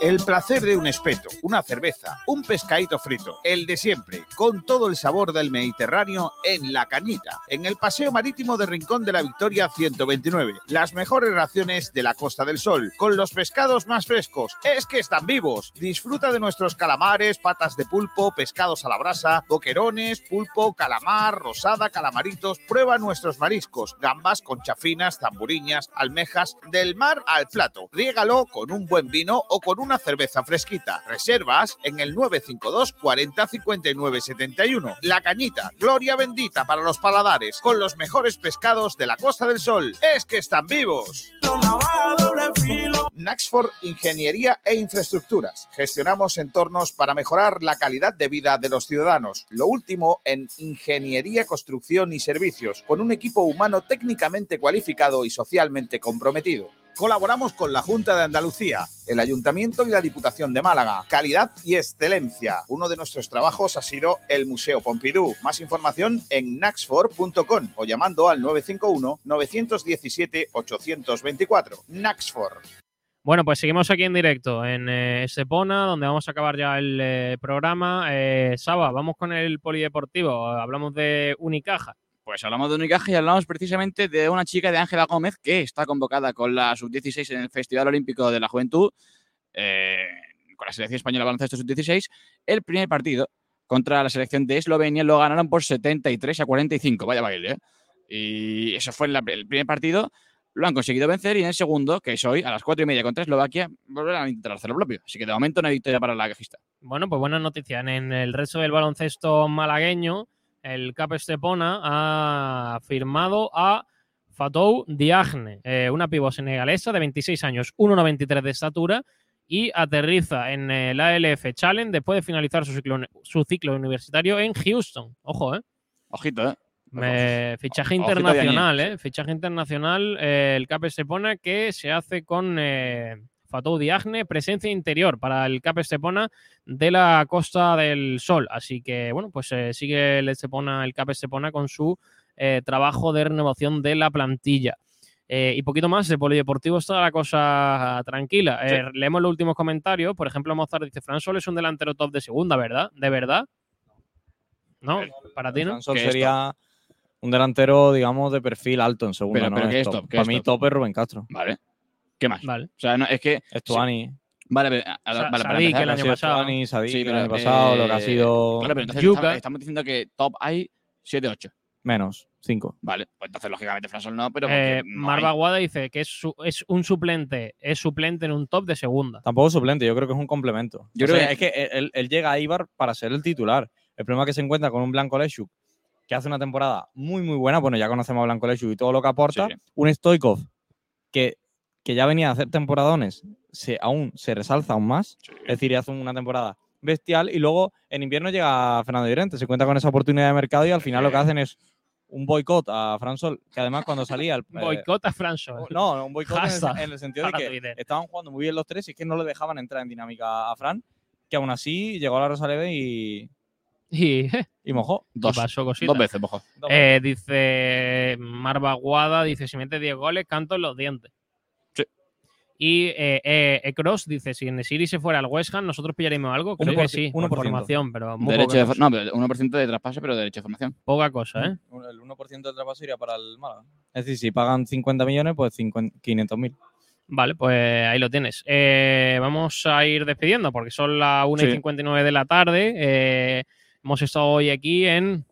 El 0.00 0.16
placer 0.18 0.60
de 0.62 0.76
un 0.76 0.88
espeto, 0.88 1.28
una 1.42 1.62
cerveza, 1.62 2.18
un 2.26 2.42
pescadito 2.42 2.98
frito, 2.98 3.38
el 3.44 3.64
de 3.64 3.76
siempre, 3.76 4.24
con 4.34 4.66
todo 4.66 4.88
el 4.88 4.96
sabor 4.96 5.32
del 5.32 5.52
Mediterráneo 5.52 6.32
en 6.42 6.72
La 6.72 6.86
Cañita, 6.86 7.42
en 7.46 7.64
el 7.64 7.76
Paseo 7.76 8.10
Marítimo 8.10 8.56
de 8.56 8.66
Rincón 8.66 9.04
de 9.04 9.12
la 9.12 9.22
Victoria 9.22 9.68
129. 9.68 10.54
Las 10.66 10.94
mejores 10.94 11.32
raciones 11.32 11.92
de 11.92 12.02
la 12.02 12.14
Costa 12.14 12.44
del 12.44 12.58
Sol, 12.58 12.92
con 12.96 13.16
los 13.16 13.30
pescados 13.30 13.86
más 13.86 14.06
frescos. 14.06 14.56
Es 14.64 14.86
que 14.86 14.98
están 14.98 15.24
vivos. 15.24 15.72
Disfruta 15.76 16.32
de 16.32 16.40
nuestros 16.40 16.74
calamares, 16.74 17.38
patas 17.38 17.76
de 17.76 17.84
pulpo, 17.84 18.34
pescados 18.34 18.84
a 18.84 18.88
la 18.88 18.98
brasa, 18.98 19.44
boquerones, 19.48 20.22
pulpo, 20.22 20.74
calamar, 20.74 21.38
rosada, 21.38 21.90
calamaritos. 21.90 22.58
Prueba 22.66 22.98
nuestros 22.98 23.38
mariscos, 23.38 23.96
gambas, 24.00 24.42
conchafinas, 24.42 25.18
zamburiñas, 25.20 25.90
almejas, 25.94 26.56
del 26.72 26.96
mar 26.96 27.22
al 27.28 27.46
plato. 27.46 27.75
Riégalo 27.92 28.46
con 28.46 28.70
un 28.70 28.86
buen 28.86 29.08
vino 29.08 29.42
o 29.48 29.60
con 29.60 29.80
una 29.80 29.98
cerveza 29.98 30.42
fresquita. 30.44 31.02
Reservas 31.06 31.78
en 31.82 32.00
el 32.00 32.14
952 32.14 32.92
40 32.92 33.46
59 33.46 34.20
71. 34.20 34.96
La 35.02 35.20
Cañita, 35.20 35.70
gloria 35.78 36.16
bendita 36.16 36.64
para 36.64 36.82
los 36.82 36.98
paladares, 36.98 37.60
con 37.60 37.78
los 37.78 37.96
mejores 37.96 38.38
pescados 38.38 38.96
de 38.96 39.06
la 39.06 39.16
Costa 39.16 39.46
del 39.46 39.60
Sol. 39.60 39.94
Es 40.14 40.24
que 40.24 40.38
están 40.38 40.66
vivos. 40.66 41.32
Naxford 43.14 43.70
Ingeniería 43.82 44.60
e 44.64 44.74
Infraestructuras. 44.74 45.68
Gestionamos 45.72 46.38
entornos 46.38 46.92
para 46.92 47.14
mejorar 47.14 47.62
la 47.62 47.76
calidad 47.76 48.14
de 48.14 48.28
vida 48.28 48.58
de 48.58 48.68
los 48.68 48.86
ciudadanos. 48.86 49.46
Lo 49.50 49.66
último 49.66 50.20
en 50.24 50.48
ingeniería, 50.58 51.46
construcción 51.46 52.12
y 52.12 52.20
servicios, 52.20 52.84
con 52.86 53.00
un 53.00 53.12
equipo 53.12 53.42
humano 53.42 53.82
técnicamente 53.82 54.58
cualificado 54.58 55.24
y 55.24 55.30
socialmente 55.30 56.00
comprometido. 56.00 56.70
Colaboramos 56.96 57.52
con 57.52 57.74
la 57.74 57.82
Junta 57.82 58.16
de 58.16 58.22
Andalucía, 58.22 58.86
el 59.06 59.20
Ayuntamiento 59.20 59.86
y 59.86 59.90
la 59.90 60.00
Diputación 60.00 60.54
de 60.54 60.62
Málaga. 60.62 61.04
Calidad 61.10 61.50
y 61.62 61.76
excelencia. 61.76 62.62
Uno 62.68 62.88
de 62.88 62.96
nuestros 62.96 63.28
trabajos 63.28 63.76
ha 63.76 63.82
sido 63.82 64.16
el 64.30 64.46
Museo 64.46 64.80
Pompidou. 64.80 65.34
Más 65.42 65.60
información 65.60 66.22
en 66.30 66.58
naxfor.com 66.58 67.68
o 67.76 67.84
llamando 67.84 68.30
al 68.30 68.40
951 68.40 69.20
917 69.24 70.48
824. 70.52 71.76
Naxfor. 71.88 72.62
Bueno, 73.22 73.44
pues 73.44 73.58
seguimos 73.58 73.90
aquí 73.90 74.04
en 74.04 74.14
directo 74.14 74.64
en 74.64 74.88
eh, 74.88 75.24
Estepona, 75.24 75.84
donde 75.84 76.06
vamos 76.06 76.26
a 76.28 76.30
acabar 76.30 76.56
ya 76.56 76.78
el 76.78 76.98
eh, 77.02 77.36
programa. 77.38 78.06
Eh, 78.10 78.54
Saba, 78.56 78.90
vamos 78.90 79.16
con 79.18 79.34
el 79.34 79.60
polideportivo. 79.60 80.46
Hablamos 80.46 80.94
de 80.94 81.36
Unicaja. 81.40 81.94
Pues 82.26 82.42
hablamos 82.42 82.68
de 82.68 82.74
Unicaja 82.74 83.12
y 83.12 83.14
hablamos 83.14 83.46
precisamente 83.46 84.08
de 84.08 84.28
una 84.28 84.44
chica 84.44 84.72
de 84.72 84.78
Ángela 84.78 85.04
Gómez 85.04 85.36
que 85.40 85.60
está 85.60 85.86
convocada 85.86 86.32
con 86.32 86.56
la 86.56 86.74
sub-16 86.74 87.30
en 87.32 87.42
el 87.42 87.50
Festival 87.50 87.86
Olímpico 87.86 88.32
de 88.32 88.40
la 88.40 88.48
Juventud, 88.48 88.90
eh, 89.54 89.98
con 90.56 90.66
la 90.66 90.72
selección 90.72 90.96
española 90.96 91.24
baloncesto 91.24 91.56
sub-16. 91.56 92.08
El 92.44 92.64
primer 92.64 92.88
partido 92.88 93.30
contra 93.68 94.02
la 94.02 94.10
selección 94.10 94.44
de 94.44 94.56
Eslovenia 94.56 95.04
lo 95.04 95.20
ganaron 95.20 95.48
por 95.48 95.62
73 95.62 96.40
a 96.40 96.46
45. 96.46 97.06
Vaya 97.06 97.22
baile, 97.22 97.52
¿eh? 97.52 97.58
Y 98.08 98.74
eso 98.74 98.90
fue 98.90 99.06
la- 99.06 99.22
el 99.24 99.46
primer 99.46 99.64
partido. 99.66 100.10
Lo 100.52 100.66
han 100.66 100.74
conseguido 100.74 101.06
vencer 101.06 101.36
y 101.36 101.42
en 101.42 101.46
el 101.46 101.54
segundo, 101.54 102.00
que 102.00 102.14
es 102.14 102.24
hoy, 102.24 102.42
a 102.42 102.50
las 102.50 102.64
4 102.64 102.82
y 102.82 102.86
media 102.86 103.04
contra 103.04 103.22
Eslovaquia, 103.22 103.68
volverán 103.86 104.24
a 104.24 104.28
intentar 104.28 104.50
hacer 104.50 104.70
lo 104.70 104.74
propio. 104.76 105.00
Así 105.06 105.16
que 105.16 105.26
de 105.26 105.32
momento 105.32 105.62
no 105.62 105.68
hay 105.68 105.74
victoria 105.74 106.00
para 106.00 106.16
la 106.16 106.26
gajista. 106.26 106.58
Bueno, 106.80 107.08
pues 107.08 107.20
buenas 107.20 107.40
noticias. 107.40 107.86
En 107.86 108.12
el 108.12 108.32
resto 108.32 108.58
del 108.58 108.72
baloncesto 108.72 109.46
malagueño, 109.46 110.26
el 110.74 110.94
CAP 110.94 111.12
Estepona 111.14 111.80
ha 111.82 112.80
firmado 112.80 113.50
a 113.54 113.84
Fatou 114.30 114.84
Diagne, 114.86 115.60
eh, 115.64 115.88
una 115.90 116.08
pivo 116.08 116.30
senegalesa 116.30 116.92
de 116.92 116.98
26 116.98 117.42
años, 117.44 117.72
1,93 117.76 118.42
de 118.42 118.50
estatura 118.50 119.02
y 119.48 119.70
aterriza 119.74 120.52
en 120.52 120.70
el 120.70 121.00
ALF 121.00 121.46
Challenge 121.54 121.90
después 121.92 122.16
de 122.18 122.22
finalizar 122.22 122.64
su 122.66 122.72
ciclo, 122.74 122.98
su 123.22 123.44
ciclo 123.44 123.74
universitario 123.76 124.38
en 124.40 124.52
Houston. 124.52 125.16
Ojo, 125.22 125.54
¿eh? 125.56 125.60
Ojito, 126.08 126.50
¿eh? 126.50 126.54
Me- 126.90 127.56
fichaje 127.58 127.94
internacional, 127.94 128.80
¿eh? 128.80 128.98
Fichaje 128.98 129.30
internacional. 129.32 130.16
eh, 130.20 130.54
el 130.56 130.66
CAP 130.68 130.84
Estepona 130.84 131.36
que 131.36 131.72
se 131.72 131.90
hace 131.92 132.22
con 132.24 132.56
eh, 132.58 133.16
Fatou 133.46 133.78
Diagne, 133.78 134.24
presencia 134.26 134.70
interior 134.70 135.18
para 135.18 135.46
el 135.46 135.60
CAP 135.60 135.78
Estepona 135.78 136.28
de 136.64 136.90
la 136.90 137.24
Costa 137.28 137.76
del 137.76 138.18
Sol. 138.20 138.46
Así 138.50 138.82
que, 138.82 139.12
bueno, 139.12 139.30
pues 139.30 139.50
eh, 139.52 139.72
sigue 139.72 140.18
el, 140.20 140.28
Estepona, 140.28 140.84
el 140.84 140.92
CAP 140.94 141.10
Estepona 141.10 141.52
con 141.52 141.68
su 141.68 141.98
eh, 142.36 142.62
trabajo 142.64 143.12
de 143.12 143.24
renovación 143.24 143.82
de 143.82 143.94
la 143.94 144.10
plantilla. 144.10 144.74
Eh, 145.28 145.54
y 145.56 145.62
poquito 145.62 145.88
más, 145.88 146.06
de 146.06 146.18
polideportivo 146.18 146.78
está 146.78 147.00
la 147.00 147.10
cosa 147.10 148.00
tranquila. 148.06 148.60
Sí. 148.68 148.74
Eh, 148.76 148.84
leemos 148.92 149.20
los 149.20 149.30
últimos 149.30 149.54
comentarios. 149.56 150.14
Por 150.14 150.28
ejemplo, 150.28 150.54
Mozart 150.54 150.84
dice: 150.84 151.00
Fran 151.00 151.20
Sol 151.20 151.36
es 151.36 151.48
un 151.48 151.56
delantero 151.56 151.94
top 151.94 152.12
de 152.12 152.20
segunda, 152.20 152.54
¿verdad? 152.56 152.90
¿De 152.94 153.10
verdad? 153.10 153.44
¿No? 154.80 155.00
¿Para 155.34 155.52
ti 155.52 155.64
no? 155.64 155.70
Fran 155.72 155.82
Sol 155.82 155.94
¿Qué 155.96 156.06
es 156.06 156.12
sería 156.12 156.54
un 157.20 157.30
delantero, 157.30 157.92
digamos, 157.92 158.30
de 158.32 158.40
perfil 158.40 158.80
alto 158.80 159.06
en 159.06 159.14
segunda. 159.14 159.40
Pero- 159.40 159.50
¿no? 159.50 159.56
pero 159.56 159.68
¿qué 159.70 159.80
Es 159.80 159.86
es 159.86 159.90
top. 159.92 160.00
top? 160.02 160.08
¿Qué 160.10 160.16
Para 160.18 160.22
es 160.22 160.28
mí 160.28 160.36
top? 160.36 160.44
top 160.60 160.64
es 160.66 160.72
Rubén 160.72 160.92
Castro. 160.92 161.26
Vale. 161.30 161.56
¿Qué 162.18 162.28
más? 162.28 162.42
Vale. 162.42 162.66
O 162.66 162.68
sea, 162.78 162.96
no, 162.96 163.04
es 163.06 163.20
que. 163.20 163.42
Estuani. 163.50 164.10
Vale, 164.48 164.68
pero, 164.70 164.82
a- 164.86 165.12
Sa- 165.12 165.22
vale, 165.22 165.30
para 165.32 165.42
Sadik, 165.54 165.66
empezar, 165.66 165.82
el 165.82 165.90
año 165.90 166.04
pasado. 166.06 166.32
Estuani, 166.40 166.66
Sadik, 166.66 166.90
Sí, 166.92 166.98
el 167.00 167.04
pero, 167.06 167.18
año 167.18 167.28
pasado, 167.28 167.76
lo 167.76 167.86
que 167.86 167.92
ha 167.92 167.98
eh, 167.98 168.00
sido 168.00 168.58
Claro, 168.60 168.74
pero 168.74 168.80
entonces 168.82 169.02
Yuka. 169.02 169.18
estamos, 169.18 169.36
estamos 169.36 169.58
diciendo 169.60 169.84
que 169.84 170.08
top 170.16 170.34
hay 170.40 170.70
7-8. 171.04 171.50
menos, 171.82 172.28
5. 172.40 172.76
Vale, 172.80 173.06
pues 173.18 173.28
entonces 173.28 173.50
lógicamente 173.50 173.88
Fransol 173.88 174.14
no, 174.16 174.30
pero. 174.30 174.46
Eh, 174.50 174.82
no 174.84 175.00
Marva. 175.06 175.32
Guada 175.32 175.56
dice 175.56 175.90
que 175.90 176.00
es, 176.00 176.08
su- 176.08 176.34
es 176.44 176.64
un 176.68 176.84
suplente, 176.84 177.54
es 177.60 177.78
suplente 177.80 178.26
en 178.26 178.32
un 178.32 178.46
top 178.46 178.66
de 178.66 178.76
segunda. 178.76 179.20
Tampoco 179.22 179.50
suplente, 179.50 179.84
yo 179.84 179.94
creo 179.96 180.06
que 180.08 180.14
es 180.14 180.18
un 180.18 180.26
complemento. 180.28 180.88
Yo 180.94 181.06
O 181.06 181.08
creo 181.08 181.18
sea, 181.18 181.26
que- 181.28 181.32
es 181.32 181.52
que 181.52 181.68
él, 181.78 181.90
él 181.92 182.08
llega 182.08 182.30
a 182.30 182.38
Ibar 182.38 182.66
para 182.76 182.94
ser 182.94 183.12
el 183.12 183.22
titular. 183.22 183.68
El 183.96 184.04
problema 184.04 184.22
es 184.24 184.26
que 184.26 184.32
se 184.34 184.40
encuentra 184.42 184.70
con 184.70 184.82
un 184.82 184.92
Blanco 184.92 185.18
Leshuk 185.18 185.50
que 186.06 186.14
hace 186.14 186.28
una 186.28 186.38
temporada 186.38 186.88
muy, 186.94 187.22
muy 187.22 187.36
buena. 187.36 187.58
Bueno, 187.58 187.76
ya 187.78 187.88
conocemos 187.88 188.22
a 188.22 188.24
Blanco 188.26 188.46
Leshuk 188.46 188.70
y 188.72 188.76
todo 188.76 188.92
lo 188.92 189.02
que 189.02 189.08
aporta. 189.08 189.46
Sí, 189.48 189.54
sí. 189.54 189.60
Un 189.74 189.92
Stoikov 189.92 190.38
que, 191.10 191.36
que 191.86 191.94
ya 191.94 192.04
venía 192.04 192.30
a 192.30 192.32
hacer 192.32 192.50
temporadones, 192.50 193.22
se, 193.52 193.78
aún 193.80 194.10
se 194.16 194.34
resalza 194.34 194.72
aún 194.72 194.88
más. 194.88 195.16
Sí. 195.22 195.30
Es 195.42 195.60
decir, 195.60 195.76
hace 195.76 195.92
una 195.92 196.12
temporada 196.12 196.58
bestial 196.80 197.30
y 197.30 197.38
luego 197.38 197.72
en 197.88 198.02
invierno 198.02 198.28
llega 198.30 198.82
Fernando 198.84 199.08
Llorente, 199.08 199.38
se 199.38 199.46
cuenta 199.46 199.66
con 199.66 199.76
esa 199.76 199.88
oportunidad 199.88 200.26
de 200.26 200.32
mercado 200.34 200.66
y 200.66 200.72
al 200.72 200.80
final 200.80 201.04
lo 201.04 201.12
que 201.12 201.16
hacen 201.16 201.38
es 201.38 201.56
un 202.08 202.26
boicot 202.26 202.68
a 202.70 202.96
Fran 202.98 203.16
Sol, 203.16 203.40
que 203.52 203.60
además 203.60 203.84
cuando 203.84 204.04
salía 204.04 204.34
el, 204.34 204.40
eh, 204.54 204.60
Boicota 204.60 205.12
Fran 205.12 205.38
Sol. 205.38 205.64
no, 205.70 206.04
un 206.04 206.12
boicot 206.12 206.36
en 206.38 206.82
en 206.82 206.90
el 206.90 206.98
sentido 206.98 207.28
de 207.28 207.32
que 207.32 207.74
estaban 207.76 208.08
jugando 208.08 208.32
muy 208.32 208.42
bien 208.42 208.56
los 208.56 208.66
tres 208.66 208.88
y 208.88 208.90
es 208.90 208.96
que 208.96 209.04
no 209.04 209.16
le 209.16 209.22
dejaban 209.22 209.56
entrar 209.56 209.80
en 209.80 209.88
dinámica 209.88 210.50
a 210.50 210.56
Fran, 210.56 210.82
que 211.30 211.36
aún 211.36 211.50
así 211.50 212.00
llegó 212.00 212.16
a 212.16 212.22
la 212.22 212.28
Rosaleda 212.28 212.68
y, 212.68 213.30
Y, 213.90 214.26
y 214.64 214.72
mojó. 214.72 215.06
Dos. 215.14 215.36
pasó 215.36 215.64
cositas. 215.64 215.86
Dos 215.86 215.98
veces, 215.98 216.20
mojo. 216.20 216.42
Eh, 216.68 216.98
dice 217.00 218.16
Marva 218.18 218.72
Guada, 218.72 219.22
dice, 219.22 219.46
si 219.46 219.56
mete 219.56 219.78
10 219.78 219.94
goles, 219.94 220.26
canto 220.26 220.56
en 220.56 220.62
los 220.62 220.76
dientes. 220.76 221.12
Y 222.58 222.86
eh, 222.86 223.20
eh, 223.22 223.60
Ecros 223.64 224.06
dice, 224.06 224.32
si 224.32 224.50
Nesiri 224.50 224.86
se 224.86 224.98
fuera 224.98 225.18
al 225.18 225.26
West 225.26 225.54
Ham, 225.54 225.66
¿nosotros 225.66 225.94
pillaríamos 225.94 226.34
algo? 226.34 226.56
Creo 226.56 226.74
que 226.74 226.88
sí, 226.88 227.10
uno 227.12 227.28
por 227.28 227.38
formación, 227.38 227.92
pero 227.92 228.16
muy 228.16 228.32
Derecho 228.32 228.48
poca, 228.48 228.58
de, 228.60 228.66
cosa, 228.66 228.80
no, 228.80 228.90
pero 228.90 229.12
1% 229.12 229.50
de 229.50 229.66
traspase, 229.66 230.00
pero 230.00 230.16
derecho 230.16 230.40
de 230.40 230.42
formación. 230.42 230.74
poca 230.84 231.10
cosa, 231.10 231.44
¿eh? 231.44 231.56
El 231.90 232.00
1% 232.00 232.42
del 232.42 232.54
traspaso 232.54 232.84
iría 232.84 232.96
para 232.96 233.16
el 233.16 233.36
Málaga. 233.38 233.62
Es 233.92 234.06
decir, 234.06 234.18
si 234.18 234.30
pagan 234.30 234.66
50 234.66 235.04
millones, 235.04 235.34
pues 235.36 235.54
500 235.54 236.38
mil. 236.38 236.54
Vale, 237.08 237.34
pues 237.36 237.86
ahí 237.86 237.98
lo 237.98 238.10
tienes. 238.10 238.42
Eh, 238.46 239.18
vamos 239.20 239.64
a 239.66 239.86
ir 239.86 240.04
despidiendo 240.04 240.50
porque 240.50 240.70
son 240.70 240.98
las 240.98 241.26
1 241.28 241.42
y 241.42 241.46
Sí. 241.46 241.52
59 241.52 242.02
de 242.02 242.12
la 242.12 242.24
tarde. 242.24 242.74
Eh, 242.76 243.44
hemos 243.84 244.02
estado 244.02 244.26
hoy 244.26 244.50
aquí 244.50 244.86
en... 244.86 245.24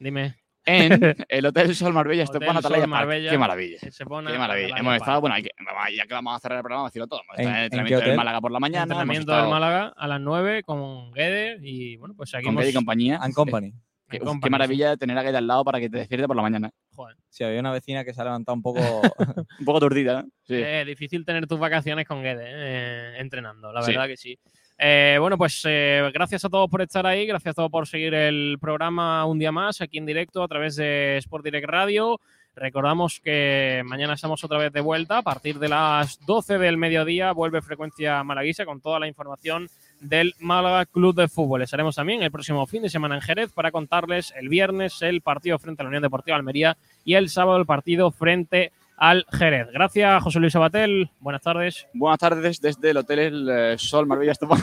Dime. 0.00 0.39
En 0.66 0.92
el 1.28 1.46
Hotel 1.46 1.74
Sol 1.74 1.92
Marbella, 1.92 2.24
Hotel 2.24 2.36
Estepona 2.36 2.60
Sol 2.60 2.72
Atalaya 2.72 2.82
Park. 2.82 2.90
Marbella. 2.90 3.30
Qué 3.30 3.38
maravilla. 3.38 3.78
Se 3.90 4.04
pone 4.04 4.30
Qué 4.30 4.38
maravilla. 4.38 4.76
Hemos 4.76 4.96
estado, 4.96 5.20
bueno, 5.20 5.34
hay 5.36 5.42
que- 5.42 5.50
ya 5.96 6.06
que 6.06 6.14
vamos 6.14 6.36
a 6.36 6.38
cerrar 6.38 6.58
el 6.58 6.62
programa, 6.62 6.86
decirlo 6.88 7.06
todo. 7.06 7.22
Hemos 7.22 7.38
estado 7.38 7.48
¿En- 7.48 7.54
en 7.54 7.56
el 7.56 7.60
en 7.60 7.64
entrenamiento 7.64 7.98
del 8.00 8.08
hotel? 8.08 8.16
Málaga 8.16 8.40
por 8.40 8.52
la 8.52 8.60
mañana. 8.60 8.82
Entrenamiento 8.82 9.32
estado 9.32 9.42
del 9.42 9.50
Málaga 9.50 9.92
a 9.96 10.06
las 10.06 10.20
9 10.20 10.62
con 10.62 11.10
Guedes 11.12 11.60
y 11.62 11.96
bueno, 11.96 12.14
pues 12.16 12.34
aquí 12.34 12.44
con 12.44 12.52
hemos... 12.52 12.62
Guede 12.62 12.70
y 12.70 12.74
compañía. 12.74 13.18
And 13.22 13.34
Company. 13.34 13.72
Qué, 14.10 14.16
and 14.16 14.24
uf, 14.24 14.28
company, 14.32 14.48
qué 14.48 14.50
maravilla 14.50 14.96
tener 14.96 15.16
a 15.16 15.22
Guede 15.22 15.38
al 15.38 15.46
lado 15.46 15.64
para 15.64 15.78
que 15.80 15.88
te 15.88 15.98
despierte 15.98 16.26
por 16.26 16.34
la 16.36 16.42
mañana. 16.42 16.70
Joder. 16.94 17.16
Si 17.28 17.44
había 17.44 17.60
una 17.60 17.70
vecina 17.72 18.04
que 18.04 18.12
se 18.12 18.20
ha 18.20 18.24
levantado 18.24 18.54
un 18.56 18.62
poco. 18.62 18.80
Un 19.60 19.64
poco 19.64 19.80
turdida, 19.80 20.22
¿no? 20.22 20.28
Sí. 20.42 20.56
Es 20.56 20.84
difícil 20.86 21.24
tener 21.24 21.46
tus 21.46 21.58
vacaciones 21.60 22.06
con 22.06 22.22
Guedes 22.22 22.48
eh, 22.48 23.14
entrenando, 23.18 23.72
la 23.72 23.82
Sí. 23.82 23.92
verdad 23.92 24.08
que 24.08 24.16
sí. 24.16 24.38
Eh, 24.82 25.18
bueno, 25.20 25.36
pues 25.36 25.60
eh, 25.66 26.10
gracias 26.14 26.42
a 26.46 26.48
todos 26.48 26.70
por 26.70 26.80
estar 26.80 27.06
ahí, 27.06 27.26
gracias 27.26 27.52
a 27.52 27.54
todos 27.54 27.70
por 27.70 27.86
seguir 27.86 28.14
el 28.14 28.56
programa 28.58 29.26
un 29.26 29.38
día 29.38 29.52
más 29.52 29.82
aquí 29.82 29.98
en 29.98 30.06
directo 30.06 30.42
a 30.42 30.48
través 30.48 30.76
de 30.76 31.18
Sport 31.18 31.44
Direct 31.44 31.68
Radio. 31.68 32.18
Recordamos 32.56 33.20
que 33.20 33.82
mañana 33.84 34.14
estamos 34.14 34.42
otra 34.42 34.56
vez 34.56 34.72
de 34.72 34.80
vuelta. 34.80 35.18
A 35.18 35.22
partir 35.22 35.58
de 35.58 35.68
las 35.68 36.18
12 36.24 36.56
del 36.56 36.78
mediodía 36.78 37.32
vuelve 37.32 37.60
Frecuencia 37.60 38.24
Malaguisa 38.24 38.64
con 38.64 38.80
toda 38.80 38.98
la 38.98 39.06
información 39.06 39.68
del 40.00 40.34
Málaga 40.38 40.86
Club 40.86 41.14
de 41.14 41.28
Fútbol. 41.28 41.60
Estaremos 41.60 41.96
también 41.96 42.22
el 42.22 42.30
próximo 42.32 42.66
fin 42.66 42.82
de 42.82 42.88
semana 42.88 43.16
en 43.16 43.20
Jerez 43.20 43.52
para 43.52 43.70
contarles 43.70 44.32
el 44.34 44.48
viernes 44.48 45.02
el 45.02 45.20
partido 45.20 45.58
frente 45.58 45.82
a 45.82 45.84
la 45.84 45.88
Unión 45.88 46.02
Deportiva 46.02 46.38
Almería 46.38 46.78
y 47.04 47.14
el 47.14 47.28
sábado 47.28 47.58
el 47.58 47.66
partido 47.66 48.10
frente 48.12 48.72
al 49.00 49.26
Jerez. 49.32 49.68
Gracias, 49.72 50.22
José 50.22 50.38
Luis 50.38 50.54
Abatel. 50.54 51.10
Buenas 51.18 51.42
tardes. 51.42 51.88
Buenas 51.94 52.18
tardes 52.18 52.60
desde 52.60 52.90
el 52.90 52.98
Hotel 52.98 53.18
El 53.18 53.48
eh, 53.48 53.78
Sol 53.78 54.06
Marbella 54.06 54.32
Estepona, 54.32 54.62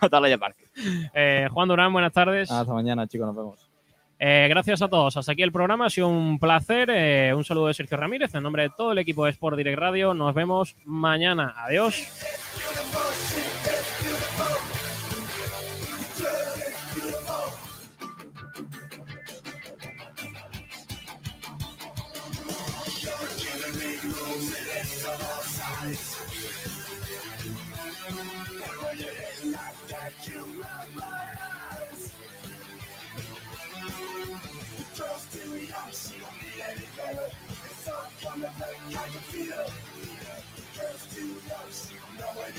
Atalaya 0.00 0.38
Park. 0.40 0.56
Eh, 1.14 1.46
Juan 1.52 1.68
Durán, 1.68 1.92
buenas 1.92 2.12
tardes. 2.12 2.50
Hasta 2.50 2.72
mañana, 2.72 3.06
chicos, 3.06 3.26
nos 3.26 3.36
vemos. 3.36 3.70
Eh, 4.18 4.46
gracias 4.48 4.80
a 4.80 4.88
todos. 4.88 5.14
Hasta 5.18 5.32
aquí 5.32 5.42
el 5.42 5.52
programa. 5.52 5.86
Ha 5.86 5.90
sido 5.90 6.08
un 6.08 6.38
placer. 6.38 6.88
Eh, 6.90 7.34
un 7.34 7.44
saludo 7.44 7.66
de 7.66 7.74
Sergio 7.74 7.98
Ramírez 7.98 8.34
en 8.34 8.42
nombre 8.42 8.62
de 8.62 8.70
todo 8.70 8.92
el 8.92 8.98
equipo 8.98 9.26
de 9.26 9.32
Sport 9.32 9.58
Direct 9.58 9.78
Radio. 9.78 10.14
Nos 10.14 10.34
vemos 10.34 10.74
mañana. 10.86 11.54
Adiós. 11.58 12.02